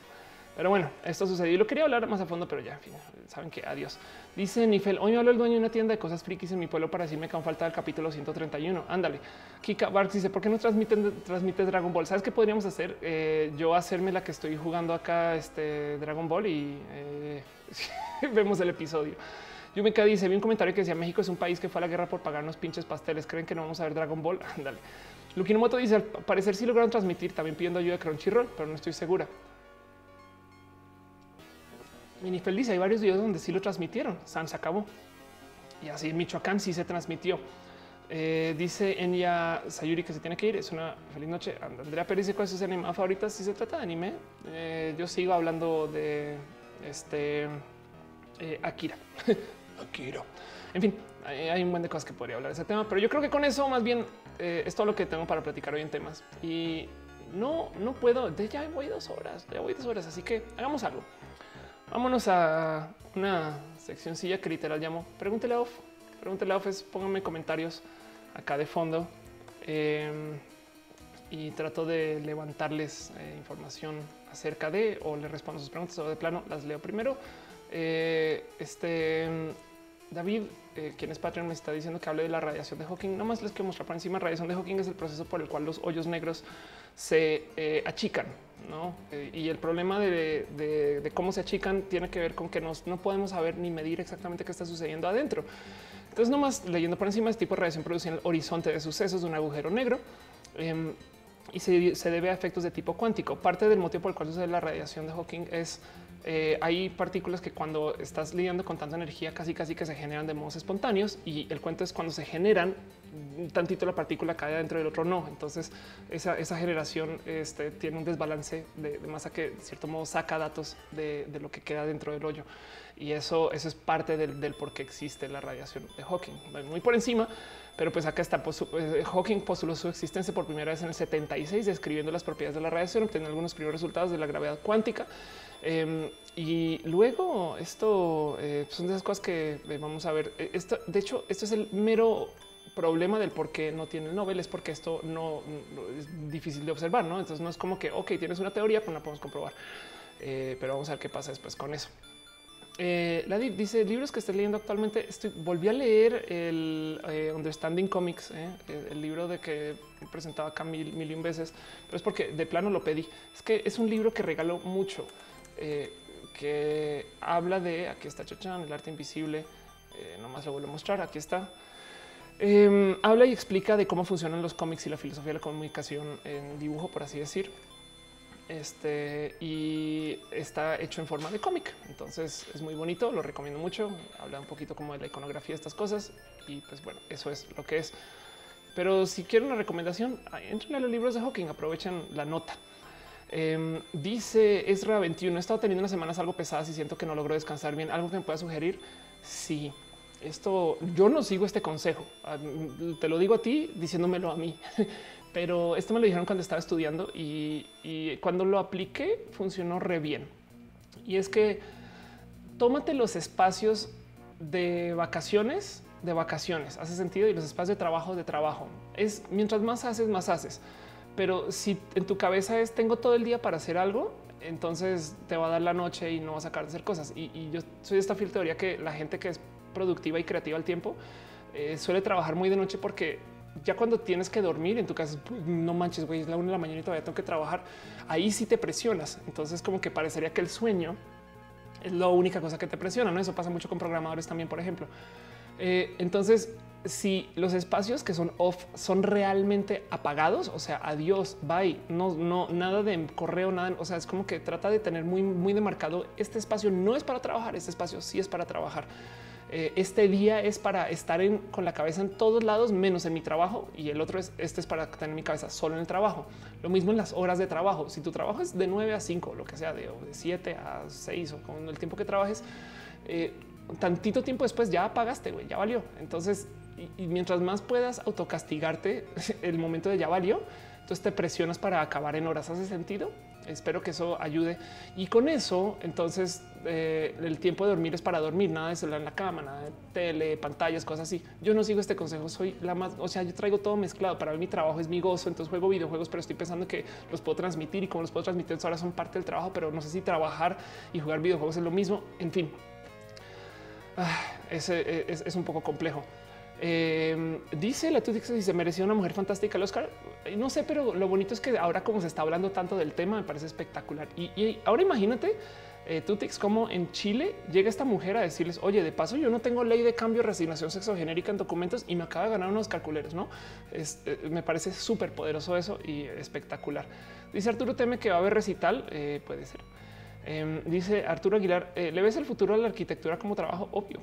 Pero 0.60 0.72
bueno, 0.72 0.90
esto 1.06 1.26
sucedió 1.26 1.54
y 1.54 1.58
lo 1.58 1.66
quería 1.66 1.86
hablar 1.86 2.06
más 2.06 2.20
a 2.20 2.26
fondo, 2.26 2.46
pero 2.46 2.62
ya, 2.62 2.74
en 2.74 2.80
fin, 2.82 2.94
saben 3.28 3.50
que 3.50 3.66
adiós. 3.66 3.98
Dice 4.36 4.68
Nifel, 4.68 4.98
hoy 5.00 5.14
me 5.14 5.18
habló 5.18 5.32
el 5.32 5.38
dueño 5.38 5.54
de 5.54 5.60
una 5.60 5.70
tienda 5.70 5.94
de 5.94 5.98
cosas 5.98 6.22
frikis 6.22 6.52
en 6.52 6.60
mi 6.60 6.68
pueblo 6.68 6.92
para 6.92 7.06
decirme 7.06 7.30
que 7.30 7.38
aún 7.38 7.46
falta 7.46 7.66
el 7.66 7.72
capítulo 7.72 8.12
131. 8.12 8.84
Ándale. 8.90 9.22
Kika 9.62 9.88
Barks 9.88 10.16
dice, 10.16 10.30
¿por 10.30 10.42
qué 10.42 10.50
no 10.50 10.58
transmiten, 10.58 11.24
transmites 11.24 11.66
Dragon 11.66 11.94
Ball? 11.94 12.06
¿Sabes 12.06 12.22
qué 12.22 12.34
podríamos 12.34 12.66
hacer? 12.66 12.98
Eh, 13.02 13.54
yo 13.58 13.74
hacerme 13.74 14.12
la 14.12 14.22
que 14.22 14.32
estoy 14.32 14.58
jugando 14.58 14.94
acá, 14.94 15.34
este 15.36 15.98
Dragon 15.98 16.28
Ball 16.28 16.48
y 16.48 16.78
eh, 16.92 17.42
vemos 18.34 18.60
el 18.60 18.68
episodio. 18.68 19.14
Yumika 19.78 20.04
dice, 20.04 20.28
vi 20.28 20.36
un 20.36 20.42
comentario 20.42 20.74
que 20.74 20.82
decía, 20.82 20.94
México 20.94 21.22
es 21.22 21.30
un 21.30 21.38
país 21.38 21.58
que 21.62 21.70
fue 21.70 21.80
a 21.80 21.84
la 21.84 21.88
guerra 21.88 22.06
por 22.06 22.20
pagarnos 22.20 22.58
pinches 22.58 22.84
pasteles. 22.84 23.26
¿Creen 23.26 23.46
que 23.46 23.56
no 23.56 23.62
vamos 23.62 23.80
a 23.80 23.86
ver 23.86 23.94
Dragon 23.94 24.22
Ball? 24.22 24.40
Ándale. 24.58 24.80
Lukinomoto 25.38 25.78
dice, 25.78 25.96
al 25.96 26.04
parecer 26.04 26.54
sí 26.54 26.66
lograron 26.66 26.90
transmitir, 26.90 27.32
también 27.32 27.56
pidiendo 27.56 27.80
ayuda 27.80 27.94
de 27.94 28.00
Crunchyroll, 28.00 28.50
pero 28.58 28.68
no 28.68 28.76
estoy 28.76 28.92
segura. 28.92 29.26
Mini 32.22 32.40
feliz, 32.40 32.70
hay 32.70 32.78
varios 32.78 33.02
videos 33.02 33.18
donde 33.18 33.40
sí 33.40 33.52
lo 33.52 33.62
transmitieron. 33.62 34.18
San 34.26 34.48
se 34.48 34.56
acabó. 34.56 34.86
Y 35.84 35.90
así 35.90 36.10
en 36.10 36.18
Michoacán 36.18 36.60
sí 36.60 36.74
se 36.74 36.86
transmitió. 36.86 37.40
Eh, 38.10 38.56
dice 38.58 39.02
Enya 39.02 39.62
Sayuri 39.68 40.04
que 40.04 40.14
se 40.14 40.20
tiene 40.20 40.36
que 40.36 40.48
ir. 40.48 40.56
Es 40.58 40.72
una 40.72 40.96
feliz 41.14 41.30
noche. 41.30 41.56
Andrea 41.62 42.06
Pérez 42.06 42.28
dice 42.28 42.36
cuál 42.36 42.46
es 42.46 42.58
su 42.58 42.64
anime 42.64 42.94
favorita. 42.94 43.30
Si 43.30 43.44
se 43.44 43.54
trata 43.54 43.78
de 43.78 43.84
anime, 43.84 44.14
eh, 44.48 44.96
yo 44.98 45.08
sigo 45.08 45.34
hablando 45.34 45.88
de 45.88 46.38
este 46.86 47.48
eh, 48.40 48.60
Akira. 48.64 48.96
Akira. 49.82 50.24
En 50.74 50.82
fin, 50.82 50.96
hay 51.26 51.64
un 51.64 51.72
buen 51.72 51.84
de 51.84 51.90
cosas 51.90 52.06
que 52.06 52.14
podría 52.14 52.36
hablar 52.36 52.52
de 52.52 52.54
ese 52.54 52.66
tema, 52.66 52.88
pero 52.88 53.00
yo 53.02 53.10
creo 53.10 53.22
que 53.22 53.30
con 53.30 53.44
eso 53.44 53.68
más 53.68 53.84
bien 53.84 54.06
eh, 54.38 54.64
es 54.66 54.76
todo 54.76 54.86
lo 54.86 54.96
que 54.96 55.06
tengo 55.06 55.26
para 55.26 55.42
platicar 55.42 55.74
hoy 55.74 55.82
en 55.82 55.90
temas. 55.90 56.24
Y 56.42 56.88
no, 57.34 57.72
no 57.80 57.94
puedo. 57.94 58.30
De 58.30 58.48
ya 58.48 58.68
voy 58.70 58.88
dos 58.88 59.10
horas, 59.10 59.48
ya 59.52 59.62
voy 59.62 59.74
dos 59.74 59.86
horas, 59.86 60.08
así 60.08 60.22
que 60.22 60.44
hagamos 60.58 60.84
algo. 60.84 61.02
Vámonos 61.92 62.28
a 62.28 62.94
una 63.16 63.58
seccióncilla 63.80 64.40
que 64.40 64.48
literal 64.48 64.80
llamo 64.80 65.06
Pregúntele 65.18 65.56
a 65.56 65.62
Off. 65.62 65.72
Pregúntele 66.20 66.54
a 66.54 66.58
Off 66.58 66.68
es 66.68 66.84
pónganme 66.84 67.24
comentarios 67.24 67.82
acá 68.36 68.60
de 68.60 68.68
fondo 68.68 69.08
eh, 69.66 70.38
y 71.32 71.50
trato 71.52 71.88
de 71.88 72.22
levantarles 72.24 73.12
eh, 73.18 73.34
información 73.38 73.96
acerca 74.32 74.70
de 74.70 75.00
o 75.02 75.16
les 75.16 75.32
respondo 75.32 75.60
sus 75.60 75.72
preguntas 75.72 75.98
o 75.98 76.08
de 76.08 76.16
plano 76.16 76.44
las 76.48 76.64
leo 76.64 76.78
primero. 76.78 77.18
Eh, 77.72 78.46
este 78.60 79.28
David, 80.12 80.44
quien 80.96 81.10
es 81.10 81.18
Patreon, 81.18 81.48
me 81.48 81.54
está 81.54 81.72
diciendo 81.72 82.00
que 82.00 82.08
hable 82.08 82.22
de 82.22 82.30
la 82.30 82.40
radiación 82.40 82.78
de 82.78 82.86
Hawking. 82.86 83.18
No 83.18 83.26
más 83.26 83.42
les 83.42 83.52
quiero 83.52 83.66
mostrar 83.66 83.88
por 83.88 83.96
encima. 83.96 84.20
Radiación 84.20 84.48
de 84.48 84.54
Hawking 84.54 84.80
es 84.80 84.88
el 84.88 84.96
proceso 84.96 85.26
por 85.26 85.42
el 85.42 85.48
cual 85.48 85.66
los 85.66 85.80
hoyos 85.84 86.06
negros 86.06 86.44
se 86.96 87.82
achican. 87.86 88.28
¿No? 88.70 88.94
Eh, 89.12 89.30
y 89.34 89.50
el 89.50 89.58
problema 89.58 90.00
de, 90.00 91.12
cómo 91.14 91.32
se 91.32 91.42
achican 91.42 91.84
tiene 91.84 92.10
que 92.10 92.20
ver 92.20 92.36
con 92.36 92.50
que 92.50 92.62
no 92.62 92.98
podemos 92.98 93.32
saber 93.32 93.58
ni 93.58 93.70
medir 93.70 94.00
exactamente 94.00 94.44
qué 94.44 94.52
está 94.52 94.66
sucediendo 94.66 95.08
adentro. 95.08 95.44
Entonces, 96.10 96.30
nomás 96.30 96.66
leyendo 96.66 96.98
por 96.98 97.08
encima, 97.08 97.30
este 97.30 97.46
tipo 97.46 97.56
de 97.56 97.62
radiación 97.62 97.84
produce 97.84 98.10
el 98.10 98.20
horizonte 98.24 98.72
de 98.72 98.80
sucesos 98.80 99.22
de 99.22 99.28
un 99.28 99.36
agujero 99.36 99.70
negro. 99.70 100.00
Em, 100.58 100.94
y 101.54 101.60
se, 101.60 102.12
debe 102.12 102.30
a 102.30 102.34
efectos 102.34 102.64
de 102.64 102.72
tipo 102.72 102.94
cuántico. 102.94 103.36
Parte 103.36 103.68
del 103.70 103.80
motivo 103.80 104.04
por 104.04 104.12
el 104.12 104.16
cual 104.16 104.30
sucede 104.30 104.48
la 104.48 104.60
radiación 104.60 105.08
de 105.08 105.14
Hawking 105.14 105.48
es 105.52 105.80
eh, 106.26 106.58
hay 106.62 106.90
partículas 106.90 107.40
que 107.40 107.52
cuando 107.52 107.96
estás 107.96 108.34
lidiando 108.34 108.66
con 108.66 108.78
tanta 108.78 108.96
energía 108.96 109.34
casi 109.34 109.54
casi 109.54 109.74
que 109.74 109.86
se 109.86 109.96
generan 109.96 110.28
de 110.28 110.34
modos 110.34 110.58
espontáneos 110.58 111.18
y 111.26 111.48
el 111.50 111.62
cuento 111.62 111.84
es 111.84 111.94
cuando 111.94 112.12
se 112.12 112.26
generan 112.26 112.76
tantito 113.54 113.86
la 113.86 113.94
partícula 113.94 114.36
cae 114.36 114.56
dentro 114.56 114.78
del 114.78 114.88
otro 114.88 115.06
no. 115.06 115.26
Entonces 115.28 115.72
esa, 116.10 116.36
generación 116.58 117.20
este, 117.26 117.72
tiene 117.72 117.98
un 117.98 118.04
desbalance 118.04 118.66
de, 118.76 119.00
masa 119.00 119.32
que 119.32 119.52
de 119.52 119.62
cierto 119.62 119.88
modo 119.88 120.06
saca 120.06 120.38
datos 120.38 120.76
de, 120.92 121.28
lo 121.42 121.50
que 121.50 121.62
queda 121.62 121.86
dentro 121.86 122.12
del 122.12 122.24
hoyo 122.26 122.44
y 122.98 123.14
eso, 123.14 123.52
eso 123.54 123.70
es 123.70 123.76
parte 123.76 124.18
del, 124.18 124.54
por 124.56 124.74
qué 124.74 124.82
existe 124.82 125.30
la 125.30 125.40
radiación 125.40 125.88
de 125.96 126.04
Hawking. 126.04 126.34
Muy 126.70 126.82
por 126.82 126.94
encima, 126.96 127.30
pero 127.78 127.94
pues 127.94 128.06
acá 128.06 128.22
está. 128.22 128.44
Eh, 128.78 129.04
Hawking 129.06 129.40
postuló 129.40 129.74
su 129.74 129.88
existencia 129.88 130.34
por 130.34 130.46
primera 130.46 130.72
vez 130.72 130.82
en 130.82 130.90
el 130.90 130.94
76, 130.94 131.66
describiendo 131.66 132.12
las 132.12 132.26
propiedades 132.26 132.56
de 132.56 132.62
la 132.62 132.70
radiación, 132.70 133.04
obteniendo 133.04 133.30
algunos 133.30 133.56
primeros 133.56 133.80
resultados 133.80 134.12
de 134.12 134.18
la 134.18 134.26
gravedad 134.26 134.60
cuántica. 134.62 135.08
Em, 135.62 136.10
y 136.36 136.80
luego 136.86 137.58
esto 137.58 138.38
eh, 138.40 138.66
son 138.70 138.88
de 138.88 138.94
esas 138.94 139.04
cosas 139.04 139.24
que 139.24 139.60
eh, 139.68 139.78
vamos 139.78 140.06
a 140.06 140.12
ver. 140.12 140.34
Esto, 140.38 140.80
de 140.88 141.00
hecho, 141.00 141.26
esto 141.28 141.46
es 141.46 141.52
el 141.52 141.70
mero 141.72 142.30
problema 142.76 143.20
del 143.20 143.32
por 143.32 143.52
qué 143.52 143.72
no 143.72 143.88
tiene 143.88 144.10
el 144.10 144.16
Nobel, 144.16 144.40
es 144.40 144.48
porque 144.48 144.72
esto 144.72 145.02
no, 145.04 145.42
es 145.98 146.32
difícil 146.32 146.66
de 146.66 146.72
observar. 146.72 147.04
¿no? 147.06 147.20
Entonces 147.20 147.42
no 147.42 147.50
es 147.50 147.58
como 147.58 147.78
que, 147.78 147.92
ok, 147.92 148.14
tienes 148.20 148.40
una 148.40 148.52
teoría, 148.52 148.82
pues 148.82 148.94
la 148.94 149.00
podemos 149.00 149.20
comprobar. 149.20 149.54
pero 150.20 150.74
vamos 150.74 150.88
a 150.90 150.94
ver 150.94 151.00
qué 151.00 151.10
pasa 151.10 151.32
después 151.32 151.56
con 151.56 151.74
eso. 151.74 151.90
Eh, 152.82 153.54
dice 153.58 153.84
libros 153.84 154.10
que 154.10 154.20
estoy 154.20 154.36
leyendo 154.36 154.56
actualmente. 154.58 155.06
Estoy, 155.08 155.32
volví 155.36 155.68
a 155.68 155.74
leer 155.74 156.26
el 156.30 157.02
eh, 157.10 157.34
Understanding 157.36 157.90
Comics, 157.90 158.32
eh, 158.32 158.56
el 158.90 159.02
libro 159.02 159.28
de 159.28 159.40
que 159.40 159.76
presentaba 160.10 160.50
acá 160.50 160.64
mil, 160.64 160.94
mil 160.94 161.14
veces, 161.22 161.54
pero 161.88 161.98
es 161.98 162.02
porque 162.02 162.32
de 162.32 162.46
plano 162.46 162.70
lo 162.70 162.82
pedí. 162.82 163.06
Es 163.36 163.42
que 163.42 163.62
es 163.66 163.80
un 163.80 163.90
libro 163.90 164.14
que 164.14 164.24
regaló 164.24 164.60
mucho, 164.60 165.06
que 166.38 167.06
habla 167.22 167.60
de 167.60 167.90
aquí 167.90 168.08
está 168.08 168.26
Chachan, 168.26 168.62
el 168.62 168.72
arte 168.72 168.90
invisible. 168.90 169.46
nomás 170.22 170.46
lo 170.46 170.54
vuelvo 170.54 170.70
a 170.70 170.72
mostrar. 170.72 171.02
Aquí 171.02 171.18
está. 171.18 171.50
Em, 172.40 172.96
habla 173.04 173.26
y 173.26 173.34
explica 173.34 173.76
de 173.76 173.86
cómo 173.86 174.06
funcionan 174.06 174.42
los 174.42 174.54
cómics 174.54 174.88
y 174.88 174.90
la 174.90 174.96
filosofía 174.96 175.30
de 175.30 175.34
la 175.34 175.40
comunicación 175.42 176.22
en 176.24 176.58
dibujo, 176.58 176.88
por 176.88 177.04
así 177.04 177.20
decir. 177.20 177.52
Este 178.48 179.36
y 179.42 180.20
está 180.32 180.80
hecho 180.82 181.02
en 181.02 181.08
forma 181.08 181.30
de 181.30 181.40
cómic. 181.40 181.74
Entonces 181.90 182.48
es 182.54 182.62
muy 182.62 182.76
bonito, 182.76 183.12
lo 183.12 183.22
recomiendo 183.22 183.60
mucho. 183.60 183.92
Habla 184.20 184.40
un 184.40 184.46
poquito 184.46 184.74
como 184.74 184.94
de 184.94 185.00
la 185.00 185.08
iconografía 185.08 185.54
de 185.54 185.58
estas 185.58 185.74
cosas 185.74 186.14
y 186.48 186.62
pues 186.62 186.82
bueno, 186.82 187.00
eso 187.10 187.30
es 187.30 187.46
lo 187.56 187.64
que 187.64 187.78
es. 187.78 187.94
Pero 188.74 189.06
si 189.06 189.24
quieren 189.26 189.48
una 189.48 189.58
recomendación, 189.58 190.22
entren 190.42 190.76
a 190.76 190.80
los 190.80 190.90
libros 190.90 191.14
de 191.16 191.20
Hawking, 191.20 191.48
aprovechen 191.48 192.06
la 192.16 192.24
nota. 192.24 192.56
Em, 193.30 193.82
dice 193.94 194.70
Ezra 194.72 195.00
21. 195.00 195.38
He 195.38 195.40
estado 195.40 195.60
teniendo 195.60 195.82
unas 195.82 195.92
semanas 195.92 196.20
algo 196.20 196.34
pesadas 196.34 196.70
y 196.70 196.74
siento 196.74 196.98
que 196.98 197.06
no 197.06 197.16
logro 197.16 197.34
descansar 197.34 197.76
bien. 197.76 197.92
Algo 197.92 198.10
que 198.10 198.18
me 198.18 198.24
pueda 198.24 198.38
sugerir. 198.38 198.80
Sí, 199.22 199.72
esto 200.22 200.78
yo 200.96 201.10
no 201.10 201.24
sigo 201.24 201.46
este 201.46 201.62
consejo. 201.62 202.06
Ah, 202.24 202.38
te 203.00 203.08
lo 203.08 203.18
digo 203.18 203.36
a 203.36 203.42
ti 203.42 203.72
diciéndomelo 203.76 204.32
a 204.32 204.36
mí. 204.36 204.60
pero 205.34 205.76
esto 205.76 205.94
me 205.94 206.00
lo 206.00 206.06
dijeron 206.06 206.26
cuando 206.26 206.42
estaba 206.42 206.60
estudiando 206.60 207.12
y, 207.14 208.18
cuando 208.22 208.46
lo 208.46 208.60
apliqué 208.60 209.28
funcionó 209.32 209.80
re 209.80 210.00
bien. 210.00 210.28
Y 211.06 211.18
es 211.18 211.30
que 211.30 211.60
tómate 212.58 212.94
los 212.94 213.16
espacios 213.16 213.90
de 214.40 214.94
vacaciones, 214.94 215.84
de 216.02 216.14
vacaciones, 216.14 216.78
hace 216.78 216.96
sentido, 216.96 217.28
y 217.28 217.34
los 217.34 217.44
espacios 217.44 217.70
de 217.70 217.76
trabajo, 217.76 218.16
de 218.16 218.24
trabajo. 218.24 218.68
Es 218.96 219.24
mientras 219.30 219.62
más 219.62 219.86
haces, 219.86 220.08
más 220.08 220.30
haces. 220.30 220.62
Pero 221.20 221.52
si 221.52 221.78
en 221.96 222.06
tu 222.06 222.18
cabeza 222.18 222.62
es 222.62 222.72
tengo 222.72 222.96
todo 222.96 223.14
el 223.14 223.26
día 223.26 223.42
para 223.42 223.58
hacer 223.58 223.78
algo, 223.78 224.14
entonces 224.40 225.18
te 225.28 225.36
va 225.36 225.48
a 225.48 225.50
dar 225.50 225.62
la 225.62 225.74
noche 225.74 226.10
y 226.14 226.22
no 226.22 226.32
vas 226.32 226.46
a 226.46 226.48
sacar 226.48 226.64
de 226.64 226.70
hacer 226.70 226.86
cosas. 226.86 227.12
Y, 227.14 227.50
yo 227.52 227.60
soy 227.82 227.96
de 227.96 228.00
esta 228.00 228.16
fiel 228.16 228.32
teoría 228.32 228.56
que 228.56 228.78
la 228.78 228.94
gente 228.94 229.20
que 229.20 229.28
es 229.28 229.38
productiva 229.74 230.18
y 230.18 230.24
creativa 230.24 230.56
al 230.56 230.64
tiempo 230.64 230.96
eh, 231.54 231.78
suele 231.78 232.02
trabajar 232.02 232.36
muy 232.36 232.48
de 232.48 232.56
noche 232.56 232.78
porque 232.78 233.20
ya 233.66 233.76
cuando 233.76 234.00
tienes 234.00 234.30
que 234.30 234.42
dormir 234.42 234.78
en 234.78 234.88
tu 234.88 234.96
casa, 234.96 235.20
no 235.46 235.74
manches, 235.74 236.08
güey, 236.08 236.22
es 236.22 236.30
la 236.30 236.38
una 236.38 236.46
de 236.46 236.52
la 236.54 236.58
mañana 236.58 236.80
y 236.80 236.84
todavía 236.84 237.04
tengo 237.04 237.18
que 237.18 237.24
trabajar. 237.24 237.66
Ahí 238.08 238.32
sí 238.32 238.46
te 238.46 238.58
presionas. 238.58 239.20
Entonces, 239.28 239.62
como 239.62 239.82
que 239.82 239.92
parecería 239.92 240.32
que 240.32 240.40
el 240.40 240.48
sueño 240.48 240.96
es 241.84 241.92
la 241.92 242.08
única 242.08 242.40
cosa 242.40 242.58
que 242.58 242.66
te 242.66 242.78
presiona. 242.78 243.12
No, 243.12 243.20
eso 243.20 243.36
pasa 243.36 243.50
mucho 243.50 243.68
con 243.68 243.78
programadores 243.78 244.26
también, 244.26 244.48
por 244.48 244.62
ejemplo. 244.62 244.88
Eh, 245.60 245.96
entonces, 246.00 246.56
si 246.86 247.30
los 247.36 247.54
espacios 247.54 248.04
que 248.04 248.14
son 248.14 248.32
off 248.38 248.66
son 248.74 249.04
realmente 249.04 249.84
apagados, 249.90 250.50
o 250.50 250.60
sea, 250.60 250.80
adiós, 250.84 251.38
bye, 251.42 251.80
no, 251.90 252.16
no, 252.16 252.48
nada 252.50 252.84
de 252.84 253.08
correo, 253.16 253.52
nada. 253.52 253.76
O 253.80 253.86
sea, 253.86 253.98
es 253.98 254.08
como 254.08 254.26
que 254.26 254.40
trata 254.40 254.70
de 254.70 254.80
tener 254.80 255.04
muy, 255.04 255.22
muy 255.22 255.54
demarcado. 255.54 256.06
Este 256.18 256.40
espacio 256.40 256.72
no 256.72 256.96
es 256.96 257.04
para 257.04 257.22
trabajar, 257.22 257.56
este 257.56 257.70
espacio 257.70 258.02
sí 258.02 258.20
es 258.20 258.28
para 258.28 258.46
trabajar. 258.46 258.86
Eh, 259.52 259.74
este 259.76 260.08
día 260.08 260.42
es 260.42 260.60
para 260.60 260.92
estar 260.92 261.20
con 261.50 261.66
la 261.66 261.74
cabeza 261.74 262.02
en 262.02 262.10
todos 262.10 262.44
lados, 262.44 262.72
menos 262.72 263.06
en 263.06 263.14
mi 263.14 263.22
trabajo. 263.22 263.68
Y 263.76 263.90
el 263.90 264.00
otro 264.00 264.20
es, 264.20 264.32
este 264.38 264.62
es 264.62 264.68
para 264.68 264.90
tener 264.92 265.16
mi 265.16 265.24
cabeza 265.24 265.50
solo 265.50 265.76
en 265.76 265.82
el 265.82 265.88
trabajo. 265.88 266.28
Lo 266.62 266.70
mismo 266.70 266.92
en 266.92 266.98
las 266.98 267.14
horas 267.14 267.40
de 267.40 267.48
trabajo. 267.48 267.90
Si 267.90 268.02
tu 268.02 268.12
trabajo 268.12 268.42
es 268.42 268.58
de 268.58 268.68
9 268.68 268.94
a 268.94 269.00
5, 269.00 269.34
lo 269.36 269.44
que 269.44 269.58
sea, 269.58 269.74
de, 269.74 269.90
7 270.12 270.56
a 270.56 270.84
6 270.88 271.34
o 271.34 271.44
con 271.44 271.68
el 271.68 271.80
tiempo 271.80 271.98
que 271.98 272.06
trabajes, 272.06 272.44
eh, 273.06 273.34
tantito 273.78 274.24
tiempo 274.24 274.46
después 274.46 274.70
ya 274.70 274.86
apagaste, 274.86 275.32
güey, 275.32 275.48
ya 275.48 275.58
valió. 275.58 275.84
Entonces, 276.00 276.48
y, 276.78 277.04
y 277.04 277.08
mientras 277.08 277.42
más 277.42 277.62
puedas 277.62 278.00
autocastigarte 278.00 279.06
el 279.42 279.58
momento 279.58 279.90
de 279.90 279.98
ya 279.98 280.08
valió, 280.08 280.42
entonces 280.82 281.02
te 281.02 281.12
presionas 281.12 281.60
para 281.60 281.82
acabar 281.82 282.16
en 282.16 282.26
horas. 282.26 282.50
¿Hace 282.50 282.66
sentido? 282.66 283.12
Espero 283.50 283.82
que 283.82 283.92
eso 283.92 284.22
ayude. 284.22 284.58
Y 284.96 285.08
con 285.08 285.28
eso, 285.28 285.78
entonces, 285.82 286.44
eh, 286.66 287.16
el 287.24 287.40
tiempo 287.40 287.66
de 287.66 287.72
dormir 287.72 287.94
es 287.96 288.02
para 288.02 288.20
dormir, 288.20 288.50
nada 288.52 288.70
de 288.70 288.76
celular 288.76 289.00
en 289.00 289.06
la 289.06 289.16
cama, 289.16 289.42
nada 289.42 289.64
de 289.64 289.72
tele, 289.94 290.38
pantallas, 290.38 290.86
cosas 290.86 291.08
así. 291.08 291.24
Yo 291.42 291.54
no 291.54 291.64
sigo 291.64 291.80
este 291.80 291.96
consejo, 291.96 292.30
soy 292.30 292.56
la 292.62 292.76
más, 292.76 292.94
o 293.00 293.08
sea, 293.08 293.24
yo 293.24 293.34
traigo 293.34 293.58
todo 293.58 293.76
mezclado. 293.76 294.18
Para 294.20 294.34
mí 294.34 294.38
mi 294.38 294.48
trabajo 294.48 294.80
es 294.80 294.88
mi 294.88 295.02
gozo, 295.02 295.30
entonces 295.30 295.50
juego 295.50 295.70
videojuegos, 295.70 296.10
pero 296.10 296.22
estoy 296.22 296.36
pensando 296.36 296.68
que 296.68 296.86
los 297.12 297.22
puedo 297.22 297.38
transmitir 297.38 297.84
y 297.84 297.88
como 297.88 298.02
los 298.02 298.12
puedo 298.12 298.24
transmitir 298.24 298.58
ahora 298.64 298.78
son 298.78 298.92
parte 298.92 299.18
del 299.18 299.26
trabajo, 299.26 299.52
pero 299.54 299.72
no 299.72 299.82
sé 299.82 299.90
si 299.90 300.02
trabajar 300.02 300.58
y 300.94 301.00
jugar 301.00 301.20
videojuegos 301.20 301.58
es 301.58 301.64
lo 301.64 301.72
mismo. 301.72 302.04
En 302.20 302.32
fin, 302.32 302.52
ah, 304.00 304.22
ese 304.50 305.06
es 305.08 305.36
un 305.36 305.44
poco 305.44 305.62
complejo. 305.62 306.04
Em, 306.62 307.40
dice 307.52 307.90
la 307.90 308.02
Tutix 308.02 308.28
si 308.28 308.42
se 308.42 308.52
mereció 308.52 308.84
una 308.84 308.94
mujer 308.94 309.14
fantástica 309.14 309.58
el 309.58 309.64
Oscar. 309.64 309.90
Eh, 310.26 310.36
no 310.36 310.50
sé, 310.50 310.64
pero 310.64 310.94
lo 310.94 311.08
bonito 311.08 311.34
es 311.34 311.40
que 311.40 311.58
ahora 311.58 311.84
como 311.84 312.02
se 312.02 312.08
está 312.08 312.22
hablando 312.22 312.52
tanto 312.52 312.78
del 312.78 312.94
tema, 312.94 313.18
me 313.18 313.24
parece 313.24 313.46
espectacular. 313.46 314.10
Y, 314.18 314.60
ahora 314.66 314.82
imagínate, 314.82 315.38
eh, 315.86 316.02
Tutix, 316.02 316.38
como 316.38 316.70
en 316.70 316.92
Chile 316.92 317.36
llega 317.52 317.70
esta 317.70 317.86
mujer 317.86 318.18
a 318.18 318.22
decirles, 318.22 318.60
oye, 318.62 318.84
de 318.84 318.92
paso 318.92 319.16
yo 319.16 319.30
no 319.30 319.40
tengo 319.40 319.64
ley 319.64 319.82
de 319.82 319.96
cambio, 319.96 320.22
resignación 320.22 320.70
sexogenérica 320.70 321.32
en 321.32 321.38
documentos 321.38 321.86
y 321.88 321.96
me 321.96 322.04
acaba 322.04 322.26
de 322.26 322.32
ganar 322.32 322.50
unos 322.50 322.68
calculeros, 322.68 323.14
¿no? 323.14 323.30
Eh, 323.72 324.28
me 324.30 324.44
parece 324.44 324.74
súper 324.74 325.14
poderoso 325.14 325.56
eso 325.56 325.80
y 325.86 326.04
espectacular. 326.04 326.86
Dice 327.32 327.50
Arturo 327.50 327.76
Teme 327.76 328.00
que 328.00 328.10
va 328.10 328.18
a 328.18 328.20
haber 328.20 328.34
recital, 328.34 328.86
puede 329.26 329.46
ser. 329.46 329.62
Em, 330.26 330.64
dice 330.66 331.06
Arturo 331.06 331.38
Aguilar, 331.38 331.72
eh, 331.76 331.92
¿le 331.92 332.02
ves 332.02 332.18
el 332.18 332.26
futuro 332.26 332.54
a 332.54 332.58
la 332.58 332.68
arquitectura 332.68 333.18
como 333.18 333.36
trabajo? 333.36 333.70
Obvio, 333.72 334.00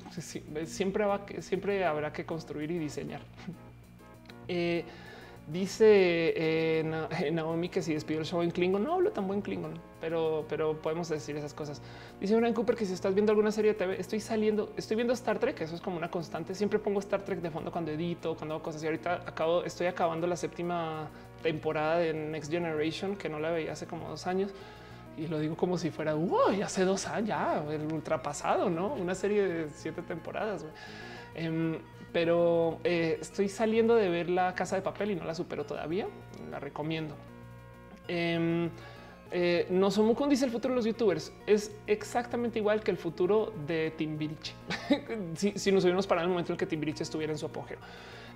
siempre, 0.65 1.05
va, 1.05 1.25
siempre 1.39 1.85
habrá 1.85 2.11
que 2.11 2.25
construir 2.25 2.71
y 2.71 2.77
diseñar. 2.77 3.21
Eh, 4.49 4.85
dice 5.51 6.33
eh, 6.37 7.29
Naomi 7.33 7.67
que 7.67 7.81
si 7.81 7.93
despido 7.93 8.21
el 8.21 8.25
show 8.25 8.41
en 8.41 8.49
Klingon, 8.49 8.81
no 8.81 8.93
hablo 8.93 9.11
tan 9.11 9.27
buen 9.27 9.41
Klingon, 9.41 9.73
pero, 9.99 10.45
podemos 10.81 11.09
decir 11.09 11.35
esas 11.35 11.53
cosas. 11.53 11.81
Dice 12.21 12.33
Brian 12.33 12.53
Cooper 12.53 12.77
que 12.77 12.85
si 12.85 12.93
estás 12.93 13.13
viendo 13.13 13.33
alguna 13.33 13.51
serie 13.51 13.73
de 13.73 13.77
TV, 13.77 13.99
estoy 13.99 14.21
saliendo, 14.21 14.71
estoy 14.77 14.95
viendo 14.95 15.13
Star 15.13 15.37
Trek, 15.37 15.59
eso 15.59 15.75
es 15.75 15.81
como 15.81 15.97
una 15.97 16.09
constante. 16.09 16.55
Siempre 16.55 16.79
pongo 16.79 17.01
Star 17.01 17.25
Trek 17.25 17.41
de 17.41 17.51
fondo 17.51 17.73
cuando 17.73 17.91
edito, 17.91 18.37
cuando 18.37 18.55
hago 18.55 18.63
cosas. 18.63 18.81
Y 18.83 18.85
ahorita 18.85 19.23
acabo, 19.25 19.65
estoy 19.65 19.87
acabando 19.87 20.27
la 20.27 20.37
séptima 20.37 21.09
temporada 21.43 21.97
de 21.97 22.13
Next 22.13 22.49
Generation, 22.49 23.17
que 23.17 23.27
no 23.27 23.37
la 23.37 23.51
veía 23.51 23.73
hace 23.73 23.85
como 23.85 24.07
dos 24.07 24.27
años 24.27 24.53
y 25.17 25.27
lo 25.27 25.39
digo 25.39 25.55
como 25.57 25.77
si 25.77 25.89
fuera 25.89 26.15
uy, 26.15 26.61
hace 26.61 26.85
dos 26.85 27.07
años 27.07 27.29
ya 27.29 27.63
el 27.71 27.91
ultrapasado, 27.91 28.69
no 28.69 28.93
una 28.93 29.15
serie 29.15 29.47
de 29.47 29.69
siete 29.69 30.01
temporadas. 30.01 30.65
Em, 31.35 31.79
pero 32.13 32.79
eh, 32.83 33.17
estoy 33.19 33.49
saliendo 33.49 33.95
de 33.95 34.09
ver 34.09 34.29
la 34.29 34.55
casa 34.55 34.75
de 34.75 34.81
papel 34.81 35.11
y 35.11 35.15
no 35.15 35.25
la 35.25 35.35
supero 35.35 35.65
todavía. 35.65 36.07
La 36.49 36.59
recomiendo. 36.59 37.15
Em, 38.07 38.69
Eh, 39.31 39.67
dice 40.29 40.45
el 40.45 40.51
futuro 40.51 40.73
de 40.73 40.75
los 40.75 40.85
youtubers. 40.85 41.31
Es 41.45 41.71
exactamente 41.85 42.59
igual 42.59 42.81
que 42.81 42.91
el 42.91 42.97
futuro 42.97 43.53
de 43.67 43.91
Timbiriche. 43.97 44.53
si, 45.35 45.51
si 45.57 45.71
nos 45.71 45.83
hubiéramos 45.83 46.07
parado 46.07 46.25
en 46.25 46.29
el 46.29 46.33
momento 46.33 46.51
en 46.51 46.55
el 46.55 46.59
que 46.59 46.65
Timbiriche 46.65 47.03
estuviera 47.03 47.33
en 47.33 47.39
su 47.39 47.45
apogeo. 47.45 47.77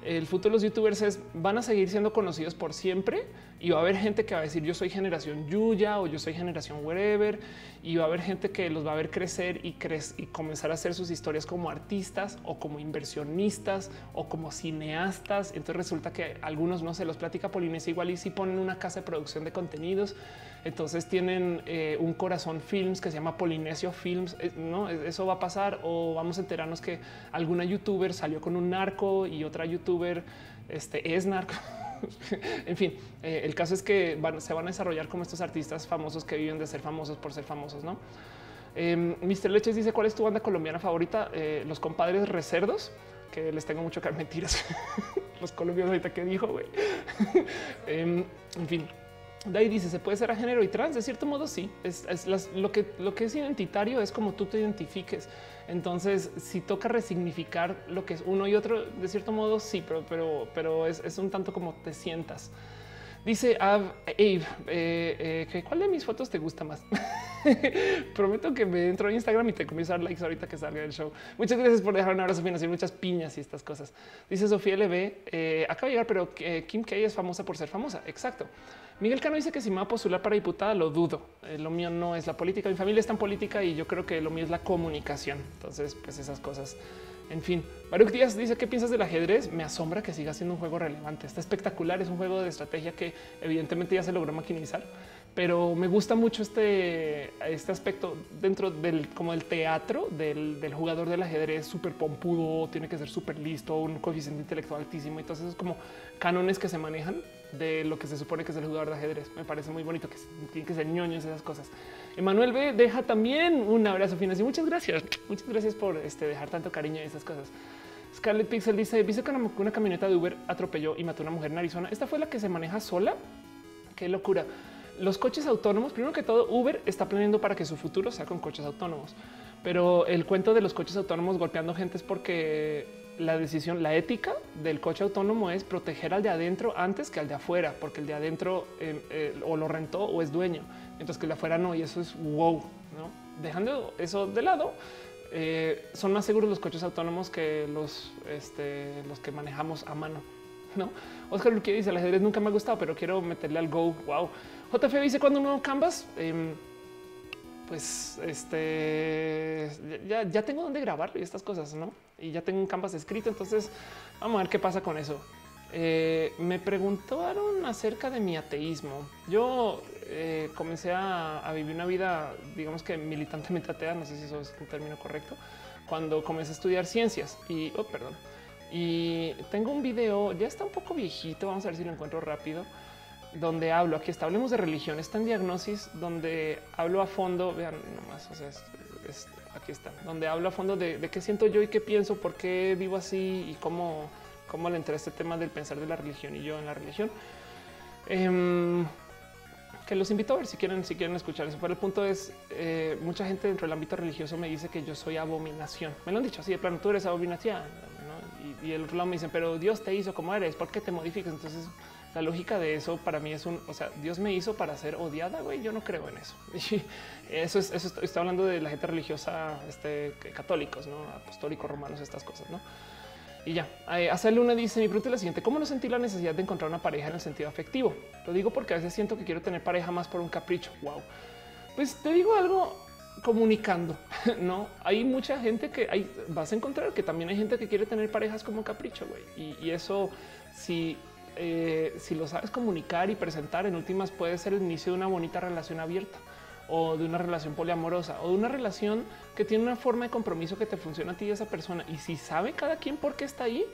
El 0.03 0.25
futuro 0.25 0.49
de 0.49 0.55
los 0.55 0.63
youtubers 0.63 1.01
es 1.03 1.19
van 1.33 1.59
a 1.59 1.61
seguir 1.61 1.87
siendo 1.87 2.11
conocidos 2.11 2.55
por 2.55 2.73
siempre 2.73 3.27
y 3.59 3.69
va 3.69 3.77
a 3.77 3.81
haber 3.81 3.95
gente 3.95 4.25
que 4.25 4.33
va 4.33 4.39
a 4.39 4.43
decir 4.43 4.63
yo 4.63 4.73
soy 4.73 4.89
generación 4.89 5.47
Yuya 5.47 5.99
o 5.99 6.07
yo 6.07 6.17
soy 6.17 6.33
generación 6.33 6.83
wherever 6.83 7.39
y 7.83 7.95
va 7.95 8.03
a 8.03 8.07
haber 8.07 8.21
gente 8.21 8.51
que 8.51 8.69
los 8.69 8.85
va 8.85 8.93
a 8.93 8.95
ver 8.95 9.09
crecer 9.09 9.65
y, 9.65 9.75
y 10.17 10.25
comenzar 10.27 10.71
a 10.71 10.75
hacer 10.75 10.93
sus 10.93 11.09
historias 11.11 11.45
como 11.45 11.69
artistas 11.69 12.37
o 12.43 12.59
como 12.59 12.79
inversionistas 12.79 13.91
o 14.13 14.29
como 14.29 14.51
cineastas. 14.51 15.51
Entonces 15.51 15.75
resulta 15.75 16.13
que 16.13 16.37
algunos 16.41 16.83
no 16.83 16.93
se 16.93 17.05
los 17.05 17.17
platica 17.17 17.49
Polinesia 17.49 17.91
igual 17.91 18.09
y 18.11 18.17
si 18.17 18.29
ponen 18.29 18.59
una 18.59 18.77
casa 18.77 18.99
de 18.99 19.05
producción 19.05 19.43
de 19.43 19.51
contenidos 19.51 20.15
entonces 20.63 21.07
tienen 21.07 21.61
eh, 21.65 21.97
un 21.99 22.13
corazón 22.13 22.61
films 22.61 23.01
que 23.01 23.09
se 23.09 23.15
llama 23.15 23.37
Polinesio 23.37 23.91
Films. 23.91 24.35
Eh, 24.39 24.51
no, 24.55 24.89
e-, 24.89 25.07
eso 25.07 25.25
va 25.25 25.33
a 25.33 25.39
pasar 25.39 25.79
o 25.83 26.13
vamos 26.13 26.37
a 26.37 26.41
enterarnos 26.41 26.81
que 26.81 26.99
alguna 27.31 27.63
youtuber 27.63 28.13
salió 28.13 28.41
con 28.41 28.55
un 28.55 28.69
narco 28.69 29.25
y 29.25 29.43
otra 29.43 29.65
youtuber 29.65 30.23
este, 30.69 31.15
es 31.15 31.25
narco. 31.25 31.53
en 32.65 32.77
fin, 32.77 32.97
eh, 33.23 33.41
el 33.43 33.55
caso 33.55 33.73
es 33.73 33.83
que 33.83 34.19
se 34.39 34.53
van 34.53 34.65
a 34.65 34.69
desarrollar 34.69 35.07
como 35.07 35.23
estos 35.23 35.41
artistas 35.41 35.87
famosos 35.87 36.25
que 36.25 36.37
viven 36.37 36.57
de 36.57 36.67
ser 36.67 36.81
famosos 36.81 37.17
por 37.17 37.33
ser 37.33 37.43
famosos, 37.43 37.83
no? 37.83 37.97
Eh, 38.75 38.95
Mr. 39.21 39.49
Leches 39.49 39.75
dice 39.75 39.91
cuál 39.91 40.07
es 40.07 40.15
tu 40.15 40.23
banda 40.23 40.39
colombiana 40.39 40.79
favorita? 40.79 41.29
los 41.65 41.79
compadres 41.79 42.29
recerdos, 42.29 42.91
que 43.31 43.51
les 43.51 43.65
tengo 43.65 43.81
mucho 43.81 44.01
que 44.01 44.11
mentiras. 44.11 44.63
los 45.41 45.51
colombianos 45.51 45.91
ahorita 45.91 46.13
que 46.13 46.23
dijo, 46.23 46.47
güey. 46.47 46.65
Em, 47.87 48.23
en 48.57 48.67
fin, 48.67 48.87
de 49.45 49.57
ahí 49.57 49.69
dice, 49.69 49.89
¿se 49.89 49.99
puede 49.99 50.17
ser 50.17 50.29
a 50.29 50.35
género 50.35 50.63
y 50.63 50.67
trans? 50.67 50.95
De 50.95 51.01
cierto 51.01 51.25
modo, 51.25 51.47
sí. 51.47 51.69
Lo, 52.55 52.71
que, 52.71 52.93
lo 52.99 53.15
que 53.15 53.25
es 53.25 53.35
identitario 53.35 54.01
es 54.01 54.11
como 54.11 54.33
tú 54.33 54.45
te 54.45 54.59
identifiques. 54.59 55.27
Entonces, 55.71 56.31
si 56.35 56.59
toca 56.59 56.89
resignificar 56.89 57.85
lo 57.87 58.05
que 58.05 58.15
es 58.15 58.23
uno 58.25 58.45
y 58.45 58.55
otro, 58.55 58.83
de 58.83 59.07
cierto 59.07 59.31
modo, 59.31 59.57
sí, 59.61 59.81
pero, 59.87 60.03
pero, 60.09 60.49
pero 60.53 60.85
es, 60.85 61.17
un 61.17 61.29
tanto 61.29 61.53
como 61.53 61.75
te 61.75 61.93
sientas. 61.93 62.51
Dice 63.25 63.55
Ave, 63.59 63.85
eh, 64.07 64.41
eh, 64.67 65.63
¿cuál 65.67 65.79
de 65.79 65.87
mis 65.87 66.03
fotos 66.03 66.29
te 66.29 66.39
gusta 66.39 66.63
más? 66.63 66.81
Prometo 68.15 68.53
que 68.53 68.65
me 68.65 68.89
entro 68.89 69.09
a 69.09 69.11
Instagram 69.11 69.49
y 69.49 69.53
te 69.53 69.65
comienzo 69.65 69.93
a 69.93 69.97
dar 69.97 70.03
likes 70.03 70.23
ahorita 70.23 70.47
que 70.47 70.57
salga 70.57 70.83
el 70.83 70.91
show. 70.91 71.11
Muchas 71.37 71.57
gracias 71.59 71.81
por 71.81 71.93
dejar 71.93 72.13
un 72.13 72.19
abrazo 72.19 72.41
y 72.47 72.67
muchas 72.67 72.91
piñas 72.91 73.37
y 73.37 73.41
estas 73.41 73.61
cosas. 73.63 73.93
Dice 74.29 74.47
Sofía 74.47 74.75
LB, 74.75 75.13
eh, 75.31 75.65
acaba 75.69 75.87
de 75.87 75.91
llegar, 75.91 76.07
pero 76.07 76.33
Kim 76.67 76.83
K 76.83 76.95
es 76.95 77.13
famosa 77.13 77.45
por 77.45 77.57
ser 77.57 77.67
famosa. 77.67 78.01
Exacto. 78.05 78.47
Miguel 79.01 79.19
Cano 79.19 79.35
dice 79.35 79.51
que 79.51 79.61
si 79.61 79.71
me 79.71 79.77
va 79.77 79.81
a 79.81 79.87
postular 79.87 80.21
para 80.21 80.35
diputada, 80.35 80.75
lo 80.75 80.91
dudo. 80.91 81.23
Eh, 81.41 81.57
lo 81.57 81.71
mío 81.71 81.89
no 81.89 82.15
es 82.15 82.27
la 82.27 82.37
política. 82.37 82.69
Mi 82.69 82.75
familia 82.75 82.99
es 82.99 83.07
tan 83.07 83.17
política 83.17 83.63
y 83.63 83.73
yo 83.73 83.87
creo 83.87 84.05
que 84.05 84.21
lo 84.21 84.29
mío 84.29 84.43
es 84.43 84.51
la 84.51 84.59
comunicación. 84.59 85.39
Entonces, 85.55 85.95
pues 85.95 86.19
esas 86.19 86.39
cosas. 86.39 86.77
En 87.31 87.41
fin, 87.41 87.63
Baruch 87.89 88.09
Díaz 88.09 88.35
dice 88.35 88.57
qué 88.57 88.67
piensas 88.67 88.89
del 88.89 89.01
ajedrez. 89.01 89.51
Me 89.51 89.63
asombra 89.63 90.03
que 90.03 90.13
siga 90.13 90.33
siendo 90.33 90.55
un 90.55 90.59
juego 90.59 90.77
relevante. 90.79 91.27
Está 91.27 91.39
espectacular. 91.39 92.01
Es 92.01 92.09
un 92.09 92.17
juego 92.17 92.41
de 92.41 92.49
estrategia 92.49 92.91
que 92.91 93.13
evidentemente 93.41 93.95
ya 93.95 94.03
se 94.03 94.11
logró 94.11 94.33
maquinizar, 94.33 94.83
pero 95.33 95.73
me 95.73 95.87
gusta 95.87 96.13
mucho 96.13 96.41
este, 96.41 97.31
este 97.49 97.71
aspecto 97.71 98.17
dentro 98.41 98.69
del 98.69 99.07
como 99.09 99.37
teatro 99.37 100.09
del, 100.11 100.59
del 100.59 100.73
jugador 100.73 101.07
del 101.07 101.23
ajedrez 101.23 101.65
súper 101.65 101.93
pompudo. 101.93 102.67
Tiene 102.67 102.89
que 102.89 102.97
ser 102.97 103.07
súper 103.07 103.39
listo, 103.39 103.77
un 103.77 103.99
coeficiente 103.99 104.41
intelectual 104.41 104.81
altísimo. 104.81 105.19
Entonces 105.19 105.47
es 105.47 105.55
como 105.55 105.77
cánones 106.19 106.59
que 106.59 106.67
se 106.67 106.77
manejan 106.77 107.21
de 107.53 107.83
lo 107.83 107.97
que 107.99 108.07
se 108.07 108.17
supone 108.17 108.43
que 108.43 108.51
es 108.51 108.57
el 108.57 108.65
jugador 108.65 108.89
de 108.89 108.95
ajedrez. 108.95 109.31
Me 109.35 109.43
parece 109.43 109.71
muy 109.71 109.83
bonito 109.83 110.09
que 110.09 110.17
tiene 110.51 110.67
que 110.67 110.73
ser 110.73 110.87
ñoños 110.87 111.25
esas 111.25 111.41
cosas. 111.41 111.69
Emanuel 112.15 112.53
B 112.53 112.73
deja 112.73 113.03
también 113.03 113.61
un 113.61 113.85
abrazo 113.87 114.15
final 114.17 114.39
y 114.39 114.43
muchas 114.43 114.65
gracias. 114.65 115.03
Muchas 115.27 115.47
gracias 115.47 115.75
por 115.75 115.97
este, 115.97 116.27
dejar 116.27 116.49
tanto 116.49 116.71
cariño 116.71 117.01
y 117.01 117.05
esas 117.05 117.23
cosas. 117.23 117.49
Scarlett 118.15 118.47
Pixel 118.47 118.75
dice: 118.75 119.01
Viste 119.03 119.23
que 119.23 119.31
una 119.31 119.71
camioneta 119.71 120.07
de 120.07 120.15
Uber 120.15 120.37
atropelló 120.47 120.95
y 120.97 121.03
mató 121.03 121.23
a 121.23 121.27
una 121.27 121.31
mujer 121.31 121.51
en 121.51 121.57
Arizona. 121.57 121.89
Esta 121.91 122.07
fue 122.07 122.19
la 122.19 122.29
que 122.29 122.39
se 122.39 122.49
maneja 122.49 122.79
sola. 122.79 123.15
Qué 123.95 124.09
locura. 124.09 124.45
Los 124.99 125.17
coches 125.17 125.47
autónomos, 125.47 125.93
primero 125.93 126.13
que 126.13 126.21
todo, 126.21 126.47
Uber 126.49 126.81
está 126.85 127.07
planeando 127.07 127.39
para 127.39 127.55
que 127.55 127.65
su 127.65 127.77
futuro 127.77 128.11
sea 128.11 128.25
con 128.25 128.39
coches 128.39 128.65
autónomos. 128.65 129.15
Pero 129.63 130.05
el 130.07 130.25
cuento 130.25 130.53
de 130.53 130.61
los 130.61 130.73
coches 130.73 130.97
autónomos 130.97 131.37
golpeando 131.37 131.73
gente 131.73 131.97
es 131.97 132.03
porque 132.03 133.00
la 133.21 133.37
decisión, 133.37 133.83
la 133.83 133.95
ética 133.95 134.33
del 134.63 134.79
coche 134.79 135.03
autónomo 135.03 135.51
es 135.51 135.63
proteger 135.63 136.13
al 136.13 136.23
de 136.23 136.29
adentro 136.29 136.73
antes 136.75 137.09
que 137.11 137.19
al 137.19 137.27
de 137.27 137.35
afuera, 137.35 137.75
porque 137.79 138.01
el 138.01 138.07
de 138.07 138.13
adentro 138.13 138.67
eh, 138.79 138.99
eh, 139.09 139.41
o 139.45 139.55
lo 139.55 139.67
rentó 139.67 140.03
o 140.03 140.21
es 140.21 140.31
dueño, 140.31 140.63
mientras 140.97 141.17
que 141.17 141.25
el 141.25 141.29
de 141.29 141.33
afuera 141.33 141.57
no. 141.57 141.75
Y 141.75 141.81
eso 141.81 142.01
es 142.01 142.15
wow. 142.15 142.63
¿no? 142.97 143.09
Dejando 143.41 143.93
eso 143.97 144.27
de 144.27 144.41
lado, 144.41 144.73
eh, 145.31 145.89
son 145.93 146.13
más 146.13 146.25
seguros 146.25 146.49
los 146.49 146.59
coches 146.59 146.83
autónomos 146.83 147.29
que 147.29 147.67
los, 147.71 148.11
este, 148.29 149.03
los 149.07 149.19
que 149.19 149.31
manejamos 149.31 149.85
a 149.87 149.95
mano. 149.95 150.21
No, 150.75 150.89
Oscar 151.29 151.51
Luque 151.51 151.73
dice: 151.73 151.89
El 151.89 151.97
ajedrez 151.97 152.21
nunca 152.21 152.39
me 152.39 152.47
ha 152.47 152.51
gustado, 152.51 152.77
pero 152.77 152.95
quiero 152.95 153.21
meterle 153.21 153.59
al 153.59 153.67
go. 153.67 153.93
Wow. 154.05 154.29
JF 154.73 154.93
dice: 155.01 155.19
Cuando 155.19 155.39
uno 155.39 155.61
canvas, 155.61 156.07
em, 156.17 156.53
pues 157.71 158.19
este 158.27 159.71
ya, 160.05 160.23
ya 160.23 160.43
tengo 160.43 160.61
donde 160.61 160.81
grabarlo 160.81 161.17
y 161.21 161.23
estas 161.23 161.41
cosas, 161.41 161.73
no? 161.73 161.93
y 162.19 162.31
ya 162.31 162.41
tengo 162.41 162.59
un 162.59 162.67
canvas 162.67 162.93
escrito. 162.93 163.29
Entonces 163.29 163.69
vamos 164.19 164.39
a 164.39 164.43
ver 164.43 164.49
qué 164.49 164.59
pasa 164.59 164.81
con 164.81 164.97
eso. 164.97 165.21
Eh, 165.71 166.33
me 166.37 166.59
preguntaron 166.59 167.65
acerca 167.65 168.09
de 168.09 168.19
mi 168.19 168.35
ateísmo. 168.35 169.07
Yo 169.29 169.81
eh, 170.07 170.49
comencé 170.53 170.91
a, 170.93 171.49
vivir 171.55 171.73
una 171.73 171.85
vida, 171.85 172.33
digamos 172.57 172.83
que 172.83 172.97
militantemente 172.97 173.71
atea, 173.71 173.95
no 173.95 174.05
sé 174.05 174.17
si 174.17 174.23
eso 174.25 174.41
es 174.41 174.53
un 174.59 174.67
término 174.67 174.99
correcto, 174.99 175.37
cuando 175.87 176.25
comencé 176.25 176.51
a 176.51 176.55
estudiar 176.55 176.85
ciencias 176.85 177.37
y, 177.47 177.71
oh, 177.77 177.85
perdón, 177.85 178.17
y 178.69 179.31
tengo 179.49 179.71
un 179.71 179.81
video, 179.81 180.33
ya 180.33 180.47
está 180.47 180.65
un 180.65 180.71
poco 180.71 180.93
viejito, 180.93 181.47
vamos 181.47 181.63
a 181.63 181.69
ver 181.69 181.77
si 181.77 181.85
lo 181.85 181.93
encuentro 181.93 182.19
rápido, 182.19 182.65
donde 183.33 183.71
hablo, 183.71 183.97
aquí 183.97 184.11
está, 184.11 184.25
hablemos 184.25 184.51
de 184.51 184.57
religión, 184.57 184.99
está 184.99 185.17
en 185.17 185.25
diagnosis, 185.25 185.89
donde 185.93 186.59
hablo 186.75 187.01
a 187.01 187.07
fondo, 187.07 187.53
vean 187.53 187.75
nomás, 187.95 188.29
o 188.29 188.35
sea, 188.35 188.49
es 188.49 189.27
aquí 189.55 189.71
está, 189.71 189.91
donde 190.05 190.27
hablo 190.27 190.49
a 190.49 190.51
fondo 190.51 190.75
de, 190.75 191.09
qué 191.11 191.21
siento 191.21 191.47
yo 191.47 191.61
y 191.61 191.67
qué 191.67 191.81
pienso, 191.81 192.15
por 192.15 192.35
qué 192.35 192.75
vivo 192.77 192.97
así 192.97 193.45
y 193.49 193.57
cómo, 193.59 194.09
cómo 194.47 194.69
le 194.69 194.77
entré 194.77 194.95
este 194.95 195.11
tema 195.11 195.37
del 195.37 195.49
pensar 195.49 195.79
de 195.79 195.85
la 195.85 195.95
religión 195.95 196.35
y 196.35 196.43
yo 196.43 196.57
en 196.59 196.65
la 196.65 196.73
religión. 196.73 197.09
Em, 198.07 198.85
que 199.85 199.95
los 199.95 200.09
invito 200.09 200.33
a 200.33 200.37
ver 200.37 200.47
si 200.47 200.57
quieren, 200.57 200.85
si 200.85 200.95
quieren 200.95 201.15
escuchar 201.15 201.47
eso. 201.47 201.57
Pero 201.59 201.73
el 201.73 201.79
punto 201.79 202.05
es, 202.05 202.31
eh, 202.51 202.97
mucha 203.01 203.25
gente 203.25 203.47
dentro 203.47 203.67
del 203.67 203.73
ámbito 203.73 203.95
religioso 203.95 204.37
me 204.37 204.47
dice 204.47 204.69
que 204.69 204.83
yo 204.83 204.95
soy 204.95 205.17
abominación. 205.17 205.93
Me 206.05 206.11
lo 206.11 206.19
han 206.19 206.23
dicho 206.23 206.41
así, 206.41 206.51
de 206.51 206.57
plano, 206.57 206.77
tú 206.77 206.91
eres 206.91 207.05
abominación. 207.05 207.61
Y, 208.63 208.71
el 208.71 208.83
otro 208.83 208.97
lado 208.97 209.07
me 209.07 209.15
dicen, 209.15 209.29
pero 209.31 209.57
Dios 209.57 209.83
te 209.83 209.93
hizo 209.93 210.13
como 210.13 210.33
eres, 210.33 210.55
¿por 210.55 210.69
qué 210.69 210.81
te 210.81 210.91
modificas? 210.91 211.33
Entonces 211.33 211.67
la 212.13 212.21
lógica 212.21 212.59
de 212.59 212.75
eso 212.75 212.97
para 212.97 213.19
mí 213.19 213.31
es 213.31 213.45
un, 213.45 213.59
o 213.67 213.73
sea, 213.73 213.89
Dios 214.01 214.19
me 214.19 214.33
hizo 214.33 214.55
para 214.55 214.75
ser 214.75 214.95
odiada, 214.95 215.41
güey, 215.41 215.61
yo 215.61 215.71
no 215.71 215.81
creo 215.81 216.09
en 216.09 216.17
eso. 216.17 216.35
eso 217.29 217.59
es, 217.59 217.71
eso 217.71 218.01
está, 218.01 218.19
hablando 218.19 218.45
de 218.45 218.59
la 218.59 218.69
gente 218.69 218.87
religiosa, 218.87 219.59
este, 219.67 220.13
católicos, 220.33 220.87
no 220.87 221.03
apostólicos, 221.15 221.69
romanos, 221.69 222.01
estas 222.01 222.23
cosas, 222.23 222.49
no? 222.49 222.59
Y 223.45 223.53
ya, 223.53 223.67
eh, 223.93 224.09
hace 224.11 224.29
Luna 224.29 224.53
dice, 224.53 224.79
mi 224.79 224.87
pregunta 224.87 225.09
es 225.09 225.11
la 225.13 225.17
siguiente, 225.17 225.41
¿cómo 225.41 225.57
no 225.57 225.65
sentir 225.65 225.89
la 225.89 225.97
necesidad 225.97 226.35
de 226.35 226.43
encontrar 226.43 226.69
una 226.69 226.81
pareja 226.81 227.07
en 227.07 227.15
el 227.15 227.21
sentido 227.21 227.49
afectivo? 227.49 227.95
Lo 228.27 228.33
digo 228.33 228.51
porque 228.51 228.73
a 228.73 228.77
veces 228.77 228.93
siento 228.93 229.17
que 229.17 229.23
quiero 229.23 229.41
tener 229.41 229.63
pareja 229.63 229.91
más 229.91 230.07
por 230.07 230.21
un 230.21 230.29
capricho. 230.29 230.71
Wow. 230.81 231.01
Pues 231.75 231.95
te 231.95 232.13
digo 232.13 232.35
algo 232.35 232.85
comunicando, 233.23 233.97
no 234.39 234.67
hay 234.83 235.03
mucha 235.03 235.39
gente 235.39 235.71
que 235.71 235.87
hay, 235.89 236.11
vas 236.27 236.51
a 236.51 236.55
encontrar 236.55 236.93
que 236.93 237.01
también 237.01 237.29
hay 237.29 237.37
gente 237.37 237.57
que 237.57 237.67
quiere 237.67 237.85
tener 237.85 238.11
parejas 238.11 238.43
como 238.43 238.63
capricho, 238.63 239.07
güey. 239.07 239.23
Y, 239.35 239.65
y 239.65 239.71
eso, 239.71 240.11
si 240.53 240.97
eh, 241.43 241.95
si 241.97 242.13
lo 242.13 242.27
sabes 242.27 242.51
comunicar 242.51 243.09
y 243.09 243.15
presentar, 243.15 243.65
en 243.65 243.75
últimas 243.75 244.11
puede 244.11 244.37
ser 244.37 244.53
el 244.53 244.61
inicio 244.61 244.91
de 244.91 244.97
una 244.97 245.07
bonita 245.07 245.39
relación 245.39 245.79
abierta 245.79 246.19
o 246.69 246.97
de 246.97 247.03
una 247.03 247.17
relación 247.17 247.55
poliamorosa 247.55 248.21
o 248.21 248.29
de 248.29 248.35
una 248.35 248.47
relación 248.47 249.03
que 249.35 249.43
tiene 249.43 249.63
una 249.63 249.75
forma 249.75 250.05
de 250.05 250.11
compromiso 250.11 250.55
que 250.55 250.67
te 250.67 250.77
funciona 250.77 251.13
a 251.13 251.17
ti 251.17 251.25
y 251.25 251.31
a 251.31 251.33
esa 251.33 251.47
persona. 251.47 251.83
Y 251.89 251.97
si 251.97 252.15
sabe 252.15 252.53
cada 252.53 252.75
quien 252.75 252.95
por 252.95 253.15
qué 253.15 253.25
está 253.25 253.45
ahí, 253.45 253.65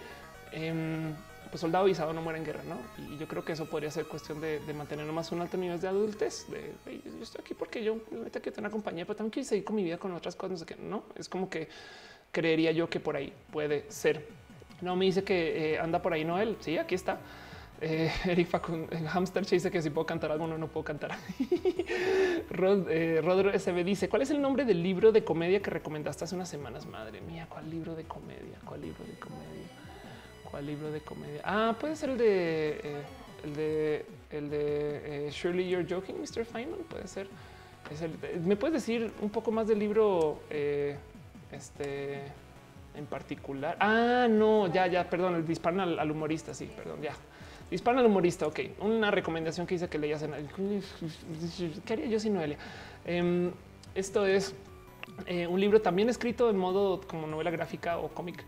em, 0.53 1.13
pues 1.49 1.59
soldado 1.59 1.83
avisado 1.83 2.13
no 2.13 2.21
muere 2.21 2.39
en 2.39 2.45
guerra, 2.45 2.63
¿no? 2.63 2.77
Y 3.03 3.17
yo 3.17 3.27
creo 3.27 3.43
que 3.43 3.51
eso 3.51 3.65
podría 3.65 3.91
ser 3.91 4.05
cuestión 4.05 4.39
de, 4.39 4.61
mantener 4.73 5.05
más 5.07 5.33
un 5.33 5.41
alto 5.41 5.57
nivel 5.57 5.81
de 5.81 5.89
adultez. 5.89 6.47
De 6.49 6.73
yo 6.85 7.21
estoy 7.21 7.41
aquí 7.41 7.53
porque 7.53 7.83
yo 7.83 7.97
me 8.11 8.31
que 8.31 8.39
tener 8.39 8.59
una 8.61 8.69
compañía, 8.69 9.03
pero 9.03 9.17
también 9.17 9.31
quiero 9.31 9.49
seguir 9.49 9.65
con 9.65 9.75
mi 9.75 9.83
vida 9.83 9.97
con 9.97 10.13
otras 10.13 10.37
cosas. 10.37 10.63
que 10.63 10.77
no 10.77 11.03
es 11.17 11.27
como 11.27 11.49
que 11.49 11.67
creería 12.31 12.71
yo 12.71 12.89
que 12.89 13.01
por 13.01 13.17
ahí 13.17 13.33
puede 13.51 13.91
ser. 13.91 14.25
No 14.79 14.95
me 14.95 15.03
dice 15.03 15.25
que 15.25 15.73
eh, 15.73 15.79
anda 15.79 16.01
por 16.01 16.13
ahí 16.13 16.23
Noel. 16.23 16.55
Sí, 16.61 16.77
aquí 16.77 16.95
está. 16.95 17.19
Eh, 17.81 18.11
Eric 18.25 18.47
Facun, 18.47 18.87
Hamster 19.07 19.45
dice 19.45 19.69
que 19.69 19.81
si 19.81 19.89
puedo 19.89 20.05
cantar 20.05 20.31
algo, 20.31 20.47
no, 20.47 20.57
no 20.57 20.67
puedo 20.67 20.83
cantar. 20.83 21.11
Rod, 22.49 22.89
eh, 22.89 23.21
Rodro 23.21 23.57
SB 23.57 23.83
dice: 23.83 24.09
¿Cuál 24.09 24.23
es 24.23 24.31
el 24.31 24.41
nombre 24.41 24.65
del 24.65 24.81
libro 24.81 25.11
de 25.11 25.23
comedia 25.23 25.61
que 25.61 25.69
recomendaste 25.69 26.23
hace 26.23 26.35
unas 26.35 26.49
semanas? 26.49 26.85
Madre 26.85 27.21
mía, 27.21 27.47
¿cuál 27.49 27.69
libro 27.69 27.95
de 27.95 28.03
comedia? 28.03 28.57
¿Cuál 28.65 28.81
libro 28.81 29.05
de 29.05 29.19
comedia? 29.19 29.67
¿Cuál 30.49 30.65
libro 30.65 30.91
de 30.91 31.01
comedia? 31.01 31.41
Ah, 31.43 31.75
puede 31.79 31.95
ser 31.95 32.11
el 32.11 32.17
de. 32.17 32.69
Eh, 32.83 33.03
el 33.43 33.55
de 33.55 34.05
el 34.31 34.49
de 34.49 35.27
eh, 35.27 35.31
Surely 35.31 35.69
You're 35.69 35.87
Joking, 35.87 36.15
Mr. 36.19 36.43
Feynman, 36.43 36.79
puede 36.89 37.07
ser. 37.07 37.27
¿Me 38.43 38.57
puedes 38.57 38.73
decir 38.73 39.13
un 39.21 39.29
poco 39.29 39.49
más 39.49 39.67
del 39.67 39.79
libro 39.79 40.39
este 40.49 42.23
en 42.97 43.05
particular? 43.05 43.77
Ah, 43.79 44.27
no, 44.29 44.67
ya, 44.73 44.87
ya, 44.87 45.09
perdón, 45.09 45.35
el 45.35 45.47
disparan 45.47 45.97
al, 45.97 46.11
humorista, 46.11 46.53
sí, 46.53 46.69
perdón, 46.75 47.01
ya. 47.01 47.13
Disparan 47.69 47.99
al 47.99 48.05
humorista, 48.05 48.47
ok. 48.47 48.59
Una 48.79 49.11
recomendación 49.11 49.67
que 49.67 49.75
hice 49.75 49.87
que 49.87 49.97
leías 49.97 50.23
en... 50.23 50.31
¿Qué 51.85 51.93
haría 51.93 52.07
yo 52.07 52.19
sin 52.19 52.33
Noelia? 52.33 52.57
Em, 53.05 53.51
esto 53.95 54.25
es 54.25 54.55
eh, 55.25 55.47
un 55.47 55.59
libro 55.59 55.81
también 55.81 56.09
escrito 56.09 56.49
en 56.49 56.57
modo 56.57 57.01
como 57.01 57.27
novela 57.27 57.51
gráfica 57.51 57.97
o 57.97 58.09
cómic. 58.09 58.43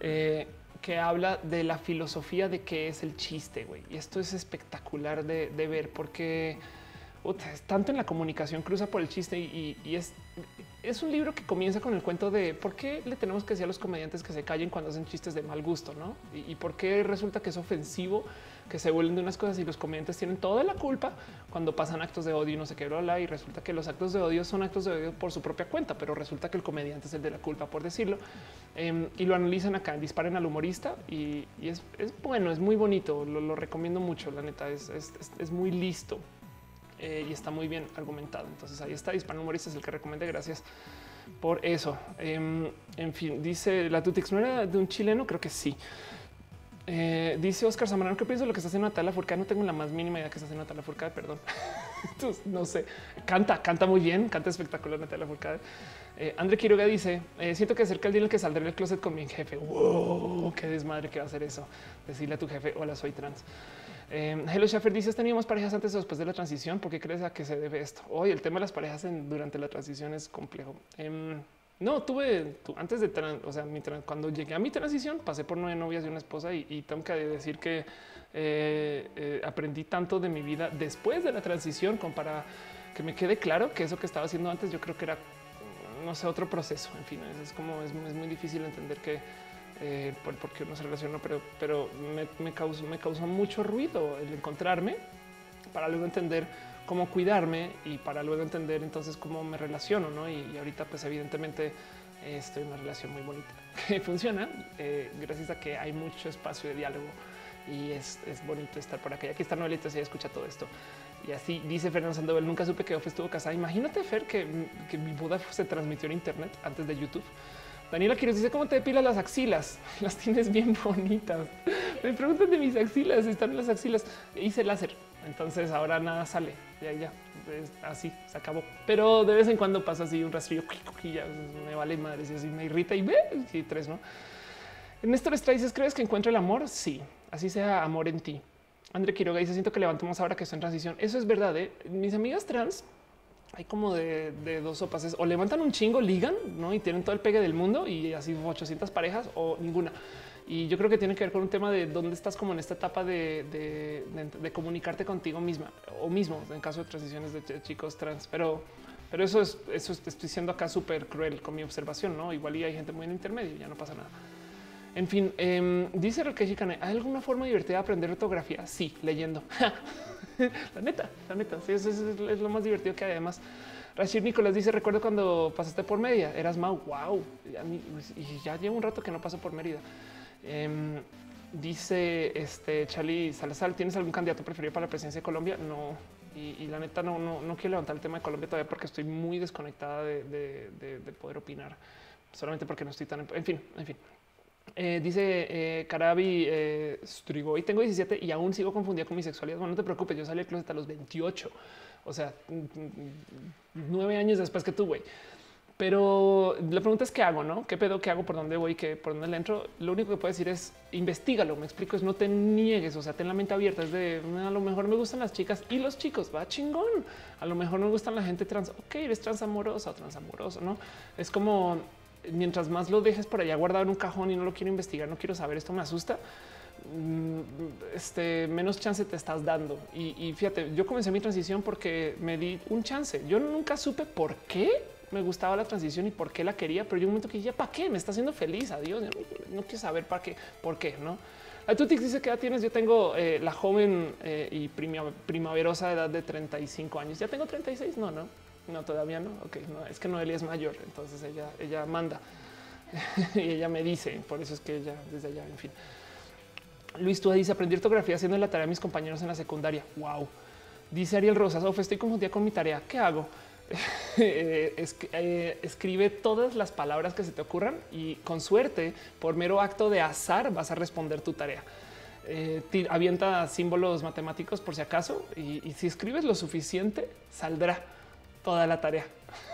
Eh, 0.00 0.46
que 0.84 0.98
habla 0.98 1.38
de 1.42 1.64
la 1.64 1.78
filosofía 1.78 2.50
de 2.50 2.60
qué 2.60 2.88
es 2.88 3.02
el 3.02 3.16
chiste, 3.16 3.64
güey. 3.64 3.82
Y 3.88 3.96
esto 3.96 4.20
es 4.20 4.34
espectacular 4.34 5.24
de, 5.24 5.48
ver 5.48 5.88
porque 5.88 6.58
tanto 7.66 7.90
en 7.90 7.96
la 7.96 8.04
comunicación 8.04 8.60
cruza 8.60 8.86
por 8.88 9.00
el 9.00 9.08
chiste 9.08 9.38
y, 9.38 9.78
es, 10.82 11.02
un 11.02 11.10
libro 11.10 11.34
que 11.34 11.42
comienza 11.46 11.80
con 11.80 11.94
el 11.94 12.02
cuento 12.02 12.30
de 12.30 12.52
por 12.52 12.76
qué 12.76 13.00
le 13.06 13.16
tenemos 13.16 13.44
que 13.44 13.54
decir 13.54 13.64
a 13.64 13.66
los 13.66 13.78
comediantes 13.78 14.22
que 14.22 14.34
se 14.34 14.42
callen 14.42 14.68
cuando 14.68 14.90
hacen 14.90 15.06
chistes 15.06 15.32
de 15.32 15.42
mal 15.42 15.62
gusto, 15.62 15.94
¿no? 15.94 16.16
Y 16.34 16.54
por 16.56 16.76
qué 16.76 17.02
resulta 17.02 17.40
que 17.40 17.48
es 17.48 17.56
ofensivo 17.56 18.26
que 18.68 18.78
se 18.78 18.90
vuelven 18.90 19.14
de 19.14 19.22
unas 19.22 19.36
cosas 19.36 19.58
y 19.58 19.64
los 19.64 19.76
comediantes 19.76 20.16
tienen 20.16 20.36
toda 20.36 20.64
la 20.64 20.74
culpa 20.74 21.12
cuando 21.50 21.76
pasan 21.76 22.02
actos 22.02 22.24
de 22.24 22.32
odio 22.32 22.54
y 22.54 22.56
no 22.56 22.66
sé 22.66 22.74
qué, 22.74 22.88
bla, 22.88 23.20
y 23.20 23.26
resulta 23.26 23.62
que 23.62 23.72
los 23.72 23.88
actos 23.88 24.12
de 24.12 24.20
odio 24.20 24.44
son 24.44 24.62
actos 24.62 24.84
de 24.84 24.92
odio 24.92 25.12
por 25.12 25.32
su 25.32 25.42
propia 25.42 25.66
cuenta, 25.66 25.96
pero 25.96 26.14
resulta 26.14 26.50
que 26.50 26.56
el 26.56 26.62
comediante 26.62 27.06
es 27.06 27.14
el 27.14 27.22
de 27.22 27.30
la 27.30 27.38
culpa, 27.38 27.66
por 27.66 27.82
decirlo, 27.82 28.18
em, 28.74 29.08
y 29.16 29.26
lo 29.26 29.34
analizan 29.34 29.74
acá, 29.74 29.96
disparen 29.96 30.36
al 30.36 30.46
humorista 30.46 30.96
y, 31.08 31.46
es, 31.62 31.82
bueno, 32.22 32.50
es 32.50 32.58
muy 32.58 32.76
bonito, 32.76 33.24
lo, 33.24 33.54
recomiendo 33.54 34.00
mucho, 34.00 34.30
la 34.30 34.42
neta, 34.42 34.68
es, 34.68 34.90
es, 34.90 35.50
muy 35.50 35.70
listo 35.70 36.18
eh, 36.98 37.26
y 37.28 37.32
está 37.32 37.50
muy 37.50 37.68
bien 37.68 37.86
argumentado. 37.96 38.46
Entonces 38.46 38.80
ahí 38.80 38.92
está, 38.92 39.12
disparen 39.12 39.40
humorista 39.42 39.70
es 39.70 39.76
el 39.76 39.82
que 39.82 39.90
recomiende, 39.90 40.26
gracias 40.26 40.64
por 41.40 41.64
eso. 41.64 41.96
Em, 42.18 42.68
en 42.96 43.12
fin, 43.12 43.42
dice 43.42 43.88
la 43.90 44.02
Tutix, 44.02 44.32
¿no 44.32 44.38
era 44.38 44.66
de 44.66 44.78
un 44.78 44.88
chileno? 44.88 45.26
Creo 45.26 45.40
que 45.40 45.50
sí. 45.50 45.76
Eh, 46.86 47.38
dice 47.40 47.64
Oscar 47.64 47.88
Zamorano, 47.88 48.16
¿qué 48.16 48.26
pienso 48.26 48.44
de 48.44 48.48
lo 48.48 48.52
que 48.52 48.60
está 48.60 48.68
haciendo 48.68 48.88
Natalia 48.88 49.10
Furcada? 49.10 49.38
No 49.38 49.46
tengo 49.46 49.62
la 49.62 49.72
más 49.72 49.90
mínima 49.90 50.18
idea 50.18 50.28
que 50.28 50.34
está 50.34 50.44
haciendo 50.44 50.64
Natalia 50.64 50.82
Furcada, 50.82 51.14
perdón. 51.14 51.38
Entonces, 52.12 52.46
no 52.46 52.64
sé, 52.66 52.84
canta, 53.24 53.62
canta 53.62 53.86
muy 53.86 54.00
bien, 54.00 54.28
canta 54.28 54.50
espectacular 54.50 55.00
Natalia 55.00 55.26
Furcada. 55.26 55.58
Eh, 56.16 56.34
André 56.36 56.56
Quiroga 56.58 56.84
dice, 56.84 57.22
eh, 57.38 57.54
siento 57.54 57.74
que 57.74 57.86
cerca 57.86 58.08
el 58.08 58.12
día 58.12 58.20
en 58.20 58.24
el 58.24 58.30
que 58.30 58.38
saldré 58.38 58.62
del 58.64 58.74
closet 58.74 59.00
con 59.00 59.14
mi 59.14 59.26
jefe. 59.26 59.56
Wow, 59.56 60.52
qué 60.54 60.66
desmadre 60.66 61.08
que 61.08 61.18
va 61.18 61.24
a 61.24 61.26
hacer 61.26 61.42
eso. 61.42 61.66
Decirle 62.06 62.34
a 62.34 62.38
tu 62.38 62.46
jefe, 62.46 62.74
hola, 62.76 62.94
soy 62.94 63.12
trans. 63.12 63.42
Eh, 64.10 64.44
Hello 64.52 64.66
Schaffer 64.68 64.92
dice, 64.92 65.12
¿teníamos 65.14 65.46
parejas 65.46 65.72
antes 65.72 65.94
o 65.94 65.96
después 65.96 66.18
de 66.18 66.26
la 66.26 66.34
transición? 66.34 66.78
¿Por 66.78 66.90
qué 66.90 67.00
crees 67.00 67.22
a 67.22 67.32
qué 67.32 67.44
se 67.44 67.58
debe 67.58 67.80
esto? 67.80 68.02
Hoy 68.10 68.30
el 68.30 68.42
tema 68.42 68.56
de 68.56 68.60
las 68.60 68.72
parejas 68.72 69.06
durante 69.28 69.58
la 69.58 69.68
transición 69.68 70.12
es 70.12 70.28
complejo. 70.28 70.74
No, 71.84 72.02
tuve 72.02 72.56
antes 72.76 73.02
de, 73.02 73.40
o 73.44 73.52
sea, 73.52 73.66
cuando 74.06 74.30
llegué 74.30 74.54
a 74.54 74.58
mi 74.58 74.70
transición, 74.70 75.18
pasé 75.18 75.44
por 75.44 75.58
nueve 75.58 75.76
novias 75.76 76.02
y 76.02 76.08
una 76.08 76.16
esposa 76.16 76.50
y, 76.54 76.80
tengo 76.80 77.04
que 77.04 77.12
decir 77.12 77.58
que 77.58 77.84
eh, 78.32 79.10
eh, 79.14 79.42
aprendí 79.44 79.84
tanto 79.84 80.18
de 80.18 80.30
mi 80.30 80.40
vida 80.40 80.70
después 80.70 81.22
de 81.22 81.30
la 81.30 81.42
transición 81.42 81.98
como 81.98 82.14
para 82.14 82.42
que 82.94 83.02
me 83.02 83.14
quede 83.14 83.36
claro 83.36 83.74
que 83.74 83.82
eso 83.82 83.98
que 83.98 84.06
estaba 84.06 84.24
haciendo 84.24 84.50
antes 84.50 84.72
yo 84.72 84.80
creo 84.80 84.96
que 84.96 85.04
era, 85.04 85.18
no 86.06 86.14
sé, 86.14 86.26
otro 86.26 86.48
proceso. 86.48 86.88
En 86.96 87.04
fin, 87.04 87.20
es, 87.42 87.52
como, 87.52 87.82
es, 87.82 87.92
muy 87.92 88.28
difícil 88.28 88.64
entender 88.64 88.96
que 89.02 89.20
eh, 89.82 90.14
por, 90.24 90.34
qué 90.54 90.62
uno 90.62 90.74
se 90.76 90.84
relaciona, 90.84 91.18
pero, 91.18 91.42
pero 91.60 91.90
me, 92.16 92.26
me, 92.42 92.54
causó, 92.54 92.82
me 92.84 92.98
causó 92.98 93.26
mucho 93.26 93.62
ruido 93.62 94.16
el 94.20 94.32
encontrarme 94.32 94.96
para 95.74 95.88
luego 95.88 96.06
entender 96.06 96.46
cómo 96.86 97.08
cuidarme 97.08 97.70
y 97.84 97.98
para 97.98 98.22
luego 98.22 98.42
entender 98.42 98.82
entonces 98.82 99.16
cómo 99.16 99.42
me 99.42 99.56
relaciono, 99.56 100.10
¿no? 100.10 100.28
Y, 100.28 100.56
ahorita 100.58 100.84
pues 100.84 101.04
evidentemente 101.04 101.72
estoy 102.24 102.62
en 102.62 102.68
una 102.68 102.76
relación 102.78 103.12
muy 103.12 103.22
bonita 103.22 103.50
que 103.88 104.00
funciona 104.00 104.48
eh, 104.78 105.10
gracias 105.20 105.50
a 105.50 105.60
que 105.60 105.76
hay 105.76 105.92
mucho 105.92 106.28
espacio 106.28 106.70
de 106.70 106.76
diálogo 106.76 107.06
y 107.70 107.92
es, 107.92 108.18
bonito 108.46 108.78
estar 108.78 108.98
por 108.98 109.12
acá. 109.12 109.26
Y 109.26 109.30
aquí 109.30 109.42
está 109.42 109.56
Noelita, 109.56 109.88
si 109.88 109.98
escucha 109.98 110.28
todo 110.28 110.44
esto. 110.44 110.66
Y 111.26 111.32
así 111.32 111.62
dice 111.66 111.90
Fernando 111.90 112.14
Sandoval, 112.14 112.46
nunca 112.46 112.66
supe 112.66 112.84
que 112.84 112.94
Ofe 112.94 113.08
estuvo 113.08 113.28
casada. 113.30 113.54
Imagínate, 113.54 114.04
Fer, 114.04 114.26
que, 114.26 114.46
que 114.90 114.98
mi 114.98 115.12
boda 115.12 115.38
se 115.38 115.64
transmitió 115.64 116.06
en 116.06 116.12
internet 116.12 116.50
antes 116.62 116.86
de 116.86 116.94
YouTube. 116.94 117.24
Daniela 117.90 118.16
Quiroz 118.16 118.36
dice, 118.36 118.50
¿cómo 118.50 118.66
te 118.66 118.76
depilas 118.76 119.04
las 119.04 119.16
axilas? 119.16 119.78
Las 120.00 120.16
tienes 120.16 120.50
bien 120.50 120.76
bonitas. 120.82 121.46
Me 122.02 122.12
preguntan 122.12 122.50
de 122.50 122.58
mis 122.58 122.76
axilas, 122.76 123.24
están 123.26 123.56
las 123.56 123.68
axilas. 123.68 124.04
Hice 124.34 124.64
láser, 124.64 124.94
entonces 125.26 125.70
ahora 125.70 125.98
nada 125.98 126.26
sale. 126.26 126.52
Ya, 126.80 126.92
ya, 126.92 127.12
así, 127.82 128.12
se 128.26 128.36
acabó. 128.38 128.62
Pero 128.86 129.24
de 129.24 129.34
vez 129.34 129.48
en 129.48 129.56
cuando 129.56 129.84
pasa 129.84 130.04
así 130.04 130.22
un 130.22 130.32
rastrillo 130.32 130.64
y 131.02 131.12
ya 131.12 131.24
me 131.66 131.74
vale 131.74 131.96
madre, 131.96 132.24
si 132.26 132.34
así 132.34 132.46
me 132.46 132.64
irrita 132.64 132.94
y 132.94 133.02
ve, 133.02 133.16
y 133.52 133.62
tres, 133.62 133.88
¿no? 133.88 133.98
Néstor 135.02 135.34
Estrada 135.34 135.56
dices, 135.56 135.72
¿crees 135.72 135.94
que 135.94 136.02
encuentro 136.02 136.30
el 136.30 136.36
amor? 136.36 136.68
Sí, 136.68 137.00
así 137.30 137.50
sea 137.50 137.82
amor 137.82 138.08
en 138.08 138.20
ti. 138.20 138.40
André 138.92 139.12
Quiroga 139.12 139.40
dice, 139.40 139.52
siento 139.52 139.72
que 139.72 139.80
levantamos 139.80 140.20
ahora 140.20 140.34
que 140.34 140.44
estoy 140.44 140.56
en 140.56 140.60
transición. 140.60 140.96
Eso 140.98 141.18
es 141.18 141.26
verdad, 141.26 141.56
¿eh? 141.56 141.72
Mis 141.90 142.14
amigas 142.14 142.46
trans 142.46 142.84
hay 143.56 143.64
como 143.64 143.94
de, 143.94 144.60
dos 144.62 144.78
sopas. 144.78 145.14
o 145.18 145.26
levantan 145.26 145.60
un 145.60 145.72
chingo, 145.72 146.00
ligan, 146.00 146.34
¿no? 146.58 146.72
Y 146.74 146.80
tienen 146.80 147.02
todo 147.02 147.12
el 147.12 147.20
pegue 147.20 147.40
del 147.40 147.54
mundo 147.54 147.86
y 147.86 148.12
así 148.12 148.36
800 148.44 148.90
parejas 148.90 149.28
o 149.34 149.56
ninguna. 149.60 149.92
Y 150.46 150.68
yo 150.68 150.76
creo 150.76 150.90
que 150.90 150.98
tiene 150.98 151.14
que 151.14 151.24
ver 151.24 151.32
con 151.32 151.42
un 151.42 151.48
tema 151.48 151.70
de 151.70 151.86
dónde 151.86 152.14
estás 152.14 152.36
como 152.36 152.52
en 152.52 152.58
esta 152.58 152.74
etapa 152.74 153.02
de, 153.02 154.04
comunicarte 154.52 155.04
contigo 155.04 155.40
misma 155.40 155.70
o 156.00 156.08
mismo 156.08 156.42
en 156.52 156.60
caso 156.60 156.84
de 156.84 156.90
transiciones 156.90 157.32
de 157.32 157.62
chicos 157.62 157.96
trans. 157.96 158.26
Pero, 158.26 158.62
pero 159.10 159.24
eso 159.24 159.40
es, 159.40 159.58
eso 159.72 159.92
estoy 159.92 160.28
siendo 160.28 160.52
acá 160.52 160.68
súper 160.68 161.06
cruel 161.06 161.40
con 161.40 161.54
mi 161.54 161.62
observación, 161.62 162.16
¿no? 162.16 162.32
Igual 162.32 162.56
y 162.56 162.64
hay 162.64 162.74
gente 162.74 162.92
muy 162.92 163.06
en 163.06 163.12
intermedio, 163.12 163.56
ya 163.56 163.68
no 163.68 163.74
pasa 163.74 163.94
nada. 163.94 164.08
En 164.94 165.08
fin, 165.08 165.32
eh, 165.38 165.88
dice 165.92 166.22
Rakesh 166.22 166.56
¿hay 166.80 166.96
alguna 166.96 167.20
forma 167.20 167.46
divertida 167.46 167.74
de 167.74 167.78
aprender 167.78 168.10
ortografía? 168.10 168.66
Sí, 168.66 168.94
leyendo. 169.02 169.42
la 170.74 170.80
neta, 170.80 171.10
la 171.28 171.34
neta, 171.34 171.60
sí, 171.66 171.72
eso 171.72 171.90
es, 171.90 172.40
lo 172.40 172.48
más 172.48 172.62
divertido 172.62 172.94
que 172.94 173.04
hay. 173.04 173.12
Además, 173.12 173.40
Rashid 173.96 174.22
Nicolás 174.22 174.54
dice, 174.54 174.70
recuerdo 174.70 175.00
cuando 175.00 175.52
pasaste 175.56 175.82
por 175.82 175.98
Mérida, 175.98 176.32
eras 176.34 176.56
Mau, 176.56 176.80
wow, 176.86 177.22
y 178.16 178.44
ya 178.44 178.56
llevo 178.56 178.76
un 178.76 178.82
rato 178.82 179.02
que 179.02 179.10
no 179.10 179.20
paso 179.20 179.38
por 179.38 179.52
Mérida. 179.52 179.80
Em, 180.44 181.00
dice 181.52 182.32
este 182.38 182.86
Charlie 182.86 183.32
Salazar, 183.32 183.74
¿tienes 183.74 183.96
algún 183.96 184.12
candidato 184.12 184.44
preferido 184.44 184.72
para 184.72 184.86
la 184.86 184.90
presidencia 184.90 185.20
de 185.20 185.24
Colombia? 185.24 185.56
No, 185.56 185.96
y, 186.36 186.66
la 186.66 186.78
neta 186.78 187.02
no, 187.02 187.18
no, 187.18 187.40
no, 187.40 187.56
quiero 187.56 187.70
levantar 187.70 187.96
el 187.96 188.02
tema 188.02 188.18
de 188.18 188.22
Colombia 188.22 188.48
todavía 188.48 188.68
porque 188.68 188.86
estoy 188.86 189.04
muy 189.04 189.38
desconectada 189.38 190.02
de, 190.02 191.00
poder 191.20 191.38
opinar, 191.38 191.76
solamente 192.32 192.66
porque 192.66 192.84
no 192.84 192.90
estoy 192.90 193.06
tan... 193.06 193.26
En 193.34 193.44
fin, 193.44 193.60
en 193.76 193.86
fin. 193.86 193.96
Eh, 194.76 195.00
dice 195.02 195.46
eh, 195.48 195.86
Carabi 195.86 196.46
eh, 196.48 197.00
Strigo 197.04 197.56
y 197.56 197.62
tengo 197.62 197.82
17 197.82 198.18
y 198.20 198.32
aún 198.32 198.52
sigo 198.52 198.72
confundida 198.72 199.04
con 199.04 199.16
mi 199.16 199.22
sexualidad. 199.22 199.58
Bueno, 199.58 199.70
no 199.70 199.76
te 199.76 199.84
preocupes, 199.84 200.16
yo 200.16 200.24
salí 200.24 200.38
del 200.38 200.46
closet 200.46 200.70
a 200.70 200.74
los 200.74 200.86
28, 200.86 201.50
o 202.04 202.12
sea, 202.12 202.34
nueve 203.74 204.16
años 204.16 204.38
después 204.38 204.64
que 204.64 204.72
tú, 204.72 204.86
güey. 204.86 205.02
Pero 205.76 206.54
la 206.70 206.80
pregunta 206.80 207.02
es 207.02 207.10
qué 207.10 207.22
hago, 207.24 207.42
no? 207.42 207.66
¿Qué 207.66 207.76
pedo? 207.76 208.00
¿Qué 208.00 208.08
hago? 208.08 208.22
¿Por 208.22 208.36
dónde 208.36 208.56
voy? 208.56 208.76
¿Qué, 208.76 208.94
¿Por 208.94 209.12
dónde 209.14 209.26
le 209.26 209.36
entro? 209.36 209.66
Lo 209.80 209.92
único 209.92 210.10
que 210.10 210.16
puedo 210.16 210.30
decir 210.30 210.48
es 210.48 210.72
investigalo. 210.92 211.56
Me 211.56 211.64
explico, 211.64 211.96
es 211.96 212.02
no 212.04 212.14
te 212.14 212.28
niegues, 212.28 212.94
o 212.94 213.02
sea, 213.02 213.12
ten 213.12 213.26
la 213.26 213.34
mente 213.34 213.54
abierta. 213.54 213.82
Es 213.82 213.90
de 213.90 214.22
a 214.46 214.50
lo 214.50 214.60
mejor 214.60 214.86
me 214.86 214.94
gustan 214.94 215.18
las 215.18 215.32
chicas 215.32 215.64
y 215.70 215.78
los 215.78 215.98
chicos, 215.98 216.30
va 216.32 216.46
chingón. 216.46 217.04
A 217.40 217.46
lo 217.46 217.56
mejor 217.56 217.80
me 217.80 217.88
gustan 217.88 218.14
la 218.14 218.22
gente 218.22 218.44
trans. 218.44 218.70
Ok, 218.70 218.94
eres 218.94 219.20
transamorosa 219.20 219.90
o 219.90 219.94
transamoroso, 219.94 220.60
no? 220.60 220.76
Es 221.18 221.28
como 221.30 221.78
mientras 222.30 222.68
más 222.68 222.88
lo 222.88 223.00
dejes 223.00 223.26
por 223.26 223.40
allá 223.40 223.56
guardado 223.56 223.82
en 223.82 223.88
un 223.90 223.96
cajón 223.96 224.30
y 224.30 224.36
no 224.36 224.44
lo 224.44 224.54
quiero 224.54 224.70
investigar, 224.70 225.08
no 225.08 225.16
quiero 225.16 225.34
saber, 225.34 225.58
esto 225.58 225.72
me 225.72 225.82
asusta 225.82 226.18
mm, 226.94 227.40
este 227.94 228.46
menos 228.48 228.80
chance 228.80 229.04
te 229.04 229.16
estás 229.16 229.44
dando. 229.44 229.78
Y, 229.92 230.32
fíjate, 230.34 230.72
yo 230.74 230.86
comencé 230.86 231.10
mi 231.10 231.20
transición 231.20 231.62
porque 231.62 232.16
me 232.20 232.38
di 232.38 232.60
un 232.70 232.82
chance. 232.82 233.22
Yo 233.26 233.38
nunca 233.40 233.76
supe 233.76 234.04
por 234.04 234.36
qué 234.36 234.70
me 235.10 235.22
gustaba 235.22 235.56
la 235.56 235.64
transición 235.64 236.06
y 236.06 236.10
por 236.10 236.32
qué 236.32 236.44
la 236.44 236.56
quería, 236.56 236.84
pero 236.84 236.98
yo 236.98 237.06
un 237.06 237.12
momento 237.12 237.28
que 237.28 237.40
ya 237.40 237.52
para 237.52 237.70
qué 237.70 237.88
me 237.88 237.98
está 237.98 238.10
haciendo 238.10 238.32
feliz. 238.32 238.70
Adiós. 238.70 239.02
No, 239.02 239.10
no 239.56 239.62
quiero 239.62 239.78
saber 239.78 240.04
para 240.04 240.22
qué, 240.22 240.36
por 240.62 240.78
qué, 240.78 240.96
no? 241.00 241.18
A 241.66 241.74
Tutix 241.74 242.02
dice 242.02 242.20
que 242.20 242.28
ya 242.28 242.36
tienes. 242.36 242.62
Yo 242.62 242.70
tengo 242.70 243.14
eh, 243.16 243.38
la 243.42 243.52
joven 243.52 244.14
eh, 244.22 244.48
y 244.50 244.68
primaverosa 244.68 245.92
edad 245.92 246.10
de 246.10 246.22
35 246.22 247.00
años. 247.00 247.18
Ya 247.18 247.28
tengo 247.28 247.46
36. 247.46 247.96
No, 247.96 248.10
no, 248.10 248.28
no, 248.68 248.82
todavía 248.84 249.18
no. 249.18 249.30
Ok, 249.44 249.56
no, 249.72 249.86
es 249.86 249.98
que 249.98 250.08
Noelia 250.08 250.36
es 250.36 250.42
mayor, 250.42 250.76
entonces 250.84 251.22
ella, 251.22 251.46
ella 251.58 251.86
manda 251.86 252.20
y 253.34 253.52
ella 253.52 253.68
me 253.68 253.82
dice. 253.82 254.20
Por 254.28 254.42
eso 254.42 254.54
es 254.54 254.60
que 254.60 254.76
ella 254.76 254.94
desde 255.10 255.28
allá, 255.28 255.46
en 255.46 255.56
fin. 255.56 255.70
Luis 256.98 257.20
tú 257.20 257.32
dice 257.32 257.50
aprendí 257.50 257.74
ortografía 257.74 258.14
haciendo 258.14 258.38
la 258.38 258.48
tarea 258.48 258.66
de 258.66 258.70
mis 258.70 258.80
compañeros 258.80 259.22
en 259.22 259.28
la 259.28 259.34
secundaria. 259.34 259.84
Wow. 259.96 260.28
Dice 260.90 261.16
Ariel 261.16 261.34
Rosas, 261.34 261.64
estoy 261.78 261.96
confundida 261.96 262.28
con 262.28 262.44
mi 262.44 262.50
tarea. 262.50 262.82
¿Qué 262.86 262.98
hago? 262.98 263.26
Eh, 264.16 265.58
escribe 265.62 266.08
todas 266.08 266.54
las 266.54 266.70
palabras 266.70 267.14
que 267.14 267.24
se 267.24 267.32
te 267.32 267.42
ocurran 267.42 267.74
y 267.90 268.14
con 268.16 268.40
suerte, 268.40 268.94
por 269.18 269.34
mero 269.34 269.60
acto 269.60 269.90
de 269.90 270.00
azar, 270.00 270.52
vas 270.52 270.70
a 270.70 270.76
responder 270.76 271.20
tu 271.20 271.32
tarea. 271.32 271.64
eh, 272.26 272.86
avienta 272.90 273.48
símbolos 273.48 274.04
matemáticos 274.04 274.60
por 274.60 274.76
si 274.76 274.82
acaso 274.82 275.26
y, 275.34 275.72
si 275.72 275.88
escribes 275.88 276.22
lo 276.22 276.36
suficiente 276.36 277.08
saldrá 277.32 277.82
toda 278.44 278.68
la 278.68 278.80
tarea. 278.80 279.04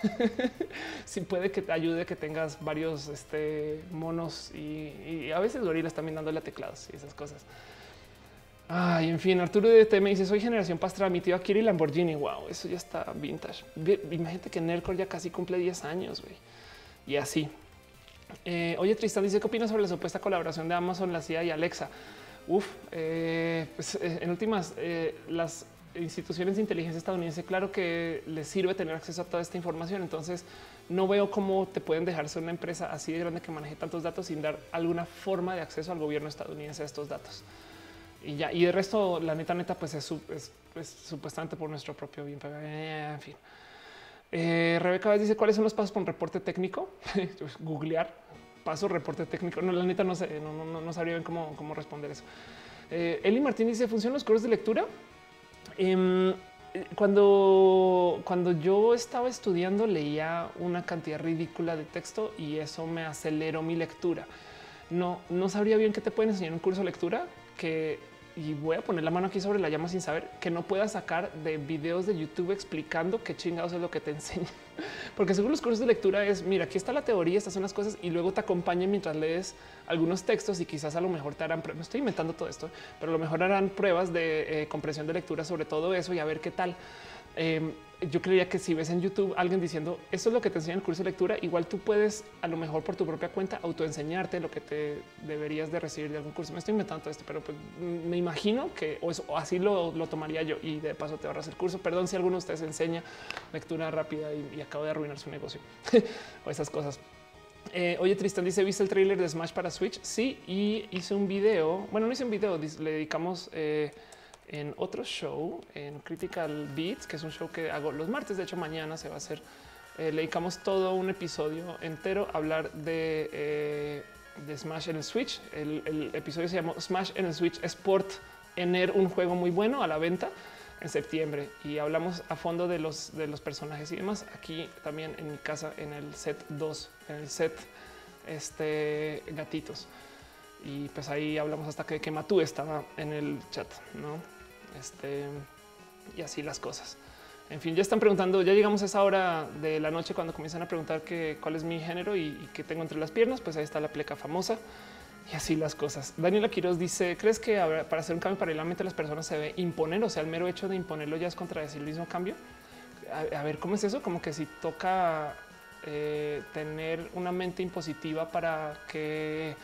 si 1.06 1.22
puede 1.22 1.50
que 1.50 1.62
te 1.62 1.72
ayude 1.72 2.04
que 2.04 2.16
tengas 2.16 2.62
varios 2.62 3.08
este, 3.08 3.82
monos 3.90 4.50
y, 4.54 5.30
a 5.32 5.38
veces 5.38 5.62
gorilas 5.62 5.94
también 5.94 6.16
dándole 6.16 6.42
teclados 6.42 6.88
y 6.92 6.96
esas 6.96 7.14
cosas. 7.14 7.46
Ay, 8.72 9.08
en 9.08 9.18
fin, 9.18 9.40
Arturo 9.40 9.68
de 9.68 9.84
T 9.84 10.00
me 10.00 10.10
dice: 10.10 10.24
Soy 10.24 10.40
generación 10.40 10.78
Pastra, 10.78 11.10
mi 11.10 11.20
tío 11.20 11.40
Lamborghini. 11.44 12.14
Wow, 12.14 12.46
eso 12.48 12.68
ya 12.68 12.76
está 12.76 13.04
vintage. 13.16 13.64
Imagínate 14.12 14.48
que 14.48 14.60
Nercor 14.60 14.96
ya 14.96 15.06
casi 15.06 15.28
cumple 15.28 15.58
10 15.58 15.84
años 15.86 16.22
güey. 16.22 16.36
y 17.04 17.16
así. 17.16 17.48
Eh, 18.44 18.76
oye, 18.78 18.94
Tristan 18.94 19.24
dice: 19.24 19.40
¿Qué 19.40 19.46
opinas 19.48 19.70
sobre 19.70 19.82
la 19.82 19.88
supuesta 19.88 20.20
colaboración 20.20 20.68
de 20.68 20.74
Amazon, 20.76 21.12
la 21.12 21.20
CIA 21.20 21.42
y 21.42 21.50
Alexa? 21.50 21.88
Uf, 22.46 22.64
eh, 22.92 23.66
pues, 23.74 23.96
eh, 23.96 24.20
en 24.20 24.30
últimas, 24.30 24.72
las 25.28 25.66
instituciones 25.96 26.54
de 26.54 26.62
inteligencia 26.62 26.98
estadounidense, 26.98 27.42
claro 27.42 27.72
que 27.72 28.22
les 28.28 28.46
sirve 28.46 28.74
tener 28.74 28.94
acceso 28.94 29.22
a 29.22 29.24
toda 29.24 29.42
esta 29.42 29.56
información. 29.56 30.00
Entonces, 30.00 30.44
no 30.88 31.08
veo 31.08 31.28
cómo 31.28 31.66
te 31.66 31.80
pueden 31.80 32.04
dejar 32.04 32.28
ser 32.28 32.44
una 32.44 32.52
empresa 32.52 32.92
así 32.92 33.10
de 33.10 33.18
grande 33.18 33.40
que 33.40 33.50
maneje 33.50 33.74
tantos 33.74 34.04
datos 34.04 34.26
sin 34.26 34.40
dar 34.40 34.60
alguna 34.70 35.06
forma 35.06 35.56
de 35.56 35.60
acceso 35.60 35.90
al 35.90 35.98
gobierno 35.98 36.28
estadounidense 36.28 36.84
a 36.84 36.86
estos 36.86 37.08
datos 37.08 37.42
y 38.22 38.36
ya. 38.36 38.52
Y 38.52 38.64
el 38.64 38.72
resto, 38.72 39.20
la 39.20 39.34
neta, 39.34 39.54
neta, 39.54 39.74
pues 39.74 39.94
es, 39.94 40.12
supuestamente 41.08 41.56
por 41.56 41.70
nuestro 41.70 41.94
propio 41.94 42.24
bien. 42.24 42.38
Eh, 42.44 43.10
en 43.14 43.20
fin. 43.20 43.36
Eh, 44.32 44.78
Rebeca 44.80 45.12
dice 45.18 45.36
cuáles 45.36 45.56
son 45.56 45.64
los 45.64 45.74
pasos 45.74 45.90
para 45.90 46.02
un 46.02 46.06
reporte 46.06 46.40
técnico. 46.40 46.90
Googlear 47.60 48.12
paso 48.64 48.88
reporte 48.88 49.26
técnico. 49.26 49.62
No, 49.62 49.72
la 49.72 49.84
neta 49.84 50.04
no 50.04 50.14
sé, 50.14 50.40
no, 50.40 50.64
no, 50.64 50.80
no 50.80 50.92
sabría 50.92 51.14
bien 51.14 51.24
cómo, 51.24 51.54
cómo 51.56 51.74
responder 51.74 52.10
eso. 52.10 52.24
Eh, 52.90 53.20
Eli 53.22 53.40
Martín 53.40 53.68
dice 53.68 53.88
funcionan 53.88 54.14
los 54.14 54.24
cursos 54.24 54.42
de 54.42 54.48
lectura. 54.48 54.84
Em, 55.78 56.34
cuando, 56.94 58.20
cuando 58.24 58.52
yo 58.52 58.94
estaba 58.94 59.28
estudiando 59.28 59.86
leía 59.86 60.48
una 60.58 60.84
cantidad 60.84 61.18
ridícula 61.18 61.74
de 61.74 61.84
texto 61.84 62.32
y 62.38 62.58
eso 62.58 62.86
me 62.86 63.04
aceleró 63.04 63.62
mi 63.62 63.74
lectura. 63.74 64.26
No, 64.90 65.20
no 65.30 65.48
sabría 65.48 65.76
bien 65.76 65.92
qué 65.92 66.00
te 66.00 66.10
pueden 66.10 66.30
enseñar 66.30 66.52
un 66.52 66.58
curso 66.58 66.80
de 66.80 66.86
lectura 66.86 67.26
que 67.56 67.98
y 68.36 68.54
voy 68.54 68.76
a 68.76 68.82
poner 68.82 69.04
la 69.04 69.10
mano 69.10 69.26
aquí 69.26 69.40
sobre 69.40 69.58
la 69.58 69.68
llama 69.68 69.88
sin 69.88 70.00
saber 70.00 70.30
que 70.40 70.50
no 70.50 70.62
pueda 70.62 70.88
sacar 70.88 71.32
de 71.44 71.56
videos 71.56 72.06
de 72.06 72.18
YouTube 72.18 72.52
explicando 72.52 73.22
qué 73.22 73.36
chingados 73.36 73.72
es 73.72 73.80
lo 73.80 73.90
que 73.90 74.00
te 74.00 74.10
enseña. 74.12 74.48
Porque 75.16 75.34
según 75.34 75.50
los 75.50 75.60
cursos 75.60 75.80
de 75.80 75.86
lectura 75.86 76.24
es, 76.24 76.42
mira, 76.42 76.64
aquí 76.64 76.78
está 76.78 76.92
la 76.92 77.04
teoría, 77.04 77.36
estas 77.36 77.52
son 77.52 77.62
las 77.62 77.72
cosas 77.72 77.98
y 78.02 78.10
luego 78.10 78.32
te 78.32 78.40
acompañan 78.40 78.90
mientras 78.90 79.16
lees 79.16 79.54
algunos 79.86 80.22
textos 80.22 80.60
y 80.60 80.64
quizás 80.66 80.96
a 80.96 81.00
lo 81.00 81.08
mejor 81.08 81.34
te 81.34 81.44
harán, 81.44 81.62
no 81.74 81.82
estoy 81.82 81.98
inventando 81.98 82.32
todo 82.32 82.48
esto, 82.48 82.70
pero 82.98 83.10
a 83.10 83.14
lo 83.14 83.18
mejor 83.18 83.42
harán 83.42 83.68
pruebas 83.70 84.12
de 84.12 84.62
eh, 84.62 84.68
comprensión 84.68 85.06
de 85.06 85.12
lectura 85.12 85.44
sobre 85.44 85.64
todo 85.64 85.94
eso 85.94 86.14
y 86.14 86.18
a 86.18 86.24
ver 86.24 86.40
qué 86.40 86.50
tal. 86.50 86.76
Em, 87.36 87.72
yo 88.00 88.22
creía 88.22 88.48
que 88.48 88.58
si 88.58 88.72
ves 88.72 88.88
en 88.90 89.00
YouTube 89.00 89.34
alguien 89.36 89.60
diciendo 89.60 89.98
esto 90.10 90.30
es 90.30 90.32
lo 90.32 90.40
que 90.40 90.48
te 90.48 90.58
enseña 90.58 90.76
el 90.76 90.82
curso 90.82 91.02
de 91.02 91.10
lectura, 91.10 91.36
igual 91.42 91.66
tú 91.66 91.78
puedes 91.78 92.24
a 92.40 92.48
lo 92.48 92.56
mejor 92.56 92.82
por 92.82 92.96
tu 92.96 93.04
propia 93.04 93.28
cuenta 93.28 93.60
autoenseñarte 93.62 94.40
lo 94.40 94.50
que 94.50 94.60
te 94.60 95.02
deberías 95.26 95.70
de 95.70 95.80
recibir 95.80 96.10
de 96.10 96.18
algún 96.18 96.32
curso. 96.32 96.52
Me 96.52 96.60
estoy 96.60 96.72
inventando 96.72 97.10
esto, 97.10 97.24
pero 97.26 97.42
pues, 97.42 97.56
me 97.78 98.16
imagino 98.16 98.72
que 98.74 98.98
o, 99.02 99.10
eso, 99.10 99.24
así 99.36 99.58
lo, 99.58 99.92
tomaría 100.06 100.42
yo 100.42 100.56
y 100.62 100.80
de 100.80 100.94
paso 100.94 101.18
te 101.18 101.26
ahorras 101.26 101.48
el 101.48 101.56
curso. 101.56 101.78
Perdón 101.78 102.08
si 102.08 102.16
alguno 102.16 102.36
de 102.36 102.38
ustedes 102.38 102.62
enseña 102.62 103.02
lectura 103.52 103.90
rápida 103.90 104.32
y, 104.32 104.60
acabo 104.60 104.84
de 104.84 104.90
arruinar 104.90 105.18
su 105.18 105.30
negocio 105.30 105.60
o 106.46 106.50
esas 106.50 106.70
cosas. 106.70 106.98
Eh, 107.74 107.96
oye, 108.00 108.16
Tristan 108.16 108.44
dice: 108.44 108.64
¿Viste 108.64 108.82
el 108.82 108.88
trailer 108.88 109.18
de 109.18 109.28
Smash 109.28 109.52
para 109.52 109.70
Switch? 109.70 110.00
Sí, 110.02 110.38
y 110.46 110.86
hice 110.90 111.14
un 111.14 111.28
video. 111.28 111.86
Bueno, 111.92 112.06
no 112.06 112.12
hice 112.12 112.24
un 112.24 112.30
video, 112.30 112.58
le 112.58 112.90
dedicamos. 112.90 113.50
Eh, 113.52 113.90
en 114.50 114.74
otro 114.76 115.04
show, 115.04 115.60
en 115.74 116.00
Critical 116.00 116.68
Beats, 116.74 117.06
que 117.06 117.16
es 117.16 117.22
un 117.22 117.30
show 117.30 117.50
que 117.50 117.70
hago 117.70 117.92
los 117.92 118.08
martes. 118.08 118.36
De 118.36 118.42
hecho, 118.42 118.56
mañana 118.56 118.96
se 118.96 119.08
va 119.08 119.14
a 119.14 119.18
hacer. 119.18 119.40
Eh, 119.96 120.10
le 120.10 120.22
dedicamos 120.22 120.58
todo 120.58 120.94
un 120.94 121.08
episodio 121.08 121.76
entero 121.80 122.28
a 122.32 122.38
hablar 122.38 122.72
de, 122.72 123.30
eh, 123.32 124.02
de 124.46 124.58
Smash 124.58 124.88
en 124.88 124.96
el 124.96 125.04
Switch. 125.04 125.40
El, 125.52 126.10
episodio 126.14 126.48
se 126.48 126.56
llamó 126.56 126.74
Smash 126.80 127.12
en 127.14 127.26
el 127.26 127.34
Switch 127.34 127.62
Sport 127.62 128.10
Ener, 128.56 128.90
un 128.90 129.08
juego 129.08 129.36
muy 129.36 129.50
bueno 129.50 129.82
a 129.82 129.86
la 129.86 129.98
venta 129.98 130.30
en 130.80 130.88
septiembre 130.88 131.50
y 131.62 131.78
hablamos 131.78 132.22
a 132.28 132.36
fondo 132.36 132.66
de 132.66 132.78
los 132.78 133.14
de 133.16 133.28
los 133.28 133.40
personajes 133.40 133.92
y 133.92 133.96
demás. 133.96 134.26
Aquí 134.34 134.68
también 134.82 135.14
en 135.18 135.30
mi 135.30 135.38
casa, 135.38 135.72
en 135.76 135.92
el 135.92 136.12
set 136.14 136.44
2, 136.48 136.90
en 137.08 137.16
el 137.16 137.28
set 137.28 137.56
este 138.26 139.22
gatitos. 139.28 139.86
Y 140.64 140.88
pues 140.88 141.08
ahí 141.08 141.38
hablamos 141.38 141.68
hasta 141.68 141.84
que, 141.84 142.00
que 142.00 142.10
Matú 142.10 142.40
estaba 142.40 142.84
en 142.96 143.12
el 143.12 143.38
chat, 143.50 143.68
no? 143.94 144.39
Este, 144.78 145.24
y 146.16 146.22
así 146.22 146.42
las 146.42 146.58
cosas. 146.58 146.96
En 147.50 147.60
fin, 147.60 147.74
ya 147.74 147.82
están 147.82 147.98
preguntando, 147.98 148.42
ya 148.42 148.52
llegamos 148.52 148.80
a 148.82 148.84
esa 148.84 149.02
hora 149.02 149.48
de 149.60 149.80
la 149.80 149.90
noche 149.90 150.14
cuando 150.14 150.32
comienzan 150.32 150.62
a 150.62 150.68
preguntar 150.68 151.02
que, 151.02 151.36
cuál 151.40 151.56
es 151.56 151.64
mi 151.64 151.80
género 151.80 152.16
y, 152.16 152.48
qué 152.54 152.62
tengo 152.62 152.82
entre 152.82 152.98
las 152.98 153.10
piernas, 153.10 153.40
pues 153.40 153.56
ahí 153.56 153.64
está 153.64 153.80
la 153.80 153.88
pleca 153.88 154.14
famosa 154.14 154.56
y 155.32 155.34
así 155.34 155.56
las 155.56 155.74
cosas. 155.74 156.14
Daniela 156.16 156.48
Quiroz 156.48 156.78
dice, 156.78 157.16
¿crees 157.18 157.40
que 157.40 157.56
para 157.88 158.02
hacer 158.02 158.14
un 158.14 158.20
cambio 158.20 158.38
paralelamente 158.38 158.84
las 158.84 158.94
personas 158.94 159.26
se 159.26 159.34
debe 159.36 159.54
imponer? 159.56 160.02
O 160.04 160.08
sea, 160.08 160.22
el 160.22 160.28
mero 160.28 160.46
hecho 160.46 160.68
de 160.68 160.76
imponerlo 160.76 161.16
ya 161.16 161.26
es 161.26 161.34
contradecir 161.34 161.80
el 161.80 161.88
mismo 161.88 162.06
cambio. 162.06 162.34
A, 163.36 163.42
ver, 163.42 163.58
¿cómo 163.58 163.74
es 163.74 163.82
eso? 163.82 164.00
Como 164.00 164.22
que 164.22 164.32
si 164.32 164.46
toca 164.46 165.34
eh, 165.84 166.44
tener 166.54 167.10
una 167.14 167.32
mente 167.32 167.64
impositiva 167.64 168.30
para 168.30 168.74
que 168.86 169.56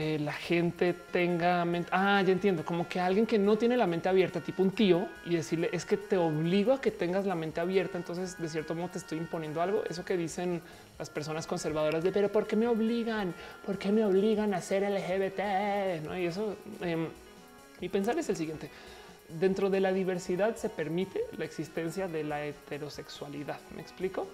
eh, 0.00 0.16
la 0.20 0.32
gente 0.32 0.94
tenga 1.10 1.64
mente. 1.64 1.90
Ah, 1.92 2.22
ya 2.24 2.30
entiendo, 2.30 2.64
como 2.64 2.88
que 2.88 3.00
alguien 3.00 3.26
que 3.26 3.36
no 3.36 3.58
tiene 3.58 3.76
la 3.76 3.88
mente 3.88 4.08
abierta, 4.08 4.40
tipo 4.40 4.62
un 4.62 4.70
tío, 4.70 5.08
y 5.26 5.34
decirle 5.34 5.70
es 5.72 5.84
que 5.84 5.96
te 5.96 6.16
obligo 6.16 6.72
a 6.72 6.80
que 6.80 6.92
tengas 6.92 7.26
la 7.26 7.34
mente 7.34 7.60
abierta. 7.60 7.98
Entonces, 7.98 8.38
de 8.38 8.48
cierto 8.48 8.76
modo, 8.76 8.90
te 8.90 8.98
estoy 8.98 9.18
imponiendo 9.18 9.60
algo. 9.60 9.82
Eso 9.90 10.04
que 10.04 10.16
dicen 10.16 10.62
las 11.00 11.10
personas 11.10 11.48
conservadoras 11.48 12.04
de 12.04 12.12
pero 12.12 12.30
¿por 12.30 12.46
qué 12.46 12.54
me 12.54 12.68
obligan? 12.68 13.34
¿Por 13.66 13.76
qué 13.76 13.90
me 13.90 14.04
obligan 14.04 14.54
a 14.54 14.60
ser 14.60 14.88
LGBT? 14.88 16.04
¿No? 16.04 16.16
Y 16.16 16.26
eso, 16.26 16.54
eh, 16.80 17.08
pensar 17.90 18.16
es 18.20 18.28
el 18.28 18.36
siguiente. 18.36 18.70
Dentro 19.40 19.68
de 19.68 19.80
la 19.80 19.92
diversidad 19.92 20.54
se 20.54 20.68
permite 20.68 21.22
la 21.36 21.44
existencia 21.44 22.06
de 22.06 22.22
la 22.22 22.46
heterosexualidad. 22.46 23.58
¿Me 23.74 23.82
explico? 23.82 24.28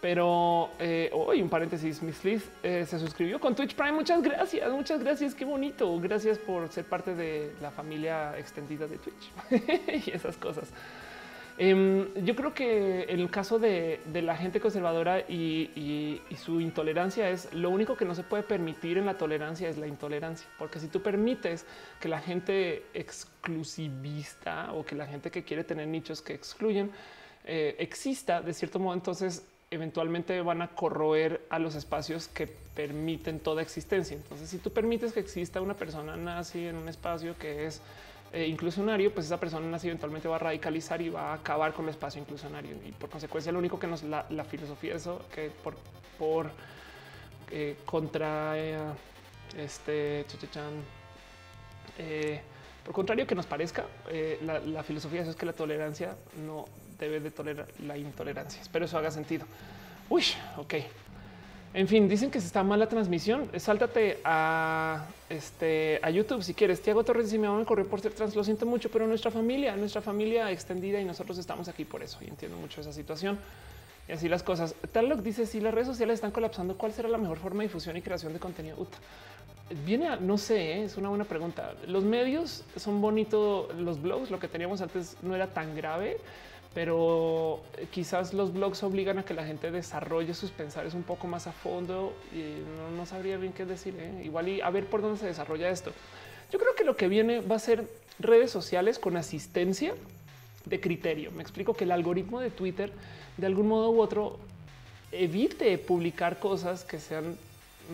Pero 0.00 0.70
eh, 0.78 1.10
hoy 1.12 1.42
un 1.42 1.48
paréntesis, 1.48 2.02
Miss 2.02 2.24
Liz 2.24 2.48
eh, 2.62 2.86
se 2.86 2.98
suscribió 2.98 3.40
con 3.40 3.56
Twitch 3.56 3.74
Prime. 3.74 3.92
Muchas 3.92 4.22
gracias, 4.22 4.70
muchas 4.70 5.02
gracias. 5.02 5.34
Qué 5.34 5.44
bonito. 5.44 5.98
Gracias 6.00 6.38
por 6.38 6.68
ser 6.68 6.84
parte 6.84 7.14
de 7.14 7.52
la 7.60 7.72
familia 7.72 8.38
extendida 8.38 8.86
de 8.86 8.98
Twitch 8.98 10.06
y 10.06 10.10
esas 10.10 10.36
cosas. 10.36 10.72
Em, 11.60 12.14
yo 12.24 12.36
creo 12.36 12.54
que 12.54 13.02
el 13.02 13.28
caso 13.30 13.58
de, 13.58 13.98
la 14.14 14.36
gente 14.36 14.60
conservadora 14.60 15.18
y, 15.28 16.22
su 16.36 16.60
intolerancia 16.60 17.28
es 17.30 17.52
lo 17.52 17.70
único 17.70 17.96
que 17.96 18.04
no 18.04 18.14
se 18.14 18.22
puede 18.22 18.44
permitir 18.44 18.96
en 18.96 19.04
la 19.04 19.18
tolerancia 19.18 19.68
es 19.68 19.76
la 19.76 19.88
intolerancia, 19.88 20.48
porque 20.56 20.78
si 20.78 20.86
tú 20.86 21.02
permites 21.02 21.66
que 21.98 22.08
la 22.08 22.20
gente 22.20 22.84
exclusivista 22.94 24.72
o 24.72 24.84
que 24.84 24.94
la 24.94 25.06
gente 25.06 25.32
que 25.32 25.42
quiere 25.42 25.64
tener 25.64 25.88
nichos 25.88 26.22
que 26.22 26.32
excluyen 26.32 26.92
eh, 27.44 27.74
exista 27.80 28.40
de 28.40 28.54
cierto 28.54 28.78
modo, 28.78 28.94
entonces 28.94 29.44
eventualmente 29.70 30.40
van 30.42 30.62
a 30.62 30.68
corroer 30.68 31.46
a 31.50 31.58
los 31.58 31.74
espacios 31.74 32.28
que 32.28 32.46
permiten 32.46 33.40
toda 33.40 33.62
existencia. 33.62 34.16
Entonces, 34.16 34.48
si 34.48 34.58
tú 34.58 34.72
permites 34.72 35.12
que 35.12 35.20
exista 35.20 35.60
una 35.60 35.74
persona 35.74 36.16
nazi 36.16 36.66
en 36.66 36.76
un 36.76 36.88
espacio 36.88 37.36
que 37.36 37.66
es 37.66 37.82
eh, 38.32 38.46
inclusionario, 38.46 39.12
pues 39.12 39.26
esa 39.26 39.38
persona 39.38 39.66
nazi 39.66 39.88
eventualmente 39.88 40.28
va 40.28 40.36
a 40.36 40.38
radicalizar 40.38 41.02
y 41.02 41.10
va 41.10 41.32
a 41.32 41.34
acabar 41.34 41.72
con 41.72 41.84
el 41.84 41.90
espacio 41.90 42.20
inclusionario. 42.20 42.76
Y 42.86 42.92
por 42.92 43.10
consecuencia, 43.10 43.52
lo 43.52 43.58
único 43.58 43.78
que 43.78 43.86
nos 43.86 44.02
la, 44.02 44.26
la 44.30 44.44
filosofía 44.44 44.94
eso 44.94 45.22
que 45.34 45.50
por, 45.50 45.76
por 46.18 46.50
eh, 47.50 47.76
contra 47.86 48.58
eh, 48.58 48.78
este 49.56 50.26
eh, 51.98 52.40
por 52.84 52.94
contrario 52.94 53.26
que 53.26 53.34
nos 53.34 53.46
parezca, 53.46 53.86
la, 54.42 54.60
la 54.60 54.82
filosofía 54.82 55.22
eso 55.22 55.30
es 55.30 55.36
que 55.36 55.46
la 55.46 55.52
tolerancia 55.52 56.14
no 56.36 56.66
debe 56.98 57.20
de 57.20 57.30
tolerar 57.30 57.66
la 57.86 57.96
intolerancia. 57.96 58.60
Espero 58.60 58.84
eso 58.84 58.98
haga 58.98 59.10
sentido. 59.10 59.46
Uy, 60.08 60.24
ok. 60.56 60.74
En 61.74 61.86
fin, 61.86 62.08
dicen 62.08 62.30
que 62.30 62.40
se 62.40 62.46
está 62.46 62.62
mal 62.62 62.78
la 62.78 62.88
transmisión. 62.88 63.50
Sáltate 63.56 64.20
a 64.24 65.06
este 65.28 66.00
a 66.02 66.10
YouTube 66.10 66.42
si 66.42 66.54
quieres. 66.54 66.80
Tiago 66.80 67.04
Torres 67.04 67.32
y 67.32 67.38
mi 67.38 67.46
mamá 67.46 67.58
me 67.58 67.64
corrió 67.64 67.86
por 67.86 68.00
ser 68.00 68.12
trans. 68.12 68.34
Lo 68.34 68.42
siento 68.42 68.64
mucho, 68.64 68.90
pero 68.90 69.06
nuestra 69.06 69.30
familia, 69.30 69.76
nuestra 69.76 70.00
familia 70.00 70.50
extendida 70.50 71.00
y 71.00 71.04
nosotros 71.04 71.36
estamos 71.38 71.68
aquí 71.68 71.84
por 71.84 72.02
eso. 72.02 72.18
Y 72.22 72.28
entiendo 72.28 72.56
mucho 72.56 72.80
esa 72.80 72.92
situación. 72.92 73.38
Y 74.08 74.12
así 74.12 74.28
las 74.28 74.42
cosas. 74.42 74.74
Tal 74.92 75.08
lo 75.08 75.16
dice 75.16 75.44
si 75.44 75.60
las 75.60 75.74
redes 75.74 75.88
sociales 75.88 76.14
están 76.14 76.30
colapsando, 76.30 76.78
¿cuál 76.78 76.92
será 76.92 77.08
la 77.08 77.18
mejor 77.18 77.36
forma 77.38 77.62
de 77.62 77.68
difusión 77.68 77.96
y 77.96 78.02
creación 78.02 78.32
de 78.32 78.38
contenido? 78.38 78.76
viene 79.84 80.08
a, 80.08 80.16
no 80.16 80.38
sé, 80.38 80.72
¿eh? 80.72 80.84
es 80.84 80.96
una 80.96 81.10
buena 81.10 81.24
pregunta. 81.24 81.74
Los 81.86 82.04
medios 82.04 82.64
son 82.76 83.02
bonitos, 83.02 83.74
los 83.76 84.00
blogs, 84.00 84.30
lo 84.30 84.38
que 84.38 84.48
teníamos 84.48 84.80
antes 84.80 85.18
no 85.22 85.34
era 85.34 85.48
tan 85.48 85.76
grave 85.76 86.16
pero 86.74 87.60
eh, 87.76 87.86
quizás 87.90 88.34
los 88.34 88.52
blogs 88.52 88.82
obligan 88.82 89.18
a 89.18 89.24
que 89.24 89.34
la 89.34 89.44
gente 89.44 89.70
desarrolle 89.70 90.34
sus 90.34 90.50
pensares 90.50 90.94
un 90.94 91.02
poco 91.02 91.26
más 91.26 91.46
a 91.46 91.52
fondo 91.52 92.12
y 92.32 92.62
no, 92.96 93.06
sabría 93.06 93.36
bien 93.36 93.52
qué 93.52 93.64
decir. 93.64 93.94
¿eh? 93.98 94.22
Igual 94.24 94.48
y 94.48 94.60
a 94.60 94.70
ver 94.70 94.86
por 94.86 95.02
dónde 95.02 95.18
se 95.18 95.26
desarrolla 95.26 95.70
esto. 95.70 95.92
Yo 96.52 96.58
creo 96.58 96.74
que 96.74 96.84
lo 96.84 96.96
que 96.96 97.08
viene 97.08 97.40
va 97.40 97.56
a 97.56 97.60
ser 97.60 97.88
redes 98.18 98.50
sociales 98.50 98.98
con 98.98 99.16
asistencia 99.16 99.94
de 100.64 100.80
criterio. 100.80 101.30
Me 101.32 101.42
explico 101.42 101.74
que 101.74 101.84
el 101.84 101.92
algoritmo 101.92 102.40
de 102.40 102.50
Twitter 102.50 102.92
de 103.36 103.46
algún 103.46 103.68
modo 103.68 103.90
u 103.90 104.00
otro 104.00 104.38
evite 105.12 105.78
publicar 105.78 106.38
cosas 106.38 106.84
que 106.84 106.98
sean 106.98 107.36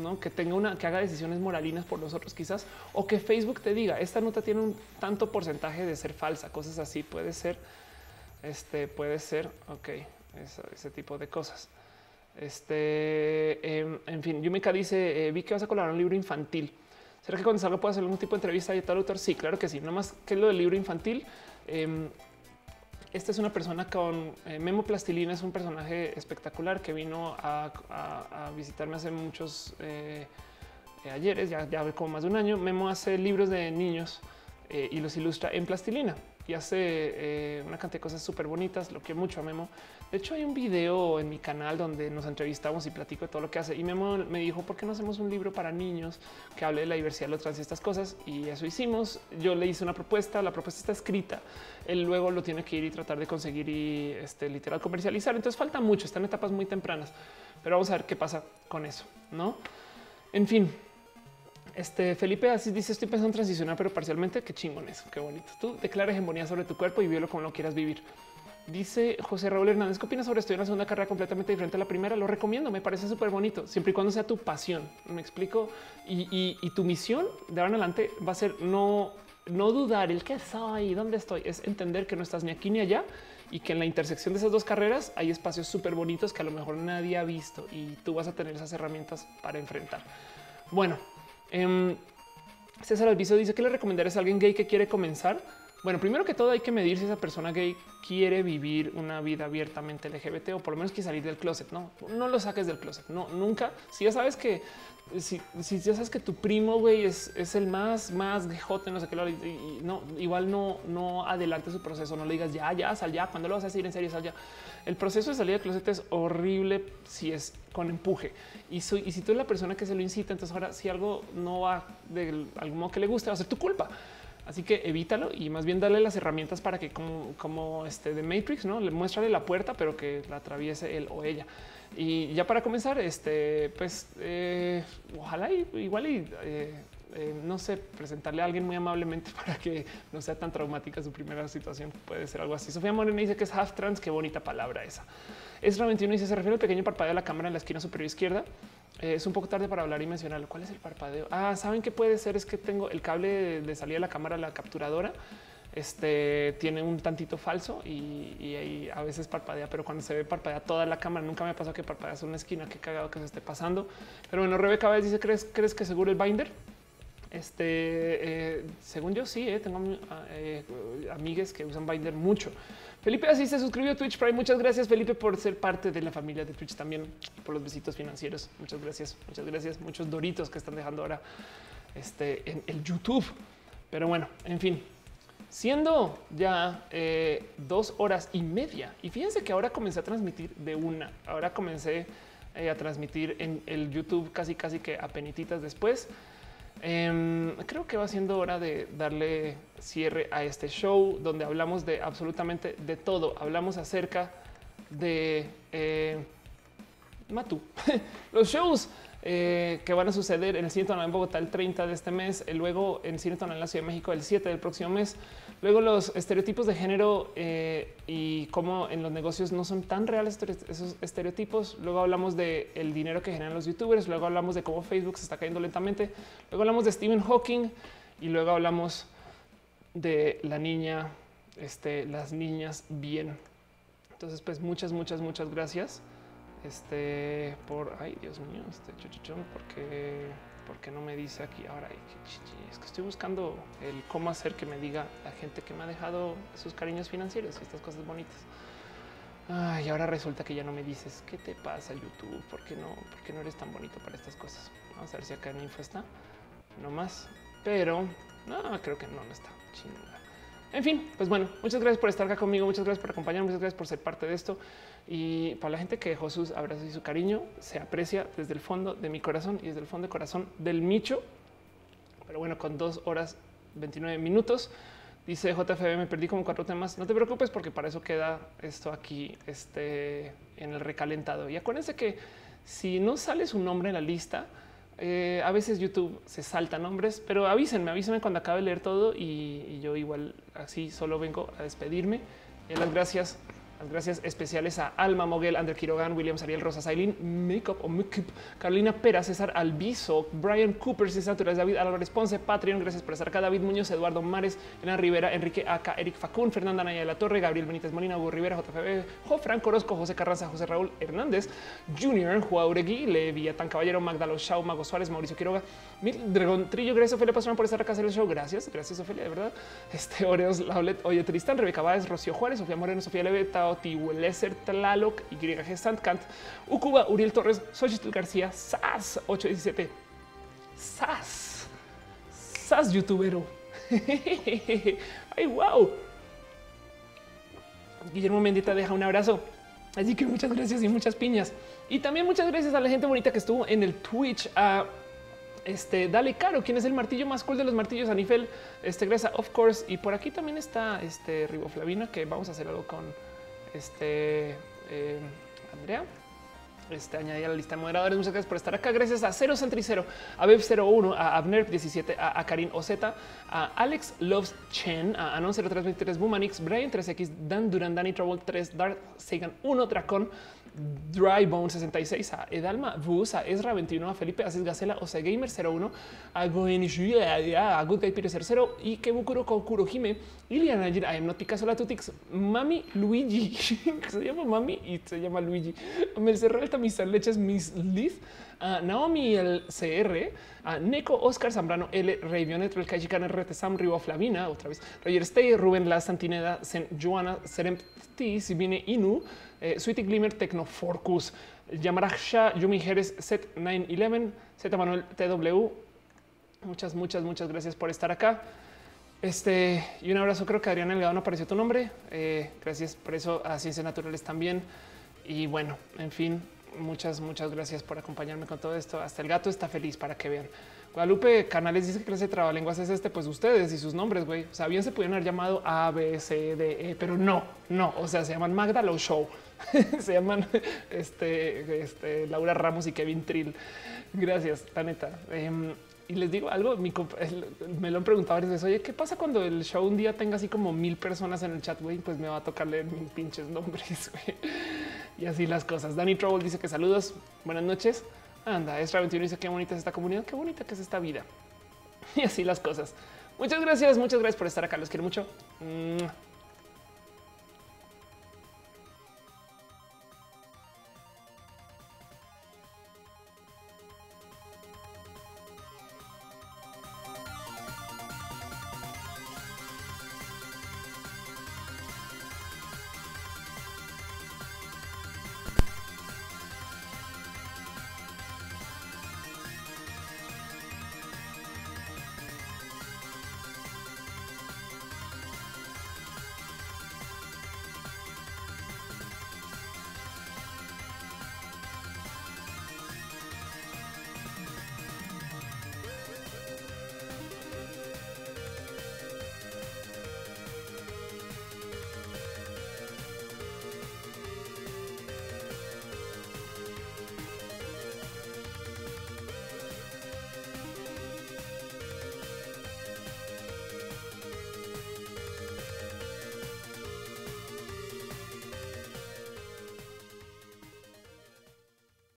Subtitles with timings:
[0.02, 0.18] ¿no?
[0.18, 4.00] que tenga una que haga decisiones moralinas por nosotros quizás o que Facebook te diga
[4.00, 7.56] esta nota tiene un tanto porcentaje de ser falsa, cosas así puede ser.
[8.44, 9.88] Este puede ser, ok,
[10.72, 11.68] ese, tipo de cosas.
[12.36, 16.70] Este, em, en fin, Yumika dice, eh, vi que vas a colaborar un libro infantil.
[17.22, 19.18] ¿Será que cuando salga puedo hacer algún tipo de entrevista y tal autor?
[19.18, 19.80] Sí, claro que sí.
[19.80, 21.24] No más que lo del libro infantil.
[21.66, 22.10] Em,
[23.14, 27.72] esta es una persona con eh, Memo Plastilina, es un personaje espectacular que vino a,
[28.54, 30.26] visitarme hace muchos eh,
[31.10, 32.58] ayeres, ya, ya como más de un año.
[32.58, 34.20] Memo hace libros de niños
[34.68, 36.16] y los ilustra en plastilina
[36.46, 39.68] y hace eh, una cantidad de cosas súper bonitas, lo que mucho a Memo.
[40.10, 43.42] De hecho, hay un video en mi canal donde nos entrevistamos y platico de todo
[43.42, 43.74] lo que hace.
[43.74, 46.20] Y Memo me dijo, ¿por qué no hacemos un libro para niños
[46.54, 48.16] que hable de la diversidad, lo trans y estas cosas?
[48.26, 49.18] Y eso hicimos.
[49.40, 51.40] Yo le hice una propuesta, la propuesta está escrita.
[51.86, 55.34] Él luego lo tiene que ir y tratar de conseguir y este, literal comercializar.
[55.34, 57.12] Entonces falta mucho, están etapas muy tempranas,
[57.62, 59.56] pero vamos a ver qué pasa con eso, ¿no?
[60.32, 60.70] En fin,
[61.76, 64.42] este Felipe así dice: Estoy pensando en transicionar, pero parcialmente.
[64.42, 65.52] Qué chingón eso, qué bonito.
[65.60, 68.02] Tú declara hegemonía sobre tu cuerpo y vívelo como lo quieras vivir.
[68.66, 70.54] Dice José Raúl Hernández, ¿qué opinas sobre esto?
[70.54, 72.16] Una segunda carrera completamente diferente a la primera.
[72.16, 74.88] Lo recomiendo, me parece súper bonito, siempre y cuando sea tu pasión.
[75.04, 75.68] Me explico.
[76.08, 79.12] Y, tu misión de ahora en adelante va a ser no,
[79.46, 82.80] no dudar el qué soy, dónde estoy, es entender que no estás ni aquí ni
[82.80, 83.04] allá
[83.50, 86.44] y que en la intersección de esas dos carreras hay espacios súper bonitos que a
[86.44, 90.02] lo mejor nadie ha visto y tú vas a tener esas herramientas para enfrentar.
[90.70, 90.98] Bueno,
[91.50, 91.96] Em,
[92.82, 95.40] César Alviso dice que le recomendarías a alguien gay que quiere comenzar.
[95.84, 97.76] Bueno, primero que todo hay que medir si esa persona gay
[98.08, 101.70] quiere vivir una vida abiertamente LGBT o por lo menos que salir del closet.
[101.72, 103.06] No, no lo saques del closet.
[103.08, 103.70] No, nunca.
[103.92, 104.62] Si ya sabes que
[105.18, 109.08] si, ya sabes que tu primo güey es, es, el más, más gejote, no sé
[109.08, 112.16] qué, y, no, igual no, no adelante su proceso.
[112.16, 113.26] No le digas ya, ya, sal ya.
[113.26, 114.34] Cuando lo vas a decir en serio, sal ya.
[114.86, 118.32] El proceso de salir del closet es horrible si es con empuje.
[118.70, 120.88] Y, soy, y si tú eres la persona que se lo incita, entonces ahora si
[120.88, 123.90] algo no va de algún modo que le guste, va a ser tu culpa.
[124.46, 128.22] Así que evítalo y más bien darle las herramientas para que como, como este de
[128.22, 131.46] Matrix, no le muéstrale la puerta, pero que la atraviese él o ella.
[131.96, 134.84] Y ya para comenzar, este, pues eh,
[135.16, 136.74] ojalá igual y eh,
[137.16, 141.12] eh, no sé, presentarle a alguien muy amablemente para que no sea tan traumática su
[141.12, 141.92] primera situación.
[142.04, 142.72] Puede ser algo así.
[142.72, 144.00] Sofía Morena dice que es half trans.
[144.00, 145.04] Qué bonita palabra esa.
[145.62, 148.06] Es 21 dice se refiere al pequeño parpadeo de la cámara en la esquina superior
[148.06, 148.44] izquierda.
[149.00, 150.48] Eh, es un poco tarde para hablar y mencionarlo.
[150.48, 151.26] ¿Cuál es el parpadeo?
[151.30, 152.36] Ah, saben qué puede ser?
[152.36, 155.12] Es que tengo el cable de salida de la cámara, la capturadora.
[155.74, 160.60] Este tiene un tantito falso y, ahí a veces parpadea, pero cuando se ve parpadea
[160.60, 162.66] toda la cámara, nunca me ha pasado que parpadeas una esquina.
[162.66, 163.88] Qué cagado que se esté pasando.
[164.30, 166.52] Pero bueno, Rebeca vez dice: ¿Crees, ¿Crees que seguro el binder?
[167.34, 169.80] Este, eh, según yo, sí, eh, tengo
[170.30, 170.62] eh,
[171.10, 172.52] amigues que usan Binder mucho.
[173.02, 174.34] Felipe así se suscribió a Twitch Prime.
[174.34, 177.12] Muchas gracias, Felipe, por ser parte de la familia de Twitch también,
[177.44, 178.48] por los besitos financieros.
[178.60, 179.80] Muchas gracias, muchas gracias.
[179.80, 181.20] Muchos doritos que están dejando ahora
[181.96, 183.24] este, en el YouTube.
[183.90, 184.80] Pero bueno, en fin,
[185.48, 186.86] siendo ya
[187.58, 188.94] dos horas y media.
[189.02, 191.10] Y fíjense que ahora comencé a transmitir de una.
[191.26, 192.06] Ahora comencé
[192.54, 196.08] a transmitir en el YouTube casi, casi que a penititas después.
[196.86, 202.02] Em, creo que va siendo hora de darle cierre a este show donde hablamos de
[202.02, 203.34] absolutamente de todo.
[203.40, 204.30] Hablamos acerca
[204.90, 206.22] de eh,
[207.30, 207.58] Matu,
[208.32, 208.90] los shows
[209.22, 212.44] eh, que van a suceder en el Cine en Bogotá el 30 de este mes,
[212.52, 215.16] luego en Cine en la Ciudad de México el 7 del próximo mes,
[215.64, 220.38] Luego los estereotipos de género eh, y cómo en los negocios no son tan reales
[220.68, 221.78] esos estereotipos.
[221.80, 224.06] Luego hablamos de el dinero que generan los youtubers.
[224.06, 226.12] Luego hablamos de cómo Facebook se está cayendo lentamente.
[226.50, 227.70] Luego hablamos de Stephen Hawking
[228.20, 229.06] y luego hablamos
[229.94, 231.08] de la niña,
[231.56, 233.34] este, las niñas bien.
[234.12, 236.02] Entonces, pues muchas, muchas, muchas gracias.
[236.62, 240.26] Este por ay, Dios mío, este chuchuchón, porque
[240.66, 241.88] ¿Por qué no me dice aquí ahora?
[242.70, 245.86] Es que estoy buscando el cómo hacer que me diga la gente que me ha
[245.86, 248.36] dejado sus cariños financieros y estas cosas bonitas.
[249.48, 252.42] y ahora resulta que ya no me dices qué te pasa, YouTube.
[252.50, 252.88] ¿Por qué no?
[252.94, 254.70] ¿Por no eres tan bonito para estas cosas?
[254.96, 256.04] Vamos a ver si acá en info está.
[256.82, 257.28] No más,
[257.62, 258.08] pero
[258.46, 259.50] no creo que no, no está.
[259.74, 260.23] Chinga.
[260.74, 262.66] En fin, pues bueno, muchas gracias por estar acá conmigo.
[262.66, 263.46] Muchas gracias por acompañarme.
[263.46, 264.58] Muchas gracias por ser parte de esto.
[265.06, 268.58] Y para la gente que dejó sus abrazos y su cariño, se aprecia desde el
[268.58, 271.22] fondo de mi corazón y desde el fondo de corazón del Micho.
[272.26, 273.36] Pero bueno, con dos horas
[273.76, 274.68] 29 minutos.
[275.28, 276.98] Dice JFB, me perdí como cuatro temas.
[276.98, 281.48] No te preocupes porque para eso queda esto aquí este, en el recalentado.
[281.48, 282.18] Y acuérdense que
[282.64, 284.46] si no sale su nombre en la lista,
[284.98, 289.14] Eh, a veces YouTube se salta nombres, pero avísenme, avísenme cuando acabe de leer todo
[289.14, 292.20] y, y yo igual así solo vengo a despedirme.
[292.68, 293.38] Eh, las gracias
[293.90, 297.16] gracias especiales a Alma Moguel, André Quirogan, William Ariel Rosa, Sailin,
[297.48, 298.26] Makeup o Makeup,
[298.58, 303.40] Carolina Pera, César Alviso, Brian Cooper, César David Álvarez Ponce, Patreon, gracias por estar acá,
[303.40, 307.40] David Muñoz, Eduardo Mares, Ena Rivera, Enrique Aca, Eric Facún, Fernanda Naya de la Torre,
[307.40, 311.48] Gabriel Benítez Molina, Hugo Rivera, JFB, Jo Franco Orozco, José Carranza, José Raúl Hernández,
[312.00, 315.62] Junior, Juauregui, Leviatán Caballero, Magdalo Shaw, Mago Suárez, Mauricio Quiroga,
[316.02, 318.26] Mil Dragón Trillo, gracias Ofelia Pastrana por estar acá hacer el show.
[318.26, 319.52] Gracias, gracias Ofelia, de verdad.
[319.92, 324.54] Este Oreos, Laulet, Oye Tristán, Rebeca Báez, Rocío Juárez, Sofía Moreno, Sofía Leveta, Oti Leser,
[324.54, 326.20] Tlaloc, YG Sandkant,
[326.68, 329.90] Ucuba, Uriel Torres, Xochitl García, SAS 817,
[330.76, 331.66] SAS,
[332.30, 333.44] SAS youtubero.
[335.36, 335.90] Ay, wow.
[338.12, 339.40] Guillermo Mendita deja un abrazo.
[339.96, 341.52] Así que muchas gracias y muchas piñas.
[341.88, 344.48] Y también muchas gracias a la gente bonita que estuvo en el Twitch.
[344.56, 344.86] a
[345.64, 348.10] este, dale caro, ¿quién es el martillo más cool de los martillos?
[348.10, 348.48] Anifel,
[348.82, 349.84] este, Gresa, of course.
[349.88, 353.04] Y por aquí también está este Riboflavina, que vamos a hacer algo con
[353.74, 354.56] este
[354.90, 355.20] eh,
[355.72, 356.04] Andrea.
[356.90, 358.18] Este, añadí a la lista de moderadores.
[358.18, 358.92] Muchas gracias por estar acá.
[358.92, 360.04] Gracias a Cero Centricero,
[360.36, 363.14] a Bev01, a Abner 17, a, Karin Ozeta,
[363.48, 368.76] a Alex Loves Chen, a Anon 0323, Bumanix, Brian 3X, Dan Duran, Danny Trouble 3,
[368.76, 370.28] Darth Sagan 1, Dracon,
[370.76, 375.48] Drybone 66, a Edalma Bus, a Ezra 21, a Felipe Aces Gacela, o sea, Gamer
[375.48, 375.90] 01,
[376.34, 380.16] a Goenishi, a Good Guy Pires 0 y Kebukuro Kokuro Hime,
[380.48, 383.54] Iliana a Emnotica Sola Tutix, Mami Luigi,
[384.08, 385.74] se llama Mami y se llama Luigi,
[386.20, 388.18] me cerró el tamizar leches Miss Liz,
[388.58, 390.32] a Naomi el CR,
[390.64, 395.22] a Neko Oscar Zambrano L, Revionet, el Kajikan RT Sam Rivo Flavina, otra vez, Roger
[395.22, 396.60] Stay, Rubén La Santineda,
[397.00, 397.78] Joana Serem
[398.16, 399.22] si viene Inu,
[399.64, 401.32] eh, Sweetie Glimmer, Tecnoforcus,
[401.72, 405.70] Yamaraksha, Yumi Jerez, Set 911, Z Manuel TW.
[406.66, 408.42] Muchas, muchas, muchas gracias por estar acá.
[409.22, 410.44] Este y un abrazo.
[410.44, 411.90] Creo que Adrián Elgado no apareció tu nombre.
[412.10, 414.62] Eh, gracias por eso a Ciencias Naturales también.
[415.24, 416.42] Y bueno, en fin,
[416.78, 419.00] muchas, muchas gracias por acompañarme con todo esto.
[419.00, 420.46] Hasta el gato está feliz para que vean.
[420.92, 424.44] Guadalupe Canales dice que clase de trabalenguas es este, pues ustedes y sus nombres, güey.
[424.44, 427.94] O sea, bien se pudieron haber llamado A, B, C, D, E, pero no, no.
[427.98, 429.26] O sea, se llaman Magda Low Show.
[430.00, 430.46] se llaman
[430.90, 433.54] este, este, Laura Ramos y Kevin Trill.
[434.12, 435.18] Gracias, la neta.
[435.30, 435.74] Em,
[436.06, 439.64] y les digo algo, me lo han preguntado varias veces, oye, ¿qué pasa cuando el
[439.64, 441.78] show un día tenga así como mil personas en el chat?
[441.78, 444.36] Pues me va a tocar leer mis pinches nombres, güey.
[445.18, 445.96] Y así las cosas.
[445.96, 448.04] Danny Trouble dice que saludos, buenas noches.
[448.44, 451.24] Anda, Extra 21 dice qué bonita es esta comunidad, qué bonita que es esta vida.
[452.16, 452.94] Y así las cosas.
[453.38, 455.26] Muchas gracias, muchas gracias por estar acá, los quiero mucho.